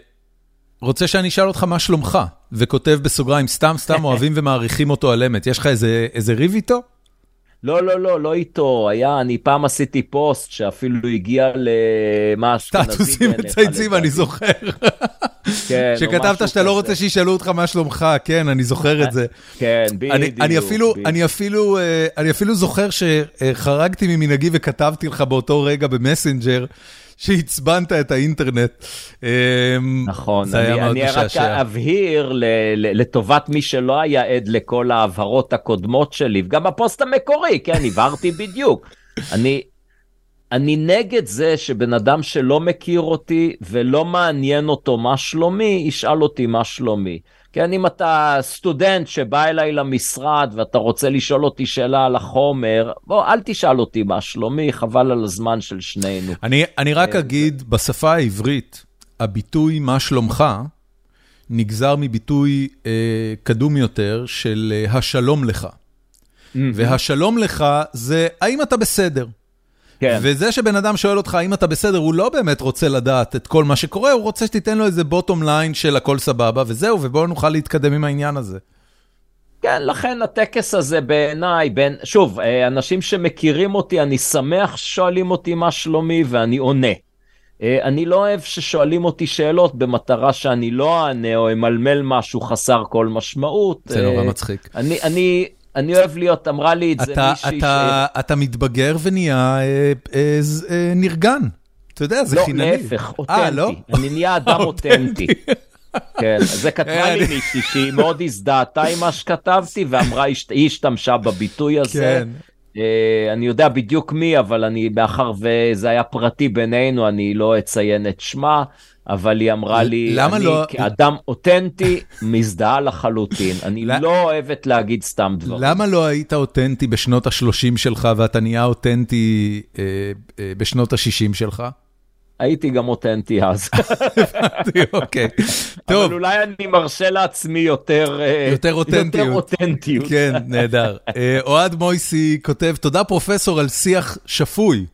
רוצה 0.80 1.06
שאני 1.06 1.28
אשאל 1.28 1.48
אותך 1.48 1.64
מה 1.64 1.78
שלומך, 1.78 2.18
וכותב 2.52 2.98
בסוגריים, 3.02 3.46
סתם 3.46 3.74
סתם 3.78 4.04
אוהבים 4.04 4.32
ומעריכים 4.36 4.90
אותו 4.90 5.12
על 5.12 5.22
אמת. 5.22 5.46
יש 5.46 5.58
לך 5.58 5.66
איזה, 5.66 6.06
איזה 6.14 6.34
ריב 6.34 6.54
איתו? 6.54 6.82
לא, 7.66 7.82
לא, 7.82 8.00
לא, 8.00 8.20
לא 8.20 8.34
איתו, 8.34 8.88
היה, 8.88 9.20
אני 9.20 9.38
פעם 9.38 9.64
עשיתי 9.64 10.02
פוסט 10.02 10.50
שאפילו 10.50 11.08
הגיע 11.08 11.52
למה 11.54 12.56
אשכנזי. 12.56 12.92
סטטוסים 12.92 13.30
מצייצים, 13.30 13.94
אני 13.94 14.10
זוכר. 14.10 14.46
כן, 15.68 15.94
שכתבת 16.00 16.48
שאתה 16.48 16.62
לא 16.62 16.72
רוצה 16.72 16.94
שישאלו 16.94 17.32
אותך 17.32 17.48
מה 17.48 17.66
שלומך, 17.66 18.06
כן, 18.24 18.48
אני 18.48 18.64
זוכר 18.64 19.02
את 19.04 19.12
זה. 19.12 19.26
כן, 19.58 19.86
בדיוק. 19.98 20.40
אני 20.40 20.58
אפילו, 20.58 20.94
אני 21.06 21.24
אפילו, 21.24 21.78
אה, 21.78 22.06
אני 22.16 22.30
אפילו 22.30 22.54
זוכר 22.54 22.88
שחרגתי 22.90 24.16
ממנהגי 24.16 24.50
וכתבתי 24.52 25.08
לך 25.08 25.20
באותו 25.20 25.62
רגע 25.62 25.86
במסנג'ר. 25.86 26.64
שעצבנת 27.16 27.92
את 27.92 28.10
האינטרנט. 28.10 28.84
אמ, 29.22 30.04
נכון, 30.08 30.48
זה 30.48 30.58
היה 30.58 30.76
מאוד 30.76 30.96
משעשע. 30.96 31.44
אני 31.44 31.52
רק 31.52 31.60
אבהיר 31.60 32.32
לטובת 32.76 33.48
מי 33.48 33.62
שלא 33.62 34.00
היה 34.00 34.24
עד 34.24 34.48
לכל 34.48 34.90
ההבהרות 34.90 35.52
הקודמות 35.52 36.12
שלי, 36.12 36.42
וגם 36.44 36.66
הפוסט 36.66 37.02
המקורי, 37.02 37.60
כן, 37.64 37.80
הבהרתי 37.84 38.30
בדיוק. 38.30 38.86
אני, 39.32 39.62
אני 40.52 40.76
נגד 40.76 41.26
זה 41.26 41.56
שבן 41.56 41.92
אדם 41.94 42.22
שלא 42.22 42.60
מכיר 42.60 43.00
אותי 43.00 43.56
ולא 43.60 44.04
מעניין 44.04 44.68
אותו 44.68 44.96
מה 44.96 45.16
שלומי, 45.16 45.84
ישאל 45.86 46.22
אותי 46.22 46.46
מה 46.46 46.64
שלומי. 46.64 47.18
כן, 47.56 47.72
אם 47.72 47.86
אתה 47.86 48.38
סטודנט 48.40 49.06
שבא 49.06 49.44
אליי 49.44 49.72
למשרד 49.72 50.52
ואתה 50.56 50.78
רוצה 50.78 51.10
לשאול 51.10 51.44
אותי 51.44 51.66
שאלה 51.66 52.06
על 52.06 52.16
החומר, 52.16 52.92
בוא, 53.06 53.26
אל 53.26 53.40
תשאל 53.44 53.80
אותי 53.80 54.02
מה 54.02 54.20
שלומי, 54.20 54.72
חבל 54.72 55.12
על 55.12 55.24
הזמן 55.24 55.60
של 55.60 55.80
שנינו. 55.80 56.32
אני, 56.42 56.64
אני 56.78 56.94
רק 56.94 57.14
אה, 57.14 57.20
אגיד, 57.20 57.70
בשפה 57.70 58.14
העברית, 58.14 58.84
הביטוי 59.20 59.78
מה 59.78 60.00
שלומך, 60.00 60.44
נגזר 61.50 61.96
מביטוי 61.98 62.68
אה, 62.86 63.34
קדום 63.42 63.76
יותר 63.76 64.24
של 64.26 64.72
אה, 64.76 64.98
השלום 64.98 65.44
לך. 65.44 65.64
Mm-hmm. 65.64 66.58
והשלום 66.74 67.38
לך 67.38 67.64
זה 67.92 68.28
האם 68.40 68.62
אתה 68.62 68.76
בסדר. 68.76 69.26
כן. 70.00 70.18
וזה 70.22 70.52
שבן 70.52 70.76
אדם 70.76 70.96
שואל 70.96 71.16
אותך 71.16 71.34
האם 71.34 71.54
אתה 71.54 71.66
בסדר, 71.66 71.98
הוא 71.98 72.14
לא 72.14 72.28
באמת 72.28 72.60
רוצה 72.60 72.88
לדעת 72.88 73.36
את 73.36 73.46
כל 73.46 73.64
מה 73.64 73.76
שקורה, 73.76 74.12
הוא 74.12 74.22
רוצה 74.22 74.46
שתיתן 74.46 74.78
לו 74.78 74.86
איזה 74.86 75.04
בוטום 75.04 75.42
ליין 75.42 75.74
של 75.74 75.96
הכל 75.96 76.18
סבבה, 76.18 76.62
וזהו, 76.66 77.02
ובואו 77.02 77.26
נוכל 77.26 77.48
להתקדם 77.48 77.92
עם 77.92 78.04
העניין 78.04 78.36
הזה. 78.36 78.58
כן, 79.62 79.82
לכן 79.82 80.22
הטקס 80.22 80.74
הזה 80.74 81.00
בעיניי, 81.00 81.70
בין, 81.70 81.96
שוב, 82.04 82.40
אה, 82.40 82.66
אנשים 82.66 83.02
שמכירים 83.02 83.74
אותי, 83.74 84.00
אני 84.02 84.18
שמח 84.18 84.76
ששואלים 84.76 85.30
אותי 85.30 85.54
מה 85.54 85.70
שלומי 85.70 86.24
ואני 86.26 86.56
עונה. 86.56 86.92
אה, 87.62 87.78
אני 87.82 88.04
לא 88.06 88.16
אוהב 88.16 88.40
ששואלים 88.40 89.04
אותי 89.04 89.26
שאלות 89.26 89.74
במטרה 89.74 90.32
שאני 90.32 90.70
לא 90.70 91.06
אענה 91.06 91.36
או 91.36 91.52
אמלמל 91.52 92.02
משהו 92.02 92.40
חסר 92.40 92.82
כל 92.88 93.06
משמעות. 93.06 93.80
זה 93.86 94.02
נורא 94.02 94.22
אה, 94.22 94.24
מצחיק. 94.24 94.68
אני, 94.74 94.98
אני 95.02 95.46
אני 95.76 95.96
אוהב 95.96 96.16
להיות, 96.16 96.48
אמרה 96.48 96.74
לי 96.74 96.92
את 96.92 97.00
זה 97.00 97.12
אתה, 97.12 97.30
מישהי 97.30 97.58
אתה, 97.58 98.06
ש... 98.14 98.18
אתה 98.18 98.36
מתבגר 98.36 98.96
ונהיה 99.02 99.58
אה, 99.58 99.92
אה, 100.14 100.40
אה, 100.70 100.92
נרגן. 100.96 101.42
אתה 101.94 102.04
יודע, 102.04 102.24
זה 102.24 102.36
לא, 102.36 102.44
חינני. 102.44 102.64
לא, 102.64 102.70
להפך, 102.70 103.12
אותנטי. 103.18 103.48
아, 103.48 103.50
לא? 103.50 103.70
אני 103.94 104.08
נהיה 104.08 104.36
אדם 104.36 104.60
אותנטי. 104.70 105.26
כן, 106.20 106.38
זה 106.40 106.70
כתבה 106.70 107.16
לי 107.16 107.26
מישהי 107.26 107.62
שהיא 107.62 107.92
מאוד 107.92 108.22
הזדהתה 108.22 108.82
עם 108.82 109.00
מה 109.00 109.12
שכתבתי, 109.12 109.84
ואמרה, 109.88 110.24
היא 110.50 110.66
השתמשה 110.66 111.16
בביטוי 111.16 111.80
הזה. 111.80 112.22
כן. 112.24 112.28
Uh, 112.74 112.78
אני 113.32 113.46
יודע 113.46 113.68
בדיוק 113.68 114.12
מי, 114.12 114.38
אבל 114.38 114.64
אני, 114.64 114.88
מאחר 114.88 115.32
וזה 115.40 115.88
היה 115.88 116.02
פרטי 116.02 116.48
בינינו, 116.48 117.08
אני 117.08 117.34
לא 117.34 117.58
אציין 117.58 118.06
את 118.06 118.20
שמה. 118.20 118.64
אבל 119.08 119.40
היא 119.40 119.52
אמרה 119.52 119.82
לי, 119.82 120.14
למה 120.14 120.36
אני 120.36 120.44
לא... 120.44 120.64
כאדם 120.68 121.16
אותנטי 121.28 122.00
מזדהה 122.22 122.80
לחלוטין, 122.80 123.56
אני 123.62 123.84
לא 123.84 124.22
אוהבת 124.22 124.66
להגיד 124.66 125.02
סתם 125.02 125.36
דברים. 125.38 125.62
למה 125.62 125.86
לא 125.86 126.04
היית 126.04 126.32
אותנטי 126.32 126.86
בשנות 126.86 127.26
ה-30 127.26 127.76
שלך 127.76 128.08
ואתה 128.16 128.40
נהיה 128.40 128.64
אותנטי 128.64 129.62
אה, 129.78 129.84
אה, 130.38 130.52
בשנות 130.56 130.92
ה-60 130.92 131.34
שלך? 131.34 131.62
הייתי 132.38 132.70
גם 132.70 132.88
אותנטי 132.88 133.42
אז. 133.42 133.68
הבנתי, 134.22 134.80
אוקיי. 134.92 135.28
טוב. 135.84 136.04
אבל 136.04 136.14
אולי 136.14 136.42
אני 136.42 136.66
מרשה 136.66 137.10
לעצמי 137.10 137.60
יותר... 137.60 138.20
אה, 138.20 138.48
יותר 138.50 138.74
אותנטיות. 138.74 139.14
יותר 139.14 139.32
אותנטיות. 139.32 140.08
כן, 140.08 140.32
נהדר. 140.46 140.96
אה, 141.16 141.38
אוהד 141.40 141.74
מויסי 141.74 142.38
כותב, 142.42 142.74
תודה 142.80 143.04
פרופסור 143.04 143.60
על 143.60 143.68
שיח 143.68 144.18
שפוי. 144.26 144.86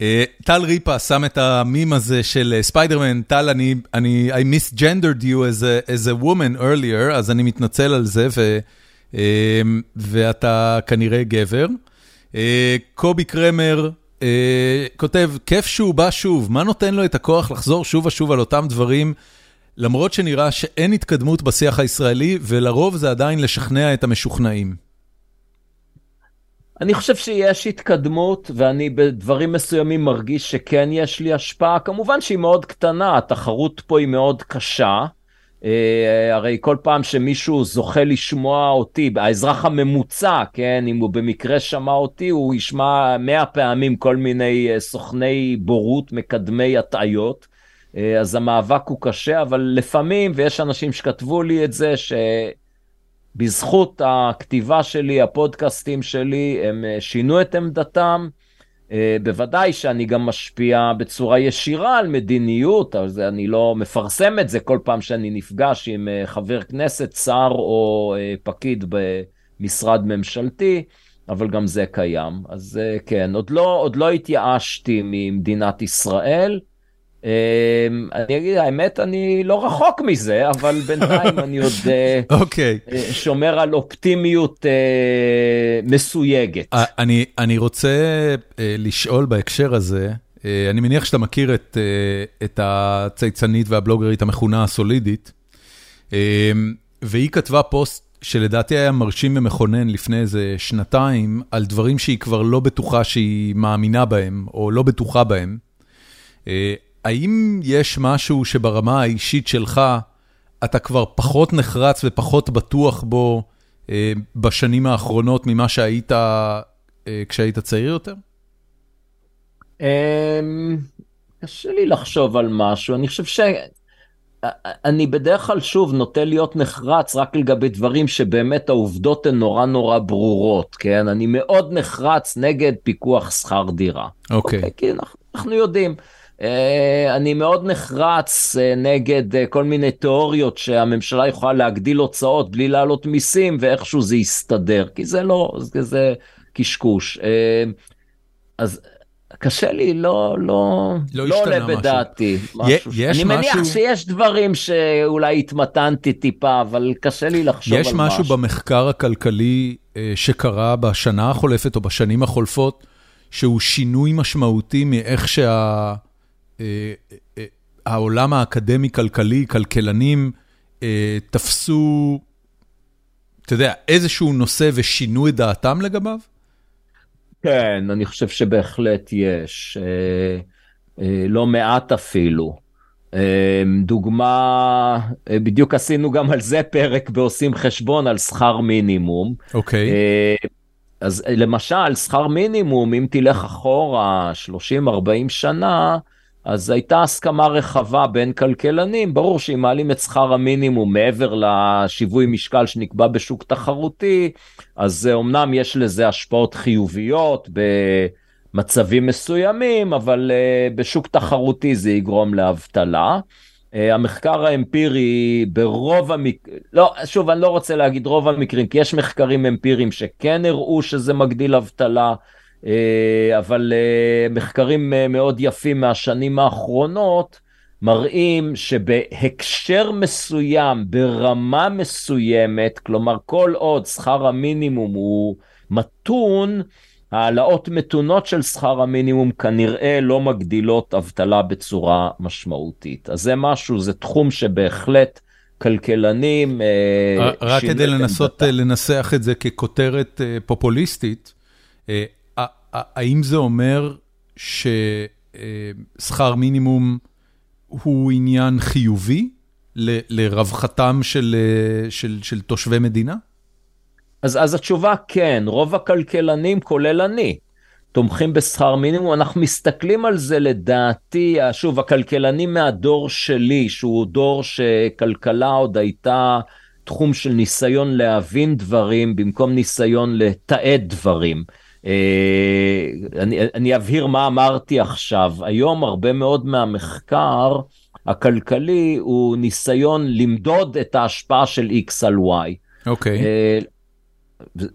אה, 0.00 0.06
אה, 0.06 0.24
טל 0.44 0.62
ריפה 0.62 0.98
שם 0.98 1.24
את 1.24 1.38
המים 1.38 1.92
הזה 1.92 2.22
של 2.22 2.58
ספיידרמן, 2.60 3.22
טל, 3.22 3.48
אני, 3.48 3.74
אני, 3.94 4.30
I 4.32 4.36
misgendered 4.36 5.22
you 5.22 5.24
as 5.24 5.62
a, 5.62 5.90
as 5.90 6.06
a 6.06 6.24
woman 6.24 6.60
earlier, 6.60 7.12
אז 7.12 7.30
אני 7.30 7.42
מתנצל 7.42 7.94
על 7.94 8.04
זה, 8.04 8.28
ו, 8.36 8.58
אה, 9.14 9.62
ואתה 9.96 10.78
כנראה 10.86 11.24
גבר. 11.24 11.66
אה, 12.34 12.76
קובי 12.94 13.24
קרמר 13.24 13.90
כותב, 14.96 15.30
כיף 15.46 15.66
שהוא 15.66 15.94
בא 15.94 16.10
שוב, 16.10 16.52
מה 16.52 16.62
נותן 16.62 16.94
לו 16.94 17.04
את 17.04 17.14
הכוח 17.14 17.50
לחזור 17.50 17.84
שוב 17.84 18.06
ושוב 18.06 18.32
על 18.32 18.40
אותם 18.40 18.66
דברים, 18.68 19.14
למרות 19.76 20.12
שנראה 20.12 20.50
שאין 20.50 20.92
התקדמות 20.92 21.42
בשיח 21.42 21.78
הישראלי, 21.78 22.38
ולרוב 22.42 22.96
זה 22.96 23.10
עדיין 23.10 23.38
לשכנע 23.38 23.94
את 23.94 24.04
המשוכנעים. 24.04 24.87
אני 26.80 26.94
חושב 26.94 27.16
שיש 27.16 27.66
התקדמות, 27.66 28.50
ואני 28.54 28.90
בדברים 28.90 29.52
מסוימים 29.52 30.04
מרגיש 30.04 30.50
שכן 30.50 30.88
יש 30.92 31.20
לי 31.20 31.32
השפעה. 31.32 31.78
כמובן 31.78 32.20
שהיא 32.20 32.38
מאוד 32.38 32.64
קטנה, 32.64 33.18
התחרות 33.18 33.80
פה 33.86 33.98
היא 33.98 34.08
מאוד 34.08 34.42
קשה. 34.42 35.04
Uh, 35.60 35.64
הרי 36.32 36.58
כל 36.60 36.76
פעם 36.82 37.02
שמישהו 37.02 37.64
זוכה 37.64 38.04
לשמוע 38.04 38.70
אותי, 38.70 39.10
האזרח 39.16 39.64
הממוצע, 39.64 40.42
כן, 40.52 40.84
אם 40.88 40.98
הוא 40.98 41.10
במקרה 41.10 41.60
שמע 41.60 41.92
אותי, 41.92 42.28
הוא 42.28 42.54
ישמע 42.54 43.16
מאה 43.18 43.46
פעמים 43.46 43.96
כל 43.96 44.16
מיני 44.16 44.68
uh, 44.76 44.80
סוכני 44.80 45.56
בורות, 45.60 46.12
מקדמי 46.12 46.78
הטעיות. 46.78 47.46
Uh, 47.92 47.98
אז 48.20 48.34
המאבק 48.34 48.82
הוא 48.88 48.98
קשה, 49.00 49.42
אבל 49.42 49.60
לפעמים, 49.60 50.32
ויש 50.34 50.60
אנשים 50.60 50.92
שכתבו 50.92 51.42
לי 51.42 51.64
את 51.64 51.72
זה, 51.72 51.96
ש... 51.96 52.12
בזכות 53.38 54.02
הכתיבה 54.04 54.82
שלי, 54.82 55.20
הפודקאסטים 55.20 56.02
שלי, 56.02 56.60
הם 56.64 56.84
אה, 56.84 57.00
שינו 57.00 57.40
את 57.40 57.54
עמדתם. 57.54 58.28
אה, 58.92 59.16
בוודאי 59.22 59.72
שאני 59.72 60.04
גם 60.04 60.26
משפיע 60.26 60.92
בצורה 60.98 61.38
ישירה 61.38 61.98
על 61.98 62.06
מדיניות, 62.06 62.96
אז 62.96 63.20
אני 63.20 63.46
לא 63.46 63.74
מפרסם 63.76 64.38
את 64.38 64.48
זה 64.48 64.60
כל 64.60 64.78
פעם 64.84 65.00
שאני 65.00 65.30
נפגש 65.30 65.88
עם 65.88 66.08
אה, 66.08 66.26
חבר 66.26 66.62
כנסת, 66.62 67.12
שר 67.12 67.48
או 67.50 68.16
פקיד 68.42 68.84
במשרד 69.60 70.06
ממשלתי, 70.06 70.84
אבל 71.28 71.48
גם 71.48 71.66
זה 71.66 71.86
קיים. 71.86 72.32
אז 72.48 72.80
כן, 73.06 73.34
עוד 73.34 73.50
לא, 73.50 73.80
עוד 73.80 73.96
לא 73.96 74.10
התייאשתי 74.10 75.02
ממדינת 75.04 75.82
ישראל. 75.82 76.60
אמ, 77.24 77.28
אני 78.14 78.36
אגיד, 78.36 78.56
האמת, 78.56 79.00
אני 79.00 79.44
לא 79.44 79.66
רחוק 79.66 80.00
מזה, 80.00 80.50
אבל 80.50 80.80
בינתיים 80.86 81.38
אני 81.38 81.58
עוד 81.58 81.72
אה, 81.86 82.20
אוקיי. 82.40 82.78
אה, 82.92 83.12
שומר 83.12 83.58
על 83.58 83.74
אופטימיות 83.74 84.66
אה, 84.66 85.80
מסויגת. 85.82 86.74
אני 87.38 87.58
רוצה 87.58 88.34
לשאול 88.58 89.26
בהקשר 89.26 89.74
הזה, 89.74 90.12
אני 90.44 90.80
מניח 90.80 91.04
שאתה 91.04 91.18
מכיר 91.18 91.54
את 91.54 91.76
את 92.44 92.60
הצייצנית 92.62 93.66
והבלוגרית 93.68 94.22
המכונה 94.22 94.64
הסולידית. 94.64 95.32
והיא 97.02 97.28
כתבה 97.30 97.62
פוסט 97.62 98.04
שלדעתי 98.22 98.76
היה 98.76 98.92
מרשים 98.92 99.36
ומכונן 99.36 99.88
לפני 99.88 100.20
איזה 100.20 100.54
שנתיים, 100.58 101.42
על 101.50 101.66
דברים 101.66 101.98
שהיא 101.98 102.18
כבר 102.18 102.42
לא 102.42 102.60
בטוחה 102.60 103.04
שהיא 103.04 103.54
מאמינה 103.54 104.04
בהם, 104.04 104.46
או 104.54 104.70
לא 104.70 104.82
בטוחה 104.82 105.24
בהם. 105.24 105.58
האם 107.08 107.60
יש 107.62 107.98
משהו 107.98 108.44
שברמה 108.44 109.00
האישית 109.00 109.48
שלך, 109.48 109.80
אתה 110.64 110.78
כבר 110.78 111.04
פחות 111.14 111.52
נחרץ 111.52 112.04
ופחות 112.04 112.50
בטוח 112.50 113.02
בו 113.02 113.42
בשנים 114.36 114.86
האחרונות 114.86 115.46
ממה 115.46 115.68
שהיית 115.68 116.12
כשהיית 117.28 117.58
צעיר 117.58 117.88
יותר? 117.88 118.14
קשה 121.40 121.72
לי 121.72 121.86
לחשוב 121.86 122.36
על 122.36 122.48
משהו, 122.50 122.94
אני 122.94 123.08
חושב 123.08 123.24
ש... 123.24 123.40
אני 124.84 125.06
בדרך 125.06 125.46
כלל, 125.46 125.60
שוב, 125.60 125.94
נוטה 125.94 126.24
להיות 126.24 126.56
נחרץ 126.56 127.16
רק 127.16 127.36
לגבי 127.36 127.68
דברים 127.68 128.08
שבאמת 128.08 128.68
העובדות 128.68 129.26
הן 129.26 129.38
נורא 129.38 129.66
נורא 129.66 129.98
ברורות, 129.98 130.76
כן? 130.76 131.08
אני 131.08 131.26
מאוד 131.26 131.72
נחרץ 131.72 132.36
נגד 132.36 132.72
פיקוח 132.82 133.30
שכר 133.30 133.66
דירה. 133.70 134.08
אוקיי. 134.30 134.62
Okay. 134.62 134.66
Okay, 134.66 134.70
כי 134.76 134.90
אנחנו, 134.90 135.18
אנחנו 135.34 135.52
יודעים. 135.52 135.94
Uh, 136.40 136.42
אני 137.16 137.34
מאוד 137.34 137.66
נחרץ 137.66 138.56
uh, 138.56 138.76
נגד 138.76 139.34
uh, 139.34 139.38
כל 139.50 139.64
מיני 139.64 139.90
תיאוריות 139.90 140.58
שהממשלה 140.58 141.28
יכולה 141.28 141.52
להגדיל 141.52 141.96
הוצאות 141.96 142.50
בלי 142.50 142.68
להעלות 142.68 143.06
מיסים 143.06 143.56
ואיכשהו 143.60 144.02
זה 144.02 144.16
יסתדר, 144.16 144.88
כי 144.94 145.04
זה 145.04 145.22
לא, 145.22 145.52
זה, 145.58 146.14
קשקוש. 146.52 147.18
אז 148.58 148.80
קשה 149.38 149.72
לי, 149.72 149.94
לא, 149.94 150.36
לא, 150.38 150.94
לא, 151.14 151.28
לא 151.28 151.42
עולה 151.42 151.66
בדעתי. 151.66 152.38
משהו. 152.54 152.90
יש 152.94 153.16
אני 153.16 153.24
משהו... 153.24 153.52
מניח 153.52 153.72
שיש 153.72 154.06
דברים 154.06 154.54
שאולי 154.54 155.38
התמתנתי 155.38 156.12
טיפה, 156.12 156.60
אבל 156.60 156.94
קשה 157.00 157.28
לי 157.28 157.44
לחשוב 157.44 157.74
על 157.74 157.80
משהו. 157.80 157.92
יש 157.92 157.98
משהו 158.00 158.24
במחקר 158.24 158.88
הכלכלי 158.88 159.76
אה, 159.96 160.12
שקרה 160.14 160.76
בשנה 160.76 161.30
החולפת 161.30 161.76
או 161.76 161.80
בשנים 161.80 162.22
החולפות, 162.22 162.86
שהוא 163.30 163.60
שינוי 163.60 164.12
משמעותי 164.12 164.84
מאיך 164.84 165.28
שה... 165.28 165.94
אה, 166.60 166.92
אה, 167.38 167.44
האקדמי-כלכלי, 168.32 169.46
כלכלנים, 169.46 170.32
תפסו, 171.30 172.20
אתה 173.48 173.54
יודע, 173.54 173.72
איזשהו 173.88 174.32
נושא 174.32 174.70
ושינו 174.74 175.28
את 175.28 175.34
דעתם 175.34 175.80
לגביו? 175.80 176.18
כן, 177.42 177.90
אני 177.90 178.06
חושב 178.06 178.28
שבהחלט 178.28 179.12
יש, 179.12 179.78
אה, 179.80 180.40
אה, 181.04 181.24
לא 181.28 181.46
מעט 181.46 181.92
אפילו. 181.92 182.56
אה, 183.14 183.62
דוגמה, 183.84 184.98
אה, 185.30 185.38
בדיוק 185.38 185.74
עשינו 185.74 186.10
גם 186.10 186.30
על 186.30 186.40
זה 186.40 186.62
פרק 186.62 187.10
בעושים 187.10 187.54
חשבון 187.54 188.06
על 188.06 188.18
שכר 188.18 188.60
מינימום. 188.60 189.34
אוקיי. 189.54 189.90
אה, 189.90 190.34
אז 191.00 191.24
למשל, 191.28 191.94
שכר 191.94 192.26
מינימום, 192.26 192.94
אם 192.94 193.06
תלך 193.10 193.44
אחורה 193.44 194.32
30-40 194.34 195.28
שנה, 195.28 195.98
אז 196.48 196.70
הייתה 196.70 197.02
הסכמה 197.02 197.46
רחבה 197.46 198.06
בין 198.06 198.32
כלכלנים, 198.32 199.14
ברור 199.14 199.38
שאם 199.38 199.60
מעלים 199.60 199.90
את 199.90 199.98
שכר 199.98 200.32
המינימום 200.32 200.92
מעבר 200.92 201.34
לשיווי 201.34 202.26
משקל 202.26 202.66
שנקבע 202.66 203.06
בשוק 203.06 203.44
תחרותי, 203.44 204.32
אז 204.76 205.10
אומנם 205.12 205.54
יש 205.54 205.76
לזה 205.76 206.08
השפעות 206.08 206.54
חיוביות 206.54 207.48
במצבים 208.54 209.06
מסוימים, 209.06 209.92
אבל 209.92 210.30
uh, 210.30 210.76
בשוק 210.76 211.06
תחרותי 211.06 211.74
זה 211.74 211.90
יגרום 211.90 212.34
לאבטלה. 212.34 213.20
Uh, 213.72 213.76
המחקר 213.92 214.46
האמפירי 214.46 215.44
ברוב 215.52 216.12
המקרים, 216.12 216.58
לא, 216.72 216.94
שוב, 217.04 217.30
אני 217.30 217.40
לא 217.40 217.48
רוצה 217.48 217.76
להגיד 217.76 218.06
רוב 218.06 218.28
המקרים, 218.28 218.66
כי 218.66 218.78
יש 218.78 218.94
מחקרים 218.94 219.46
אמפיריים 219.46 219.92
שכן 219.92 220.44
הראו 220.44 220.82
שזה 220.82 221.14
מגדיל 221.14 221.54
אבטלה. 221.54 222.14
אה, 222.66 223.38
אבל 223.38 223.72
אה, 223.72 224.28
מחקרים 224.30 224.92
אה, 224.92 225.08
מאוד 225.08 225.36
יפים 225.40 225.80
מהשנים 225.80 226.38
האחרונות 226.38 227.40
מראים 227.82 228.56
שבהקשר 228.56 229.92
מסוים, 229.92 230.84
ברמה 230.90 231.68
מסוימת, 231.68 232.78
כלומר 232.78 233.16
כל 233.26 233.52
עוד 233.56 233.86
שכר 233.86 234.26
המינימום 234.26 234.92
הוא 234.92 235.36
מתון, 235.70 236.62
העלאות 237.12 237.68
מתונות 237.68 238.26
של 238.26 238.42
שכר 238.42 238.82
המינימום 238.82 239.30
כנראה 239.30 239.98
לא 240.02 240.20
מגדילות 240.20 240.94
אבטלה 240.94 241.42
בצורה 241.42 242.10
משמעותית. 242.20 243.10
אז 243.10 243.22
זה 243.22 243.36
משהו, 243.36 243.80
זה 243.80 243.92
תחום 243.92 244.30
שבהחלט 244.30 245.20
כלכלנים... 245.58 246.60
רק 247.40 247.62
כדי 247.62 247.86
לנסות 247.86 248.42
לנסח 248.42 249.12
את 249.14 249.22
זה 249.22 249.34
ככותרת 249.34 250.20
פופוליסטית, 250.46 251.34
האם 252.94 253.22
זה 253.22 253.36
אומר 253.36 253.94
ששכר 254.36 256.34
מינימום 256.34 256.98
הוא 257.66 258.12
עניין 258.12 258.60
חיובי 258.60 259.30
ל, 259.76 259.98
לרווחתם 260.08 261.00
של, 261.02 261.36
של, 261.90 262.18
של 262.22 262.40
תושבי 262.40 262.78
מדינה? 262.78 263.14
אז, 264.22 264.36
אז 264.36 264.54
התשובה 264.54 264.94
כן, 265.08 265.44
רוב 265.46 265.74
הכלכלנים, 265.74 266.60
כולל 266.60 267.00
אני, 267.00 267.38
תומכים 267.92 268.32
בשכר 268.32 268.76
מינימום. 268.76 269.12
אנחנו 269.12 269.40
מסתכלים 269.40 270.04
על 270.04 270.16
זה 270.16 270.38
לדעתי, 270.38 271.38
שוב, 271.52 271.80
הכלכלנים 271.80 272.54
מהדור 272.54 273.08
שלי, 273.08 273.68
שהוא 273.68 274.06
דור 274.06 274.42
שכלכלה 274.42 275.46
עוד 275.46 275.76
הייתה 275.76 276.40
תחום 276.84 277.14
של 277.14 277.32
ניסיון 277.32 277.90
להבין 277.90 278.56
דברים 278.56 279.16
במקום 279.16 279.52
ניסיון 279.52 280.18
לתעד 280.18 280.82
דברים. 280.86 281.44
אה, 281.86 282.90
אני, 283.18 283.38
אני 283.54 283.76
אבהיר 283.76 284.06
מה 284.06 284.26
אמרתי 284.26 284.80
עכשיו. 284.80 285.34
היום 285.40 285.84
הרבה 285.84 286.12
מאוד 286.12 286.46
מהמחקר 286.46 287.60
הכלכלי 288.06 288.96
הוא 289.00 289.36
ניסיון 289.36 290.06
למדוד 290.06 290.76
את 290.76 290.94
ההשפעה 290.94 291.46
של 291.46 291.68
X 291.70 292.06
על 292.06 292.14
Y. 292.14 292.54
אוקיי. 292.86 293.20
Okay. 293.20 293.24
אה, 293.24 293.58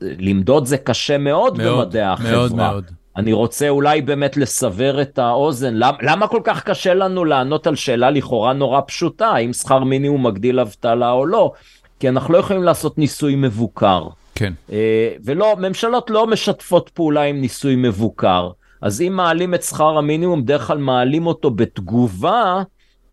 למדוד 0.01 0.65
זה 0.65 0.77
קשה 0.77 1.17
מאוד, 1.17 1.57
מאוד 1.57 1.85
במדעי 1.85 2.01
החברה. 2.01 2.31
מאוד 2.31 2.55
מאוד. 2.55 2.91
אני 3.17 3.33
רוצה 3.33 3.69
אולי 3.69 4.01
באמת 4.01 4.37
לסבר 4.37 5.01
את 5.01 5.19
האוזן, 5.19 5.73
למה, 5.73 5.97
למה 6.01 6.27
כל 6.27 6.41
כך 6.43 6.63
קשה 6.63 6.93
לנו 6.93 7.25
לענות 7.25 7.67
על 7.67 7.75
שאלה 7.75 8.09
לכאורה 8.09 8.53
נורא 8.53 8.81
פשוטה, 8.87 9.27
האם 9.27 9.53
שכר 9.53 9.83
מינימום 9.83 10.27
מגדיל 10.27 10.59
אבטלה 10.59 11.11
או 11.11 11.25
לא? 11.25 11.51
כי 11.99 12.09
אנחנו 12.09 12.33
לא 12.33 12.37
יכולים 12.37 12.63
לעשות 12.63 12.97
ניסוי 12.97 13.35
מבוקר. 13.35 14.07
כן. 14.35 14.53
אה, 14.71 15.15
ולא, 15.25 15.55
ממשלות 15.59 16.09
לא 16.09 16.27
משתפות 16.27 16.89
פעולה 16.89 17.21
עם 17.21 17.41
ניסוי 17.41 17.75
מבוקר. 17.75 18.49
אז 18.81 19.01
אם 19.01 19.13
מעלים 19.13 19.53
את 19.53 19.63
שכר 19.63 19.97
המינימום, 19.97 20.43
בדרך 20.43 20.67
כלל 20.67 20.77
מעלים 20.77 21.27
אותו 21.27 21.51
בתגובה 21.51 22.63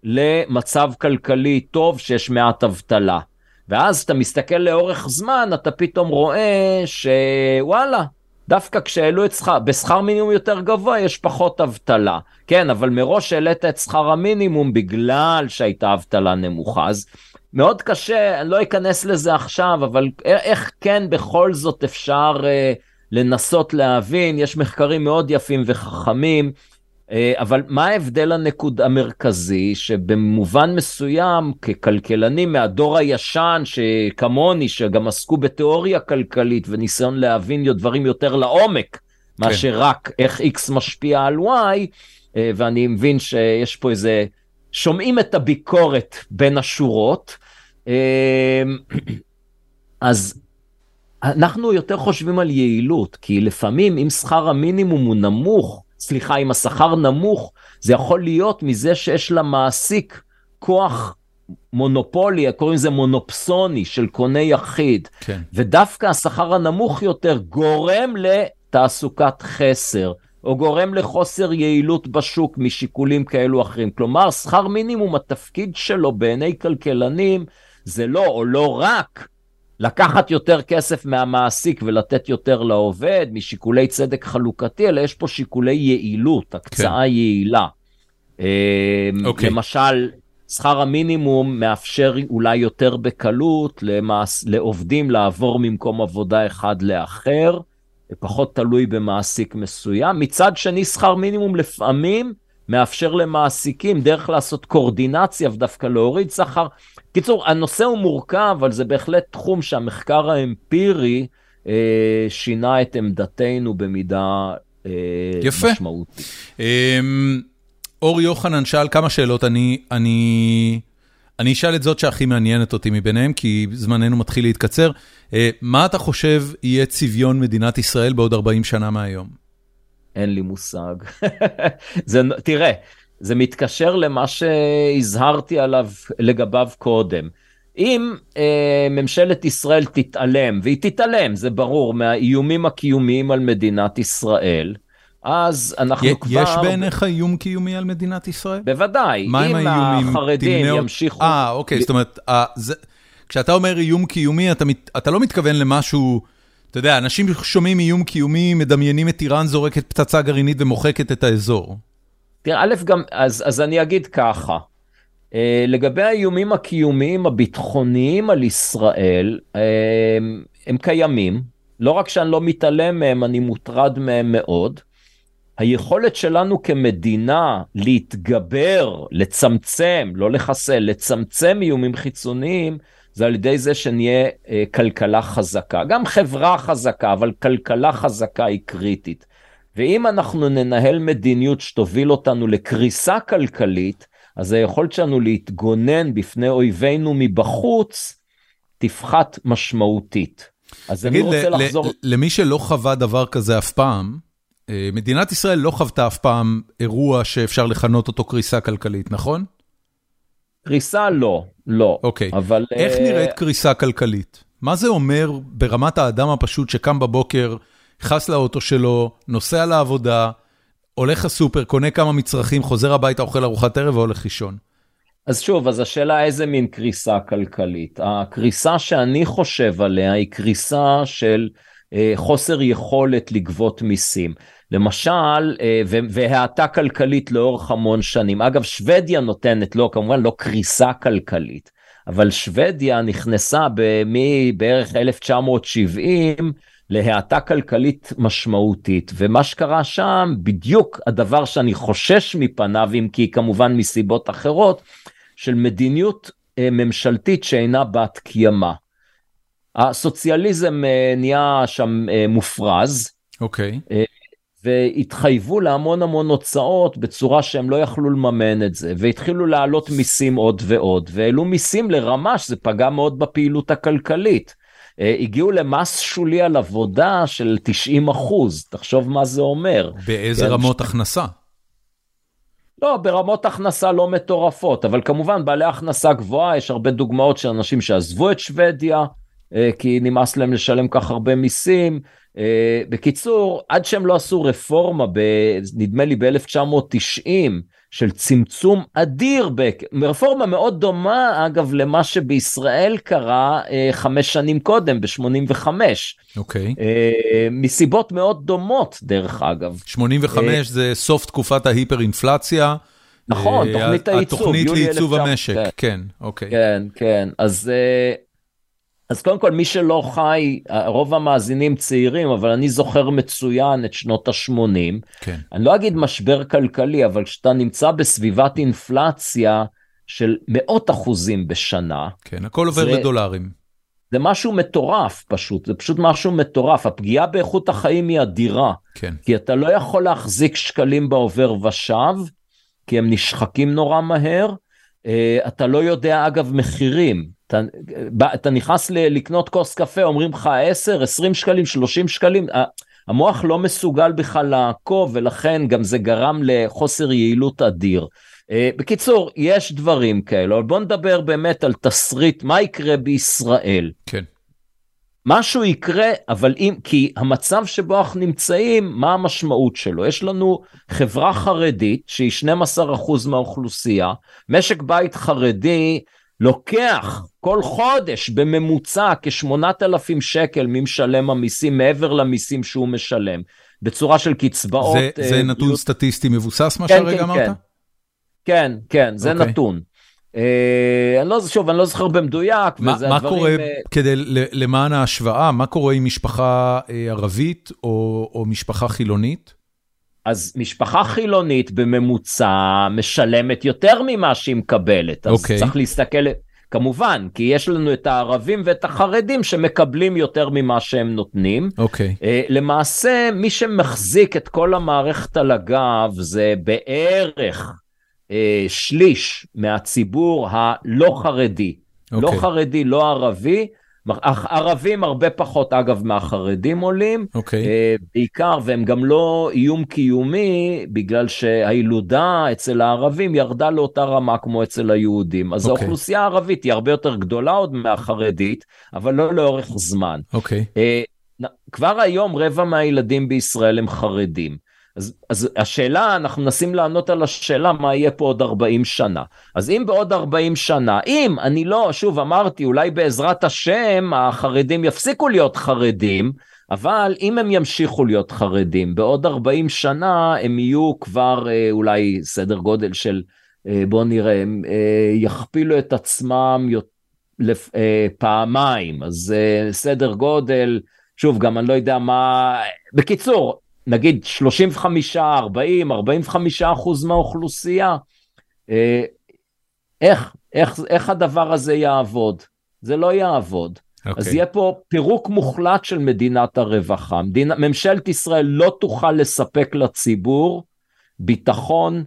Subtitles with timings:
[0.05, 3.21] למצב כלכלי טוב שיש מעט אבטלה.
[3.69, 8.05] ואז אתה מסתכל לאורך זמן, אתה פתאום רואה שוואלה,
[8.51, 12.19] דווקא כשהעלו את שכר, בשכר מינימום יותר גבוה יש פחות אבטלה.
[12.47, 16.89] כן, אבל מראש העלית את שכר המינימום בגלל שהייתה אבטלה נמוכה.
[16.89, 17.07] אז
[17.53, 22.79] מאוד קשה, אני לא אכנס לזה עכשיו, אבל איך כן בכל זאת אפשר uh,
[23.13, 26.53] לנסות להבין, יש מחקרים מאוד יפים וחכמים,
[27.35, 36.67] אבל מה ההבדל הנקוד המרכזי, שבמובן מסוים, ככלכלנים מהדור הישן, שכמוני, שגם עסקו בתיאוריה כלכלית
[36.69, 39.47] וניסיון להבין דברים יותר לעומק, כן.
[39.47, 44.25] מאשר רק איך X משפיע על Y, uh, ואני מבין שיש פה איזה...
[44.73, 47.37] שומעים את הביקורת בין השורות.
[47.87, 47.93] אמ,
[50.01, 50.41] אז
[51.23, 56.97] אנחנו יותר חושבים על יעילות, כי לפעמים אם שכר המינימום הוא נמוך, סליחה, אם השכר
[56.97, 60.23] נמוך, זה יכול להיות מזה שיש למעסיק
[60.59, 61.17] כוח
[61.73, 65.09] מונופולי, קוראים לזה מונופסוני של קונה יחיד.
[65.21, 65.41] כן.
[65.53, 70.13] ודווקא השכר הנמוך יותר גורם לתעסוקת חסר.
[70.45, 73.91] או גורם לחוסר יעילות בשוק משיקולים כאלו אחרים.
[73.91, 77.45] כלומר, שכר מינימום, התפקיד שלו בעיני כלכלנים
[77.85, 79.29] זה לא או לא רק
[79.81, 86.55] לקחת יותר כסף מהמעסיק ולתת יותר לעובד משיקולי צדק חלוקתי, אלא יש פה שיקולי יעילות,
[86.55, 87.13] הקצאה כן.
[87.13, 87.67] יעילה.
[88.39, 88.43] Okay.
[89.25, 89.51] אוקיי.
[89.51, 90.11] למשל,
[90.49, 97.59] שכר המינימום מאפשר אולי יותר בקלות למעש, לעובדים לעבור ממקום עבודה אחד לאחר,
[98.19, 100.19] פחות תלוי במעסיק מסוים.
[100.19, 102.33] מצד שני, שכר מינימום לפעמים
[102.69, 106.67] מאפשר למעסיקים דרך לעשות קורדינציה ודווקא להוריד שכר.
[107.13, 111.27] קיצור, הנושא הוא מורכב, אבל זה בהחלט תחום שהמחקר האמפירי
[111.67, 114.55] אה, שינה את עמדתנו במידה
[114.87, 114.93] אה,
[115.43, 115.73] יפה.
[115.73, 116.27] משמעותית.
[116.61, 117.01] אה,
[118.03, 120.81] אור יוחנן שאל כמה שאלות, אני, אני,
[121.39, 124.91] אני אשאל את זאת שהכי מעניינת אותי מביניהם, כי זמננו מתחיל להתקצר.
[125.35, 129.29] אה, מה אתה חושב יהיה צביון מדינת ישראל בעוד 40 שנה מהיום?
[130.17, 130.95] אין לי מושג.
[132.07, 132.73] זה, תראה,
[133.21, 135.89] זה מתקשר למה שהזהרתי עליו
[136.19, 137.29] לגביו קודם.
[137.79, 144.75] אם אה, ממשלת ישראל תתעלם, והיא תתעלם, זה ברור, מהאיומים הקיומיים על מדינת ישראל,
[145.23, 146.43] אז אנחנו י- כבר...
[146.43, 148.61] יש בעיניך איום קיומי על מדינת ישראל?
[148.65, 149.27] בוודאי.
[149.27, 150.09] מה עם האיומים?
[150.09, 150.77] אם החרדים תמנע...
[150.77, 151.23] ימשיכו...
[151.23, 151.81] אה, אוקיי, ל...
[151.81, 152.75] זאת אומרת, אה, זה...
[153.29, 154.91] כשאתה אומר איום קיומי, אתה, מת...
[154.97, 156.23] אתה לא מתכוון למשהו...
[156.71, 161.77] אתה יודע, אנשים שומעים איום קיומי, מדמיינים את איראן זורקת פצצה גרעינית ומוחקת את האזור.
[162.43, 164.59] תראה, א', גם, אז, אז אני אגיד ככה,
[165.31, 165.35] uh,
[165.69, 169.59] לגבי האיומים הקיומיים הביטחוניים על ישראל, uh,
[170.67, 171.43] הם קיימים,
[171.81, 174.81] לא רק שאני לא מתעלם מהם, אני מוטרד מהם מאוד.
[175.59, 182.79] היכולת שלנו כמדינה להתגבר, לצמצם, לא לחסל, לצמצם איומים חיצוניים,
[183.13, 185.85] זה על ידי זה שנהיה אה, כלכלה חזקה.
[185.85, 189.27] גם חברה חזקה, אבל כלכלה חזקה היא קריטית.
[189.77, 194.07] ואם אנחנו ננהל מדיניות שתוביל אותנו לקריסה כלכלית,
[194.37, 198.21] אז היכולת שלנו להתגונן בפני אויבינו מבחוץ
[198.79, 200.51] תפחת משמעותית.
[200.89, 201.93] אז אני רוצה לחזור...
[202.03, 204.19] למי שלא חווה דבר כזה אף פעם,
[204.71, 209.45] אה, מדינת ישראל לא חוותה אף פעם אירוע שאפשר לכנות אותו קריסה כלכלית, נכון?
[210.65, 211.99] קריסה לא, לא.
[212.03, 212.67] אוקיי, אבל...
[212.73, 213.01] איך uh...
[213.01, 214.45] נראית קריסה כלכלית?
[214.61, 217.57] מה זה אומר ברמת האדם הפשוט שקם בבוקר,
[218.05, 220.31] נכנס לאוטו שלו, נוסע לעבודה,
[220.95, 224.57] הולך לסופר, קונה כמה מצרכים, חוזר הביתה, אוכל ארוחת ערב והולך לישון?
[225.27, 228.01] אז שוב, אז השאלה איזה מין קריסה כלכלית.
[228.03, 231.49] הקריסה שאני חושב עליה היא קריסה של
[231.93, 234.35] אה, חוסר יכולת לגבות מיסים.
[234.71, 238.43] למשל, אה, והאטה כלכלית לאורך המון שנים.
[238.43, 241.71] אגב, שוודיה נותנת לו, כמובן לא קריסה כלכלית,
[242.07, 243.67] אבל שוודיה נכנסה
[244.07, 246.53] מבערך 1970
[246.91, 254.31] להאטה כלכלית משמעותית, ומה שקרה שם, בדיוק הדבר שאני חושש מפניו, אם כי כמובן מסיבות
[254.31, 254.83] אחרות,
[255.37, 258.73] של מדיניות אה, ממשלתית שאינה בת קיימא.
[259.77, 263.11] הסוציאליזם אה, נהיה שם מופרז.
[263.41, 263.81] אוקיי.
[263.91, 263.95] Okay.
[264.65, 270.63] והתחייבו להמון המון הוצאות בצורה שהם לא יכלו לממן את זה, והתחילו להעלות מיסים עוד
[270.65, 274.55] ועוד, והעלו מיסים לרמה שזה פגע מאוד בפעילות הכלכלית.
[275.01, 279.93] אה, הגיעו למס שולי על עבודה של 90 אחוז, תחשוב מה זה אומר.
[280.07, 280.81] באיזה כן, רמות ש...
[280.83, 281.25] הכנסה?
[282.83, 287.81] לא, ברמות הכנסה לא מטורפות, אבל כמובן בעלי הכנסה גבוהה, יש הרבה דוגמאות של אנשים
[287.81, 289.05] שעזבו את שוודיה,
[289.55, 292.01] אה, כי נמאס להם לשלם כך הרבה מיסים,
[292.31, 292.41] Uh,
[292.89, 295.21] בקיצור, עד שהם לא עשו רפורמה, ב,
[295.77, 297.53] נדמה לי ב-1990,
[297.91, 299.51] של צמצום אדיר,
[300.03, 305.67] רפורמה מאוד דומה אגב למה שבישראל קרה uh, חמש שנים קודם, ב-85.
[306.37, 306.75] אוקיי.
[306.77, 306.77] Okay.
[306.77, 306.81] Uh,
[307.51, 309.83] מסיבות מאוד דומות דרך אגב.
[309.87, 312.77] 85 uh, זה סוף תקופת ההיפר-אינפלציה.
[313.29, 314.41] נכון, uh, תוכנית הייצוב.
[314.41, 316.51] התוכנית לייצוב המשק, כן, כן, אוקיי.
[316.51, 317.71] כן, כן, אז...
[319.11, 323.93] Uh, אז קודם כל, מי שלא חי, רוב המאזינים צעירים, אבל אני זוכר מצוין את
[323.93, 325.07] שנות ה-80.
[325.21, 325.37] כן.
[325.53, 329.65] אני לא אגיד משבר כלכלי, אבל כשאתה נמצא בסביבת אינפלציה
[330.07, 332.09] של מאות אחוזים בשנה.
[332.25, 333.51] כן, הכל עובר זה, בדולרים.
[334.13, 336.87] זה משהו מטורף פשוט, זה פשוט משהו מטורף.
[336.87, 338.73] הפגיעה באיכות החיים היא אדירה.
[338.95, 339.15] כן.
[339.23, 342.15] כי אתה לא יכול להחזיק שקלים בעובר ושב,
[342.87, 344.55] כי הם נשחקים נורא מהר.
[345.07, 347.40] אה, אתה לא יודע אגב מחירים.
[347.51, 352.47] אתה, אתה נכנס ל, לקנות כוס קפה, אומרים לך 10, 20 שקלים, 30 שקלים,
[353.09, 358.07] המוח לא מסוגל בכלל לעקוב, ולכן גם זה גרם לחוסר יעילות אדיר.
[358.43, 363.93] Uh, בקיצור, יש דברים כאלו, אבל בוא נדבר באמת על תסריט, מה יקרה בישראל.
[364.07, 364.25] כן.
[365.27, 370.07] משהו יקרה, אבל אם, כי המצב שבו אנחנו נמצאים, מה המשמעות שלו?
[370.07, 374.13] יש לנו חברה חרדית, שהיא 12% מהאוכלוסייה,
[374.49, 376.01] משק בית חרדי,
[376.41, 383.41] לוקח כל חודש בממוצע כ-8,000 שקל ממשלם המיסים מעבר למיסים שהוא משלם,
[383.83, 384.99] בצורה של קצבאות.
[384.99, 387.47] זה, uh, זה נתון סטטיסטי מבוסס מה כן, שהרגע כן, אמרת?
[387.47, 387.53] כן,
[388.45, 389.35] כן, כן, זה okay.
[389.35, 389.47] אוקיי.
[389.47, 389.81] נתון.
[390.33, 390.37] Uh,
[391.21, 393.37] אני לא, שוב, אני לא זוכר במדויק, מה, וזה מה הדברים...
[393.37, 393.89] קורה, uh...
[393.91, 394.13] כדי,
[394.53, 399.60] למען ההשוואה, מה קורה עם משפחה uh, ערבית או, או משפחה חילונית?
[400.25, 405.37] אז משפחה חילונית בממוצע משלמת יותר ממה שהיא מקבלת, אז okay.
[405.37, 405.59] אוקיי.
[405.59, 406.27] צריך להסתכל,
[406.71, 411.69] כמובן, כי יש לנו את הערבים ואת החרדים שמקבלים יותר ממה שהם נותנים.
[411.79, 412.17] אוקיי.
[412.19, 412.23] Okay.
[412.23, 417.73] Uh, למעשה, מי שמחזיק את כל המערכת על הגב זה בערך
[418.29, 418.33] uh,
[418.69, 421.77] שליש מהציבור הלא חרדי.
[421.77, 422.17] Okay.
[422.21, 422.41] לא אוקיי.
[422.41, 423.67] חרדי, לא ערבי,
[424.51, 427.39] ערבים הרבה פחות אגב מהחרדים עולים, okay.
[427.39, 427.67] אוקיי.
[427.67, 434.63] אה, בעיקר והם גם לא איום קיומי בגלל שהילודה אצל הערבים ירדה לאותה רמה כמו
[434.63, 435.55] אצל היהודים.
[435.55, 435.71] אז okay.
[435.71, 435.85] אוקיי.
[435.85, 438.65] האוכלוסייה הערבית היא הרבה יותר גדולה עוד מהחרדית,
[438.95, 440.21] אבל לא לאורך זמן.
[440.35, 440.65] Okay.
[440.77, 441.03] אה,
[441.73, 444.70] כבר היום רבע מהילדים בישראל הם חרדים.
[444.97, 449.23] אז, אז השאלה, אנחנו מנסים לענות על השאלה מה יהיה פה עוד 40 שנה.
[449.55, 455.29] אז אם בעוד 40 שנה, אם אני לא, שוב אמרתי, אולי בעזרת השם החרדים יפסיקו
[455.29, 456.33] להיות חרדים,
[456.71, 462.57] אבל אם הם ימשיכו להיות חרדים, בעוד 40 שנה הם יהיו כבר אה, אולי סדר
[462.57, 463.23] גודל של,
[463.69, 466.69] אה, בואו נראה, הם אה, יכפילו את עצמם
[467.39, 467.71] לפ,
[468.19, 469.35] פעמיים, אז
[469.71, 470.81] סדר גודל,
[471.17, 472.55] שוב, גם אני לא יודע מה,
[472.93, 473.61] בקיצור,
[473.91, 477.97] נגיד 35, 40, 45 אחוז מהאוכלוסייה,
[478.71, 479.03] אה,
[480.01, 482.43] איך, איך, איך הדבר הזה יעבוד?
[482.81, 483.79] זה לא יעבוד.
[483.79, 484.11] Okay.
[484.17, 484.35] אז אוקיי.
[484.35, 487.23] יהיה פה פירוק מוחלט של מדינת הרווחה.
[487.23, 490.65] מדינה, ממשלת ישראל לא תוכל לספק לציבור
[491.19, 492.05] ביטחון,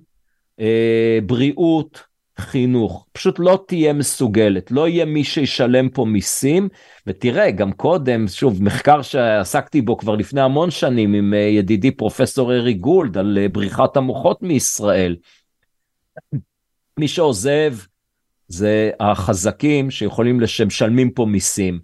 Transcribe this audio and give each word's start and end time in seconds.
אה, 0.60 1.20
בריאות, 1.26 2.04
חינוך, 2.40 3.06
פשוט 3.12 3.40
לא 3.40 3.64
תהיה 3.68 3.94
מסוגלת, 3.94 4.72
לא 4.72 4.88
יהיה 4.88 5.06
מי 5.06 5.24
שישלם 5.24 5.90
פה 5.90 6.06
מיסים, 6.06 6.70
ותראה, 7.08 7.52
גם 7.52 7.72
קודם, 7.72 8.28
שוב, 8.28 8.64
מחקר 8.64 9.02
שעסקתי 9.02 9.82
בו 9.82 9.98
כבר 9.98 10.16
לפני 10.16 10.42
המון 10.42 10.72
שנים 10.72 11.14
עם 11.14 11.34
אה, 11.34 11.40
ידידי 11.40 11.92
פרופסור 11.92 12.54
ארי 12.54 12.74
גולד 12.74 13.18
על 13.18 13.38
אה, 13.42 13.50
בריחת 13.50 13.98
המוחות 13.98 14.44
מישראל. 14.44 15.16
מי 17.00 17.08
שעוזב 17.08 17.76
זה 18.48 18.92
החזקים 19.00 19.92
שיכולים, 19.92 20.48
שמשלמים 20.48 21.12
פה 21.12 21.26
מיסים. 21.26 21.80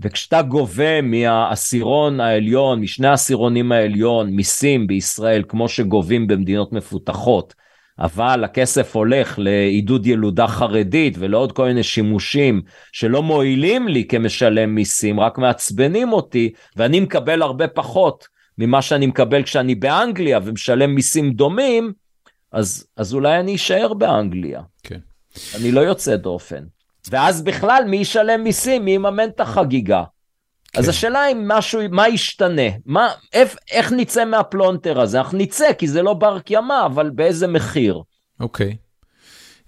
וכשאתה 0.00 0.42
גובה 0.42 1.02
מהעשירון 1.02 2.20
העליון, 2.20 2.80
משני 2.80 3.08
העשירונים 3.08 3.72
העליון, 3.72 4.30
מיסים 4.30 4.86
בישראל, 4.86 5.42
כמו 5.48 5.68
שגובים 5.68 6.26
במדינות 6.26 6.72
מפותחות, 6.72 7.54
אבל 7.98 8.44
הכסף 8.44 8.96
הולך 8.96 9.38
לעידוד 9.38 10.06
ילודה 10.06 10.46
חרדית 10.46 11.14
ולעוד 11.18 11.52
כל 11.52 11.66
מיני 11.66 11.82
שימושים 11.82 12.62
שלא 12.92 13.22
מועילים 13.22 13.88
לי 13.88 14.04
כמשלם 14.04 14.74
מיסים, 14.74 15.20
רק 15.20 15.38
מעצבנים 15.38 16.12
אותי, 16.12 16.52
ואני 16.76 17.00
מקבל 17.00 17.42
הרבה 17.42 17.68
פחות 17.68 18.28
ממה 18.58 18.82
שאני 18.82 19.06
מקבל 19.06 19.42
כשאני 19.42 19.74
באנגליה 19.74 20.40
ומשלם 20.44 20.94
מיסים 20.94 21.32
דומים, 21.32 21.92
אז, 22.52 22.86
אז 22.96 23.14
אולי 23.14 23.40
אני 23.40 23.54
אשאר 23.54 23.94
באנגליה. 23.94 24.62
כן. 24.82 24.98
אני 25.54 25.72
לא 25.72 25.80
יוצא 25.80 26.16
דופן. 26.16 26.64
ואז 27.10 27.42
בכלל, 27.42 27.84
מי 27.86 27.96
ישלם 27.96 28.44
מיסים? 28.44 28.84
מי 28.84 28.90
יממן 28.90 29.28
את 29.28 29.40
החגיגה? 29.40 30.02
כן. 30.74 30.80
אז 30.80 30.88
השאלה 30.88 31.22
היא 31.22 31.36
משהו, 31.38 31.80
מה 31.90 32.08
ישתנה? 32.08 32.62
מה, 32.86 33.08
איך, 33.32 33.56
איך 33.70 33.92
נצא 33.92 34.24
מהפלונטר 34.24 35.00
הזה? 35.00 35.18
אנחנו 35.18 35.38
נצא, 35.38 35.72
כי 35.78 35.88
זה 35.88 36.02
לא 36.02 36.14
בר 36.14 36.38
קיימא, 36.38 36.86
אבל 36.86 37.10
באיזה 37.10 37.46
מחיר? 37.46 38.02
אוקיי. 38.40 38.76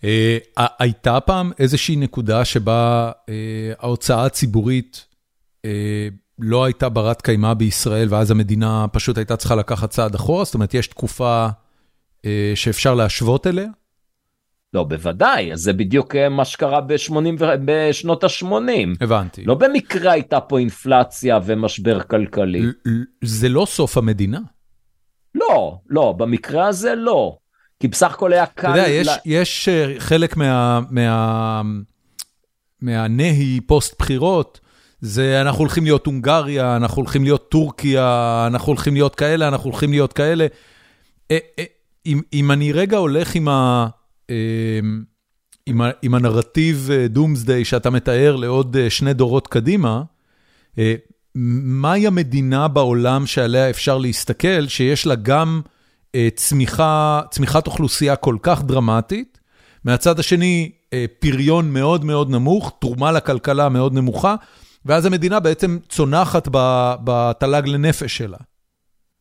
Uh, 0.00 0.62
הייתה 0.78 1.20
פעם 1.20 1.52
איזושהי 1.58 1.96
נקודה 1.96 2.44
שבה 2.44 3.10
uh, 3.10 3.30
ההוצאה 3.78 4.26
הציבורית 4.26 5.06
uh, 5.66 5.68
לא 6.38 6.64
הייתה 6.64 6.88
ברת 6.88 7.22
קיימא 7.22 7.54
בישראל, 7.54 8.08
ואז 8.10 8.30
המדינה 8.30 8.86
פשוט 8.92 9.18
הייתה 9.18 9.36
צריכה 9.36 9.54
לקחת 9.54 9.90
צעד 9.90 10.14
אחורה? 10.14 10.44
זאת 10.44 10.54
אומרת, 10.54 10.74
יש 10.74 10.86
תקופה 10.86 11.48
uh, 11.48 12.26
שאפשר 12.54 12.94
להשוות 12.94 13.46
אליה? 13.46 13.66
לא, 14.74 14.84
בוודאי, 14.84 15.52
אז 15.52 15.60
זה 15.60 15.72
בדיוק 15.72 16.16
אה, 16.16 16.28
מה 16.28 16.44
שקרה 16.44 16.80
ב-80, 16.80 17.42
בשנות 17.64 18.24
ה-80. 18.24 18.46
הבנתי. 19.00 19.44
לא 19.44 19.54
במקרה 19.54 20.12
הייתה 20.12 20.40
פה 20.40 20.58
אינפלציה 20.58 21.38
ומשבר 21.44 22.00
כלכלי. 22.00 22.62
זה 23.24 23.48
לא 23.48 23.66
סוף 23.66 23.98
המדינה. 23.98 24.40
לא, 25.34 25.78
לא, 25.88 26.14
במקרה 26.18 26.66
הזה 26.66 26.94
לא. 26.94 27.38
כי 27.80 27.88
בסך 27.88 28.12
הכל 28.12 28.32
היה 28.32 28.46
קל... 28.46 28.70
אתה 28.70 28.78
יודע, 28.78 28.88
יש, 28.88 29.06
לה... 29.06 29.14
יש 29.24 29.68
אה, 29.68 29.94
חלק 29.98 30.36
מה, 30.36 30.80
מה, 30.90 31.62
מהנהי 32.80 33.60
פוסט 33.66 33.94
בחירות, 33.98 34.60
זה 35.00 35.40
אנחנו 35.40 35.60
הולכים 35.60 35.84
להיות 35.84 36.06
הונגריה, 36.06 36.76
אנחנו 36.76 36.96
הולכים 36.96 37.24
להיות 37.24 37.50
טורקיה, 37.50 38.44
אנחנו 38.46 38.66
הולכים 38.66 38.94
להיות 38.94 39.14
כאלה, 39.14 39.48
אנחנו 39.48 39.70
הולכים 39.70 39.90
להיות 39.90 40.12
כאלה. 40.12 40.46
אה, 41.30 41.38
אם, 42.06 42.20
אם 42.32 42.50
אני 42.50 42.72
רגע 42.72 42.96
הולך 42.96 43.34
עם 43.34 43.48
ה... 43.48 43.86
אמ, 44.30 45.04
עם 45.66 45.80
עם 46.02 46.14
הנרטיב 46.14 46.90
דומסדיי 47.08 47.58
אה, 47.58 47.64
שאתה 47.64 47.90
מתאר 47.90 48.36
לעוד 48.36 48.76
אה, 48.76 48.90
שני 48.90 49.14
דורות 49.14 49.46
קדימה, 49.46 50.02
אה, 50.78 50.94
מהי 51.34 52.06
המדינה 52.06 52.68
בעולם 52.68 53.26
שעליה 53.26 53.70
אפשר 53.70 53.98
להסתכל, 53.98 54.66
שיש 54.68 55.06
לה 55.06 55.14
גם 55.14 55.60
צמיחה, 56.34 57.20
צמיחת 57.30 57.66
אוכלוסייה 57.66 58.16
כל 58.16 58.36
כך 58.42 58.62
דרמטית, 58.62 59.38
מהצד 59.84 60.18
השני 60.18 60.70
פריון 61.18 61.72
מאוד 61.72 62.04
מאוד 62.04 62.30
נמוך, 62.30 62.72
תרומה 62.80 63.12
לכלכלה 63.12 63.68
מאוד 63.68 63.94
נמוכה, 63.94 64.34
ואז 64.86 65.06
המדינה 65.06 65.40
בעצם 65.40 65.78
צונחת 65.88 66.48
בתל"ג 67.04 67.62
לנפש 67.66 68.16
שלה. 68.16 68.38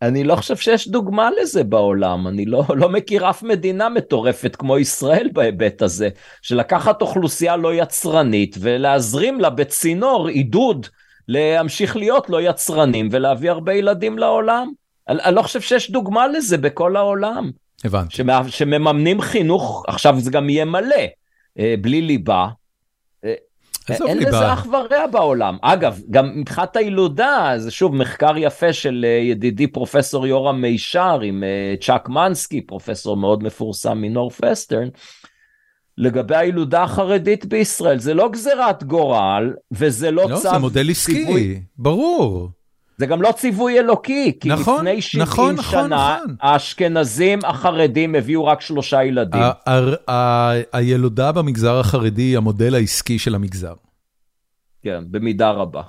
אני 0.02 0.24
לא 0.24 0.36
חושב 0.36 0.56
שיש 0.56 0.88
דוגמה 0.88 1.30
לזה 1.42 1.64
בעולם, 1.64 2.28
אני 2.28 2.46
לא, 2.46 2.64
לא 2.76 2.90
מכיר 2.90 3.30
אף 3.30 3.44
מדינה 3.44 3.90
מטורפת 3.90 4.56
כמו 4.56 4.78
ישראל 4.78 5.30
בהיבט 5.34 5.82
הזה, 5.82 6.10
של 6.42 6.60
לקחת 6.60 7.02
אוכלוסייה 7.02 7.56
לא 7.56 7.74
יצרנית 7.74 8.56
ולהזרים 8.60 9.40
לה 9.40 9.50
בצינור 9.50 10.28
עידוד 10.28 10.88
להמשיך 11.28 11.98
להיות 11.98 12.30
לא 12.30 12.42
יצרנים 12.42 13.10
ולהביא 13.12 13.52
הרבה 13.52 13.74
ילדים 13.74 14.18
לעולם. 14.18 14.72
אני, 15.10 15.20
אני 15.24 15.36
לא 15.36 15.42
חושב 15.42 15.62
שיש 15.62 15.92
דוגמה 15.92 16.28
לזה 16.28 16.58
בכל 16.58 16.96
העולם. 16.96 17.52
הבנתי. 17.84 18.24
שמממנים 18.48 19.22
חינוך, 19.22 19.86
עכשיו 19.88 20.20
זה 20.20 20.32
גם 20.32 20.50
יהיה 20.50 20.66
מלא, 20.66 20.96
אה, 21.60 21.76
בלי 21.82 22.02
ליבה, 22.02 22.48
אין 23.90 24.18
לזה 24.18 24.54
אח 24.54 24.68
ורע 24.68 25.08
בעולם. 25.08 25.58
אגב, 25.62 26.02
גם 26.10 26.40
מבחינת 26.40 26.76
הילודה, 26.76 27.54
זה 27.58 27.72
שוב 27.72 27.96
מחקר 27.96 28.38
יפה 28.38 28.74
של 28.74 29.06
אה, 29.08 29.10
ידידי 29.10 29.68
פרופסור 29.68 30.28
יורם 30.28 30.62
מישר 30.62 31.20
עם 31.24 31.44
אה, 31.44 31.76
צ'אק 31.82 32.10
מנסקי, 32.10 32.62
פרופסור 32.62 33.18
מאוד 33.18 33.44
מפורסם 33.44 33.98
מנורף 33.98 34.42
וסטרן, 34.52 34.88
לגבי 35.98 36.36
הילודה 36.36 36.84
החרדית 36.84 37.46
בישראל. 37.46 38.00
זה 38.00 38.14
לא 38.14 38.30
גזירת 38.30 38.84
גורל, 38.84 39.54
וזה 39.72 40.12
לא, 40.12 40.30
לא 40.30 40.38
צו... 40.38 40.44
לא, 40.44 40.52
זה 40.52 40.58
מודל 40.58 40.90
עסקי, 40.90 41.60
ברור. 41.78 42.50
זה 42.98 43.06
גם 43.06 43.22
לא 43.22 43.32
ציווי 43.32 43.80
אלוקי, 43.80 44.32
כי 44.40 44.50
נכון, 44.50 44.86
לפני 44.86 45.02
70 45.02 45.24
נכון, 45.24 45.56
נכון, 45.56 45.88
שנה 45.88 46.18
נכון. 46.24 46.36
האשכנזים 46.42 47.40
החרדים 47.44 48.16
הביאו 48.16 48.46
רק 48.46 48.62
שלושה 48.62 49.04
ילדים. 49.04 49.42
הילודה 50.74 51.32
במגזר 51.32 51.80
החרדי 51.80 52.22
היא 52.22 52.38
המודל 52.38 52.76
העסקי 52.76 53.20
של 53.20 53.36
המגזר. 53.36 53.74
כן, 54.84 55.04
במידה 55.12 55.52
רבה. 55.52 55.82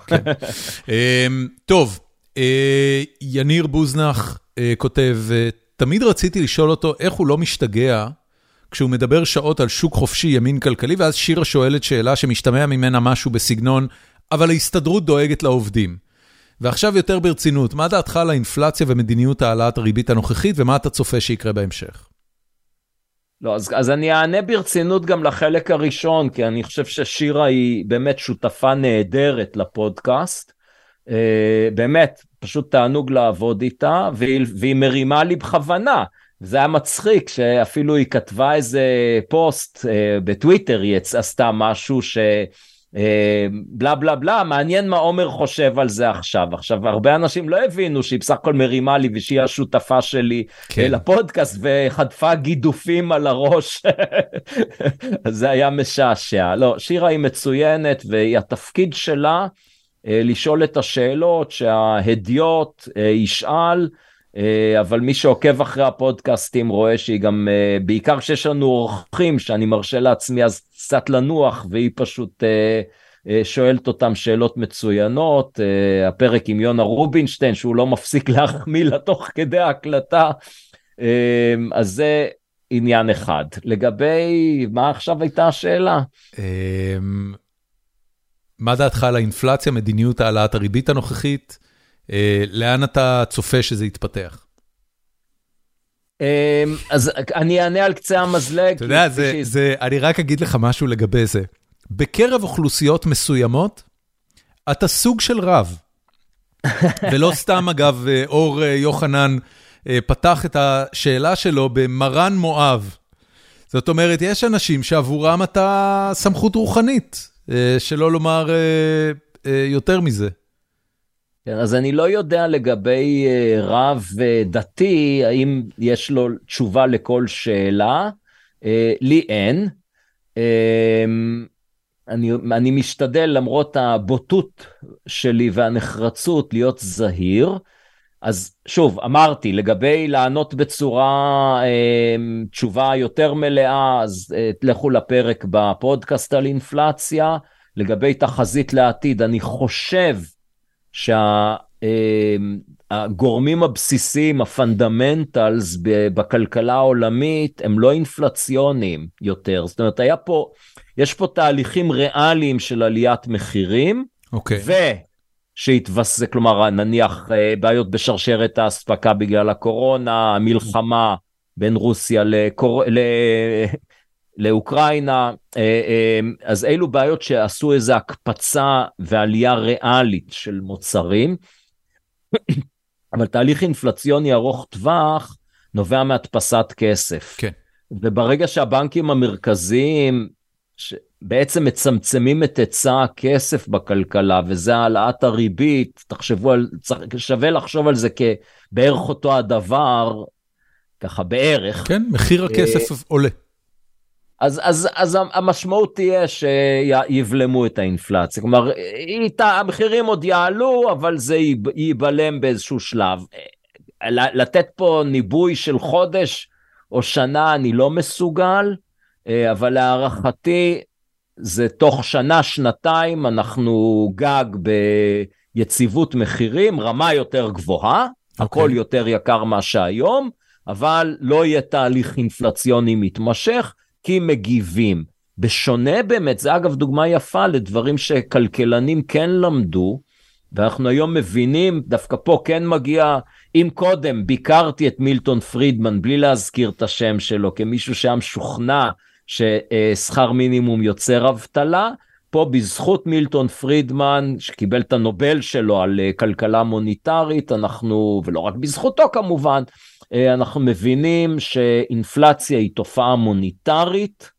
אמ, 0.88 1.48
טוב, 1.64 1.98
אה, 2.36 3.02
יניר 3.20 3.66
בוזנח 3.66 4.38
אה, 4.58 4.72
כותב, 4.78 5.18
אה, 5.30 5.48
תמיד 5.76 6.02
רציתי 6.02 6.42
לשאול 6.42 6.70
אותו 6.70 6.94
איך 7.00 7.12
הוא 7.12 7.26
לא 7.26 7.38
משתגע 7.38 8.06
כשהוא 8.70 8.90
מדבר 8.90 9.24
שעות 9.24 9.60
על 9.60 9.68
שוק 9.68 9.94
חופשי 9.94 10.28
ימין 10.28 10.60
כלכלי, 10.60 10.94
ואז 10.98 11.14
שירה 11.14 11.44
שואלת 11.44 11.84
שאלה 11.84 12.16
שמשתמע 12.16 12.66
ממנה 12.66 13.00
משהו 13.00 13.30
בסגנון, 13.30 13.86
אבל 14.32 14.50
ההסתדרות 14.50 15.04
דואגת 15.04 15.42
לעובדים. 15.42 16.05
ועכשיו 16.60 16.96
יותר 16.96 17.18
ברצינות, 17.18 17.74
מה 17.74 17.88
דעתך 17.88 18.16
על 18.16 18.30
האינפלציה 18.30 18.86
ומדיניות 18.88 19.42
העלאת 19.42 19.78
הריבית 19.78 20.10
הנוכחית, 20.10 20.54
ומה 20.58 20.76
אתה 20.76 20.90
צופה 20.90 21.20
שיקרה 21.20 21.52
בהמשך? 21.52 22.08
לא, 23.40 23.54
אז, 23.54 23.70
אז 23.74 23.90
אני 23.90 24.12
אענה 24.12 24.42
ברצינות 24.42 25.06
גם 25.06 25.24
לחלק 25.24 25.70
הראשון, 25.70 26.28
כי 26.28 26.44
אני 26.44 26.62
חושב 26.62 26.84
ששירה 26.84 27.44
היא 27.44 27.84
באמת 27.88 28.18
שותפה 28.18 28.74
נהדרת 28.74 29.56
לפודקאסט. 29.56 30.52
אה, 31.08 31.68
באמת, 31.74 32.20
פשוט 32.38 32.70
תענוג 32.70 33.10
לעבוד 33.10 33.62
איתה, 33.62 34.10
והיא, 34.14 34.46
והיא 34.58 34.74
מרימה 34.74 35.24
לי 35.24 35.36
בכוונה. 35.36 36.04
זה 36.40 36.56
היה 36.56 36.68
מצחיק 36.68 37.28
שאפילו 37.28 37.96
היא 37.96 38.06
כתבה 38.10 38.54
איזה 38.54 38.82
פוסט 39.28 39.86
אה, 39.86 40.18
בטוויטר, 40.24 40.80
היא 40.80 40.96
עשתה 40.96 41.50
משהו 41.52 42.02
ש... 42.02 42.18
בלה 43.66 43.94
בלה 43.94 44.14
בלה, 44.14 44.44
מעניין 44.44 44.88
מה 44.88 44.96
עומר 44.96 45.28
חושב 45.28 45.78
על 45.78 45.88
זה 45.88 46.10
עכשיו. 46.10 46.48
עכשיו, 46.52 46.88
הרבה 46.88 47.14
אנשים 47.14 47.48
לא 47.48 47.64
הבינו 47.64 48.02
שהיא 48.02 48.20
בסך 48.20 48.34
הכל 48.34 48.52
מרימה 48.52 48.98
לי 48.98 49.08
ושהיא 49.14 49.42
השותפה 49.42 50.02
שלי 50.02 50.44
כן. 50.68 50.90
לפודקאסט 50.92 51.58
וחטפה 51.62 52.34
גידופים 52.34 53.12
על 53.12 53.26
הראש. 53.26 53.82
זה 55.28 55.50
היה 55.50 55.70
משעשע. 55.70 56.54
לא, 56.54 56.78
שירה 56.78 57.08
היא 57.08 57.18
מצוינת 57.18 58.02
והתפקיד 58.08 58.94
שלה 58.94 59.46
אה, 60.06 60.20
לשאול 60.24 60.64
את 60.64 60.76
השאלות 60.76 61.50
שההדיוט 61.50 62.88
אה, 62.96 63.02
ישאל. 63.02 63.88
אה, 64.36 64.80
אבל 64.80 65.00
מי 65.00 65.14
שעוקב 65.14 65.60
אחרי 65.60 65.84
הפודקאסטים 65.84 66.68
רואה 66.68 66.98
שהיא 66.98 67.20
גם, 67.20 67.48
אה, 67.50 67.78
בעיקר 67.84 68.20
כשיש 68.20 68.46
לנו 68.46 68.66
אורחים 68.66 69.38
שאני 69.38 69.66
מרשה 69.66 70.00
לעצמי 70.00 70.44
אז 70.44 70.60
קצת 70.60 71.10
לנוח 71.10 71.66
והיא 71.70 71.90
פשוט 71.94 72.44
אה, 72.44 72.82
שואלת 73.44 73.86
אותם 73.86 74.14
שאלות 74.14 74.56
מצוינות, 74.56 75.60
הפרק 76.08 76.48
עם 76.48 76.60
יונה 76.60 76.82
רובינשטיין 76.82 77.54
שהוא 77.54 77.76
לא 77.76 77.86
מפסיק 77.86 78.28
להחמיא 78.28 78.84
לה 78.84 78.98
תוך 78.98 79.28
כדי 79.34 79.58
ההקלטה, 79.58 80.30
אז 81.72 81.90
זה 81.90 82.28
עניין 82.70 83.10
אחד. 83.10 83.44
לגבי, 83.64 84.66
מה 84.70 84.90
עכשיו 84.90 85.22
הייתה 85.22 85.48
השאלה? 85.48 86.00
מה 88.58 88.76
דעתך 88.76 89.04
על 89.04 89.16
האינפלציה, 89.16 89.72
מדיניות 89.72 90.20
העלאת 90.20 90.54
הריבית 90.54 90.88
הנוכחית? 90.88 91.58
אה, 92.12 92.44
לאן 92.50 92.84
אתה 92.84 93.24
צופה 93.30 93.62
שזה 93.62 93.86
יתפתח? 93.86 94.46
אה, 96.20 96.64
אז 96.90 97.10
אני 97.34 97.60
אענה 97.62 97.84
על 97.84 97.92
קצה 97.92 98.20
המזלג. 98.20 98.76
אתה 98.76 98.84
יודע, 98.84 99.08
זה, 99.08 99.38
זה, 99.42 99.74
אני 99.80 99.98
רק 99.98 100.20
אגיד 100.20 100.40
לך 100.40 100.56
משהו 100.60 100.86
לגבי 100.86 101.26
זה. 101.26 101.42
בקרב 101.90 102.42
אוכלוסיות 102.42 103.06
מסוימות, 103.06 103.82
אתה 104.70 104.88
סוג 104.88 105.20
של 105.20 105.40
רב. 105.40 105.76
ולא 107.12 107.30
סתם, 107.34 107.68
אגב, 107.68 108.06
אה, 108.08 108.24
אור 108.26 108.62
אה, 108.62 108.68
יוחנן 108.68 109.36
פתח 110.06 110.46
את 110.46 110.56
השאלה 110.58 111.36
שלו 111.36 111.68
במרן 111.68 112.36
מואב. 112.36 112.96
זאת 113.68 113.88
אומרת, 113.88 114.22
יש 114.22 114.44
אנשים 114.44 114.82
שעבורם 114.82 115.42
אתה 115.42 116.10
סמכות 116.14 116.54
רוחנית, 116.54 117.28
שלא 117.78 118.12
לומר 118.12 118.50
יותר 119.44 120.00
מזה. 120.00 120.28
כן, 121.46 121.58
אז 121.58 121.74
אני 121.74 121.92
לא 121.92 122.10
יודע 122.10 122.46
לגבי 122.46 123.26
אה, 123.26 123.58
רב 123.60 124.04
אה, 124.20 124.42
דתי, 124.46 125.22
האם 125.24 125.62
יש 125.78 126.10
לו 126.10 126.28
תשובה 126.46 126.86
לכל 126.86 127.26
שאלה. 127.26 128.10
אה, 128.64 128.92
לי 129.00 129.26
אין. 129.28 129.68
אה, 130.36 131.04
אני, 132.08 132.32
אני 132.52 132.70
משתדל 132.70 133.26
למרות 133.26 133.76
הבוטות 133.76 134.66
שלי 135.06 135.50
והנחרצות 135.52 136.54
להיות 136.54 136.78
זהיר. 136.78 137.58
אז 138.22 138.56
שוב, 138.68 139.00
אמרתי, 139.00 139.52
לגבי 139.52 140.08
לענות 140.08 140.54
בצורה, 140.54 141.60
תשובה 142.50 142.96
יותר 142.96 143.34
מלאה, 143.34 144.02
אז 144.02 144.34
לכו 144.62 144.90
לפרק 144.90 145.44
בפודקאסט 145.50 146.34
על 146.34 146.46
אינפלציה. 146.46 147.36
לגבי 147.76 148.14
תחזית 148.14 148.72
לעתיד, 148.72 149.22
אני 149.22 149.40
חושב 149.40 150.16
שהגורמים 152.90 153.62
הבסיסיים, 153.62 154.40
ה-fundamentals 154.40 155.76
בכלכלה 156.14 156.74
העולמית, 156.74 157.60
הם 157.64 157.78
לא 157.78 157.92
אינפלציוניים 157.92 159.06
יותר. 159.22 159.66
זאת 159.66 159.80
אומרת, 159.80 160.00
היה 160.00 160.16
פה, 160.16 160.50
יש 160.98 161.14
פה 161.14 161.26
תהליכים 161.34 161.92
ריאליים 161.92 162.58
של 162.58 162.82
עליית 162.82 163.28
מחירים, 163.28 164.04
אוקיי. 164.32 164.62
ושהתווסף, 165.56 166.26
כלומר, 166.32 166.70
נניח 166.70 167.28
אה, 167.32 167.54
בעיות 167.60 167.90
בשרשרת 167.90 168.58
האספקה 168.58 169.12
בגלל 169.12 169.50
הקורונה, 169.50 170.36
המלחמה 170.36 171.14
בין 171.56 171.76
רוסיה 171.76 172.24
לקור... 172.24 172.84
לאוקראינה, 174.36 175.32
אה, 175.56 175.62
אה, 175.62 176.20
אז 176.44 176.64
אלו 176.64 176.88
בעיות 176.88 177.22
שעשו 177.22 177.72
איזו 177.72 177.92
הקפצה 177.92 178.84
ועלייה 178.98 179.54
ריאלית 179.54 180.28
של 180.30 180.60
מוצרים, 180.60 181.36
אבל 183.14 183.26
תהליך 183.26 183.62
אינפלציוני 183.62 184.32
ארוך 184.32 184.66
טווח 184.70 185.36
נובע 185.74 186.04
מהדפסת 186.04 186.66
כסף. 186.76 187.36
כן. 187.38 187.50
וברגע 187.90 188.48
שהבנקים 188.48 189.10
המרכזיים 189.10 190.28
בעצם 191.22 191.64
מצמצמים 191.64 192.42
את 192.42 192.58
היצע 192.58 193.02
הכסף 193.02 193.68
בכלכלה, 193.68 194.40
וזה 194.46 194.76
העלאת 194.76 195.24
הריבית, 195.24 196.04
תחשבו 196.08 196.52
על, 196.52 196.68
שווה 197.16 197.50
לחשוב 197.50 197.88
על 197.88 197.94
זה 197.94 198.08
כבערך 198.08 199.08
אותו 199.08 199.36
הדבר, 199.36 200.24
ככה 201.00 201.22
בערך. 201.22 201.88
כן, 201.88 202.02
מחיר 202.10 202.44
הכסף 202.44 203.04
עולה. 203.08 203.28
אז, 204.40 204.60
אז, 204.64 204.88
אז 204.94 205.18
המשמעות 205.32 205.94
תהיה 205.94 206.28
שיבלמו 206.28 207.66
את 207.66 207.78
האינפלציה. 207.78 208.42
כלומר, 208.42 208.72
איתה, 209.06 209.46
המחירים 209.46 210.06
עוד 210.06 210.24
יעלו, 210.24 210.92
אבל 210.92 211.18
זה 211.18 211.38
ייבלם 211.76 212.40
באיזשהו 212.40 212.80
שלב. 212.80 213.18
לתת 214.10 214.66
פה 214.76 215.02
ניבוי 215.06 215.56
של 215.56 215.78
חודש 215.78 216.48
או 216.92 217.02
שנה 217.02 217.54
אני 217.54 217.72
לא 217.72 217.90
מסוגל, 217.90 218.74
אבל 219.28 219.70
להערכתי 219.70 220.80
זה 221.36 221.68
תוך 221.68 222.04
שנה, 222.04 222.42
שנתיים, 222.42 223.26
אנחנו 223.26 224.08
גג 224.14 224.44
ביציבות 225.54 226.14
מחירים, 226.14 226.80
רמה 226.80 227.14
יותר 227.14 227.50
גבוהה, 227.50 228.06
okay. 228.06 228.44
הכל 228.44 228.70
יותר 228.72 229.08
יקר 229.08 229.44
מה 229.44 229.62
שהיום, 229.62 230.30
אבל 230.68 231.16
לא 231.20 231.44
יהיה 231.44 231.60
תהליך 231.60 232.16
אינפלציוני 232.16 232.94
מתמשך. 232.94 233.74
כי 234.06 234.20
מגיבים. 234.20 235.04
בשונה 235.38 236.02
באמת, 236.02 236.38
זה 236.38 236.56
אגב 236.56 236.74
דוגמה 236.74 237.08
יפה 237.08 237.46
לדברים 237.46 237.98
שכלכלנים 237.98 239.02
כן 239.02 239.30
למדו, 239.30 240.00
ואנחנו 240.52 240.88
היום 240.88 241.14
מבינים, 241.14 241.82
דווקא 241.86 242.16
פה 242.24 242.42
כן 242.44 242.66
מגיע, 242.66 243.18
אם 243.54 243.68
קודם 243.74 244.26
ביקרתי 244.26 244.88
את 244.88 244.94
מילטון 244.98 245.40
פרידמן 245.40 246.02
בלי 246.02 246.16
להזכיר 246.16 246.70
את 246.70 246.82
השם 246.82 247.20
שלו, 247.20 247.54
כמישהו 247.54 247.94
שהיה 247.94 248.16
משוכנע 248.16 248.90
ששכר 249.26 250.32
מינימום 250.32 250.82
יוצר 250.82 251.28
אבטלה, 251.28 251.90
פה 252.30 252.44
בזכות 252.50 253.06
מילטון 253.06 253.48
פרידמן, 253.48 254.34
שקיבל 254.38 254.80
את 254.80 254.92
הנובל 254.92 255.40
שלו 255.40 255.82
על 255.82 256.00
כלכלה 256.16 256.62
מוניטרית, 256.62 257.52
אנחנו, 257.52 258.22
ולא 258.24 258.40
רק 258.40 258.54
בזכותו 258.54 259.02
כמובן, 259.12 259.62
אנחנו 260.14 260.60
מבינים 260.60 261.40
שאינפלציה 261.40 262.58
היא 262.58 262.70
תופעה 262.74 263.16
מוניטרית, 263.16 264.36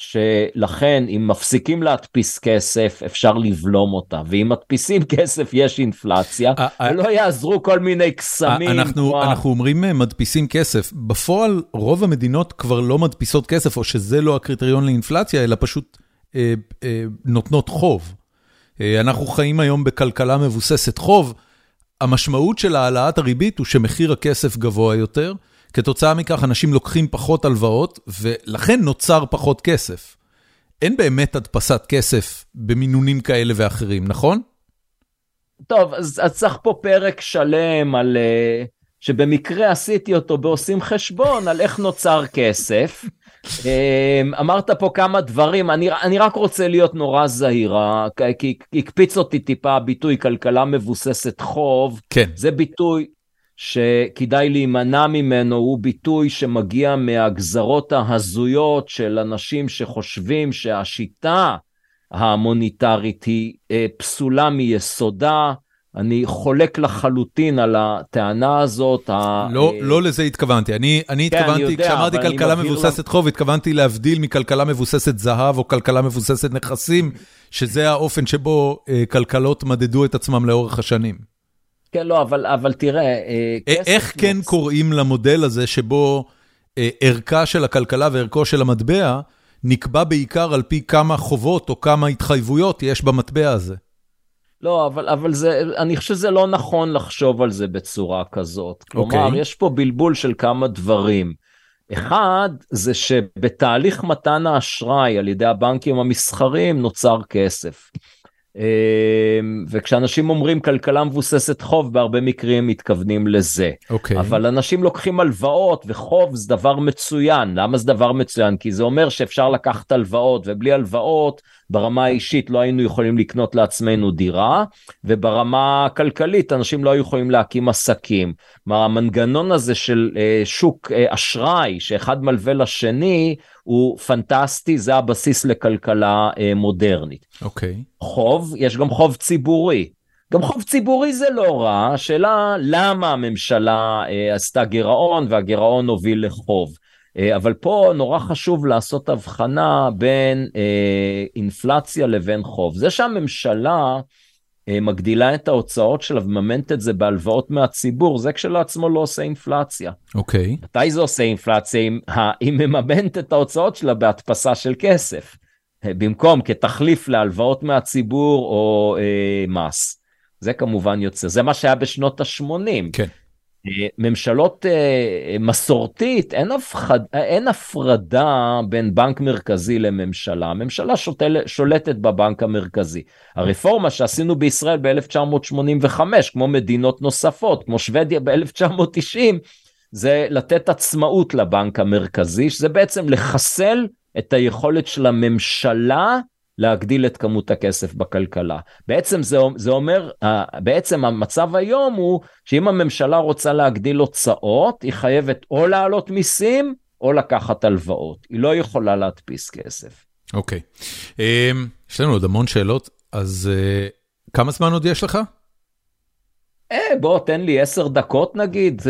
שלכן 0.00 1.04
אם 1.08 1.28
מפסיקים 1.28 1.82
להדפיס 1.82 2.38
כסף 2.38 3.02
אפשר 3.06 3.32
לבלום 3.32 3.92
אותה, 3.92 4.22
ואם 4.26 4.48
מדפיסים 4.48 5.02
כסף 5.16 5.50
יש 5.52 5.78
אינפלציה, 5.78 6.52
ולא 6.90 7.10
יעזרו 7.10 7.62
כל 7.62 7.78
מיני 7.78 8.12
קסמים. 8.12 8.70
אנחנו, 8.70 9.22
אנחנו 9.22 9.50
אומרים 9.50 9.80
מדפיסים 9.98 10.48
כסף, 10.48 10.92
בפועל 10.92 11.62
רוב 11.72 12.04
המדינות 12.04 12.52
כבר 12.52 12.80
לא 12.80 12.98
מדפיסות 12.98 13.46
כסף, 13.46 13.76
או 13.76 13.84
שזה 13.84 14.20
לא 14.20 14.36
הקריטריון 14.36 14.84
לאינפלציה, 14.84 15.44
אלא 15.44 15.56
פשוט 15.60 15.98
אה, 16.36 16.54
אה, 16.82 17.04
נותנות 17.24 17.68
חוב. 17.68 18.14
אה, 18.80 19.00
אנחנו 19.00 19.26
חיים 19.26 19.60
היום 19.60 19.84
בכלכלה 19.84 20.38
מבוססת 20.38 20.98
חוב, 20.98 21.34
המשמעות 22.00 22.58
של 22.58 22.76
העלאת 22.76 23.18
הריבית 23.18 23.58
הוא 23.58 23.66
שמחיר 23.66 24.12
הכסף 24.12 24.56
גבוה 24.56 24.96
יותר, 24.96 25.32
כתוצאה 25.72 26.14
מכך 26.14 26.44
אנשים 26.44 26.74
לוקחים 26.74 27.08
פחות 27.08 27.44
הלוואות, 27.44 27.98
ולכן 28.20 28.80
נוצר 28.80 29.24
פחות 29.30 29.60
כסף. 29.60 30.16
אין 30.82 30.96
באמת 30.96 31.36
הדפסת 31.36 31.86
כסף 31.88 32.44
במינונים 32.54 33.20
כאלה 33.20 33.54
ואחרים, 33.56 34.08
נכון? 34.08 34.40
טוב, 35.66 35.94
אז, 35.94 36.20
אז 36.22 36.32
צריך 36.32 36.58
פה 36.62 36.78
פרק 36.82 37.20
שלם 37.20 37.94
על... 37.94 38.16
Uh, 38.16 38.80
שבמקרה 39.00 39.70
עשיתי 39.70 40.14
אותו 40.14 40.38
בעושים 40.38 40.80
חשבון 40.80 41.48
על 41.48 41.60
איך 41.60 41.78
נוצר 41.78 42.26
כסף. 42.26 43.04
אמ, 43.64 44.34
אמרת 44.34 44.70
פה 44.70 44.90
כמה 44.94 45.20
דברים, 45.20 45.70
אני, 45.70 45.90
אני 45.92 46.18
רק 46.18 46.34
רוצה 46.34 46.68
להיות 46.68 46.94
נורא 46.94 47.26
זהיר, 47.26 47.74
כי 48.38 48.58
הקפיץ 48.74 49.16
אותי 49.16 49.38
טיפה 49.38 49.72
הביטוי 49.72 50.18
כלכלה 50.18 50.64
מבוססת 50.64 51.40
חוב, 51.40 52.00
כן. 52.10 52.30
זה 52.34 52.50
ביטוי 52.50 53.06
שכדאי 53.56 54.48
להימנע 54.48 55.06
ממנו, 55.06 55.56
הוא 55.56 55.78
ביטוי 55.80 56.30
שמגיע 56.30 56.96
מהגזרות 56.96 57.92
ההזויות 57.92 58.88
של 58.88 59.18
אנשים 59.18 59.68
שחושבים 59.68 60.52
שהשיטה 60.52 61.56
המוניטרית 62.10 63.24
היא 63.24 63.54
אה, 63.70 63.86
פסולה 63.98 64.50
מיסודה. 64.50 65.52
אני 65.96 66.22
חולק 66.26 66.78
לחלוטין 66.78 67.58
על 67.58 67.76
הטענה 67.78 68.60
הזאת. 68.60 69.10
לא, 69.50 69.72
אה, 69.74 69.78
לא 69.80 70.02
לזה 70.02 70.22
התכוונתי, 70.22 70.74
אני, 70.74 71.02
אני 71.08 71.30
כן, 71.30 71.36
התכוונתי, 71.36 71.64
אני 71.64 71.72
יודע, 71.72 71.84
כשאמרתי 71.84 72.16
כלכלה 72.22 72.54
מבוססת 72.54 73.08
חוב, 73.08 73.28
התכוונתי 73.28 73.72
להבדיל 73.72 74.18
מכלכלה 74.18 74.64
מבוססת 74.64 75.18
זהב 75.18 75.58
או 75.58 75.68
כלכלה 75.68 76.02
מבוססת 76.02 76.52
נכסים, 76.52 77.12
שזה 77.50 77.90
האופן 77.90 78.26
שבו 78.26 78.84
אה, 78.88 79.04
כלכלות 79.06 79.64
מדדו 79.64 80.04
את 80.04 80.14
עצמם 80.14 80.44
לאורך 80.46 80.78
השנים. 80.78 81.18
כן, 81.92 82.06
לא, 82.06 82.22
אבל, 82.22 82.46
אבל 82.46 82.72
תראה, 82.72 83.02
אה, 83.02 83.58
איך 83.86 84.12
כן 84.18 84.36
נוצ... 84.36 84.46
קוראים 84.46 84.92
למודל 84.92 85.44
הזה 85.44 85.66
שבו 85.66 86.24
אה, 86.78 86.88
ערכה 87.00 87.46
של 87.46 87.64
הכלכלה 87.64 88.08
וערכו 88.12 88.44
של 88.44 88.60
המטבע 88.60 89.20
נקבע 89.64 90.04
בעיקר 90.04 90.54
על 90.54 90.62
פי 90.62 90.82
כמה 90.88 91.16
חובות 91.16 91.68
או 91.68 91.80
כמה 91.80 92.06
התחייבויות 92.06 92.82
יש 92.82 93.04
במטבע 93.04 93.50
הזה? 93.50 93.74
לא, 94.62 94.86
אבל, 94.86 95.08
אבל 95.08 95.32
זה, 95.32 95.62
אני 95.76 95.96
חושב 95.96 96.14
שזה 96.14 96.30
לא 96.30 96.46
נכון 96.46 96.92
לחשוב 96.92 97.42
על 97.42 97.50
זה 97.50 97.66
בצורה 97.66 98.24
כזאת. 98.32 98.84
כלומר, 98.90 99.14
okay. 99.14 99.26
אוקיי. 99.26 99.40
יש 99.40 99.54
פה 99.54 99.68
בלבול 99.68 100.14
של 100.14 100.32
כמה 100.38 100.68
דברים. 100.68 101.34
אחד, 101.92 102.50
זה 102.70 102.94
שבתהליך 102.94 104.04
מתן 104.04 104.46
האשראי 104.46 105.18
על 105.18 105.28
ידי 105.28 105.44
הבנקים 105.44 105.98
המסחריים 105.98 106.82
נוצר 106.82 107.18
כסף. 107.28 107.90
אמ, 108.56 109.64
וכשאנשים 109.68 110.30
אומרים 110.30 110.60
כלכלה 110.60 111.04
מבוססת 111.04 111.62
חוב, 111.62 111.92
בהרבה 111.92 112.20
מקרים 112.20 112.66
מתכוונים 112.66 113.26
לזה. 113.26 113.70
אוקיי. 113.90 114.16
Okay. 114.16 114.20
אבל 114.20 114.46
אנשים 114.46 114.82
לוקחים 114.82 115.20
הלוואות, 115.20 115.84
וחוב 115.88 116.34
זה 116.34 116.48
דבר 116.48 116.76
מצוין. 116.76 117.54
למה 117.54 117.78
זה 117.78 117.86
דבר 117.86 118.12
מצוין? 118.12 118.56
כי 118.56 118.72
זה 118.72 118.82
אומר 118.82 119.08
שאפשר 119.08 119.48
לקחת 119.48 119.92
הלוואות, 119.92 120.42
ובלי 120.46 120.72
הלוואות, 120.72 121.42
ברמה 121.70 122.04
האישית 122.04 122.50
לא 122.50 122.58
היינו 122.58 122.82
יכולים 122.82 123.18
לקנות 123.18 123.54
לעצמנו 123.54 124.10
דירה, 124.10 124.64
וברמה 125.04 125.86
הכלכלית 125.86 126.52
אנשים 126.52 126.84
לא 126.84 126.90
היו 126.90 127.00
יכולים 127.00 127.30
להקים 127.30 127.68
עסקים. 127.68 128.32
כלומר, 128.64 128.82
המנגנון 128.82 129.52
הזה 129.52 129.74
של 129.74 130.10
אה, 130.16 130.42
שוק 130.44 130.92
אה, 130.92 131.06
אשראי, 131.08 131.80
שאחד 131.80 132.24
מלווה 132.24 132.54
לשני, 132.54 133.36
הוא 133.62 133.98
פנטסטי, 133.98 134.78
זה 134.78 134.94
הבסיס 134.94 135.44
לכלכלה 135.44 136.30
אה, 136.38 136.54
מודרנית. 136.54 137.26
אוקיי. 137.42 137.74
Okay. 137.78 138.04
חוב, 138.04 138.54
יש 138.56 138.76
גם 138.76 138.90
חוב 138.90 139.16
ציבורי. 139.16 139.90
גם 140.32 140.42
חוב 140.42 140.62
ציבורי 140.62 141.12
זה 141.12 141.26
לא 141.30 141.62
רע, 141.62 141.90
השאלה 141.94 142.56
למה 142.60 143.10
הממשלה 143.10 144.02
אה, 144.08 144.34
עשתה 144.34 144.64
גירעון 144.64 145.26
והגירעון 145.30 145.88
הוביל 145.88 146.26
לחוב. 146.26 146.74
אה, 147.18 147.36
אבל 147.36 147.54
פה 147.54 147.92
נורא 147.96 148.18
חשוב 148.18 148.66
לעשות 148.66 149.08
הבחנה 149.08 149.90
בין 149.96 150.48
אה, 150.56 151.24
אינפלציה 151.36 152.06
לבין 152.06 152.42
חוב. 152.42 152.76
זה 152.76 152.90
שהממשלה 152.90 154.00
מגדילה 154.80 155.34
את 155.34 155.48
ההוצאות 155.48 156.02
שלה 156.02 156.20
ומממנת 156.24 156.72
את 156.72 156.80
זה 156.80 156.92
בהלוואות 156.92 157.50
מהציבור, 157.50 158.18
זה 158.18 158.32
כשלעצמו 158.32 158.88
לא 158.88 159.00
עושה 159.00 159.22
אינפלציה. 159.22 159.92
אוקיי. 160.14 160.56
Okay. 160.60 160.64
מתי 160.64 160.90
זה 160.90 161.00
עושה 161.00 161.22
אינפלציה? 161.22 161.80
אם 161.80 162.00
היא 162.40 162.52
מממנת 162.52 163.18
את 163.18 163.32
ההוצאות 163.32 163.76
שלה 163.76 163.94
בהדפסה 163.94 164.54
של 164.54 164.74
כסף, 164.78 165.36
במקום 165.84 166.42
כתחליף 166.42 167.08
להלוואות 167.08 167.62
מהציבור 167.62 168.46
או 168.46 168.96
אה, 168.98 169.44
מס. 169.48 170.00
זה 170.40 170.52
כמובן 170.52 171.02
יוצא, 171.02 171.28
זה 171.28 171.42
מה 171.42 171.54
שהיה 171.54 171.74
בשנות 171.74 172.20
ה-80. 172.20 172.90
כן. 172.92 173.06
ממשלות 173.98 174.66
אה, 174.66 175.36
מסורתית, 175.40 176.34
אין, 176.34 176.52
הפחד, 176.52 177.00
אין 177.12 177.48
הפרדה 177.48 178.60
בין 178.68 178.94
בנק 178.94 179.20
מרכזי 179.20 179.78
לממשלה, 179.78 180.46
הממשלה 180.46 180.96
שותל, 180.96 181.36
שולטת 181.46 181.96
בבנק 181.96 182.42
המרכזי. 182.42 183.02
הרפורמה 183.36 183.90
שעשינו 183.90 184.36
בישראל 184.36 184.78
ב-1985, 184.82 186.00
כמו 186.32 186.48
מדינות 186.48 187.02
נוספות, 187.02 187.64
כמו 187.64 187.78
שוודיה 187.78 188.20
ב-1990, 188.20 189.18
זה 189.92 190.26
לתת 190.30 190.68
עצמאות 190.68 191.34
לבנק 191.34 191.80
המרכזי, 191.80 192.50
שזה 192.50 192.68
בעצם 192.68 193.08
לחסל 193.08 193.86
את 194.18 194.32
היכולת 194.32 194.86
של 194.86 195.06
הממשלה 195.06 196.18
להגדיל 196.58 197.06
את 197.06 197.16
כמות 197.16 197.50
הכסף 197.50 197.94
בכלכלה. 197.94 198.58
בעצם 198.88 199.22
זה, 199.22 199.38
זה 199.56 199.70
אומר, 199.70 200.10
בעצם 200.62 201.04
המצב 201.04 201.56
היום 201.56 201.94
הוא 201.94 202.20
שאם 202.44 202.68
הממשלה 202.68 203.16
רוצה 203.16 203.52
להגדיל 203.52 203.96
הוצאות, 203.96 204.82
היא 204.82 204.92
חייבת 204.92 205.46
או 205.50 205.66
להעלות 205.66 206.10
מיסים 206.10 206.74
או 207.00 207.12
לקחת 207.12 207.64
הלוואות. 207.64 208.26
היא 208.30 208.40
לא 208.40 208.56
יכולה 208.56 208.96
להדפיס 208.96 209.50
כסף. 209.50 210.06
אוקיי. 210.34 210.60
Okay. 210.60 210.82
אמ, 211.18 211.66
um, 211.66 211.90
יש 211.92 212.00
לנו 212.00 212.12
עוד 212.12 212.24
המון 212.24 212.46
שאלות, 212.46 212.90
אז 213.12 213.50
uh, 213.52 214.32
כמה 214.32 214.52
זמן 214.52 214.72
עוד 214.72 214.84
יש 214.84 215.04
לך? 215.04 215.18
אה, 216.72 216.78
בוא, 217.00 217.18
תן 217.18 217.40
לי 217.40 217.60
עשר 217.60 217.88
דקות 217.88 218.36
נגיד. 218.36 218.82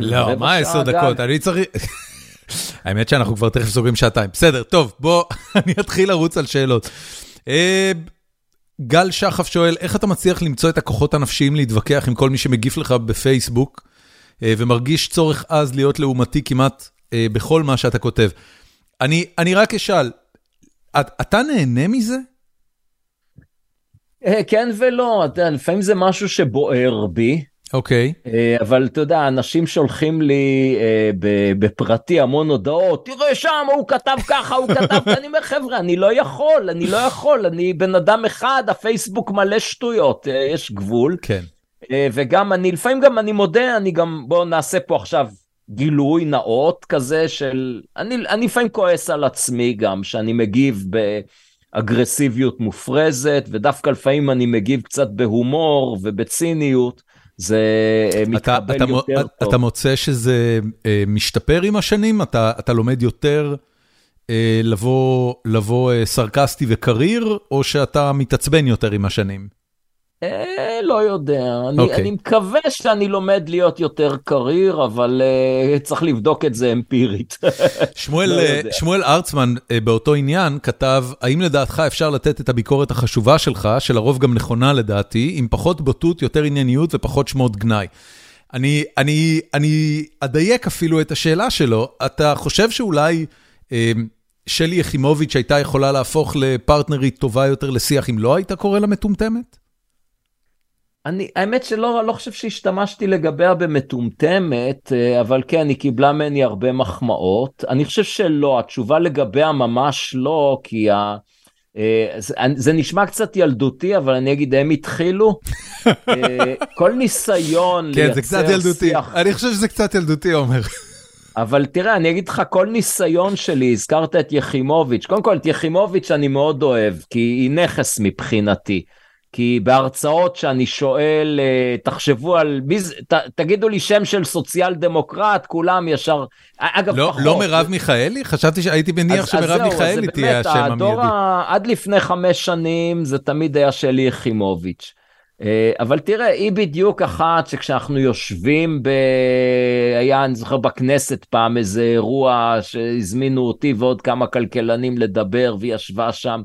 לא, 0.00 0.36
מה 0.36 0.56
עשר 0.56 0.82
דקות? 0.82 1.20
אני 1.20 1.38
צריך... 1.38 1.66
האמת 2.84 3.08
שאנחנו 3.08 3.36
כבר 3.36 3.48
תכף 3.48 3.68
סוגרים 3.68 3.96
שעתיים. 3.96 4.30
בסדר, 4.32 4.62
טוב, 4.62 4.92
בוא, 5.00 5.24
אני 5.56 5.72
אתחיל 5.80 6.08
לרוץ 6.08 6.36
על 6.36 6.46
שאלות. 6.46 6.90
אה, 7.48 7.92
גל 8.80 9.10
שחף 9.10 9.46
שואל, 9.46 9.76
איך 9.80 9.96
אתה 9.96 10.06
מצליח 10.06 10.42
למצוא 10.42 10.70
את 10.70 10.78
הכוחות 10.78 11.14
הנפשיים 11.14 11.56
להתווכח 11.56 12.04
עם 12.08 12.14
כל 12.14 12.30
מי 12.30 12.38
שמגיף 12.38 12.76
לך 12.76 12.92
בפייסבוק, 12.92 13.88
אה, 14.42 14.54
ומרגיש 14.58 15.08
צורך 15.08 15.44
עז 15.48 15.74
להיות 15.74 15.98
לעומתי 15.98 16.42
כמעט 16.42 16.88
אה, 17.12 17.26
בכל 17.32 17.62
מה 17.62 17.76
שאתה 17.76 17.98
כותב? 17.98 18.28
אני, 19.00 19.24
אני 19.38 19.54
רק 19.54 19.74
אשאל, 19.74 20.10
אתה 20.96 21.42
נהנה 21.42 21.88
מזה? 21.88 22.16
כן 24.46 24.68
ולא, 24.78 25.26
לפעמים 25.52 25.82
זה 25.82 25.94
משהו 25.94 26.28
שבוער 26.28 27.06
בי. 27.06 27.44
אוקיי. 27.74 28.12
Okay. 28.16 28.28
אה, 28.30 28.56
אבל 28.60 28.86
אתה 28.86 29.00
יודע, 29.00 29.28
אנשים 29.28 29.66
שולחים 29.66 30.22
לי 30.22 30.76
אה, 30.80 31.10
בפרטי 31.58 32.20
המון 32.20 32.50
הודעות, 32.50 33.06
תראה 33.06 33.34
שם, 33.34 33.66
הוא 33.76 33.88
כתב 33.88 34.16
ככה, 34.28 34.54
הוא 34.54 34.68
כתב, 34.68 35.08
אני 35.18 35.26
אומר, 35.26 35.40
חבר'ה, 35.42 35.78
אני 35.78 35.96
לא 35.96 36.12
יכול, 36.12 36.70
אני 36.70 36.86
לא 36.86 36.96
יכול, 36.96 37.46
אני 37.46 37.72
בן 37.72 37.94
אדם 37.94 38.24
אחד, 38.24 38.64
הפייסבוק 38.68 39.30
מלא 39.30 39.58
שטויות, 39.58 40.28
אה, 40.28 40.48
יש 40.50 40.72
גבול. 40.72 41.16
כן. 41.22 41.42
וגם 42.12 42.52
אני, 42.52 42.72
לפעמים 42.72 43.00
גם 43.00 43.18
אני 43.18 43.32
מודה, 43.32 43.76
אני 43.76 43.90
גם, 43.90 44.24
בואו 44.28 44.44
נעשה 44.44 44.80
פה 44.80 44.96
עכשיו 44.96 45.28
גילוי 45.70 46.24
נאות 46.24 46.84
כזה 46.84 47.28
של, 47.28 47.80
אני, 47.96 48.14
אני 48.14 48.46
לפעמים 48.46 48.68
כועס 48.68 49.10
על 49.10 49.24
עצמי 49.24 49.72
גם, 49.72 50.04
שאני 50.04 50.32
מגיב 50.32 50.84
באגרסיביות 51.74 52.60
מופרזת, 52.60 53.44
ודווקא 53.50 53.90
לפעמים 53.90 54.30
אני 54.30 54.46
מגיב 54.46 54.80
קצת 54.80 55.08
בהומור 55.10 55.98
ובציניות. 56.02 57.07
זה 57.38 57.60
אה, 58.14 58.22
מתקבל 58.26 58.76
אתה, 58.76 58.84
יותר 58.84 59.20
אתה, 59.20 59.28
טוב. 59.38 59.48
אתה 59.48 59.58
מוצא 59.58 59.96
שזה 59.96 60.60
אה, 60.86 61.04
משתפר 61.06 61.62
עם 61.62 61.76
השנים? 61.76 62.22
אתה, 62.22 62.52
אתה 62.58 62.72
לומד 62.72 63.02
יותר 63.02 63.54
אה, 64.30 64.60
לבוא, 64.64 65.34
לבוא 65.44 65.92
סרקסטי 66.04 66.66
וקריר, 66.68 67.38
או 67.50 67.64
שאתה 67.64 68.12
מתעצבן 68.12 68.66
יותר 68.66 68.90
עם 68.90 69.04
השנים? 69.04 69.57
אה, 70.22 70.80
לא 70.82 71.02
יודע, 71.02 71.60
אני, 71.68 71.78
okay. 71.78 71.80
אוקיי. 71.80 71.96
אני 71.96 72.10
מקווה 72.10 72.60
שאני 72.68 73.08
לומד 73.08 73.44
להיות 73.48 73.80
יותר 73.80 74.16
קריר, 74.24 74.84
אבל 74.84 75.22
uh, 75.22 75.80
צריך 75.80 76.02
לבדוק 76.02 76.44
את 76.44 76.54
זה 76.54 76.72
אמפירית. 76.72 77.38
שמואל, 77.94 78.28
לא 78.30 78.68
uh, 78.70 78.72
שמואל 78.72 79.04
ארצמן 79.04 79.54
uh, 79.56 79.80
באותו 79.84 80.14
עניין 80.14 80.58
כתב, 80.62 81.04
האם 81.20 81.40
לדעתך 81.40 81.82
אפשר 81.86 82.10
לתת 82.10 82.40
את 82.40 82.48
הביקורת 82.48 82.90
החשובה 82.90 83.38
שלך, 83.38 83.68
שלרוב 83.78 84.18
גם 84.18 84.34
נכונה 84.34 84.72
לדעתי, 84.72 85.32
עם 85.36 85.48
פחות 85.50 85.80
בוטות, 85.80 86.22
יותר 86.22 86.42
ענייניות 86.42 86.94
ופחות 86.94 87.28
שמות 87.28 87.56
גנאי? 87.56 87.86
אני, 88.54 88.84
אני, 88.96 89.40
אני 89.54 90.04
אדייק 90.20 90.66
אפילו 90.66 91.00
את 91.00 91.12
השאלה 91.12 91.50
שלו, 91.50 91.88
אתה 92.06 92.34
חושב 92.34 92.70
שאולי... 92.70 93.26
uh, 93.68 93.72
שלי 94.48 94.76
יחימוביץ' 94.76 95.36
הייתה 95.36 95.58
יכולה 95.58 95.92
להפוך 95.92 96.36
לפרטנרית 96.36 97.18
טובה 97.18 97.46
יותר 97.46 97.70
לשיח 97.70 98.10
אם 98.10 98.18
לא 98.18 98.34
היית 98.34 98.52
קורא 98.52 98.78
לה 98.78 98.86
מטומטמת? 98.86 99.57
אני, 101.08 101.28
האמת 101.36 101.64
שלא 101.64 102.04
לא 102.06 102.12
חושב 102.12 102.32
שהשתמשתי 102.32 103.06
לגביה 103.06 103.54
במטומטמת, 103.54 104.92
אה, 104.92 105.20
אבל 105.20 105.42
כן, 105.48 105.68
היא 105.68 105.76
קיבלה 105.76 106.12
ממני 106.12 106.44
הרבה 106.44 106.72
מחמאות. 106.72 107.64
אני 107.68 107.84
חושב 107.84 108.04
שלא, 108.04 108.58
התשובה 108.58 108.98
לגביה 108.98 109.52
ממש 109.52 110.14
לא, 110.14 110.58
כי 110.64 110.90
ה... 110.90 111.16
אה, 111.76 112.06
זה, 112.18 112.34
זה 112.56 112.72
נשמע 112.72 113.06
קצת 113.06 113.36
ילדותי, 113.36 113.96
אבל 113.96 114.14
אני 114.14 114.32
אגיד, 114.32 114.54
הם 114.54 114.70
התחילו. 114.70 115.38
אה, 115.86 116.54
כל 116.76 116.92
ניסיון 116.92 117.90
לייצר 117.90 118.02
שיח... 118.02 118.08
כן, 118.08 118.14
זה 118.14 118.22
קצת 118.22 118.44
ילדותי. 118.48 118.92
אני 119.14 119.34
חושב 119.34 119.50
שזה 119.50 119.68
קצת 119.68 119.94
ילדותי, 119.94 120.32
עומר. 120.32 120.60
אבל 121.36 121.66
תראה, 121.66 121.96
אני 121.96 122.10
אגיד 122.10 122.28
לך, 122.28 122.42
כל 122.50 122.66
ניסיון 122.66 123.36
שלי, 123.36 123.72
הזכרת 123.72 124.16
את 124.16 124.32
יחימוביץ', 124.32 125.06
קודם 125.06 125.22
כל 125.22 125.36
את 125.36 125.46
יחימוביץ' 125.46 126.10
אני 126.10 126.28
מאוד 126.28 126.62
אוהב, 126.62 126.94
כי 127.10 127.18
היא 127.18 127.50
נכס 127.50 127.98
מבחינתי. 128.00 128.84
כי 129.32 129.60
בהרצאות 129.62 130.36
שאני 130.36 130.66
שואל, 130.66 131.40
אה, 131.42 131.76
תחשבו 131.84 132.36
על, 132.36 132.60
מי 132.64 132.80
זה, 132.80 132.94
ת, 133.08 133.14
תגידו 133.34 133.68
לי 133.68 133.80
שם 133.80 134.04
של 134.04 134.24
סוציאל 134.24 134.74
דמוקרט, 134.74 135.46
כולם 135.46 135.88
ישר, 135.88 136.24
אגב 136.58 136.96
לא, 136.96 137.08
פחות. 137.10 137.22
לא 137.24 137.38
מרב 137.38 137.66
מיכאלי? 137.68 138.24
חשבתי 138.24 138.62
שהייתי 138.62 138.92
מניח 138.92 139.20
אז, 139.20 139.28
שמרב 139.28 139.62
מיכאלי 139.62 140.06
תהיה 140.06 140.40
השם 140.40 140.50
המיידי. 140.50 141.00
ה... 141.00 141.44
עד 141.48 141.66
לפני 141.66 142.00
חמש 142.00 142.44
שנים 142.44 143.04
זה 143.04 143.18
תמיד 143.18 143.56
היה 143.56 143.72
שלי 143.72 144.02
יחימוביץ'. 144.02 144.94
אה, 145.42 145.72
אבל 145.80 145.98
תראה, 145.98 146.26
היא 146.26 146.52
בדיוק 146.52 147.02
אחת 147.02 147.46
שכשאנחנו 147.46 147.98
יושבים 147.98 148.82
ב... 148.82 148.88
היה, 149.98 150.24
אני 150.24 150.34
זוכר 150.34 150.56
בכנסת 150.56 151.24
פעם 151.24 151.56
איזה 151.56 151.82
אירוע 151.82 152.58
שהזמינו 152.60 153.40
אותי 153.40 153.74
ועוד 153.78 154.02
כמה 154.02 154.26
כלכלנים 154.26 154.98
לדבר, 154.98 155.56
והיא 155.60 155.74
ישבה 155.74 156.12
שם. 156.12 156.42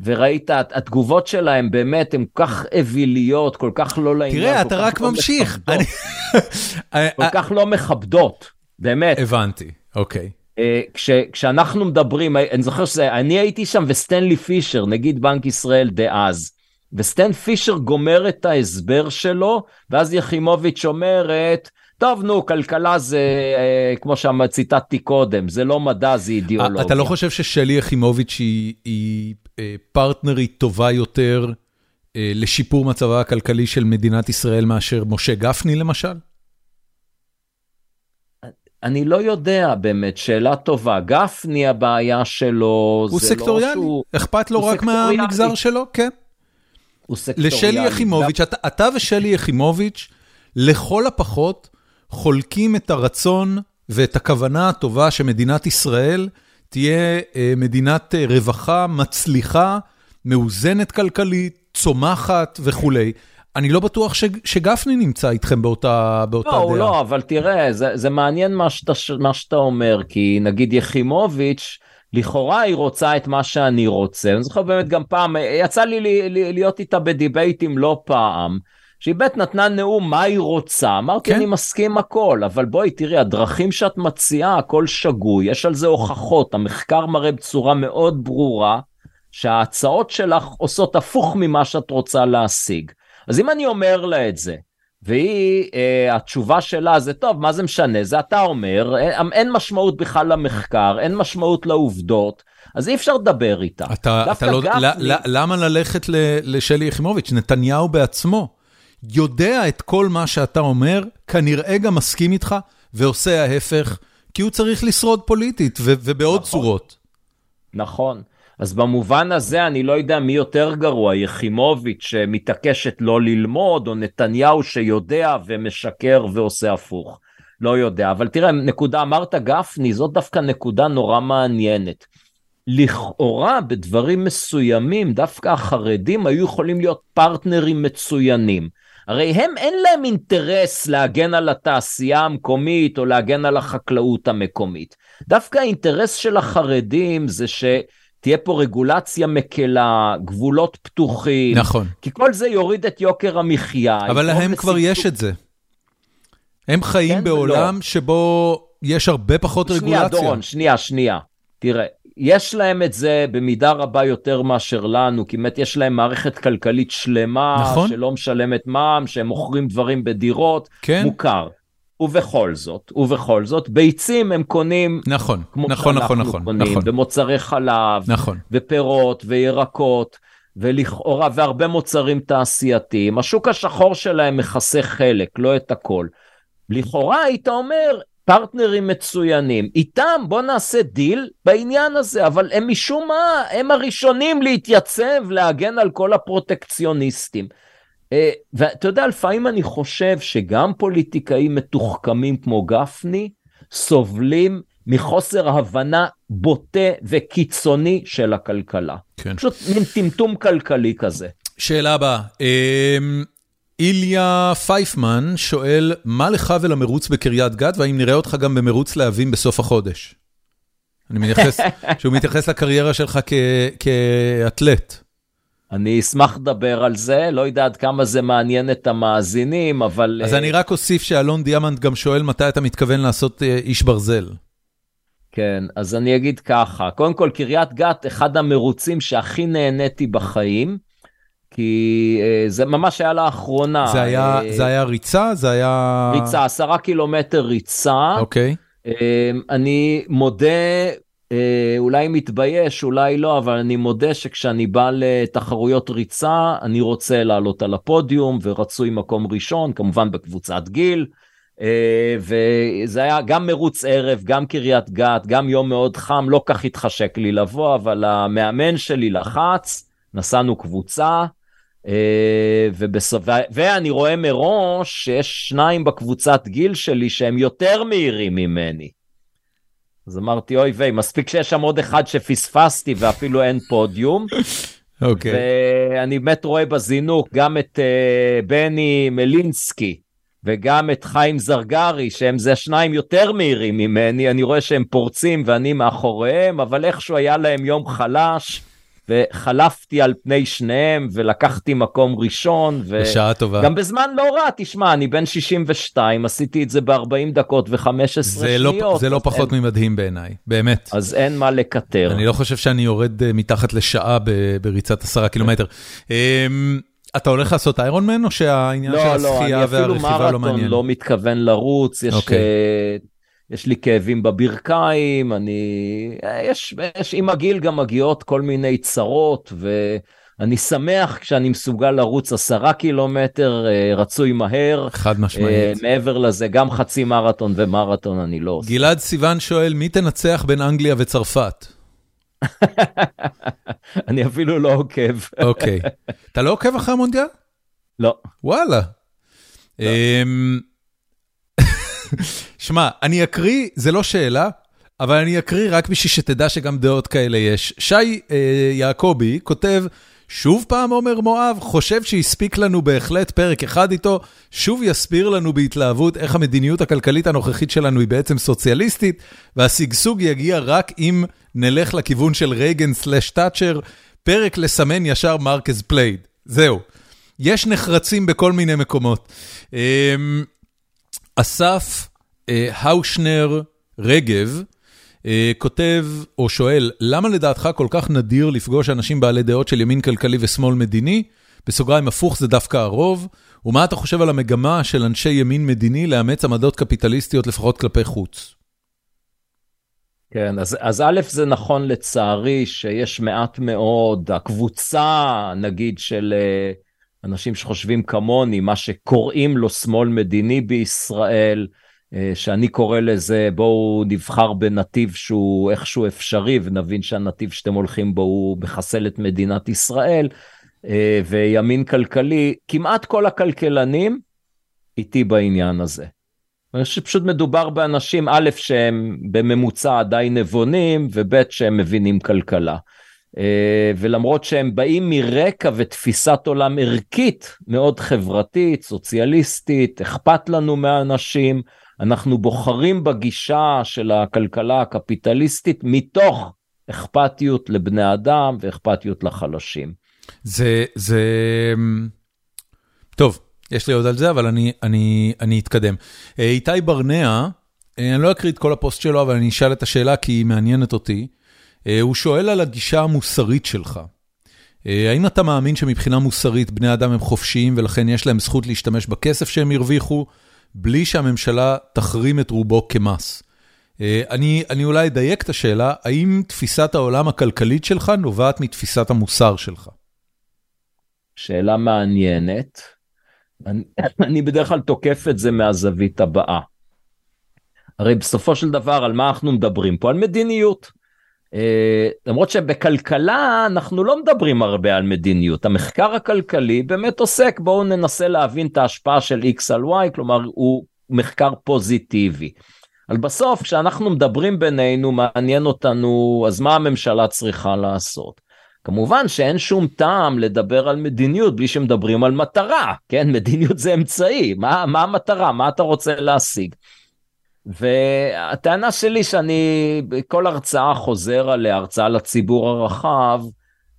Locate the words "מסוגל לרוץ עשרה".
331.48-332.72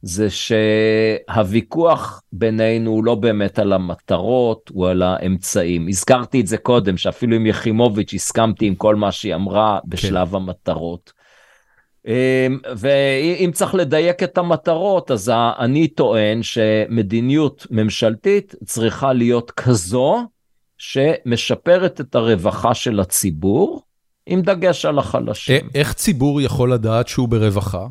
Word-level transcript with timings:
זה 0.02 0.28
שהוויכוח 0.30 2.22
בינינו 2.34 2.92
הוא 2.92 3.04
לא 3.04 3.16
באמת 3.16 3.60
על 3.60 3.74
המטרות, 3.74 4.70
הוא 4.74 4.88
על 4.88 5.02
האמצעים. 5.02 5.88
הזכרתי 5.88 6.42
את 6.42 6.48
זה 6.48 6.58
קודם, 6.58 6.98
שאפילו 6.98 7.36
עם 7.36 7.46
יחימוביץ' 7.46 8.14
הסכמתי 8.14 8.66
עם 8.66 8.76
כל 8.76 8.96
מה 8.96 9.12
שהיא 9.12 9.36
אמרה 9.36 9.80
בשלב 9.86 10.30
כן. 10.30 10.36
המטרות. 10.36 11.20
ואם 12.76 13.52
צריך 13.54 13.76
לדייק 13.76 14.24
את 14.24 14.38
המטרות, 14.38 15.12
אז 15.12 15.32
אני 15.60 15.88
טוען 15.88 16.44
שמדיניות 16.44 17.68
ממשלתית 17.72 18.56
צריכה 18.66 19.14
להיות 19.14 19.52
כזו 19.52 20.26
שמשפרת 20.80 22.02
את 22.02 22.16
הרווחה 22.16 22.74
של 22.74 23.00
הציבור, 23.00 23.82
עם 24.26 24.42
דגש 24.42 24.86
על 24.86 25.00
החלשים. 25.00 25.70
איך 25.76 25.94
ציבור 25.94 26.42
יכול 26.42 26.74
לדעת 26.74 27.08
שהוא 27.08 27.28
ברווחה? 27.28 27.88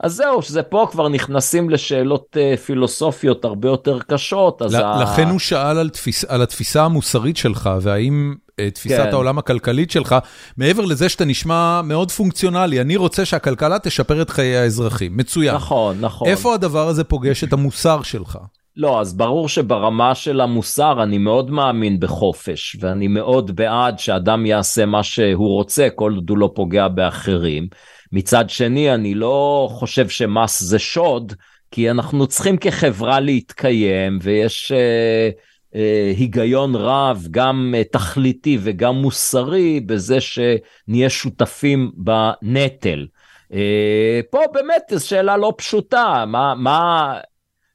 אז 0.00 0.14
זהו, 0.14 0.42
שזה 0.42 0.62
פה 0.62 0.86
כבר 0.90 1.08
נכנסים 1.08 1.70
לשאלות 1.70 2.36
uh, 2.36 2.60
פילוסופיות 2.60 3.44
הרבה 3.44 3.68
יותר 3.68 3.98
קשות. 4.00 4.62
אז 4.62 4.74
לכן 4.74 5.26
ה... 5.26 5.30
הוא 5.30 5.38
שאל 5.38 5.78
על, 5.78 5.88
תפיס, 5.88 6.24
על 6.24 6.42
התפיסה 6.42 6.84
המוסרית 6.84 7.36
שלך, 7.36 7.70
והאם 7.80 8.34
uh, 8.50 8.54
תפיסת 8.74 8.96
כן. 8.96 9.08
העולם 9.12 9.38
הכלכלית 9.38 9.90
שלך, 9.90 10.16
מעבר 10.56 10.84
לזה 10.84 11.08
שאתה 11.08 11.24
נשמע 11.24 11.82
מאוד 11.82 12.10
פונקציונלי, 12.10 12.80
אני 12.80 12.96
רוצה 12.96 13.24
שהכלכלה 13.24 13.78
תשפר 13.78 14.22
את 14.22 14.30
חיי 14.30 14.56
האזרחים. 14.56 15.16
מצוין. 15.16 15.54
נכון, 15.54 16.00
נכון. 16.00 16.28
איפה 16.28 16.54
הדבר 16.54 16.88
הזה 16.88 17.04
פוגש 17.04 17.44
את 17.44 17.52
המוסר 17.52 18.02
שלך? 18.02 18.38
לא, 18.76 19.00
אז 19.00 19.16
ברור 19.16 19.48
שברמה 19.48 20.14
של 20.14 20.40
המוסר 20.40 21.02
אני 21.02 21.18
מאוד 21.18 21.50
מאמין 21.50 22.00
בחופש, 22.00 22.76
ואני 22.80 23.08
מאוד 23.08 23.56
בעד 23.56 23.98
שאדם 23.98 24.46
יעשה 24.46 24.86
מה 24.86 25.02
שהוא 25.02 25.48
רוצה, 25.48 25.88
כל 25.94 26.14
עוד 26.14 26.30
הוא 26.30 26.38
לא 26.38 26.50
פוגע 26.54 26.88
באחרים. 26.88 27.68
מצד 28.12 28.50
שני, 28.50 28.94
אני 28.94 29.14
לא 29.14 29.68
חושב 29.72 30.08
שמס 30.08 30.60
זה 30.60 30.78
שוד, 30.78 31.32
כי 31.70 31.90
אנחנו 31.90 32.26
צריכים 32.26 32.56
כחברה 32.56 33.20
להתקיים, 33.20 34.18
ויש 34.22 34.72
אה, 34.72 35.30
אה, 35.74 36.12
היגיון 36.16 36.74
רב, 36.74 37.26
גם 37.30 37.74
אה, 37.76 37.84
תכליתי 37.84 38.58
וגם 38.62 38.94
מוסרי, 38.94 39.80
בזה 39.80 40.18
שנהיה 40.20 41.10
שותפים 41.10 41.90
בנטל. 41.94 43.06
אה, 43.52 44.20
פה 44.30 44.40
באמת 44.52 44.82
זו 44.90 45.06
שאלה 45.06 45.36
לא 45.36 45.54
פשוטה, 45.56 46.24
מה, 46.26 46.54
מה 46.54 47.14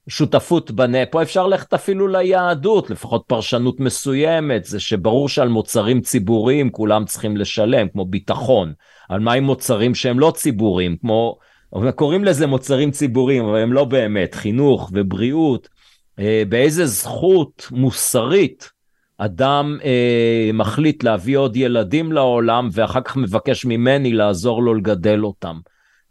שותפות 0.08 0.72
בנטל, 0.72 1.12
פה 1.12 1.22
אפשר 1.22 1.48
ללכת 1.48 1.74
אפילו 1.74 2.08
ליהדות, 2.08 2.90
לפחות 2.90 3.24
פרשנות 3.28 3.80
מסוימת, 3.80 4.66
זה 4.66 4.80
שברור 4.80 5.30
שעל 5.30 5.48
מוצרים 5.50 6.02
ציבוריים 6.02 6.70
כולם 6.70 7.06
צריכים 7.06 7.38
לשלם, 7.38 7.88
כמו 7.88 8.06
ביטחון. 8.06 8.74
על 9.10 9.20
מה 9.20 9.34
עם 9.34 9.44
מוצרים 9.44 9.96
שהם 9.96 10.20
לא 10.20 10.32
ציבוריים, 10.36 10.98
כמו, 11.02 11.38
קוראים 11.96 12.24
לזה 12.24 12.48
מוצרים 12.48 12.92
ציבוריים, 12.92 13.46
אבל 13.46 13.60
הם 13.60 13.74
לא 13.74 13.86
באמת, 13.86 14.36
חינוך 14.36 14.90
ובריאות, 14.94 15.70
אה, 16.20 16.44
באיזה 16.50 16.86
זכות 16.86 17.68
מוסרית 17.72 18.70
אדם 19.18 19.78
אה, 19.84 20.50
מחליט 20.54 21.04
להביא 21.04 21.38
עוד 21.38 21.58
ילדים 21.58 22.12
לעולם 22.12 22.70
ואחר 22.72 23.02
כך 23.02 23.18
מבקש 23.18 23.66
ממני 23.66 24.14
לעזור 24.14 24.64
לו 24.64 24.74
לגדל 24.74 25.24
אותם. 25.24 25.60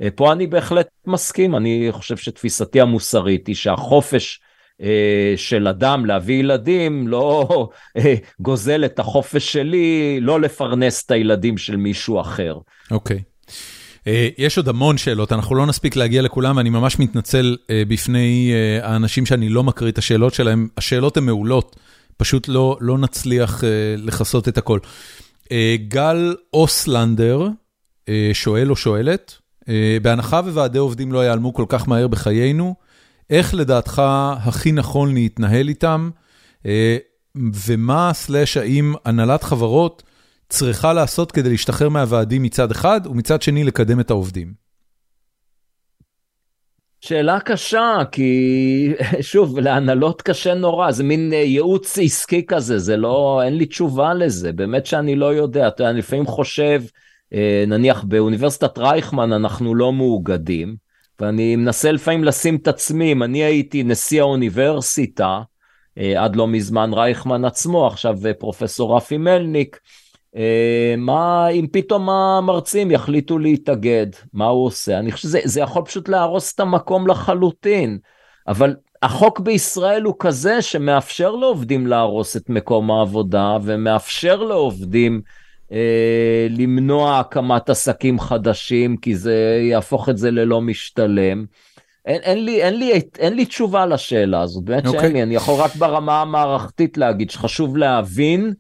אה, 0.02 0.08
פה 0.14 0.32
אני 0.32 0.46
בהחלט 0.46 0.88
מסכים, 1.06 1.56
אני 1.56 1.88
חושב 1.90 2.16
שתפיסתי 2.16 2.80
המוסרית 2.80 3.46
היא 3.46 3.56
שהחופש 3.56 4.40
אה, 4.82 5.34
של 5.36 5.68
אדם 5.68 6.06
להביא 6.06 6.40
ילדים 6.40 7.08
לא 7.08 7.48
אה, 7.96 8.14
גוזל 8.40 8.84
את 8.84 8.98
החופש 8.98 9.52
שלי 9.52 10.18
לא 10.20 10.40
לפרנס 10.40 11.04
את 11.06 11.10
הילדים 11.10 11.58
של 11.58 11.76
מישהו 11.76 12.20
אחר. 12.20 12.58
אוקיי. 12.90 13.16
Okay. 13.16 13.20
יש 14.38 14.56
עוד 14.56 14.68
המון 14.68 14.98
שאלות, 14.98 15.32
אנחנו 15.32 15.54
לא 15.54 15.66
נספיק 15.66 15.96
להגיע 15.96 16.22
לכולם, 16.22 16.56
ואני 16.56 16.70
ממש 16.70 16.98
מתנצל 16.98 17.56
בפני 17.88 18.52
האנשים 18.82 19.26
שאני 19.26 19.48
לא 19.48 19.62
מקריא 19.62 19.90
את 19.90 19.98
השאלות 19.98 20.34
שלהם. 20.34 20.68
השאלות 20.76 21.16
הן 21.16 21.24
מעולות, 21.24 21.76
פשוט 22.16 22.48
לא, 22.48 22.78
לא 22.80 22.98
נצליח 22.98 23.64
לכסות 23.96 24.48
את 24.48 24.58
הכל. 24.58 24.78
גל 25.88 26.34
אוסלנדר 26.52 27.48
שואל 28.32 28.70
או 28.70 28.76
שואלת, 28.76 29.38
בהנחה 30.02 30.40
וועדי 30.44 30.78
עובדים 30.78 31.12
לא 31.12 31.24
ייעלמו 31.24 31.54
כל 31.54 31.64
כך 31.68 31.88
מהר 31.88 32.08
בחיינו, 32.08 32.74
איך 33.30 33.54
לדעתך 33.54 34.02
הכי 34.44 34.72
נכון 34.72 35.14
להתנהל 35.14 35.68
איתם, 35.68 36.10
אה, 36.66 36.96
ומה 37.66 38.10
סלאש 38.14 38.56
האם 38.56 38.94
הנהלת 39.04 39.42
חברות 39.42 40.02
צריכה 40.48 40.92
לעשות 40.92 41.32
כדי 41.32 41.50
להשתחרר 41.50 41.88
מהוועדים 41.88 42.42
מצד 42.42 42.70
אחד, 42.70 43.00
ומצד 43.06 43.42
שני 43.42 43.64
לקדם 43.64 44.00
את 44.00 44.10
העובדים? 44.10 44.66
שאלה 47.00 47.40
קשה, 47.40 47.98
כי 48.12 48.92
שוב, 49.20 49.58
להנהלות 49.58 50.22
קשה 50.22 50.54
נורא, 50.54 50.90
זה 50.90 51.04
מין 51.04 51.32
אה, 51.32 51.38
ייעוץ 51.38 51.98
עסקי 51.98 52.46
כזה, 52.46 52.78
זה 52.78 52.96
לא, 52.96 53.42
אין 53.44 53.56
לי 53.56 53.66
תשובה 53.66 54.14
לזה, 54.14 54.52
באמת 54.52 54.86
שאני 54.86 55.16
לא 55.16 55.34
יודע, 55.34 55.68
אתה 55.68 55.82
יודע, 55.82 55.90
אני 55.90 55.98
לפעמים 55.98 56.26
חושב, 56.26 56.82
אה, 56.84 57.05
נניח 57.66 58.04
באוניברסיטת 58.04 58.78
רייכמן 58.78 59.32
אנחנו 59.32 59.74
לא 59.74 59.92
מאוגדים, 59.92 60.76
ואני 61.20 61.56
מנסה 61.56 61.92
לפעמים 61.92 62.24
לשים 62.24 62.56
את 62.56 62.68
עצמי, 62.68 63.12
אם 63.12 63.22
אני 63.22 63.44
הייתי 63.44 63.82
נשיא 63.82 64.20
האוניברסיטה, 64.20 65.40
אה, 65.98 66.24
עד 66.24 66.36
לא 66.36 66.48
מזמן 66.48 66.90
רייכמן 66.92 67.44
עצמו, 67.44 67.86
עכשיו 67.86 68.18
אה, 68.26 68.34
פרופסור 68.34 68.96
רפי 68.96 69.16
מלניק, 69.16 69.80
אה, 70.36 70.94
מה 70.98 71.48
אם 71.48 71.66
פתאום 71.72 72.10
המרצים 72.10 72.90
יחליטו 72.90 73.38
להתאגד, 73.38 74.06
מה 74.32 74.46
הוא 74.46 74.66
עושה? 74.66 74.98
אני 74.98 75.12
חושב 75.12 75.28
שזה 75.28 75.60
יכול 75.60 75.82
פשוט 75.84 76.08
להרוס 76.08 76.54
את 76.54 76.60
המקום 76.60 77.06
לחלוטין, 77.06 77.98
אבל 78.48 78.76
החוק 79.02 79.40
בישראל 79.40 80.02
הוא 80.02 80.14
כזה 80.18 80.62
שמאפשר 80.62 81.30
לעובדים 81.30 81.86
להרוס 81.86 82.36
את 82.36 82.48
מקום 82.48 82.90
העבודה 82.90 83.56
ומאפשר 83.62 84.36
לעובדים 84.42 85.20
אה, 85.72 86.46
למנוע 86.50 87.18
הקמת 87.18 87.70
עסקים 87.70 88.20
חדשים, 88.20 88.96
כי 88.96 89.16
זה 89.16 89.58
יהפוך 89.70 90.08
את 90.08 90.18
זה 90.18 90.30
ללא 90.30 90.60
משתלם. 90.60 91.44
אין, 92.06 92.20
אין, 92.22 92.44
לי, 92.44 92.62
אין, 92.62 92.78
לי, 92.78 92.92
אין 93.18 93.34
לי 93.34 93.44
תשובה 93.44 93.86
לשאלה 93.86 94.40
הזאת, 94.40 94.64
באמת 94.64 94.84
okay. 94.84 94.90
שאין 94.90 94.96
אוקיי. 94.96 95.12
לי, 95.12 95.22
אני 95.22 95.34
יכול 95.34 95.54
רק 95.60 95.76
ברמה 95.76 96.20
המערכתית 96.20 96.98
להגיד 96.98 97.30
שחשוב 97.30 97.76
להבין 97.76 98.52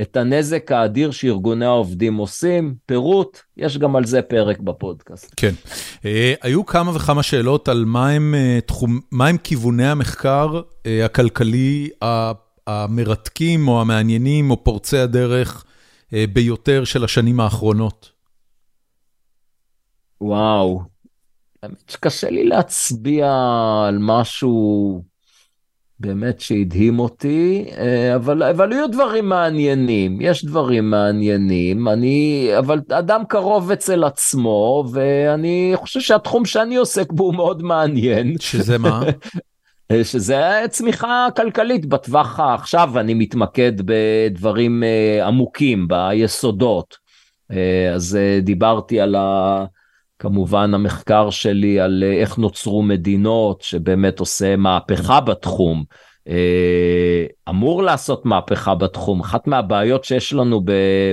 את 0.00 0.16
הנזק 0.16 0.72
האדיר 0.72 1.10
שארגוני 1.10 1.64
העובדים 1.64 2.16
עושים, 2.16 2.74
פירוט, 2.86 3.38
יש 3.56 3.78
גם 3.78 3.96
על 3.96 4.04
זה 4.04 4.22
פרק 4.22 4.58
בפודקאסט. 4.58 5.34
כן. 5.36 5.52
Uh, 5.96 6.04
היו 6.42 6.66
כמה 6.66 6.96
וכמה 6.96 7.22
שאלות 7.22 7.68
על 7.68 7.84
מהם, 7.84 8.34
uh, 8.34 8.66
תחום, 8.66 9.00
מהם 9.12 9.36
כיווני 9.36 9.86
המחקר 9.86 10.60
uh, 10.60 10.88
הכלכלי 11.04 11.88
המרתקים 12.66 13.68
או 13.68 13.80
המעניינים 13.80 14.50
או 14.50 14.64
פורצי 14.64 14.98
הדרך 14.98 15.64
ביותר 16.12 16.84
של 16.84 17.04
השנים 17.04 17.40
האחרונות? 17.40 18.10
וואו, 20.20 20.82
האמת 21.62 21.90
שקשה 21.90 22.30
לי 22.30 22.44
להצביע 22.44 23.32
על 23.88 23.98
משהו 24.00 25.02
באמת 26.00 26.40
שהדהים 26.40 26.98
אותי, 26.98 27.64
אה, 27.78 28.14
אבל, 28.14 28.42
אבל 28.42 28.72
היו 28.72 28.90
דברים 28.90 29.28
מעניינים, 29.28 30.20
יש 30.20 30.44
דברים 30.44 30.90
מעניינים, 30.90 31.88
אני, 31.88 32.50
אבל 32.58 32.80
אדם 32.90 33.22
קרוב 33.28 33.70
אצל 33.70 34.04
עצמו, 34.04 34.84
ואני 34.92 35.72
חושב 35.74 36.00
שהתחום 36.00 36.44
שאני 36.44 36.76
עוסק 36.76 37.12
בו 37.12 37.24
הוא 37.24 37.34
מאוד 37.34 37.62
מעניין. 37.62 38.38
שזה 38.38 38.78
מה? 38.78 39.02
אה, 39.90 40.04
שזה 40.04 40.64
צמיחה 40.68 41.28
כלכלית 41.36 41.86
בטווח 41.86 42.40
העכשיו, 42.40 42.98
אני 42.98 43.14
מתמקד 43.14 43.72
בדברים 43.84 44.82
אה, 44.82 45.26
עמוקים, 45.26 45.88
ביסודות. 45.88 46.96
אה, 47.50 47.92
אז 47.94 48.18
דיברתי 48.42 49.00
על 49.00 49.14
ה... 49.14 49.64
כמובן 50.18 50.74
המחקר 50.74 51.30
שלי 51.30 51.80
על 51.80 52.04
איך 52.20 52.38
נוצרו 52.38 52.82
מדינות, 52.82 53.62
שבאמת 53.62 54.20
עושה 54.20 54.56
מהפכה 54.56 55.20
בתחום. 55.20 55.84
אמור 57.48 57.82
לעשות 57.82 58.26
מהפכה 58.26 58.74
בתחום. 58.74 59.20
אחת 59.20 59.46
מהבעיות 59.46 60.04
שיש 60.04 60.32
לנו 60.32 60.60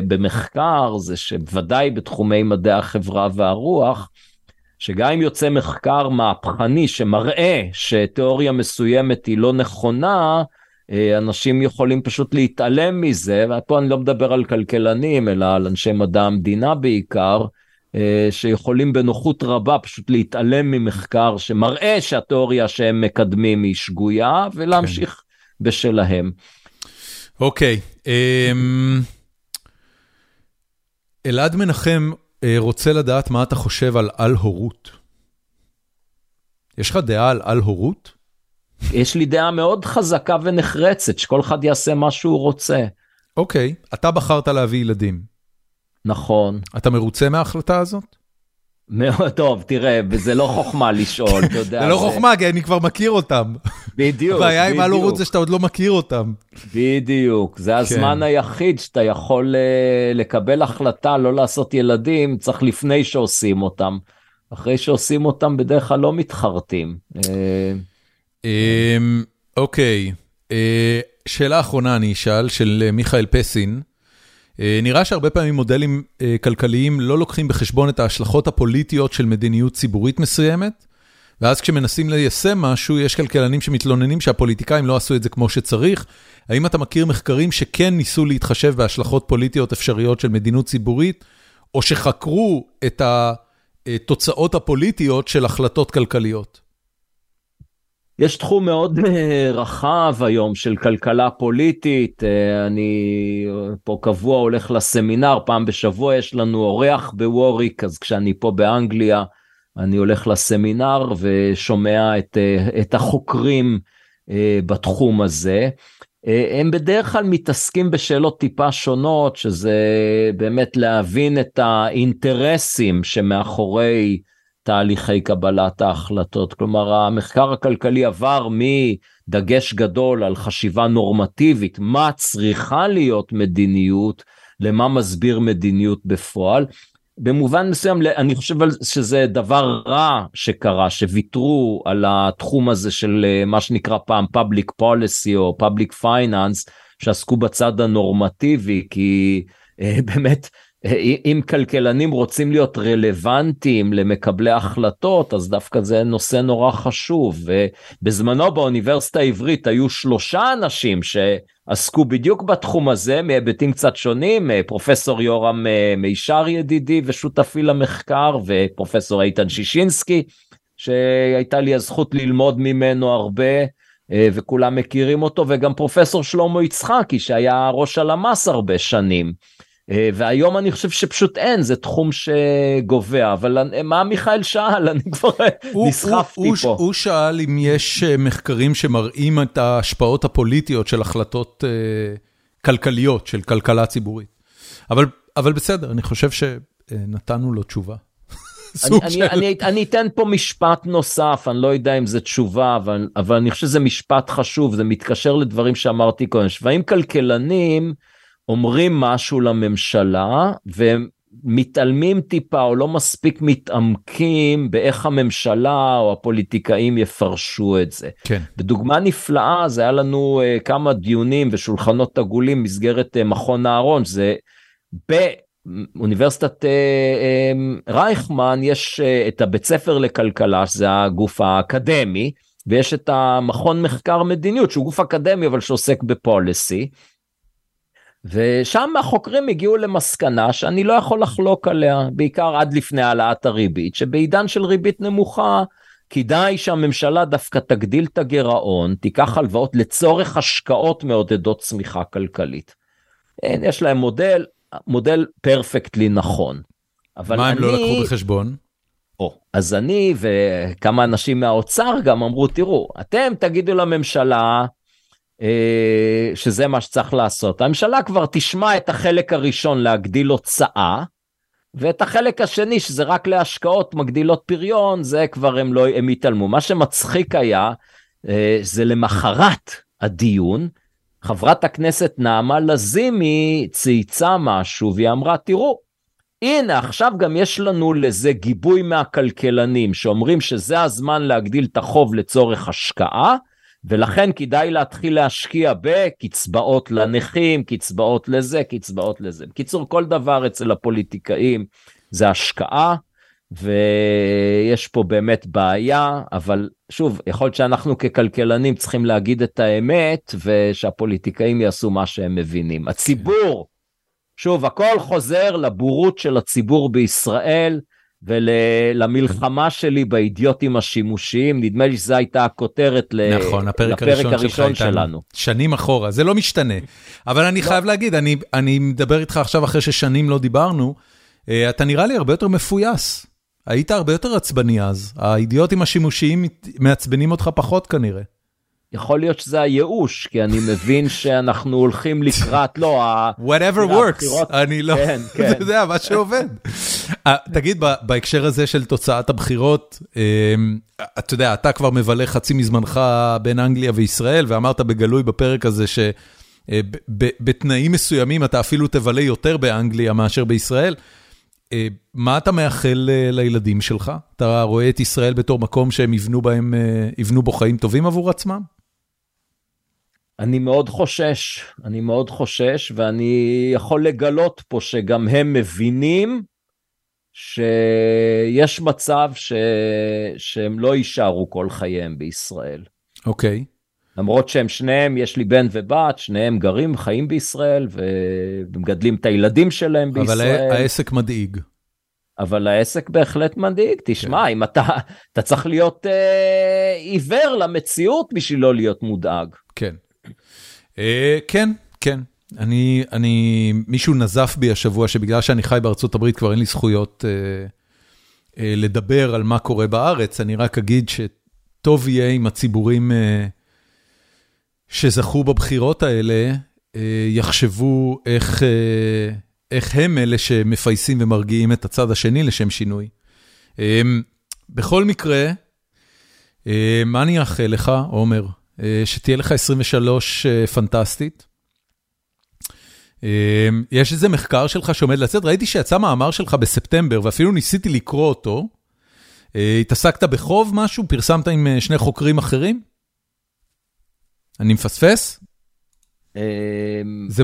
במחקר 0.08 0.98
זה 0.98 1.18
שבוודאי 1.18 1.92
בתחומי 1.92 2.44
מדעי 2.44 2.74
החברה 2.74 3.28
והרוח, 3.34 4.10
שגם 4.84 5.12
אם 5.12 5.22
יוצא 5.22 5.50
מחקר 5.50 6.10
מהפכני 6.10 6.88
שמראה 6.88 7.62
שתיאוריה 7.74 8.52
מסוימת 8.52 9.26
היא 9.26 9.38
לא 9.38 9.54
נכונה, 9.54 10.44
אה, 10.92 11.18
אנשים 11.18 11.62
יכולים 11.62 12.02
פשוט 12.02 12.34
להתעלם 12.34 13.02
מזה, 13.02 13.46
ופה 13.50 13.80
אני 13.80 13.90
לא 13.90 13.98
מדבר 13.98 14.34
על 14.34 14.46
כלכלנים, 14.46 15.30
אלא 15.30 15.56
על 15.56 15.68
אנשי 15.68 15.92
מדע 15.92 16.22
המדינה 16.24 16.76
בעיקר, 16.76 17.46
אה, 17.96 18.28
שיכולים 18.32 18.94
בנוחות 18.94 19.44
רבה 19.44 19.80
פשוט 19.80 20.10
להתעלם 20.10 20.72
ממחקר 20.72 21.38
שמראה 21.38 21.98
שהתיאוריה 22.02 22.68
שהם 22.68 23.02
מקדמים 23.02 23.64
היא 23.64 23.76
שגויה, 23.76 24.48
ולהמשיך 24.54 25.10
כן. 25.10 25.64
בשלהם. 25.66 26.32
אוקיי. 27.40 27.80
Okay, 27.80 28.06
um... 28.06 29.04
אלעד 31.26 31.56
מנחם 31.56 32.12
רוצה 32.58 32.94
לדעת 32.94 33.30
מה 33.30 33.44
אתה 33.44 33.56
חושב 33.56 33.98
על 33.98 34.10
על-הורות. 34.18 34.92
יש 36.78 36.90
לך 36.90 36.98
דעה 36.98 37.30
על 37.30 37.42
על-הורות? 37.44 38.12
יש 38.92 39.16
לי 39.16 39.26
דעה 39.26 39.52
מאוד 39.52 39.86
חזקה 39.86 40.36
ונחרצת, 40.44 41.20
שכל 41.20 41.40
אחד 41.40 41.64
יעשה 41.64 41.94
מה 41.94 42.12
שהוא 42.12 42.40
רוצה. 42.40 42.86
אוקיי, 43.38 43.76
אתה 43.94 44.12
בחרת 44.12 44.48
להביא 44.48 44.82
ילדים. 44.82 45.22
נכון. 46.06 46.62
אתה 46.78 46.90
מרוצה 46.90 47.30
מההחלטה 47.30 47.80
הזאת? 47.80 48.16
מאוד 48.90 49.30
טוב, 49.30 49.64
תראה, 49.68 50.02
וזה 50.10 50.36
לא 50.36 50.44
חוכמה 50.44 50.92
לשאול, 50.92 51.46
אתה 51.46 51.58
יודע. 51.58 51.82
זה 51.82 51.88
לא 51.88 51.98
חוכמה, 51.98 52.38
כי 52.38 52.50
אני 52.50 52.64
כבר 52.64 52.80
מכיר 52.80 53.12
אותם. 53.12 53.54
בדיוק, 53.98 54.36
הבעיה 54.38 54.68
עם 54.68 54.80
הלא 54.80 54.96
רות 54.96 55.18
זה 55.18 55.26
שאתה 55.26 55.38
עוד 55.38 55.50
לא 55.50 55.60
מכיר 55.60 55.92
אותם. 55.92 56.34
בדיוק, 56.76 57.60
זה 57.60 57.78
הזמן 57.78 58.16
כן. 58.18 58.24
היחיד 58.24 58.80
שאתה 58.80 59.04
יכול 59.04 59.56
uh, 59.56 60.18
לקבל 60.18 60.62
החלטה 60.62 61.18
לא 61.18 61.34
לעשות 61.34 61.74
ילדים, 61.74 62.38
צריך 62.38 62.64
לפני 62.64 63.04
שעושים 63.04 63.62
אותם. 63.62 63.98
אחרי 64.54 64.78
שעושים 64.78 65.26
אותם 65.26 65.58
בדרך 65.58 65.88
כלל 65.88 66.00
לא 66.00 66.14
מתחרטים. 66.14 66.98
אה, 67.16 67.74
אמ, 68.46 69.24
אוקיי, 69.58 70.12
אה, 70.52 71.00
שאלה 71.26 71.60
אחרונה 71.60 71.96
אני 71.96 72.14
אשאל, 72.14 72.50
של 72.50 72.90
מיכאל 72.94 73.26
פסין. 73.26 73.82
אה, 74.60 74.80
נראה 74.84 75.06
שהרבה 75.06 75.30
פעמים 75.30 75.56
מודלים 75.56 76.04
אה, 76.22 76.36
כלכליים 76.44 77.02
לא 77.02 77.20
לוקחים 77.20 77.48
בחשבון 77.48 77.90
את 77.90 78.00
ההשלכות 78.00 78.48
הפוליטיות 78.48 79.14
של 79.14 79.26
מדיניות 79.26 79.74
ציבורית 79.74 80.20
מסוימת, 80.20 80.86
ואז 81.42 81.62
כשמנסים 81.62 82.10
ליישם 82.10 82.58
משהו, 82.58 83.00
יש 83.00 83.16
כלכלנים 83.16 83.62
שמתלוננים 83.62 84.22
שהפוליטיקאים 84.22 84.86
לא 84.86 84.96
עשו 84.96 85.16
את 85.16 85.24
זה 85.24 85.30
כמו 85.30 85.50
שצריך. 85.50 86.06
האם 86.50 86.66
אתה 86.66 86.78
מכיר 86.78 87.06
מחקרים 87.06 87.52
שכן 87.52 87.94
ניסו 87.94 88.26
להתחשב 88.26 88.76
בהשלכות 88.76 89.24
פוליטיות 89.28 89.72
אפשריות 89.74 90.20
של 90.20 90.28
מדיניות 90.28 90.66
ציבורית, 90.66 91.26
או 91.76 91.82
שחקרו 91.82 92.68
את 92.86 93.02
התוצאות 93.06 94.56
הפוליטיות 94.56 95.28
של 95.28 95.46
החלטות 95.46 95.92
כלכליות? 95.92 96.63
יש 98.20 98.38
תחום 98.38 98.66
מאוד 98.66 99.00
אה, 99.06 99.52
רחב 99.54 100.16
היום 100.20 100.56
של 100.56 100.76
כלכלה 100.76 101.30
פוליטית, 101.30 102.24
אה, 102.24 102.68
אני 102.68 103.46
פה 103.84 103.98
קבוע 104.02 104.40
הולך 104.40 104.72
לסמינר, 104.72 105.38
פעם 105.46 105.66
בשבוע 105.66 106.16
יש 106.16 106.36
לנו 106.36 106.64
אורח 106.64 107.14
בווריק, 107.18 107.84
אז 107.84 107.98
כשאני 107.98 108.34
פה 108.40 108.52
באנגליה, 108.52 109.24
אני 109.78 109.98
הולך 109.98 110.28
לסמינר 110.28 111.14
ושומע 111.20 112.18
את, 112.18 112.38
אה, 112.38 112.82
את 112.82 112.94
החוקרים 112.94 113.80
בתחום 114.66 115.22
הזה. 115.22 115.70
הם 116.52 116.72
בדרך 116.72 117.12
כלל 117.12 117.24
מתעסקים 117.24 117.92
בשאלות 117.92 118.40
טיפה 118.40 118.72
שונות, 118.72 119.36
שזה 119.36 119.78
באמת 120.38 120.78
להבין 120.78 121.40
את 121.40 121.60
האינטרסים 121.60 123.04
שמאחורי 123.04 124.20
תהליכי 124.64 125.22
קבלת 125.22 125.82
ההחלטות. 125.82 126.54
כלומר, 126.54 126.94
המחקר 126.94 127.54
הכלכלי 127.54 128.06
עבר 128.06 128.48
מדגש 128.52 129.74
גדול 129.74 130.24
על 130.24 130.36
חשיבה 130.36 130.88
נורמטיבית, 130.88 131.80
מה 131.80 132.12
צריכה 132.16 132.88
להיות 132.88 133.34
מדיניות, 133.34 134.24
למה 134.60 134.88
מסביר 134.88 135.40
מדיניות 135.40 136.00
בפועל. 136.06 136.66
במובן 137.18 137.70
מסוים 137.70 138.02
אני 138.18 138.36
חושב 138.36 138.56
שזה 138.84 139.26
דבר 139.28 139.82
רע 139.88 140.26
שקרה 140.34 140.90
שוויתרו 140.90 141.84
על 141.86 142.06
התחום 142.08 142.70
הזה 142.70 142.92
של 142.92 143.26
אה, 143.28 143.46
מה 143.46 143.62
שנקרא 143.62 143.98
פעם 144.06 144.26
public 144.38 144.66
policy 144.82 145.36
או 145.36 145.58
public 145.62 146.04
finance 146.04 146.72
שעסקו 147.00 147.38
בצד 147.38 147.82
הנורמטיבי 147.82 148.88
כי 148.90 149.44
אה, 149.82 149.98
באמת 150.16 150.50
אם 151.26 151.42
כלכלנים 151.50 152.12
רוצים 152.12 152.52
להיות 152.52 152.78
רלוונטיים 152.78 153.94
למקבלי 153.94 154.52
החלטות, 154.52 155.34
אז 155.34 155.50
דווקא 155.50 155.82
זה 155.82 156.04
נושא 156.04 156.36
נורא 156.36 156.72
חשוב. 156.72 157.40
ובזמנו 157.46 158.52
באוניברסיטה 158.52 159.20
העברית 159.20 159.68
היו 159.68 159.90
שלושה 159.90 160.54
אנשים 160.54 161.00
שעסקו 161.04 162.06
בדיוק 162.06 162.44
בתחום 162.44 162.90
הזה, 162.90 163.22
מהיבטים 163.22 163.72
קצת 163.72 163.96
שונים, 163.96 164.52
פרופסור 164.68 165.22
יורם 165.22 165.68
אה, 165.68 165.94
מישר 165.98 166.48
ידידי 166.48 167.02
ושותפי 167.06 167.62
למחקר, 167.62 168.38
ופרופסור 168.46 169.22
איתן 169.22 169.50
שישינסקי, 169.50 170.24
שהייתה 170.78 171.60
לי 171.60 171.76
הזכות 171.76 172.16
ללמוד 172.16 172.60
ממנו 172.60 173.10
הרבה. 173.10 173.66
אה, 174.12 174.28
וכולם 174.34 174.76
מכירים 174.76 175.24
אותו, 175.24 175.46
וגם 175.48 175.74
פרופסור 175.74 176.24
שלמה 176.24 176.64
יצחקי 176.64 177.20
שהיה 177.20 177.70
ראש 177.70 177.98
הלמ"ס 177.98 178.48
הרבה 178.48 178.78
שנים. 178.78 179.34
אה, 179.92 180.10
והיום 180.14 180.58
אני 180.58 180.72
חושב 180.72 180.90
שפשוט 180.90 181.38
אין, 181.38 181.62
זה 181.62 181.76
תחום 181.76 182.10
שגובע, 182.12 183.34
אבל 183.34 183.84
מה 183.84 184.04
מיכאל 184.04 184.44
שאל? 184.44 184.90
אני 184.90 185.12
כבר 185.12 185.30
נסחפתי 185.76 186.48
הוא, 186.48 186.56
פה. 186.56 186.76
הוא 186.80 186.94
שאל 186.94 187.42
אם 187.42 187.58
יש 187.60 188.04
אה, 188.04 188.18
מחקרים 188.18 188.76
שמראים 188.76 189.42
את 189.42 189.58
ההשפעות 189.58 190.26
הפוליטיות 190.26 190.88
של 190.88 191.02
החלטות 191.02 191.64
uh, 191.64 192.20
כלכליות, 192.66 193.28
של 193.28 193.42
כלכלה 193.42 193.86
ציבורית. 193.86 194.28
אבל, 194.92 195.06
אבל 195.38 195.54
בסדר, 195.54 195.92
אני 195.92 196.02
חושב 196.02 196.30
שנתנו 196.32 197.54
לו 197.54 197.64
תשובה. 197.64 197.96
אני, 198.86 199.00
אני, 199.04 199.28
אני, 199.30 199.56
אני 199.62 199.84
אתן 199.84 200.08
פה 200.16 200.26
משפט 200.26 200.86
נוסף, 200.86 201.48
אני 201.52 201.62
לא 201.62 201.68
יודע 201.68 201.98
אם 201.98 202.06
זה 202.06 202.20
תשובה, 202.20 202.76
אבל, 202.76 203.10
אבל 203.16 203.36
אני 203.36 203.52
חושב 203.52 203.68
שזה 203.68 203.80
משפט 203.80 204.30
חשוב, 204.30 204.76
זה 204.76 204.84
מתקשר 204.84 205.34
לדברים 205.36 205.76
שאמרתי 205.76 206.28
קודם. 206.28 206.50
שבעים 206.50 206.84
כלכלנים, 206.84 207.94
אומרים 208.50 209.00
משהו 209.00 209.42
לממשלה 209.42 210.52
והם 210.66 211.08
מתעלמים 211.44 212.22
טיפה 212.22 212.62
או 212.62 212.76
לא 212.76 212.88
מספיק 212.88 213.42
מתעמקים 213.42 214.72
באיך 214.72 215.06
הממשלה 215.06 215.98
או 215.98 216.14
הפוליטיקאים 216.14 216.98
יפרשו 216.98 217.82
את 217.82 217.92
זה. 217.92 218.10
כן. 218.24 218.42
בדוגמה 218.58 219.00
נפלאה 219.00 219.70
זה 219.70 219.82
היה 219.82 219.92
לנו 219.92 220.42
uh, 220.42 220.64
כמה 220.64 220.94
דיונים 220.94 221.50
ושולחנות 221.52 222.18
עגולים 222.18 222.60
במסגרת 222.60 223.18
uh, 223.18 223.24
מכון 223.24 223.66
אהרון 223.66 224.06
זה 224.06 224.36
באוניברסיטת 225.10 226.64
uh, 226.64 226.68
uh, 226.68 227.94
רייכמן 227.94 228.60
יש 228.64 229.00
uh, 229.00 229.28
את 229.28 229.42
הבית 229.42 229.66
ספר 229.66 229.98
לכלכלה 229.98 230.68
שזה 230.68 231.04
הגוף 231.04 231.42
האקדמי 231.42 232.32
ויש 232.68 232.94
את 232.94 233.10
המכון 233.10 233.82
מחקר 233.82 234.24
מדיניות 234.24 234.72
שהוא 234.72 234.86
גוף 234.86 235.00
אקדמי 235.00 235.48
אבל 235.48 235.60
שעוסק 235.60 236.04
בפוליסי. 236.04 236.90
ושם 238.26 238.90
החוקרים 239.00 239.50
הגיעו 239.50 239.78
למסקנה 239.78 240.54
שאני 240.54 240.84
לא 240.84 240.94
יכול 240.94 241.22
לחלוק 241.22 241.68
עליה, 241.68 242.08
בעיקר 242.14 242.56
עד 242.56 242.74
לפני 242.74 243.02
העלאת 243.02 243.46
הריבית, 243.46 243.96
שבעידן 243.96 244.48
של 244.48 244.66
ריבית 244.66 245.02
נמוכה, 245.02 245.64
כדאי 246.10 246.58
שהממשלה 246.58 247.26
דווקא 247.26 247.60
תגדיל 247.60 248.06
את 248.06 248.18
הגירעון, 248.18 248.96
תיקח 248.96 249.38
הלוואות 249.38 249.76
לצורך 249.76 250.38
השקעות 250.38 251.04
מעודדות 251.04 251.60
צמיחה 251.60 252.04
כלכלית. 252.04 252.76
אין, 253.44 253.64
יש 253.64 253.82
להם 253.82 253.98
מודל, 253.98 254.46
מודל 254.88 255.26
פרפקטלי 255.42 256.10
נכון. 256.10 256.62
אבל 257.18 257.38
מה 257.38 257.50
אני... 257.50 257.58
הם 257.58 257.64
לא 257.64 257.74
לקחו 257.74 258.04
בחשבון? 258.04 258.56
או, 259.20 259.34
אז 259.54 259.74
אני 259.74 260.14
וכמה 260.18 261.04
אנשים 261.04 261.40
מהאוצר 261.40 261.96
גם 262.04 262.24
אמרו, 262.24 262.48
תראו, 262.48 262.88
אתם 263.02 263.34
תגידו 263.40 263.74
לממשלה, 263.76 264.66
שזה 266.36 266.68
מה 266.68 266.82
שצריך 266.82 267.14
לעשות. 267.14 267.62
הממשלה 267.62 268.04
כבר 268.04 268.26
תשמע 268.32 268.78
את 268.78 268.90
החלק 268.90 269.34
הראשון 269.34 269.78
להגדיל 269.78 270.28
הוצאה, 270.28 271.04
ואת 271.74 272.02
החלק 272.02 272.42
השני 272.42 272.80
שזה 272.80 273.04
רק 273.04 273.28
להשקעות 273.28 273.96
מגדילות 273.96 274.44
פריון, 274.46 275.04
זה 275.04 275.28
כבר 275.28 275.58
הם 275.58 275.74
לא, 275.74 275.88
הם 275.88 276.10
יתעלמו. 276.10 276.48
מה 276.48 276.62
שמצחיק 276.62 277.36
היה, 277.36 277.72
אה, 278.28 278.60
זה 278.62 278.86
למחרת 278.86 279.72
הדיון, 280.02 280.70
חברת 281.22 281.64
הכנסת 281.64 282.14
נעמה 282.18 282.60
לזימי 282.60 283.68
צייצה 283.72 284.38
משהו 284.38 284.96
והיא 284.96 285.10
אמרה, 285.10 285.38
תראו, 285.38 285.80
הנה 286.42 286.80
עכשיו 286.80 287.12
גם 287.18 287.36
יש 287.38 287.60
לנו 287.60 287.94
לזה 287.94 288.34
גיבוי 288.34 288.82
מהכלכלנים 288.82 289.94
שאומרים 289.94 290.42
שזה 290.42 290.82
הזמן 290.82 291.22
להגדיל 291.22 291.68
את 291.72 291.78
החוב 291.78 292.16
לצורך 292.16 292.68
השקעה, 292.68 293.36
ולכן 293.86 294.30
כדאי 294.36 294.72
להתחיל 294.72 295.16
להשקיע 295.16 295.74
בקצבאות 295.82 296.92
לנכים, 296.92 297.64
קצבאות 297.64 298.30
לזה, 298.30 298.64
קצבאות 298.64 299.22
לזה. 299.22 299.46
בקיצור, 299.46 299.90
כל 299.90 300.06
דבר 300.06 300.48
אצל 300.48 300.72
הפוליטיקאים 300.72 301.66
זה 302.12 302.30
השקעה, 302.30 302.96
ויש 303.52 304.88
פה 304.88 305.04
באמת 305.04 305.46
בעיה, 305.46 306.22
אבל 306.32 306.70
שוב, 306.90 307.22
יכול 307.28 307.46
להיות 307.46 307.56
שאנחנו 307.56 307.98
ככלכלנים 307.98 308.76
צריכים 308.76 309.06
להגיד 309.06 309.42
את 309.42 309.60
האמת, 309.60 310.36
ושהפוליטיקאים 310.44 311.62
יעשו 311.62 311.90
מה 311.90 312.06
שהם 312.06 312.36
מבינים. 312.36 312.88
הציבור, 312.88 313.68
שוב, 314.38 314.66
הכל 314.66 315.00
חוזר 315.00 315.56
לבורות 315.56 316.18
של 316.18 316.38
הציבור 316.38 316.92
בישראל, 316.92 317.82
ולמלחמה 318.28 319.70
שלי 319.70 320.06
באידיוטים 320.06 320.76
השימושיים, 320.76 321.64
נדמה 321.64 321.88
לי 321.88 321.98
שזו 321.98 322.16
הייתה 322.16 322.46
הכותרת 322.46 323.14
נכון, 323.40 323.68
הפרק 323.68 324.02
לפרק 324.02 324.26
הראשון, 324.26 324.34
הראשון 324.34 324.76
שלנו. 324.76 325.22
שנים 325.34 325.74
אחורה, 325.74 326.12
זה 326.12 326.24
לא 326.24 326.36
משתנה. 326.36 326.74
אבל 327.28 327.46
אני 327.46 327.62
לא. 327.62 327.66
חייב 327.66 327.86
להגיד, 327.86 328.16
אני, 328.16 328.36
אני 328.54 328.80
מדבר 328.80 329.20
איתך 329.20 329.38
עכשיו 329.38 329.66
אחרי 329.66 329.82
ששנים 329.82 330.30
לא 330.30 330.40
דיברנו, 330.40 330.96
אה, 331.50 331.70
אתה 331.70 331.86
נראה 331.86 332.08
לי 332.08 332.18
הרבה 332.18 332.34
יותר 332.34 332.48
מפויס. 332.48 333.26
היית 333.68 333.92
הרבה 333.92 334.12
יותר 334.12 334.36
עצבני 334.36 334.82
אז, 334.82 335.14
האידיוטים 335.18 335.82
השימושיים 335.82 336.46
מעצבנים 336.80 337.32
אותך 337.32 337.50
פחות 337.56 337.88
כנראה. 337.88 338.22
יכול 338.94 339.20
להיות 339.20 339.40
שזה 339.40 339.62
הייאוש, 339.62 340.28
כי 340.28 340.44
אני 340.44 340.60
מבין 340.60 341.10
שאנחנו 341.10 341.78
הולכים 341.78 342.24
לקראת, 342.24 342.78
לא, 342.78 343.02
whatever 343.40 343.90
works, 343.90 344.26
אני 344.50 344.82
לא, 344.82 344.96
כן, 344.96 345.22
כן. 345.34 345.52
אתה 345.52 345.64
יודע, 345.64 345.86
מה 345.86 346.00
שעובד. 346.00 346.46
תגיד, 347.54 347.84
בהקשר 348.02 348.46
הזה 348.46 348.68
של 348.68 348.86
תוצאת 348.86 349.30
הבחירות, 349.30 350.00
אתה 351.20 351.34
יודע, 351.34 351.54
אתה 351.54 351.72
כבר 351.72 351.90
מבלה 351.90 352.28
חצי 352.28 352.54
מזמנך 352.54 353.02
בין 353.42 353.60
אנגליה 353.60 353.92
וישראל, 353.96 354.46
ואמרת 354.48 354.82
בגלוי 354.82 355.24
בפרק 355.24 355.66
הזה 355.66 355.86
שבתנאים 355.88 357.92
מסוימים 357.92 358.44
אתה 358.44 358.60
אפילו 358.60 358.88
תבלה 358.88 359.22
יותר 359.22 359.58
באנגליה 359.58 360.14
מאשר 360.14 360.46
בישראל. 360.46 360.96
מה 362.14 362.38
אתה 362.38 362.52
מאחל 362.52 363.10
לילדים 363.32 363.82
שלך? 363.82 364.12
אתה 364.36 364.62
רואה 364.62 364.90
את 364.90 365.00
ישראל 365.00 365.34
בתור 365.34 365.60
מקום 365.60 365.92
שהם 365.92 366.14
יבנו 367.18 367.42
בו 367.42 367.52
חיים 367.52 367.78
טובים 367.78 368.06
עבור 368.06 368.30
עצמם? 368.30 368.62
אני 370.40 370.60
מאוד 370.60 370.90
חושש, 370.90 371.64
אני 371.86 372.02
מאוד 372.02 372.30
חושש, 372.30 372.92
ואני 372.96 373.70
יכול 373.74 374.06
לגלות 374.06 374.62
פה 374.68 374.82
שגם 374.82 375.28
הם 375.28 375.54
מבינים 375.54 376.42
שיש 377.34 378.82
מצב 378.82 379.32
ש... 379.36 379.54
שהם 380.38 380.80
לא 380.80 380.96
יישארו 380.96 381.50
כל 381.50 381.70
חייהם 381.70 382.18
בישראל. 382.18 382.84
אוקיי. 383.26 383.66
Okay. 383.68 383.74
למרות 384.18 384.50
שהם 384.50 384.70
שניהם, 384.70 385.18
יש 385.18 385.38
לי 385.38 385.44
בן 385.44 385.68
ובת, 385.72 386.20
שניהם 386.20 386.60
גרים, 386.60 386.98
חיים 386.98 387.28
בישראל, 387.28 387.88
ומגדלים 387.92 389.16
את 389.16 389.26
הילדים 389.26 389.72
שלהם 389.72 390.12
בישראל. 390.12 390.68
אבל 390.68 390.76
העסק 390.76 391.12
מדאיג. 391.12 391.58
אבל 392.40 392.68
העסק 392.68 393.10
בהחלט 393.10 393.58
מדאיג, 393.58 394.02
תשמע, 394.06 394.44
כן. 394.46 394.52
אם 394.52 394.64
אתה, 394.64 394.84
אתה 395.32 395.42
צריך 395.42 395.66
להיות 395.66 396.06
אה, 396.06 396.96
עיוור 397.00 397.56
למציאות 397.60 398.34
בשביל 398.34 398.60
לא 398.60 398.76
להיות 398.76 399.04
מודאג. 399.04 399.48
כן. 399.76 399.96
אה, 401.00 401.40
כן, 401.48 401.70
כן. 402.02 402.20
אני, 402.58 403.04
אני, 403.12 403.74
מישהו 403.88 404.14
נזף 404.14 404.56
בי 404.60 404.72
השבוע 404.72 405.08
שבגלל 405.08 405.42
שאני 405.42 405.64
חי 405.64 405.80
בארצות 405.84 406.16
הברית 406.16 406.38
כבר 406.38 406.52
אין 406.52 406.60
לי 406.60 406.66
זכויות 406.66 407.26
אה, 407.28 407.66
אה, 408.64 408.74
לדבר 408.78 409.36
על 409.36 409.44
מה 409.44 409.60
קורה 409.60 409.88
בארץ, 409.88 410.42
אני 410.42 410.56
רק 410.56 410.78
אגיד 410.78 411.10
שטוב 411.10 412.08
יהיה 412.08 412.30
אם 412.30 412.48
הציבורים 412.48 413.12
אה, 413.12 413.48
שזכו 414.88 415.44
בבחירות 415.44 416.04
האלה 416.04 416.54
אה, 416.96 417.28
יחשבו 417.30 418.20
איך, 418.26 418.64
אה, 418.64 419.30
איך 419.72 419.96
הם 419.96 420.18
אלה 420.18 420.38
שמפייסים 420.38 421.18
ומרגיעים 421.22 421.72
את 421.72 421.86
הצד 421.86 422.12
השני 422.12 422.44
לשם 422.44 422.70
שינוי. 422.70 423.10
אה, 423.80 424.02
בכל 424.70 425.06
מקרה, 425.06 425.52
אה, 426.68 427.04
מה 427.06 427.24
אני 427.24 427.40
אאחל 427.40 427.68
לך, 427.68 427.92
עומר? 428.10 428.46
אה, 428.80 429.02
שתהיה 429.06 429.38
לך 429.38 429.52
23 429.52 430.46
אה, 430.46 430.68
פנטסטית. 430.68 431.48
אה, 433.24 433.70
יש 433.92 434.14
איזה 434.14 434.30
מחקר 434.30 434.68
שלך 434.68 434.96
שעומד 434.96 435.20
לצאת, 435.20 435.46
ראיתי 435.46 435.66
שיצא 435.66 435.98
מאמר 435.98 436.32
שלך 436.32 436.54
בספטמבר 436.54 437.20
ואפילו 437.24 437.52
ניסיתי 437.52 437.90
לקרוא 437.90 438.30
אותו. 438.30 438.68
התעסקת 439.82 440.24
בחוב 440.24 440.72
משהו? 440.74 441.08
פרסמת 441.08 441.48
עם 441.48 441.68
שני 441.80 441.98
חוקרים 441.98 442.38
אחרים? 442.38 442.82
אני 444.60 444.74
מפספס? 444.74 445.40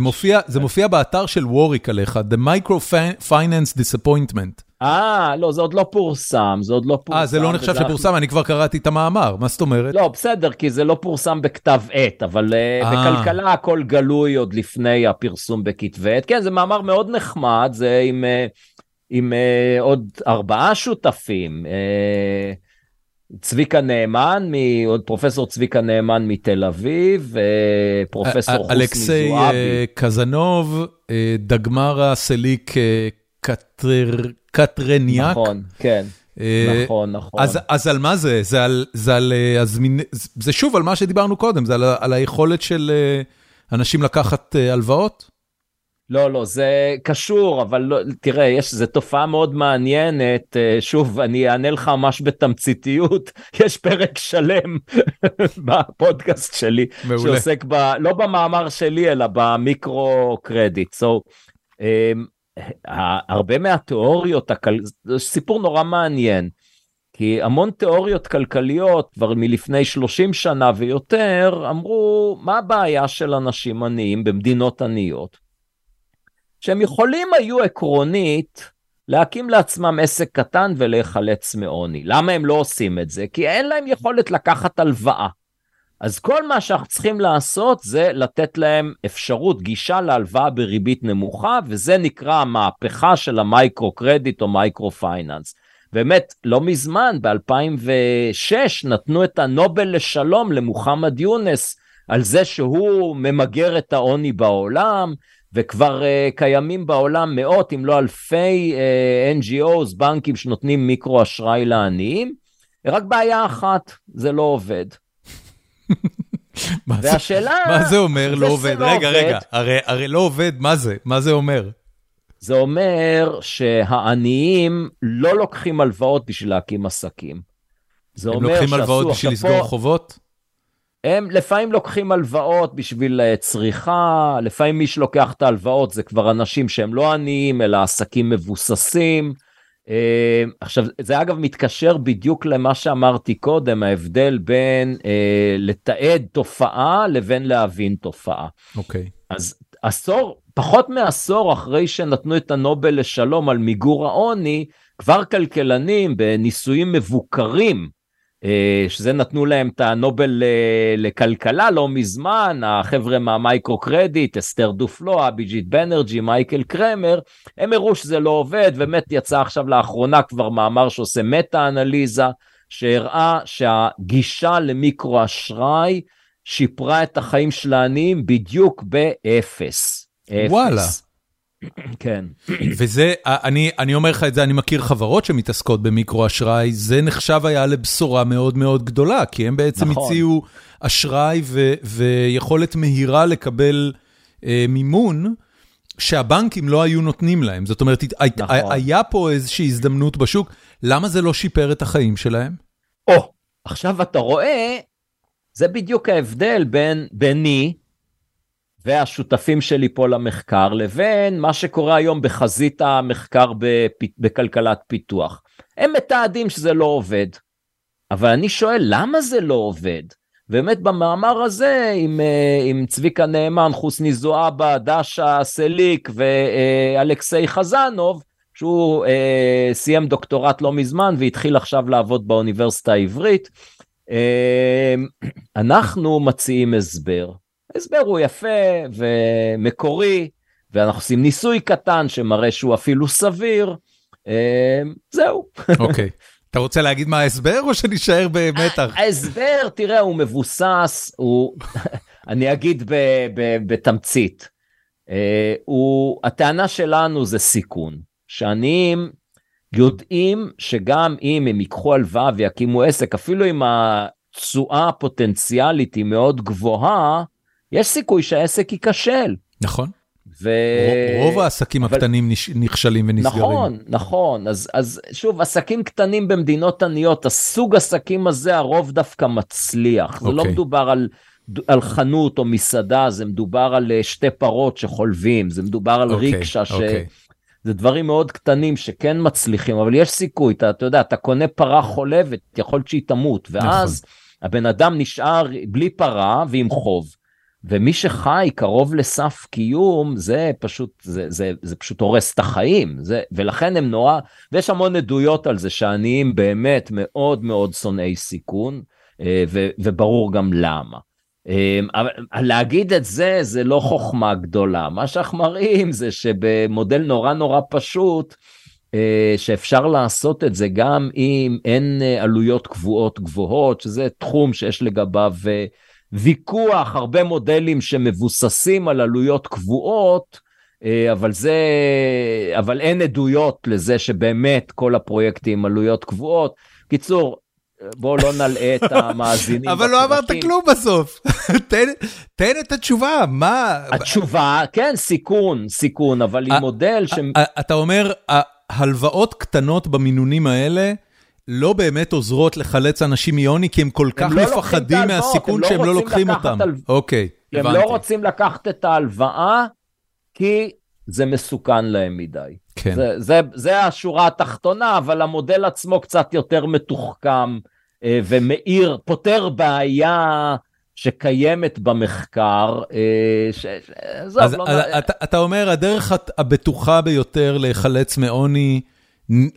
מופיע, 0.02 0.40
זה 0.48 0.60
מופיע 0.60 0.88
באתר 0.88 1.26
של 1.26 1.46
ווריק 1.46 1.90
עליך, 1.90 2.20
The 2.32 2.38
Microfinance 2.38 3.78
Disappointment. 3.78 4.69
אה, 4.82 5.36
לא, 5.38 5.52
זה 5.52 5.62
עוד 5.62 5.74
לא 5.74 5.86
פורסם, 5.92 6.60
זה 6.62 6.74
עוד 6.74 6.86
לא 6.86 7.00
פורסם. 7.06 7.20
אה, 7.20 7.26
זה 7.26 7.40
לא 7.40 7.54
נחשב 7.54 7.76
שפורסם, 7.76 8.16
אני 8.16 8.28
כבר 8.28 8.44
קראתי 8.44 8.78
את 8.78 8.88
המאמר, 8.88 9.36
מה 9.40 9.48
זאת 9.48 9.62
אומרת? 9.62 9.96
לא, 9.96 10.08
בסדר, 10.08 10.52
כי 10.52 10.70
זה 10.70 10.84
לא 10.84 10.98
פורסם 11.02 11.42
בכתב 11.42 11.82
עת, 11.92 12.24
אבל 12.24 12.54
אה, 12.54 12.92
בכלכלה 12.92 13.54
הכל 13.54 13.84
גלוי 13.84 14.36
עוד 14.36 14.54
לפני 14.54 15.08
הפרסום 15.08 15.64
בכתבי 15.64 16.16
עת. 16.16 16.26
כן, 16.26 16.42
זה 16.42 16.52
מאמר 16.52 16.82
מאוד 16.82 17.10
נחמד, 17.10 17.70
זה 17.74 18.04
עם, 18.06 18.26
אה, 18.26 18.46
עם 19.10 19.34
עוד 19.80 20.10
ארבעה 20.28 20.76
שותפים. 20.76 21.66
צביקה 23.42 23.82
נאמן, 23.82 24.52
עוד 24.88 25.02
פרופסור 25.02 25.48
צביקה 25.48 25.82
נאמן 25.82 26.28
מתל 26.28 26.64
אביב, 26.64 27.36
פרופסור 28.12 28.58
חוסני 28.58 28.68
זועבי. 28.68 28.82
אלכסי 28.82 29.30
קזנוב, 29.94 30.86
דגמרה 31.40 32.16
סליק. 32.16 32.74
קטרניאק. 34.52 35.32
נכון, 35.32 35.64
כן. 35.80 36.06
אה, 36.40 36.84
נכון, 36.84 37.12
נכון. 37.12 37.42
אז, 37.42 37.60
אז 37.68 37.88
על 37.88 37.98
מה 37.98 38.16
זה? 38.16 38.44
זה, 38.44 38.64
על, 38.64 38.86
זה, 38.94 39.16
על, 39.16 39.34
אה, 39.36 39.64
זה 40.36 40.54
שוב 40.54 40.76
על 40.76 40.84
מה 40.84 40.96
שדיברנו 40.96 41.38
קודם, 41.38 41.66
זה 41.66 41.76
על, 41.76 41.84
על 42.00 42.14
היכולת 42.14 42.62
של 42.62 42.92
אה, 42.94 43.22
אנשים 43.72 44.04
לקחת 44.04 44.56
הלוואות? 44.56 45.30
לא, 46.12 46.32
לא, 46.32 46.46
זה 46.46 46.96
קשור, 47.04 47.62
אבל 47.62 47.82
לא, 47.82 47.98
תראה, 48.22 48.46
יש, 48.46 48.74
זו 48.74 48.86
תופעה 48.86 49.26
מאוד 49.26 49.56
מעניינת. 49.56 50.58
שוב, 50.80 51.20
אני 51.20 51.50
אענה 51.50 51.72
לך 51.72 51.88
ממש 51.88 52.22
בתמציתיות. 52.22 53.32
יש 53.66 53.78
פרק 53.78 54.18
שלם 54.18 54.78
בפודקאסט 55.66 56.54
שלי, 56.54 56.86
מעולה. 57.04 57.22
שעוסק 57.22 57.64
ב, 57.68 57.74
לא 58.00 58.14
במאמר 58.14 58.70
שלי, 58.70 59.12
אלא 59.12 59.26
במיקרו 59.34 60.38
קרדיט. 60.44 60.94
So, 60.94 61.20
הרבה 63.30 63.58
מהתיאוריות, 63.58 64.52
זה 65.04 65.20
סיפור 65.20 65.62
נורא 65.62 65.84
מעניין, 65.84 66.50
כי 67.14 67.42
המון 67.42 67.72
תיאוריות 67.72 68.28
כלכליות 68.28 69.10
כבר 69.14 69.34
מלפני 69.34 69.86
30 69.86 70.34
שנה 70.34 70.72
ויותר 70.76 71.66
אמרו 71.70 72.38
מה 72.42 72.58
הבעיה 72.58 73.08
של 73.08 73.34
אנשים 73.34 73.84
עניים 73.84 74.24
במדינות 74.24 74.82
עניות, 74.82 75.38
שהם 76.60 76.82
יכולים 76.82 77.28
היו 77.38 77.64
עקרונית 77.64 78.72
להקים 79.08 79.50
לעצמם 79.50 80.00
עסק 80.02 80.30
קטן 80.32 80.74
ולהיחלץ 80.78 81.56
מעוני. 81.56 82.04
למה 82.04 82.32
הם 82.32 82.46
לא 82.46 82.54
עושים 82.54 83.00
את 83.00 83.10
זה? 83.10 83.26
כי 83.34 83.48
אין 83.48 83.68
להם 83.68 83.88
יכולת 83.88 84.32
לקחת 84.32 84.80
הלוואה. 84.80 85.28
אז 86.02 86.20
כל 86.20 86.48
מה 86.48 86.62
שאנחנו 86.62 86.88
צריכים 86.88 87.22
לעשות 87.22 87.80
זה 87.84 88.12
לתת 88.14 88.58
להם 88.58 88.94
אפשרות 89.06 89.62
גישה 89.62 90.02
להלוואה 90.02 90.50
בריבית 90.50 91.04
נמוכה, 91.04 91.60
וזה 91.68 91.98
נקרא 91.98 92.34
המהפכה 92.34 93.16
של 93.16 93.40
ה 93.40 93.49
micro 93.49 93.92
credit 93.92 94.42
או 94.42 94.48
micro 94.48 94.92
finance. 94.92 95.56
באמת, 95.94 96.34
לא 96.44 96.62
מזמן, 96.62 97.18
ב-2006, 97.22 98.56
נתנו 98.84 99.24
את 99.24 99.40
הנובל 99.40 99.96
לשלום 99.96 100.52
למוחמד 100.52 101.20
יונס 101.20 101.78
על 102.08 102.22
זה 102.22 102.46
שהוא 102.46 103.16
ממגר 103.16 103.78
את 103.78 103.94
העוני 103.94 104.32
בעולם, 104.32 105.14
וכבר 105.54 106.02
uh, 106.02 106.36
קיימים 106.36 106.86
בעולם 106.86 107.36
מאות 107.36 107.74
אם 107.74 107.86
לא 107.86 108.00
אלפי 108.00 108.74
uh, 108.74 108.78
אה, 108.78 109.34
NGOs, 109.40 109.98
בנקים 109.98 110.36
שנותנים 110.36 110.88
מיקרו 110.88 111.22
אשראי 111.22 111.66
לעניים. 111.66 112.34
רק 112.86 113.04
בעיה 113.04 113.46
אחת, 113.46 113.92
זה 114.14 114.32
לא 114.32 114.42
עובד. 114.42 114.86
והשאלה... 116.88 117.56
מה 117.68 117.84
זה 117.84 117.98
אומר 117.98 118.36
לא 118.36 118.48
עובד? 118.48 118.76
רגע, 118.80 119.10
רגע, 119.10 119.40
הרי 119.86 120.08
לא 120.08 120.20
עובד, 120.20 120.52
מה 120.60 120.76
זה? 120.76 120.96
מה 121.06 121.22
זה 121.22 121.32
אומר? 121.32 121.70
זה 122.40 122.54
אומר 122.54 123.40
שהעניים 123.42 124.90
לא 125.02 125.38
לוקחים 125.38 125.82
הלוואות 125.82 126.26
בשביל 126.26 126.50
להקים 126.50 126.86
עסקים. 126.86 127.42
הם 128.24 128.44
לוקחים 128.44 128.74
הלוואות 128.74 129.08
בשביל 129.08 129.32
לסגור 129.32 129.64
חובות? 129.64 130.20
הם 131.04 131.32
לפעמים 131.32 131.72
לוקחים 131.72 132.12
הלוואות 132.12 132.76
בשביל 132.76 133.22
אה, 133.22 133.38
צריכה, 133.38 134.38
לפעמים 134.42 134.78
מי 134.78 134.88
שלוקח 134.88 135.34
את 135.34 135.42
ההלוואות 135.42 135.92
זה 135.92 136.04
כבר 136.04 136.32
אנשים 136.32 136.70
שהם 136.70 136.94
לא 136.94 137.14
עניים, 137.14 137.62
אלא 137.62 137.78
עסקים 137.84 138.30
מבוססים. 138.30 139.34
אה, 139.90 140.44
עכשיו 140.62 140.86
זה 141.02 141.22
אגב 141.22 141.40
מתקשר 141.40 141.98
בדיוק 141.98 142.46
למה 142.46 142.76
שאמרתי 142.76 143.36
קודם 143.36 143.84
ההבדל 143.84 144.38
בין 144.38 144.98
אה, 145.06 145.56
לתעד 145.60 146.26
תופעה 146.32 147.08
לבין 147.08 147.48
להבין 147.48 147.96
תופעה. 148.02 148.48
אוקיי. 148.78 149.02
Okay. 149.02 149.20
אז 149.30 149.56
עשור 149.82 150.42
פחות 150.54 150.90
מעשור 150.90 151.54
אחרי 151.54 151.88
שנתנו 151.88 152.38
את 152.38 152.52
הנובל 152.52 153.00
לשלום 153.00 153.50
על 153.50 153.58
מיגור 153.58 154.08
העוני 154.08 154.66
כבר 154.98 155.26
כלכלנים 155.26 156.18
בניסויים 156.18 156.92
מבוקרים 156.92 157.90
שזה 158.90 159.14
נתנו 159.14 159.46
להם 159.46 159.70
את 159.76 159.82
הנובל 159.82 160.44
אה, 160.44 160.96
לכלכלה 160.98 161.72
לא 161.72 161.90
מזמן, 161.90 162.62
החבר'ה 162.66 163.20
מה 163.20 163.37
micro 163.37 163.80
credit, 163.80 164.38
אסתר 164.38 164.72
דופלו, 164.72 165.28
אביג'יט 165.28 165.66
בנרג'י, 165.68 166.20
מייקל 166.20 166.64
קרמר, 166.64 167.20
הם 167.58 167.74
הראו 167.74 167.96
שזה 167.96 168.20
לא 168.20 168.30
עובד, 168.30 168.72
באמת 168.78 169.04
יצא 169.12 169.42
עכשיו 169.42 169.68
לאחרונה 169.68 170.22
כבר 170.22 170.50
מאמר 170.50 170.90
שעושה 170.90 171.24
מטה-אנליזה, 171.24 172.26
שהראה 172.70 173.40
שהגישה 173.46 174.60
למיקרו 174.60 175.24
אשראי 175.24 176.02
שיפרה 176.46 177.04
את 177.04 177.18
החיים 177.18 177.52
של 177.52 177.74
העניים 177.74 178.26
בדיוק 178.26 178.84
באפס. 178.84 180.10
וואלה. 180.50 180.82
כן. 182.00 182.26
וזה, 182.78 183.14
אני, 183.26 183.70
אני 183.80 183.96
אומר 183.96 184.12
לך 184.12 184.24
את 184.24 184.34
זה, 184.34 184.44
אני 184.44 184.54
מכיר 184.54 184.82
חברות 184.82 185.26
שמתעסקות 185.26 185.84
במיקרו 185.84 186.26
אשראי, 186.26 186.74
זה 186.74 187.02
נחשב 187.02 187.42
היה 187.44 187.66
לבשורה 187.66 188.24
מאוד 188.24 188.58
מאוד 188.58 188.86
גדולה, 188.86 189.26
כי 189.26 189.48
הם 189.48 189.58
בעצם 189.58 189.92
נכון. 189.92 190.04
הציעו 190.06 190.42
אשראי 190.80 191.42
ו, 191.44 191.74
ויכולת 191.84 192.76
מהירה 192.76 193.26
לקבל 193.26 193.94
אה, 194.46 194.66
מימון, 194.70 195.36
שהבנקים 195.98 196.70
לא 196.70 196.82
היו 196.82 197.02
נותנים 197.02 197.44
להם. 197.44 197.66
זאת 197.66 197.82
אומרת, 197.82 198.04
נכון. 198.38 198.72
היה 198.72 199.04
פה 199.04 199.32
איזושהי 199.32 199.66
הזדמנות 199.66 200.18
בשוק, 200.18 200.54
למה 200.84 201.08
זה 201.08 201.22
לא 201.22 201.34
שיפר 201.34 201.72
את 201.72 201.82
החיים 201.82 202.18
שלהם? 202.18 202.56
או, 203.08 203.32
עכשיו 203.66 204.02
אתה 204.02 204.20
רואה, 204.20 204.78
זה 205.54 205.68
בדיוק 205.68 206.10
ההבדל 206.10 206.64
בין 206.64 207.08
ביני 207.12 207.74
והשותפים 208.90 209.62
שלי 209.62 209.90
פה 209.90 210.08
למחקר, 210.08 210.70
לבין 210.74 211.40
מה 211.40 211.54
שקורה 211.54 211.96
היום 211.96 212.22
בחזית 212.22 212.82
המחקר 212.82 213.52
בכלכלת 214.18 214.80
פיתוח. 214.88 215.42
הם 215.78 215.94
מתעדים 215.94 216.50
שזה 216.50 216.74
לא 216.74 216.86
עובד, 216.86 217.28
אבל 218.12 218.30
אני 218.30 218.50
שואל, 218.50 218.82
למה 218.82 219.22
זה 219.22 219.42
לא 219.42 219.54
עובד? 219.54 220.04
באמת 220.50 220.80
במאמר 220.82 221.42
הזה 221.42 221.94
עם, 221.96 222.20
אה, 222.20 222.62
עם 222.66 222.86
צביקה 222.86 223.26
נאמן, 223.26 223.72
חוסני 223.74 224.14
זועבה, 224.14 224.78
דשה 224.78 225.40
סליק 225.44 226.10
ואלכסיי 226.14 227.48
חזנוב, 227.48 228.24
שהוא 228.54 229.06
אה, 229.06 229.70
סיים 229.74 230.08
דוקטורט 230.08 230.62
לא 230.62 230.74
מזמן 230.74 231.16
והתחיל 231.18 231.56
עכשיו 231.56 231.90
לעבוד 231.90 232.28
באוניברסיטה 232.28 232.94
העברית. 232.94 233.50
אה, 234.12 234.96
אנחנו 235.56 236.20
מציעים 236.20 236.74
הסבר. 236.74 237.32
ההסבר 237.76 238.02
הוא 238.06 238.20
יפה 238.20 238.48
ומקורי, 238.94 240.30
ואנחנו 240.72 241.00
עושים 241.00 241.22
ניסוי 241.22 241.60
קטן 241.60 242.10
שמראה 242.10 242.52
שהוא 242.52 242.74
אפילו 242.74 243.08
סביר. 243.08 243.76
אה, 244.28 244.82
זהו. 245.12 245.46
אוקיי. 245.80 246.10
Okay. 246.14 246.40
אתה 246.52 246.60
רוצה 246.60 246.82
להגיד 246.82 247.08
מה 247.08 247.20
ההסבר 247.20 247.62
או 247.62 247.74
שנשאר 247.74 248.28
במתח? 248.32 248.94
ההסבר, 248.98 249.70
תראה, 249.76 250.00
הוא 250.00 250.16
מבוסס, 250.16 251.12
הוא, 251.18 251.58
אני 252.30 252.54
אגיד 252.54 252.84
בתמצית. 253.68 254.50
אה, 255.10 255.56
הוא, 255.66 256.20
הטענה 256.24 256.68
שלנו 256.68 257.26
זה 257.26 257.40
סיכון. 257.40 258.00
שעניים 258.28 259.12
יודעים 259.74 260.52
שגם 260.58 261.16
אם 261.22 261.48
הם 261.48 261.60
ייקחו 261.60 261.94
הלוואה 261.94 262.30
ויקימו 262.36 262.84
עסק, 262.84 263.14
אפילו 263.14 263.46
אם 263.46 263.62
התשואה 263.64 264.90
הפוטנציאלית 264.90 265.96
היא 265.96 266.06
מאוד 266.06 266.42
גבוהה, 266.42 267.24
יש 267.72 267.88
סיכוי 267.88 268.24
שהעסק 268.24 268.72
ייכשל. 268.72 269.36
נכון. 269.62 269.90
ו... 270.42 270.50
רוב 271.22 271.40
העסקים 271.40 271.84
אבל... 271.84 271.96
הקטנים 271.96 272.32
נכשלים 272.56 273.06
ונסגרים. 273.10 273.42
נכון, 273.42 273.78
נכון. 273.88 274.48
אז, 274.48 274.70
אז 274.74 275.02
שוב, 275.12 275.42
עסקים 275.42 275.84
קטנים 275.84 276.28
במדינות 276.28 276.84
עניות, 276.84 277.26
הסוג 277.26 277.76
עסקים 277.76 278.28
הזה, 278.28 278.58
הרוב 278.58 278.92
דווקא 278.92 279.26
מצליח. 279.26 280.16
Okay. 280.16 280.24
זה 280.24 280.32
לא 280.32 280.42
אוקיי. 280.42 280.52
מדובר 280.54 280.90
על, 280.90 281.08
על 281.68 281.82
חנות 281.82 282.38
או 282.38 282.46
מסעדה, 282.46 283.10
זה 283.10 283.26
מדובר 283.26 283.72
על 283.76 283.92
אה, 283.92 284.04
שתי 284.04 284.30
פרות 284.30 284.78
שחולבים, 284.78 285.50
זה 285.50 285.64
מדובר 285.64 285.92
על 285.92 286.12
אוקיי, 286.12 286.32
ריקשה 286.32 286.66
ש... 286.66 286.72
אוקיי. 286.72 287.06
זה 287.64 287.74
דברים 287.74 288.06
מאוד 288.06 288.32
קטנים 288.32 288.78
שכן 288.78 289.18
מצליחים, 289.20 289.78
אבל 289.78 289.96
יש 289.96 290.10
סיכוי, 290.10 290.54
אתה, 290.54 290.70
אתה 290.70 290.86
יודע, 290.86 291.02
אתה 291.02 291.18
קונה 291.18 291.48
פרה 291.48 291.82
חולבת, 291.82 292.40
יכול 292.58 292.80
להיות 292.80 292.88
שהיא 292.88 293.02
תמות, 293.08 293.48
ואז 293.52 294.02
נכון. 294.04 294.48
הבן 294.48 294.66
אדם 294.66 294.98
נשאר 294.98 295.48
בלי 295.68 295.90
פרה 295.90 296.44
ועם 296.50 296.70
חוב. 296.70 297.16
ומי 297.64 297.94
שחי 297.94 298.50
קרוב 298.56 298.96
לסף 298.96 299.46
קיום 299.52 300.16
זה 300.16 300.52
פשוט 300.60 300.90
זה 301.04 301.26
זה 301.30 301.52
זה 301.62 301.76
פשוט 301.76 302.02
הורס 302.02 302.34
את 302.34 302.40
החיים 302.40 302.98
זה 303.02 303.22
ולכן 303.32 303.78
הם 303.78 303.90
נורא 303.90 304.20
ויש 304.52 304.70
המון 304.70 304.96
עדויות 304.96 305.48
על 305.48 305.58
זה 305.58 305.70
שעניים 305.70 306.36
באמת 306.36 306.90
מאוד 306.94 307.44
מאוד 307.44 307.74
שונאי 307.74 308.16
סיכון 308.16 308.82
אה, 309.22 309.44
ו, 309.48 309.70
וברור 309.80 310.34
גם 310.34 310.54
למה. 310.54 310.98
אה, 311.50 311.80
אבל 311.94 312.10
להגיד 312.42 312.94
את 312.94 313.06
זה 313.06 313.40
זה 313.42 313.64
לא 313.64 313.80
חוכמה 313.80 314.36
גדולה 314.36 314.90
מה 314.90 315.08
שאנחנו 315.08 315.38
מראים 315.38 315.92
זה 315.92 316.12
שבמודל 316.12 317.02
נורא 317.02 317.34
נורא 317.34 317.62
פשוט 317.70 318.36
אה, 318.94 319.34
שאפשר 319.38 319.88
לעשות 319.88 320.44
את 320.44 320.56
זה 320.56 320.68
גם 320.68 321.10
אם 321.16 321.58
אין 321.66 322.02
עלויות 322.20 322.68
קבועות 322.68 323.20
גבוהות 323.20 323.82
שזה 323.82 324.08
תחום 324.18 324.54
שיש 324.54 324.82
לגביו. 324.82 325.34
ויכוח, 326.14 326.96
הרבה 326.96 327.24
מודלים 327.24 327.82
שמבוססים 327.82 328.88
על 328.88 329.02
עלויות 329.02 329.48
קבועות, 329.48 330.40
אה, 330.84 331.12
אבל 331.12 331.32
זה, 331.32 331.54
אבל 332.60 332.82
אין 332.82 333.02
עדויות 333.02 333.68
לזה 333.68 334.00
שבאמת 334.00 334.72
כל 334.72 334.96
הפרויקטים 334.96 335.66
עלויות 335.66 336.06
קבועות. 336.06 336.56
קיצור, 336.90 337.38
בואו 337.98 338.18
לא 338.18 338.34
נלאה 338.34 338.76
את 338.76 338.92
המאזינים. 338.92 339.70
אבל 339.70 339.90
לא 339.90 340.06
אמרת 340.06 340.32
כלום 340.42 340.62
בסוף. 340.68 341.20
תן, 341.70 341.88
תן 342.36 342.54
את 342.60 342.72
התשובה, 342.72 343.26
מה... 343.28 343.80
התשובה, 343.92 344.64
כן, 344.74 344.92
סיכון, 344.96 345.70
סיכון, 345.70 346.22
אבל 346.22 346.52
עם 346.52 346.60
מודל 346.62 347.04
ש... 347.08 347.14
אתה 347.60 347.74
אומר, 347.74 348.12
הלוואות 348.70 349.34
קטנות 349.34 349.88
במינונים 349.88 350.48
האלה, 350.48 350.94
לא 351.52 351.74
באמת 351.74 352.14
עוזרות 352.14 352.58
לחלץ 352.58 353.02
אנשים 353.02 353.36
מעוני, 353.36 353.70
כי 353.70 353.82
הם 353.82 353.90
כל 353.90 354.10
כך 354.16 354.32
לא 354.32 354.44
מפחדים 354.44 355.08
מהסיכון 355.08 355.62
לא 355.62 355.68
שהם 355.68 355.86
לא 355.86 355.94
לוקחים 355.94 356.30
אותם. 356.30 356.58
אוקיי, 356.90 357.30
הבנתי. 357.54 357.68
הם 357.68 357.76
לא 357.76 357.90
רוצים 357.90 358.24
לקחת 358.24 358.68
את 358.68 358.86
ההלוואה, 358.86 359.66
כי 360.34 360.72
זה 361.08 361.26
מסוכן 361.26 361.86
להם 361.86 362.18
מדי. 362.18 362.58
כן. 362.76 362.96
זה, 362.96 363.20
זה, 363.20 363.42
זה 363.54 363.80
השורה 363.80 364.28
התחתונה, 364.28 364.98
אבל 364.98 365.22
המודל 365.22 365.66
עצמו 365.66 366.02
קצת 366.02 366.34
יותר 366.34 366.66
מתוחכם 366.66 367.60
אה, 368.04 368.20
ומאיר, 368.24 368.98
פותר 369.06 369.50
בעיה 369.50 370.56
שקיימת 370.96 371.80
במחקר. 371.80 372.82
אה, 372.94 373.50
ש... 373.52 373.66
אז 374.40 374.54
לא... 374.54 374.66
אתה, 374.98 375.14
אתה 375.24 375.38
אומר, 375.38 375.70
הדרך 375.70 376.14
הבטוחה 376.38 377.02
ביותר 377.02 377.58
להיחלץ 377.58 378.18
מעוני, 378.18 378.82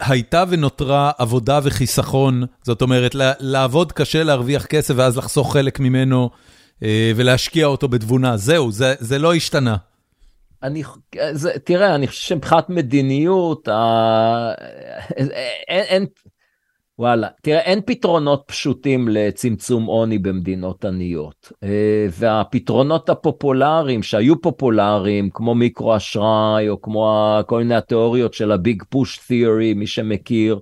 הייתה 0.01 0.45
ונותרה 0.49 1.11
עבודה 1.19 1.61
וחיסכון, 1.63 2.45
זאת 2.63 2.83
אומרת, 2.83 3.15
לעבוד 3.41 3.93
קשה, 3.93 4.23
להרוויח 4.23 4.67
כסף 4.67 4.95
ואז 4.97 5.17
לחסוך 5.17 5.53
חלק 5.53 5.81
ממנו 5.81 6.31
אה, 6.83 7.13
ולהשקיע 7.17 7.67
אותו 7.67 7.89
בתבונה. 7.89 8.37
זהו, 8.37 8.73
זה, 8.73 8.95
זה 8.99 9.19
לא 9.19 9.35
השתנה. 9.35 9.77
אני, 10.63 10.83
זה, 11.33 11.51
תראה, 11.65 11.95
אני 11.95 12.07
חושב 12.07 12.23
שמבחינת 12.23 12.71
מדיניות, 12.71 13.69
ה... 13.69 14.53
אין, 15.17 15.29
אין, 15.69 16.07
וואלה, 16.99 17.29
תראה, 17.43 17.61
אין 17.61 17.81
פתרונות 17.87 18.45
פשוטים 18.47 19.09
לצמצום 19.09 19.85
עוני 19.85 20.19
במדינות 20.19 20.85
עניות. 20.85 21.53
אה, 21.63 22.07
והפתרונות 22.11 23.09
הפופולריים 23.09 24.03
שהיו 24.03 24.41
פופולריים, 24.41 25.31
כמו 25.31 25.55
מיקרו 25.55 25.97
אשראי, 25.97 26.69
או 26.69 26.83
כמו 26.83 27.37
כל 27.47 27.59
מיני 27.59 27.75
התיאוריות 27.75 28.35
של 28.35 28.53
הביג 28.53 28.83
פוש 28.89 29.19
תיאורי, 29.19 29.75
מי 29.75 29.87
שמכיר, 29.87 30.59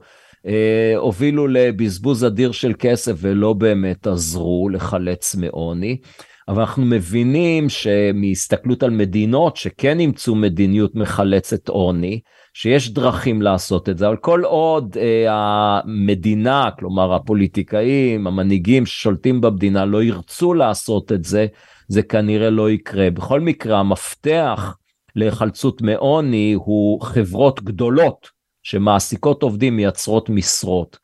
אה, 0.47 0.93
הובילו 0.97 1.49
לבזבוז 1.49 2.25
אדיר 2.25 2.53
של 2.53 2.73
כסף 2.79 3.13
ולא 3.17 3.53
באמת 3.53 4.07
עזרו 4.07 4.69
לחלץ 4.69 5.35
מעוני. 5.35 5.97
אבל 6.49 6.61
אנחנו 6.61 6.85
מבינים 6.85 7.69
שמהסתכלות 7.69 8.83
על 8.83 8.91
מדינות 8.91 9.57
שכן 9.57 10.01
אימצו 10.01 10.35
מדיניות 10.35 10.95
מחלצת 10.95 11.69
עוני, 11.69 12.21
שיש 12.55 12.91
דרכים 12.91 13.43
לעשות 13.43 13.89
את 13.89 13.99
זה, 13.99 14.09
אבל 14.09 14.17
כל 14.17 14.43
עוד 14.45 14.97
אה, 15.01 15.27
המדינה, 15.29 16.69
כלומר 16.79 17.15
הפוליטיקאים, 17.15 18.27
המנהיגים 18.27 18.87
ששולטים 18.87 19.41
במדינה 19.41 19.85
לא 19.85 20.03
ירצו 20.03 20.55
לעשות 20.55 21.13
את 21.13 21.25
זה, 21.25 21.47
זה 21.89 22.03
כנראה 22.03 22.51
לא 22.51 22.71
יקרה. 22.71 23.11
בכל 23.11 23.41
מקרה, 23.41 23.81
המפתח 23.81 24.77
להיחלצות 25.17 25.83
מעוני 25.83 26.53
הוא 26.53 27.03
חברות 27.03 27.63
גדולות 27.63 28.29
שמעסיקות 28.63 29.43
עובדים, 29.43 29.77
מייצרות 29.77 30.31
משרות. 30.31 30.99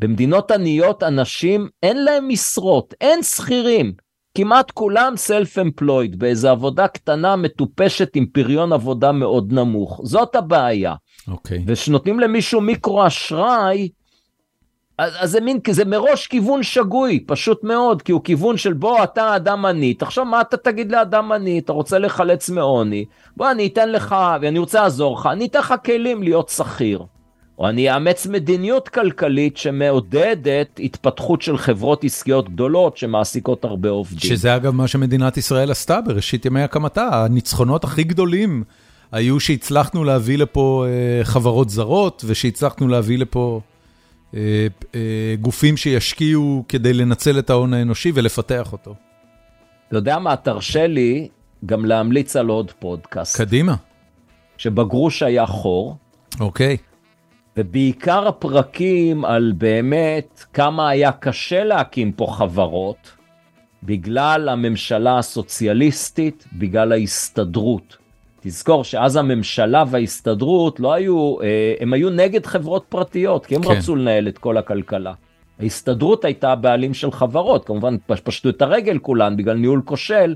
במדינות 0.00 0.50
עניות 0.50 1.02
אנשים 1.02 1.68
אין 1.82 2.04
להם 2.04 2.28
משרות, 2.28 2.94
אין 3.00 3.22
שכירים. 3.22 3.92
כמעט 4.34 4.70
כולם 4.70 5.14
self-employed, 5.26 6.16
באיזה 6.16 6.50
עבודה 6.50 6.88
קטנה 6.88 7.36
מטופשת 7.36 8.16
עם 8.16 8.26
פריון 8.26 8.72
עבודה 8.72 9.12
מאוד 9.12 9.52
נמוך. 9.52 10.00
זאת 10.04 10.36
הבעיה. 10.36 10.94
אוקיי. 11.28 11.58
Okay. 11.58 11.62
ושנותנים 11.66 12.20
למישהו 12.20 12.60
מיקרו 12.60 13.06
אשראי, 13.06 13.88
אז, 14.98 15.12
אז 15.18 15.30
זה 15.30 15.40
מין, 15.40 15.60
זה 15.70 15.84
מראש 15.84 16.26
כיוון 16.26 16.62
שגוי, 16.62 17.24
פשוט 17.26 17.64
מאוד, 17.64 18.02
כי 18.02 18.12
הוא 18.12 18.24
כיוון 18.24 18.56
של 18.56 18.72
בוא, 18.72 19.04
אתה 19.04 19.36
אדם 19.36 19.64
עני, 19.64 19.94
תחשוב 19.94 20.24
מה 20.24 20.40
אתה 20.40 20.56
תגיד 20.56 20.92
לאדם 20.92 21.32
עני, 21.32 21.58
אתה 21.58 21.72
רוצה 21.72 21.98
לחלץ 21.98 22.50
מעוני, 22.50 23.04
בוא 23.36 23.50
אני 23.50 23.66
אתן 23.66 23.92
לך, 23.92 24.16
ואני 24.40 24.58
רוצה 24.58 24.82
לעזור 24.82 25.18
לך, 25.18 25.28
אני 25.32 25.46
אתן 25.46 25.58
לך 25.58 25.74
כלים 25.84 26.22
להיות 26.22 26.48
שכיר. 26.48 27.04
או 27.62 27.68
אני 27.68 27.94
אאמץ 27.94 28.26
מדיניות 28.26 28.88
כלכלית 28.88 29.56
שמעודדת 29.56 30.80
התפתחות 30.82 31.42
של 31.42 31.58
חברות 31.58 32.04
עסקיות 32.04 32.48
גדולות 32.48 32.96
שמעסיקות 32.96 33.64
הרבה 33.64 33.88
עובדים. 33.88 34.20
שזה 34.20 34.56
אגב 34.56 34.74
מה 34.74 34.88
שמדינת 34.88 35.36
ישראל 35.36 35.70
עשתה 35.70 36.00
בראשית 36.00 36.46
ימי 36.46 36.62
הקמתה, 36.62 37.24
הניצחונות 37.24 37.84
הכי 37.84 38.04
גדולים 38.04 38.64
היו 39.12 39.40
שהצלחנו 39.40 40.04
להביא 40.04 40.38
לפה 40.38 40.84
אה, 40.88 41.24
חברות 41.24 41.70
זרות 41.70 42.24
ושהצלחנו 42.26 42.88
להביא 42.88 43.18
לפה 43.18 43.60
אה, 44.34 44.66
אה, 44.94 45.34
גופים 45.40 45.76
שישקיעו 45.76 46.64
כדי 46.68 46.92
לנצל 46.92 47.38
את 47.38 47.50
ההון 47.50 47.74
האנושי 47.74 48.12
ולפתח 48.14 48.72
אותו. 48.72 48.94
אתה 49.88 49.96
יודע 49.96 50.18
מה, 50.18 50.36
תרשה 50.36 50.86
לי 50.86 51.28
גם 51.66 51.84
להמליץ 51.84 52.36
על 52.36 52.48
עוד 52.48 52.70
פודקאסט. 52.78 53.36
קדימה. 53.36 53.74
שבגרוש 54.56 55.22
היה 55.22 55.46
חור. 55.46 55.96
אוקיי. 56.40 56.76
ובעיקר 57.56 58.28
הפרקים 58.28 59.24
על 59.24 59.52
באמת 59.56 60.44
כמה 60.52 60.88
היה 60.88 61.12
קשה 61.12 61.64
להקים 61.64 62.12
פה 62.12 62.26
חברות, 62.30 63.12
בגלל 63.82 64.48
הממשלה 64.48 65.18
הסוציאליסטית, 65.18 66.44
בגלל 66.52 66.92
ההסתדרות. 66.92 67.96
תזכור 68.40 68.84
שאז 68.84 69.16
הממשלה 69.16 69.84
וההסתדרות 69.90 70.80
לא 70.80 70.92
היו, 70.92 71.40
אה, 71.42 71.74
הם 71.80 71.92
היו 71.92 72.10
נגד 72.10 72.46
חברות 72.46 72.84
פרטיות, 72.88 73.46
כי 73.46 73.54
הם 73.54 73.62
כן. 73.62 73.70
רצו 73.70 73.96
לנהל 73.96 74.28
את 74.28 74.38
כל 74.38 74.56
הכלכלה. 74.56 75.12
ההסתדרות 75.60 76.24
הייתה 76.24 76.52
הבעלים 76.52 76.94
של 76.94 77.12
חברות, 77.12 77.64
כמובן 77.64 77.96
פשטו 78.24 78.48
את 78.48 78.62
הרגל 78.62 78.98
כולן 78.98 79.36
בגלל 79.36 79.56
ניהול 79.56 79.82
כושל, 79.84 80.34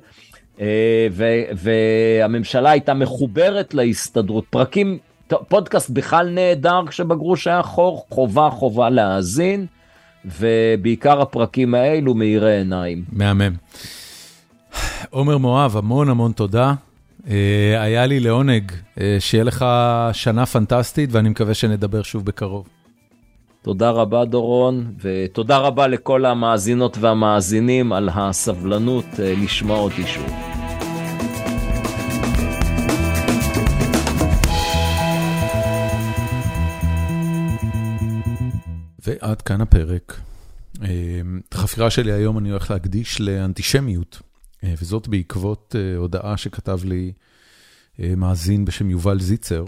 אה, 0.61 1.09
והממשלה 1.55 2.71
הייתה 2.71 2.95
מחוברת 2.95 3.75
להסתדרות. 3.75 4.45
פרקים, 4.51 4.99
פודקאסט 5.49 5.91
בכלל 5.91 6.31
נהדר 6.31 6.81
כשבגרוש 6.87 7.47
היה 7.47 7.63
חור, 7.63 8.07
חובה 8.11 8.51
חובה 8.51 8.91
להאזין, 8.91 9.67
ובעיקר 10.25 11.21
הפרקים 11.21 11.75
האלו 11.75 12.15
מאירי 12.15 12.57
עיניים. 12.57 13.05
מהמם. 13.13 13.55
עומר 15.11 15.39
מואב, 15.39 15.77
המון 15.77 16.09
המון 16.09 16.33
תודה. 16.33 16.75
אה, 17.31 17.83
היה 17.83 18.07
לי 18.07 18.21
לעונג, 18.21 18.73
אה, 19.01 19.17
שיהיה 19.21 19.45
לך 19.45 19.65
שנה 20.13 20.47
פנטסטית, 20.47 21.13
ואני 21.13 21.29
מקווה 21.29 21.55
שנדבר 21.55 22.03
שוב 22.03 22.25
בקרוב. 22.25 22.69
תודה 23.63 23.91
רבה 23.91 24.25
דורון, 24.25 24.85
ותודה 25.03 25.59
רבה 25.59 25.87
לכל 25.87 26.25
המאזינות 26.25 26.99
והמאזינים 27.01 27.93
על 27.93 28.09
הסבלנות 28.15 29.05
אה, 29.19 29.35
לשמוע 29.43 29.79
אותי 29.79 30.07
שוב. 30.07 30.56
ועד 39.07 39.43
כאן 39.43 39.61
הפרק. 39.61 40.21
את 41.49 41.55
החפירה 41.55 41.91
שלי 41.91 42.13
היום 42.13 42.39
אני 42.39 42.51
הולך 42.51 42.71
להקדיש 42.71 43.21
לאנטישמיות. 43.21 44.23
אה, 44.65 44.75
וזאת 44.79 45.09
בעקבות 45.09 45.75
אה, 45.79 45.97
הודעה 45.97 46.37
שכתב 46.37 46.79
לי 46.85 47.13
אה, 48.01 48.15
מאזין 48.17 48.65
בשם 48.65 48.91
יובל 48.91 49.21
זיצר 49.21 49.65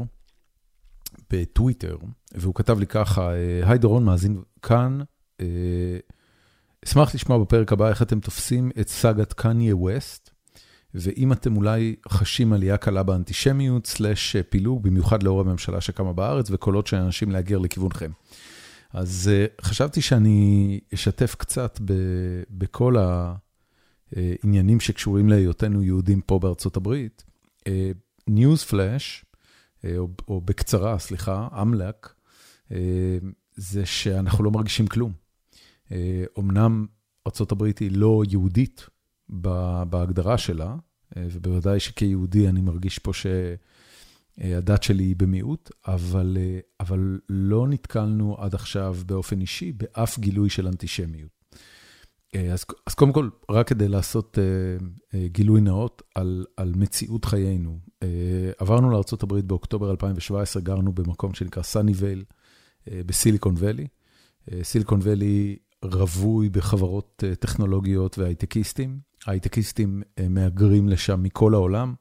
בטוויטר, 1.30 1.96
והוא 2.34 2.54
כתב 2.54 2.78
לי 2.78 2.86
ככה, 2.86 3.30
היי 3.62 3.78
דורון, 3.78 4.04
מאזין 4.04 4.42
כאן, 4.62 5.00
אשמח 6.84 7.14
לשמוע 7.14 7.38
בפרק 7.38 7.72
הבא 7.72 7.88
איך 7.88 8.02
אתם 8.02 8.20
תופסים 8.20 8.70
את 8.80 8.88
סאגת 8.88 9.32
קניה 9.32 9.76
ווסט, 9.76 10.30
ואם 10.94 11.32
אתם 11.32 11.56
אולי 11.56 11.96
חשים 12.08 12.52
עלייה 12.52 12.76
קלה 12.76 13.02
באנטישמיות, 13.02 13.86
סלאש 13.86 14.36
פילוג, 14.36 14.82
במיוחד 14.82 15.22
לאור 15.22 15.40
הממשלה 15.40 15.80
שקמה 15.80 16.12
בארץ, 16.12 16.50
וקולות 16.50 16.86
של 16.86 16.96
אנשים 16.96 17.30
להגר 17.30 17.58
לכיוונכם. 17.58 18.10
אז 18.92 19.30
חשבתי 19.60 20.02
שאני 20.02 20.80
אשתף 20.94 21.34
קצת 21.38 21.80
בכל 22.50 22.96
ה... 22.96 23.34
אה, 24.16 24.34
שקשורים 24.80 25.28
להיותנו 25.28 25.82
יהודים 25.82 26.20
פה 26.20 26.38
בארצות 26.38 26.76
הברית. 26.76 27.24
ניוז 28.28 28.62
אה, 28.62 28.66
פלאש, 28.66 29.24
אה, 29.84 29.98
או, 29.98 30.08
או 30.28 30.40
בקצרה, 30.40 30.98
סליחה, 30.98 31.48
אמל"ק, 31.62 32.14
זה 33.54 33.86
שאנחנו 33.86 34.44
לא 34.44 34.50
מרגישים 34.50 34.86
כלום. 34.86 35.12
אמנם 36.38 36.86
ארה"ב 37.26 37.62
היא 37.80 37.90
לא 37.92 38.22
יהודית 38.30 38.86
בהגדרה 39.88 40.38
שלה, 40.38 40.76
ובוודאי 41.16 41.80
שכיהודי 41.80 42.48
אני 42.48 42.60
מרגיש 42.60 42.98
פה 42.98 43.12
שהדת 44.42 44.82
שלי 44.82 45.04
היא 45.04 45.16
במיעוט, 45.16 45.70
אבל, 45.86 46.36
אבל 46.80 47.18
לא 47.28 47.68
נתקלנו 47.68 48.36
עד 48.38 48.54
עכשיו 48.54 48.96
באופן 49.06 49.40
אישי 49.40 49.72
באף 49.72 50.18
גילוי 50.18 50.50
של 50.50 50.66
אנטישמיות. 50.66 51.30
אה, 52.34 52.52
אז, 52.52 52.64
אז 52.86 52.94
קודם 52.94 53.12
כל, 53.12 53.28
רק 53.50 53.68
כדי 53.68 53.88
לעשות 53.88 54.38
גילוי 55.26 55.60
נאות 55.60 56.02
על, 56.14 56.44
על 56.56 56.72
מציאות 56.76 57.24
חיינו. 57.24 57.78
עברנו 58.58 58.90
לארה"ב 58.90 59.34
באוקטובר 59.34 59.90
2017, 59.90 60.62
גרנו 60.62 60.92
במקום 60.92 61.34
שנקרא 61.34 61.62
סאניווייל 61.62 62.24
uh, 62.24 62.90
בסיליקון 63.06 63.54
וואלי. 63.54 63.86
סיליקון 64.62 65.00
וואלי 65.00 65.56
רווי 65.84 66.48
בחברות 66.48 67.24
טכנולוגיות 67.40 68.18
והייטקיסטים. 68.18 68.98
ההייטקיסטים 69.26 70.02
מהגרים 70.30 70.88
לשם 70.88 71.22
מכל 71.22 71.54
העולם. 71.54 71.94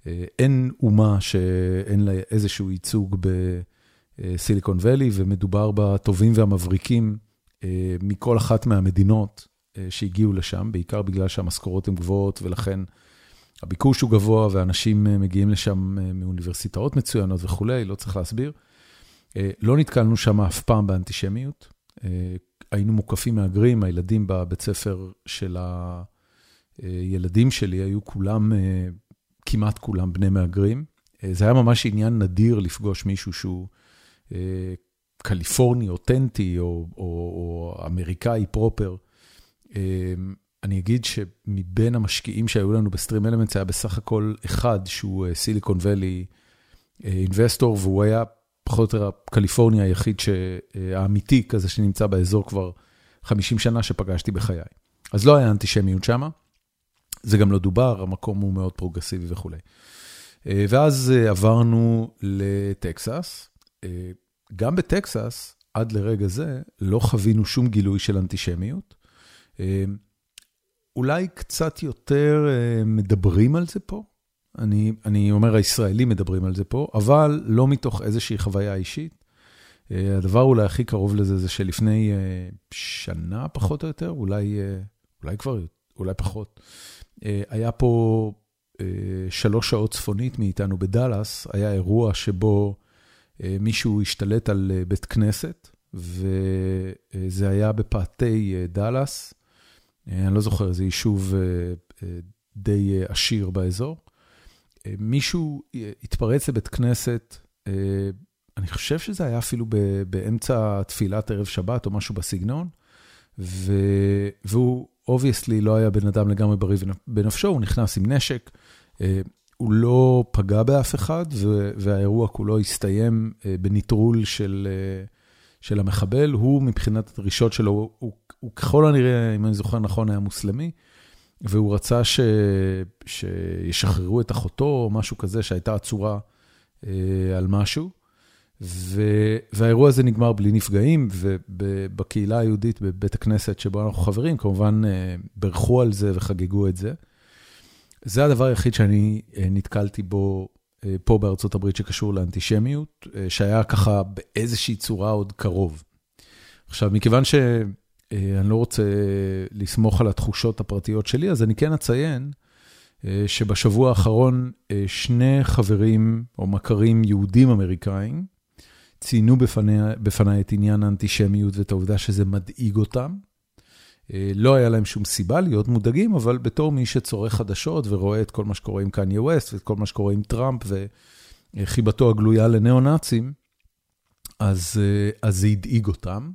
Uh, 0.00 0.06
אין 0.38 0.70
אומה 0.82 1.20
שאין 1.20 2.00
לה 2.00 2.12
איזשהו 2.30 2.70
ייצוג 2.70 3.26
בסיליקון 4.18 4.78
וואלי, 4.78 5.10
ומדובר 5.12 5.70
בטובים 5.70 6.32
והמבריקים 6.34 7.16
uh, 7.60 7.64
מכל 8.02 8.36
אחת 8.36 8.66
מהמדינות. 8.66 9.50
אה, 9.78 9.86
שהגיעו 9.90 10.32
לשם, 10.32 10.72
בעיקר 10.72 11.02
בגלל 11.02 11.28
שהמשכורות 11.28 11.88
הן 11.88 11.94
גבוהות 11.94 12.42
ולכן 12.42 12.80
הביקוש 13.62 14.00
הוא 14.00 14.10
גבוה 14.10 14.48
ואנשים 14.52 15.06
אה, 15.06 15.18
מגיעים 15.18 15.50
לשם 15.50 15.98
אה, 15.98 16.12
מאוניברסיטאות 16.12 16.96
מצוינות 16.96 17.44
וכולי, 17.44 17.84
לא 17.84 17.94
צריך 17.94 18.16
להסביר. 18.16 18.52
לא 19.62 19.76
נתקלנו 19.76 20.16
שם 20.16 20.40
אף 20.40 20.62
פעם 20.62 20.86
באנטישמיות. 20.86 21.72
היינו 22.72 22.92
מוקפים 22.92 23.34
מהגרים, 23.34 23.82
הילדים 23.82 24.26
בבית 24.26 24.62
ספר 24.62 25.10
של 25.26 25.56
הילדים 26.78 27.50
שלי 27.50 27.76
היו 27.76 28.04
כולם, 28.04 28.52
כמעט 29.46 29.78
כולם 29.78 30.12
בני 30.12 30.28
מהגרים. 30.28 30.84
זה 31.32 31.44
היה 31.44 31.54
ממש 31.54 31.86
עניין 31.86 32.18
נדיר 32.18 32.58
לפגוש 32.58 33.06
מישהו 33.06 33.32
שהוא 33.32 33.68
קליפורני 35.22 35.88
אותנטי 35.88 36.58
או, 36.58 36.86
או, 36.96 37.04
או 37.04 37.86
אמריקאי 37.86 38.46
proper. 38.50 38.96
אמ, 39.74 40.34
אני 40.62 40.78
אגיד 40.78 41.04
שמבין 41.04 41.94
המשקיעים 41.94 42.48
שהיו 42.48 42.72
לנו 42.72 42.90
ב 42.90 43.26
StreamElements 43.26 43.56
היה 43.56 43.64
בסך 43.64 43.98
הכל 43.98 44.34
אחד 44.44 44.80
שהוא 44.84 45.26
Silicon 45.34 45.78
Valley 45.80 46.26
investor, 47.04 47.76
והוא 47.80 48.02
היה 48.02 48.24
פחות 48.64 48.94
או 48.94 48.98
יותר 48.98 49.10
הקליפורניה 49.26 49.84
היחיד 49.84 50.16
האמיתי 50.96 51.48
כזה 51.48 51.68
שנמצא 51.68 52.06
באזור 52.06 52.46
כבר 52.46 52.70
50 53.24 53.58
שנה 53.58 53.82
שפגשתי 53.82 54.30
בחיי. 54.30 54.60
אז 55.12 55.26
לא 55.26 55.36
היה 55.36 55.50
אנטישמיות 55.50 56.04
שם, 56.04 56.22
זה 57.22 57.38
גם 57.38 57.52
לא 57.52 57.58
דובר, 57.58 58.02
המקום 58.02 58.40
הוא 58.40 58.52
מאוד 58.52 58.72
פרוגרסיבי 58.72 59.26
וכולי. 59.28 59.58
אה, 60.46 60.64
ואז 60.68 61.12
אה, 61.16 61.30
עברנו 61.30 62.10
לטקסס. 62.22 63.48
אה, 63.84 64.10
גם 64.56 64.76
בטקסס, 64.76 65.56
עד 65.74 65.92
לרגע 65.92 66.26
זה, 66.26 66.62
לא 66.80 66.98
חווינו 66.98 67.44
שום 67.44 67.68
גילוי 67.68 67.98
של 67.98 68.16
אנטישמיות. 68.16 68.94
אולי 70.96 71.28
קצת 71.34 71.82
יותר 71.82 72.48
מדברים 72.86 73.56
על 73.56 73.66
זה 73.66 73.80
פה. 73.80 74.02
אני, 74.58 74.92
אני 75.04 75.30
אומר, 75.30 75.54
הישראלים 75.54 76.08
מדברים 76.08 76.44
על 76.44 76.54
זה 76.54 76.64
פה, 76.64 76.88
אבל 76.94 77.42
לא 77.44 77.68
מתוך 77.68 78.02
איזושהי 78.02 78.38
חוויה 78.38 78.74
אישית. 78.74 79.24
הדבר 79.90 80.42
אולי 80.42 80.64
הכי 80.64 80.84
קרוב 80.84 81.16
לזה 81.16 81.38
זה 81.38 81.48
שלפני 81.48 82.12
שנה, 82.74 83.48
פחות 83.48 83.82
או 83.82 83.88
יותר, 83.88 84.10
אולי, 84.10 84.58
אולי 85.22 85.36
כבר, 85.36 85.60
אולי 85.98 86.14
פחות, 86.14 86.60
היה 87.22 87.72
פה 87.72 88.32
שלוש 89.30 89.70
שעות 89.70 89.92
צפונית 89.92 90.38
מאיתנו 90.38 90.78
בדאלאס, 90.78 91.46
היה 91.52 91.72
אירוע 91.72 92.14
שבו 92.14 92.76
מישהו 93.40 94.02
השתלט 94.02 94.48
על 94.48 94.72
בית 94.88 95.04
כנסת, 95.04 95.68
וזה 95.94 97.48
היה 97.48 97.72
בפאתי 97.72 98.66
דאלאס. 98.68 99.34
אה, 100.08 100.26
אני 100.26 100.34
לא 100.34 100.40
זוכר, 100.40 100.68
איזה 100.68 100.84
יישוב 100.84 101.34
אה, 101.34 101.40
אה, 102.02 102.18
די 102.56 103.00
עשיר 103.08 103.50
באזור. 103.50 103.96
מישהו 104.98 105.62
התפרץ 106.02 106.48
לבית 106.48 106.68
כנסת, 106.68 107.36
אני 108.56 108.66
חושב 108.66 108.98
שזה 108.98 109.24
היה 109.24 109.38
אפילו 109.38 109.66
באמצע 110.06 110.82
תפילת 110.82 111.30
ערב 111.30 111.44
שבת 111.44 111.86
או 111.86 111.90
משהו 111.90 112.14
בסגנון, 112.14 112.68
והוא 114.44 114.88
obviously 115.08 115.60
לא 115.60 115.76
היה 115.76 115.90
בן 115.90 116.06
אדם 116.06 116.28
לגמרי 116.28 116.56
בריא 116.56 116.78
בנפשו, 117.06 117.48
הוא 117.48 117.60
נכנס 117.60 117.96
עם 117.96 118.12
נשק, 118.12 118.50
הוא 119.56 119.72
לא 119.72 120.24
פגע 120.30 120.62
באף 120.62 120.94
אחד, 120.94 121.26
והאירוע 121.76 122.28
כולו 122.28 122.58
הסתיים 122.58 123.32
בניטרול 123.60 124.24
של... 124.24 124.68
של 125.60 125.80
המחבל, 125.80 126.32
הוא 126.32 126.62
מבחינת 126.62 127.10
הדרישות 127.18 127.52
שלו, 127.52 127.70
הוא, 127.70 127.90
הוא, 127.98 128.12
ככל 128.56 128.86
הנראה, 128.86 129.34
אם 129.34 129.46
אני 129.46 129.54
זוכר 129.54 129.78
נכון, 129.78 130.10
היה 130.10 130.18
מוסלמי, 130.18 130.70
והוא 131.40 131.74
רצה 131.74 132.04
ש, 132.04 132.20
שישחררו 133.06 134.20
את 134.20 134.30
אחותו 134.30 134.64
או 134.64 134.90
משהו 134.92 135.18
כזה, 135.18 135.42
שהייתה 135.42 135.74
עצורה 135.74 136.18
אה, 136.86 136.92
על 137.38 137.46
משהו. 137.46 137.90
ו, 138.62 139.02
והאירוע 139.52 139.88
הזה 139.88 140.02
נגמר 140.02 140.32
בלי 140.32 140.52
נפגעים, 140.52 141.08
ובקהילה 141.48 142.38
היהודית, 142.38 142.82
בבית 142.82 143.14
הכנסת 143.14 143.58
שבו 143.58 143.86
אנחנו 143.86 144.02
חברים, 144.02 144.36
כמובן 144.36 144.82
אה, 144.84 145.16
בירכו 145.36 145.82
על 145.82 145.92
זה 145.92 146.12
וחגגו 146.14 146.68
את 146.68 146.76
זה. 146.76 146.92
זה 148.04 148.24
הדבר 148.24 148.44
היחיד 148.44 148.74
שאני 148.74 149.20
אה, 149.36 149.46
נתקלתי 149.50 150.02
בו 150.02 150.48
פה 151.04 151.18
בארצות 151.18 151.54
הברית 151.54 151.76
שקשור 151.76 152.14
לאנטישמיות, 152.14 153.06
שהיה 153.28 153.64
ככה 153.64 154.02
באיזושהי 154.02 154.76
צורה 154.76 155.10
עוד 155.10 155.32
קרוב. 155.32 155.82
עכשיו, 156.68 156.90
מכיוון 156.92 157.24
שאני 157.24 158.48
לא 158.48 158.56
רוצה 158.56 158.82
לסמוך 159.52 160.00
על 160.00 160.08
התחושות 160.08 160.60
הפרטיות 160.60 161.06
שלי, 161.06 161.30
אז 161.30 161.42
אני 161.42 161.54
כן 161.54 161.72
אציין 161.72 162.30
שבשבוע 163.26 163.88
האחרון 163.88 164.50
שני 164.86 165.44
חברים 165.44 166.24
או 166.38 166.46
מכרים 166.46 167.04
יהודים 167.04 167.48
אמריקאים 167.50 168.24
ציינו 169.00 169.36
בפניי 170.02 170.40
את 170.40 170.52
עניין 170.52 170.82
האנטישמיות 170.82 171.56
ואת 171.56 171.70
העובדה 171.70 171.98
שזה 171.98 172.24
מדאיג 172.24 172.76
אותם. 172.76 173.16
לא 174.34 174.54
היה 174.54 174.68
להם 174.68 174.84
שום 174.84 175.04
סיבה 175.04 175.40
להיות 175.40 175.68
מודאגים, 175.68 176.14
אבל 176.14 176.38
בתור 176.38 176.72
מי 176.72 176.86
שצורך 176.86 177.34
חדשות 177.34 177.86
ורואה 177.86 178.22
את 178.22 178.30
כל 178.30 178.44
מה 178.44 178.54
שקורה 178.54 178.82
עם 178.82 178.90
קניה 178.90 179.22
ווסט 179.22 179.52
ואת 179.52 179.62
כל 179.62 179.76
מה 179.76 179.86
שקורה 179.86 180.12
עם 180.12 180.22
טראמפ 180.22 180.62
וחיבתו 181.56 182.10
הגלויה 182.10 182.48
לניאו-נאצים, 182.48 183.32
אז, 184.38 184.80
אז 185.22 185.36
זה 185.36 185.46
הדאיג 185.46 185.86
אותם. 185.86 186.30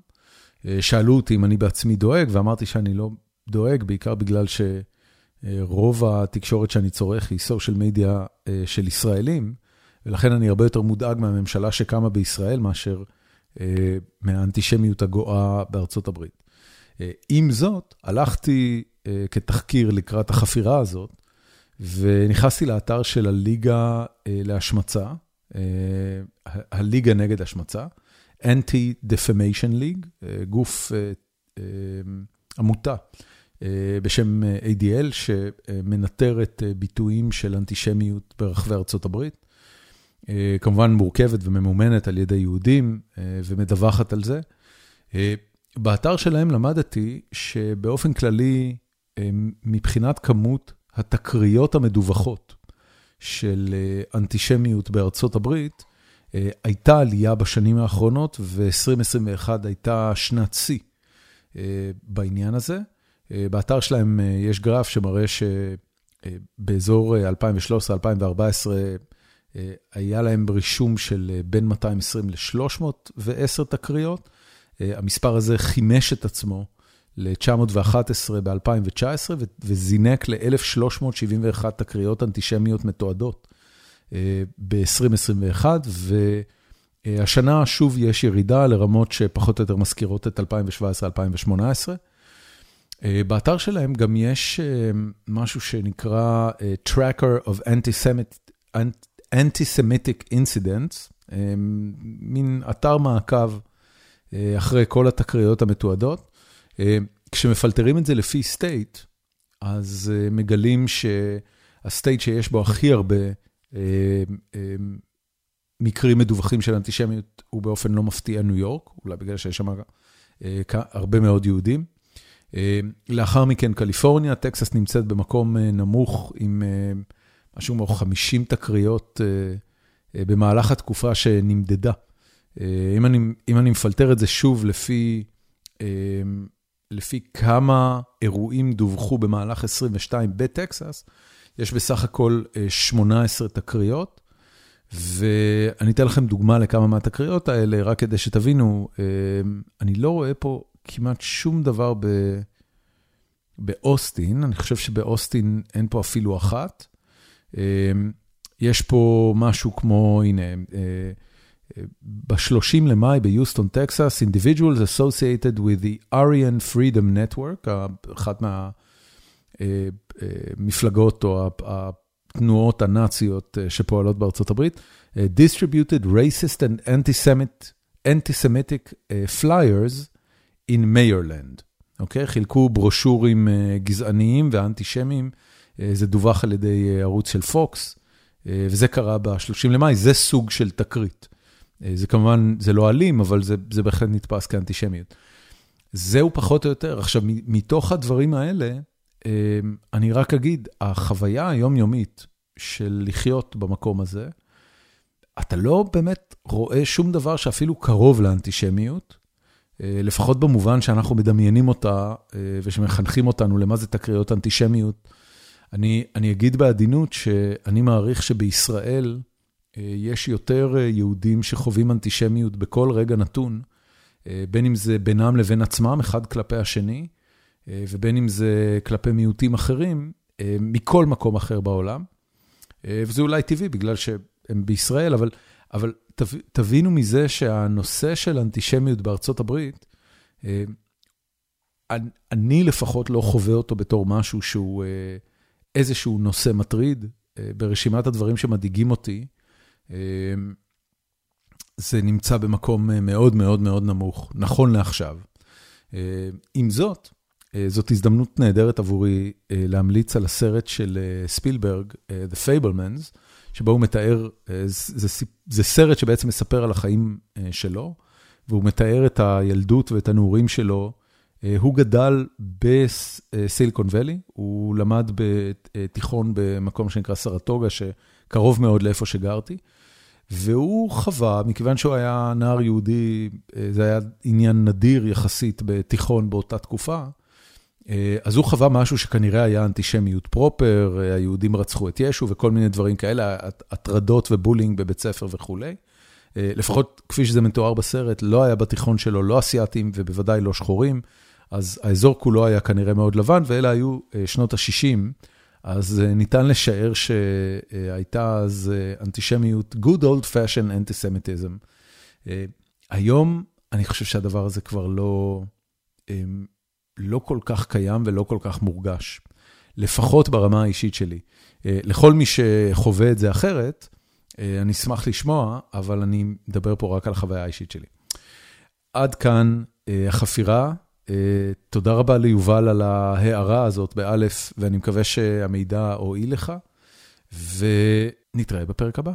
שאלו 0.80 1.16
אותי 1.16 1.36
אם 1.36 1.46
אני 1.46 1.58
בעצמי 1.58 1.96
דואג, 1.96 2.28
ואמרתי 2.32 2.66
שאני 2.66 2.94
לא 2.94 3.10
דואג, 3.50 3.84
בעיקר 3.84 4.16
בגלל 4.16 4.46
שרוב 4.48 6.06
התקשורת 6.06 6.72
שאני 6.72 6.90
צורך 6.90 7.32
היא 7.32 7.40
סושיאל 7.40 7.78
מדיה 7.78 8.26
של 8.66 8.88
ישראלים, 8.88 9.54
ולכן 10.06 10.32
אני 10.32 10.50
הרבה 10.50 10.66
יותר 10.66 10.82
מודאג 10.82 11.20
מהממשלה 11.20 11.72
שקמה 11.72 12.10
בישראל 12.10 12.60
מאשר 12.60 13.04
מהאנטישמיות 14.22 15.02
הגואה 15.02 15.64
בארצות 15.70 16.08
הברית. 16.08 16.44
עם 17.30 17.52
זאת, 17.52 17.96
הלכתי 18.04 18.84
כתחקיר 19.32 19.90
לקראת 19.90 20.30
החפירה 20.30 20.80
הזאת, 20.80 21.10
ונכנסתי 21.80 22.66
לאתר 22.66 23.04
של 23.04 23.28
הליגה 23.28 24.06
להשמצה, 24.26 25.14
הליגה 26.72 27.14
נגד 27.14 27.42
השמצה, 27.42 27.88
Anti-Defamation 28.44 29.74
League, 29.74 30.26
גוף, 30.50 30.92
עמותה 32.60 32.96
בשם 34.02 34.44
ADL, 34.44 35.12
שמנטרת 35.12 36.64
ביטויים 36.78 37.32
של 37.32 37.56
אנטישמיות 37.56 38.34
ברחבי 38.40 38.76
ארצות 38.76 39.06
הברית. 39.06 39.45
כמובן 40.62 40.94
מורכבת 40.94 41.40
וממומנת 41.44 42.08
על 42.08 42.18
ידי 42.18 42.36
יהודים 42.36 43.00
ומדווחת 43.18 44.14
על 44.14 44.24
זה. 44.24 44.42
באתר 45.78 46.16
שלהם 46.16 46.52
למדתי 46.52 47.22
שבאופן 47.32 48.14
כללי, 48.14 48.76
מבחינת 49.64 50.20
כמות 50.20 50.74
התקריות 50.94 51.76
המדווחות 51.76 52.56
של 53.20 53.76
אנטישמיות 54.16 54.90
בארצות 54.90 55.36
הברית, 55.36 55.84
הייתה 56.64 57.00
עלייה 57.00 57.36
בשנים 57.36 57.78
האחרונות, 57.78 58.38
ו-2021 58.40 59.50
הייתה 59.64 60.12
שנת 60.16 60.54
שיא 60.54 60.80
בעניין 62.04 62.54
הזה. 62.54 62.80
באתר 63.32 63.80
שלהם 63.80 64.20
יש 64.40 64.60
גרף 64.60 64.88
שמראה 64.88 65.24
שבאזור 66.58 67.16
2013-2014 67.18 67.92
היה 69.94 70.22
להם 70.22 70.46
רישום 70.50 70.98
של 70.98 71.42
בין 71.46 71.68
220 71.68 72.30
ל-310 72.30 73.64
תקריות. 73.70 74.30
המספר 74.80 75.36
הזה 75.36 75.58
חימש 75.58 76.14
את 76.14 76.26
עצמו 76.26 76.66
ל-911 77.18 78.42
ב-2019, 78.44 79.32
וזינק 79.60 80.30
ל-1,371 80.30 81.72
תקריות 81.72 82.24
אנטישמיות 82.24 82.86
מתועדות 82.86 83.48
ב-2021, 84.58 85.66
והשנה 87.06 87.66
שוב 87.66 87.98
יש 87.98 88.24
ירידה 88.24 88.68
לרמות 88.68 89.12
שפחות 89.12 89.60
או 89.60 89.64
יותר 89.64 89.76
מזכירות 89.76 90.28
את 90.28 90.40
2017-2018. 90.40 91.52
באתר 93.28 93.58
שלהם 93.58 93.94
גם 93.94 94.16
יש 94.16 94.60
משהו 95.28 95.62
שנקרא 95.62 96.52
Tracker 96.90 97.48
of 97.48 97.60
Anti-Semitic 97.68 98.52
Incidents, 100.34 101.12
מין 102.20 102.64
אתר 102.70 102.98
מעקב 102.98 103.54
אחרי 104.58 104.86
כל 104.88 105.08
התקריות 105.08 105.62
המתועדות. 105.62 106.32
כשמפלטרים 107.32 107.98
את 107.98 108.06
זה 108.06 108.16
לפי 108.16 108.44
state, 108.44 108.98
אז 109.62 110.14
מגלים 110.32 110.86
שה 110.88 111.38
state 111.38 112.22
שיש 112.22 112.52
בו 112.52 112.62
הכי 112.62 112.92
הרבה 112.92 113.16
מקרים 115.80 116.18
מדווחים 116.18 116.62
של 116.62 116.74
אנטישמיות 116.74 117.44
הוא 117.50 117.62
באופן 117.62 117.92
לא 117.92 118.04
מפתיע 118.04 118.42
ניו 118.42 118.56
יורק, 118.58 118.90
אולי 119.06 119.18
בגלל 119.18 119.38
שיש 119.38 119.58
שם 119.58 119.66
הרבה 120.72 121.20
מאוד 121.20 121.46
יהודים. 121.46 121.86
לאחר 123.10 123.46
מכן 123.46 123.74
קליפורניה, 123.74 124.36
טקסס 124.36 124.74
נמצאת 124.74 125.06
במקום 125.06 125.58
נמוך 125.58 126.34
עם 126.36 126.64
משהו 127.58 127.76
כמו 127.76 127.88
50 127.88 128.44
תקריות 128.44 129.22
במהלך 130.14 130.72
התקופה 130.72 131.16
שנמדדה. 131.16 131.92
אם 132.98 133.06
אני, 133.06 133.20
אם 133.50 133.58
אני 133.58 133.70
מפלטר 133.70 134.12
את 134.12 134.20
זה 134.20 134.28
שוב 134.28 134.66
לפי, 134.66 135.24
לפי 136.92 137.20
כמה 137.34 138.02
אירועים 138.22 138.74
דווחו 138.74 139.18
במהלך 139.18 139.64
22 139.64 140.32
בטקסס, 140.36 141.06
יש 141.58 141.74
בסך 141.74 142.04
הכל 142.04 142.44
18 142.70 143.50
תקריות, 143.50 144.22
ואני 144.94 145.92
אתן 145.92 146.06
לכם 146.06 146.28
דוגמה 146.28 146.60
לכמה 146.60 146.88
מהתקריות 146.88 147.50
האלה, 147.50 147.82
רק 147.84 148.00
כדי 148.00 148.18
שתבינו, 148.18 148.88
אני 149.82 149.96
לא 149.96 150.10
רואה 150.10 150.34
פה 150.34 150.64
כמעט 150.84 151.22
שום 151.22 151.64
דבר 151.64 151.94
ב... 151.94 152.08
באוסטין, 153.58 154.44
אני 154.44 154.56
חושב 154.56 154.76
שבאוסטין 154.76 155.62
אין 155.74 155.88
פה 155.90 156.00
אפילו 156.00 156.38
אחת. 156.38 156.86
יש 158.62 158.82
פה 158.82 159.34
משהו 159.38 159.76
כמו, 159.76 160.22
הנה, 160.26 160.42
ב-30 162.02 162.82
למאי 162.88 163.20
ביוסטון, 163.20 163.68
טקסס, 163.68 164.24
Individuals 164.24 164.80
Associated 164.80 165.58
with 165.60 165.82
the 165.82 165.98
Aryan 166.14 166.60
Freedom 166.74 167.06
Network, 167.16 167.68
אחת 168.14 168.44
מהמפלגות 169.60 171.24
או 171.24 171.50
התנועות 171.66 172.82
הנאציות 172.82 173.58
שפועלות 173.70 174.20
בארצות 174.20 174.50
הברית, 174.50 174.80
Distributed 175.16 176.06
Racist 176.06 176.60
and 176.60 176.82
Anti-Semitic 178.08 178.94
Flyers 179.42 180.10
in 180.72 180.84
Mayorland. 180.96 181.62
אוקיי? 182.00 182.28
חילקו 182.28 182.70
ברושורים 182.70 183.48
גזעניים 183.84 184.50
ואנטישמיים, 184.52 185.32
זה 185.94 186.08
דווח 186.08 186.44
על 186.44 186.52
ידי 186.52 187.02
ערוץ 187.02 187.30
של 187.30 187.42
פוקס, 187.42 188.00
וזה 188.46 188.88
קרה 188.88 189.18
ב-30 189.18 189.68
למאי, 189.70 189.96
זה 189.96 190.14
סוג 190.14 190.52
של 190.52 190.72
תקרית. 190.72 191.28
זה 191.94 192.08
כמובן, 192.08 192.56
זה 192.60 192.74
לא 192.74 192.90
אלים, 192.90 193.20
אבל 193.20 193.44
זה, 193.44 193.56
זה 193.74 193.84
בהחלט 193.84 194.10
נתפס 194.12 194.46
כאנטישמיות. 194.46 195.16
זהו 195.94 196.32
פחות 196.34 196.66
או 196.66 196.70
יותר. 196.70 197.00
עכשיו, 197.00 197.22
מתוך 197.26 197.92
הדברים 197.92 198.34
האלה, 198.34 198.78
אני 199.94 200.12
רק 200.12 200.34
אגיד, 200.34 200.68
החוויה 200.82 201.50
היומיומית 201.50 202.26
של 202.60 203.04
לחיות 203.08 203.56
במקום 203.56 204.02
הזה, 204.02 204.30
אתה 205.40 205.56
לא 205.56 205.86
באמת 205.94 206.36
רואה 206.46 206.86
שום 206.86 207.12
דבר 207.12 207.36
שאפילו 207.36 207.76
קרוב 207.76 208.22
לאנטישמיות, 208.22 209.18
לפחות 209.80 210.40
במובן 210.40 210.82
שאנחנו 210.82 211.16
מדמיינים 211.16 211.68
אותה 211.68 212.16
ושמחנכים 212.64 213.28
אותנו 213.28 213.58
למה 213.58 213.76
זה 213.76 213.88
תקריות 213.88 214.32
אנטישמיות. 214.32 215.08
אני, 215.76 216.04
אני 216.16 216.32
אגיד 216.32 216.56
בעדינות 216.56 217.14
שאני 217.14 217.82
מעריך 217.82 218.24
שבישראל, 218.24 219.20
יש 219.78 220.28
יותר 220.28 220.78
יהודים 220.78 221.44
שחווים 221.44 221.92
אנטישמיות 221.92 222.58
בכל 222.58 222.92
רגע 222.92 223.16
נתון, 223.16 223.62
בין 224.26 224.66
אם 224.66 224.76
זה 224.76 225.00
בינם 225.00 225.36
לבין 225.36 225.62
עצמם, 225.62 226.00
אחד 226.00 226.26
כלפי 226.26 226.56
השני, 226.56 227.08
ובין 227.68 228.18
אם 228.18 228.28
זה 228.28 228.80
כלפי 228.86 229.12
מיעוטים 229.12 229.54
אחרים, 229.54 230.12
מכל 230.60 231.06
מקום 231.06 231.36
אחר 231.36 231.62
בעולם. 231.62 232.04
וזה 232.84 233.22
אולי 233.22 233.44
טבעי, 233.44 233.70
בגלל 233.70 233.96
שהם 233.96 234.66
בישראל, 234.66 235.14
אבל, 235.14 235.30
אבל 235.74 235.94
תבינו 236.52 236.92
מזה 236.92 237.28
שהנושא 237.28 238.16
של 238.16 238.40
אנטישמיות 238.40 239.02
בארצות 239.02 239.40
הברית, 239.40 239.86
אני 242.32 242.64
לפחות 242.64 243.10
לא 243.10 243.22
חווה 243.22 243.54
אותו 243.54 243.76
בתור 243.76 244.06
משהו 244.06 244.42
שהוא 244.42 244.84
איזשהו 245.76 246.18
נושא 246.18 246.52
מטריד. 246.54 247.06
ברשימת 247.58 248.08
הדברים 248.08 248.38
שמדאיגים 248.38 248.92
אותי, 248.92 249.26
זה 251.78 252.02
נמצא 252.04 252.38
במקום 252.38 252.90
מאוד 253.06 253.36
מאוד 253.36 253.62
מאוד 253.62 253.84
נמוך, 253.84 254.32
נכון 254.36 254.72
לעכשיו. 254.72 255.18
עם 256.54 256.70
זאת, 256.70 257.10
זאת 257.68 257.92
הזדמנות 257.92 258.40
נהדרת 258.40 258.80
עבורי 258.80 259.34
להמליץ 259.50 260.16
על 260.16 260.26
הסרט 260.26 260.68
של 260.68 261.00
ספילברג, 261.28 261.94
The 262.10 262.36
Fablemans, 262.36 263.18
שבו 263.54 263.72
הוא 263.72 263.82
מתאר, 263.82 264.30
זה, 264.48 265.08
זה, 265.08 265.26
זה 265.46 265.64
סרט 265.64 265.98
שבעצם 265.98 266.28
מספר 266.28 266.64
על 266.64 266.72
החיים 266.72 267.18
שלו, 267.52 267.96
והוא 268.50 268.64
מתאר 268.64 269.06
את 269.06 269.20
הילדות 269.20 269.92
ואת 269.92 270.08
הנעורים 270.08 270.48
שלו. 270.48 270.94
הוא 271.60 271.76
גדל 271.76 272.26
בסיליקון 272.40 273.88
ואלי, 273.90 274.20
הוא 274.34 274.76
למד 274.76 275.12
בתיכון 275.16 276.32
במקום 276.36 276.90
שנקרא 276.90 277.16
סרטוגה, 277.16 277.68
שקרוב 277.70 278.62
מאוד 278.62 278.84
לאיפה 278.84 279.06
שגרתי. 279.06 279.58
והוא 280.32 280.92
חווה, 280.92 281.42
מכיוון 281.46 281.78
שהוא 281.78 281.94
היה 281.94 282.34
נער 282.36 282.62
יהודי, 282.62 283.30
אה, 283.56 283.68
זה 283.72 283.84
היה 283.84 284.00
עניין 284.24 284.66
נדיר 284.66 285.08
יחסית 285.08 285.62
בתיכון 285.66 286.30
באותה 286.30 286.58
תקופה, 286.58 287.04
אה, 287.90 288.18
אז 288.24 288.36
הוא 288.36 288.46
חווה 288.46 288.70
משהו 288.70 288.98
שכנראה 288.98 289.44
היה 289.44 289.66
אנטישמיות 289.66 290.28
פרופר, 290.28 291.00
אה, 291.00 291.16
היהודים 291.16 291.56
רצחו 291.56 291.90
את 291.90 292.00
ישו 292.00 292.28
וכל 292.30 292.52
מיני 292.52 292.70
דברים 292.70 292.96
כאלה, 292.96 293.38
הטרדות 293.72 294.32
ובולינג 294.32 294.78
בבית 294.78 295.00
ספר 295.00 295.26
וכולי. 295.32 295.76
לפחות 296.38 297.02
כפי 297.10 297.26
שזה 297.26 297.42
מתואר 297.42 297.74
בסרט, 297.74 298.22
לא 298.22 298.44
היה 298.44 298.56
בתיכון 298.56 298.98
שלו 298.98 299.24
לא 299.24 299.40
אסיאתים 299.40 299.92
ובוודאי 299.96 300.42
לא 300.42 300.54
שחורים, 300.54 301.02
אז 301.52 301.80
האזור 301.84 302.20
כולו 302.20 302.46
היה 302.46 302.60
כנראה 302.60 302.94
מאוד 302.94 303.16
לבן, 303.16 303.44
ואלה 303.46 303.70
היו 303.70 304.00
שנות 304.26 304.54
ה-60. 304.54 305.26
אז 305.66 306.00
אה, 306.00 306.14
ניתן 306.14 306.46
לשער 306.48 306.94
שהייתה 306.94 308.38
אז 308.38 308.72
אה, 308.76 309.06
אנטישמיות, 309.06 309.76
good 309.76 310.02
old 310.02 310.24
fashion 310.24 310.70
antisemitism. 310.70 311.52
אה, 312.28 312.46
היום 312.90 313.44
אני 313.72 313.86
חושב 313.86 314.06
שהדבר 314.06 314.46
הזה 314.46 314.62
כבר 314.62 314.88
לא, 314.88 315.44
לא 316.98 317.20
כל 317.20 317.40
כך 317.46 317.66
קיים 317.66 318.04
ולא 318.06 318.24
כל 318.24 318.38
כך 318.42 318.62
מורגש, 318.62 319.22
לפחות 319.78 320.30
ברמה 320.30 320.64
האישית 320.64 320.94
שלי. 320.94 321.20
לכל 321.66 322.14
מי 322.14 322.26
שחווה 322.26 323.12
את 323.12 323.18
זה 323.18 323.32
אחרת, 323.32 323.88
אני 324.38 324.72
אשמח 324.72 325.08
לשמוע, 325.08 325.60
אבל 325.74 326.02
אני 326.02 326.24
מדבר 326.48 326.76
פה 326.76 326.98
רק 326.98 327.08
על 327.08 327.14
החוויה 327.14 327.44
האישית 327.44 327.72
שלי. 327.72 327.86
עד 328.94 329.16
כאן 329.16 329.64
החפירה. 330.08 330.74
אה, 331.10 331.16
תודה 331.70 331.94
רבה 331.94 332.18
ליובל 332.18 332.68
על 332.70 332.82
ההערה 332.82 333.64
הזאת 333.64 333.96
באלף, 333.96 334.54
ואני 334.58 334.78
מקווה 334.78 335.04
שהמידע 335.04 335.94
הועיל 335.94 336.34
לך, 336.34 336.54
ונתראה 337.58 338.66
בפרק 338.66 339.00
הבא. 339.00 339.12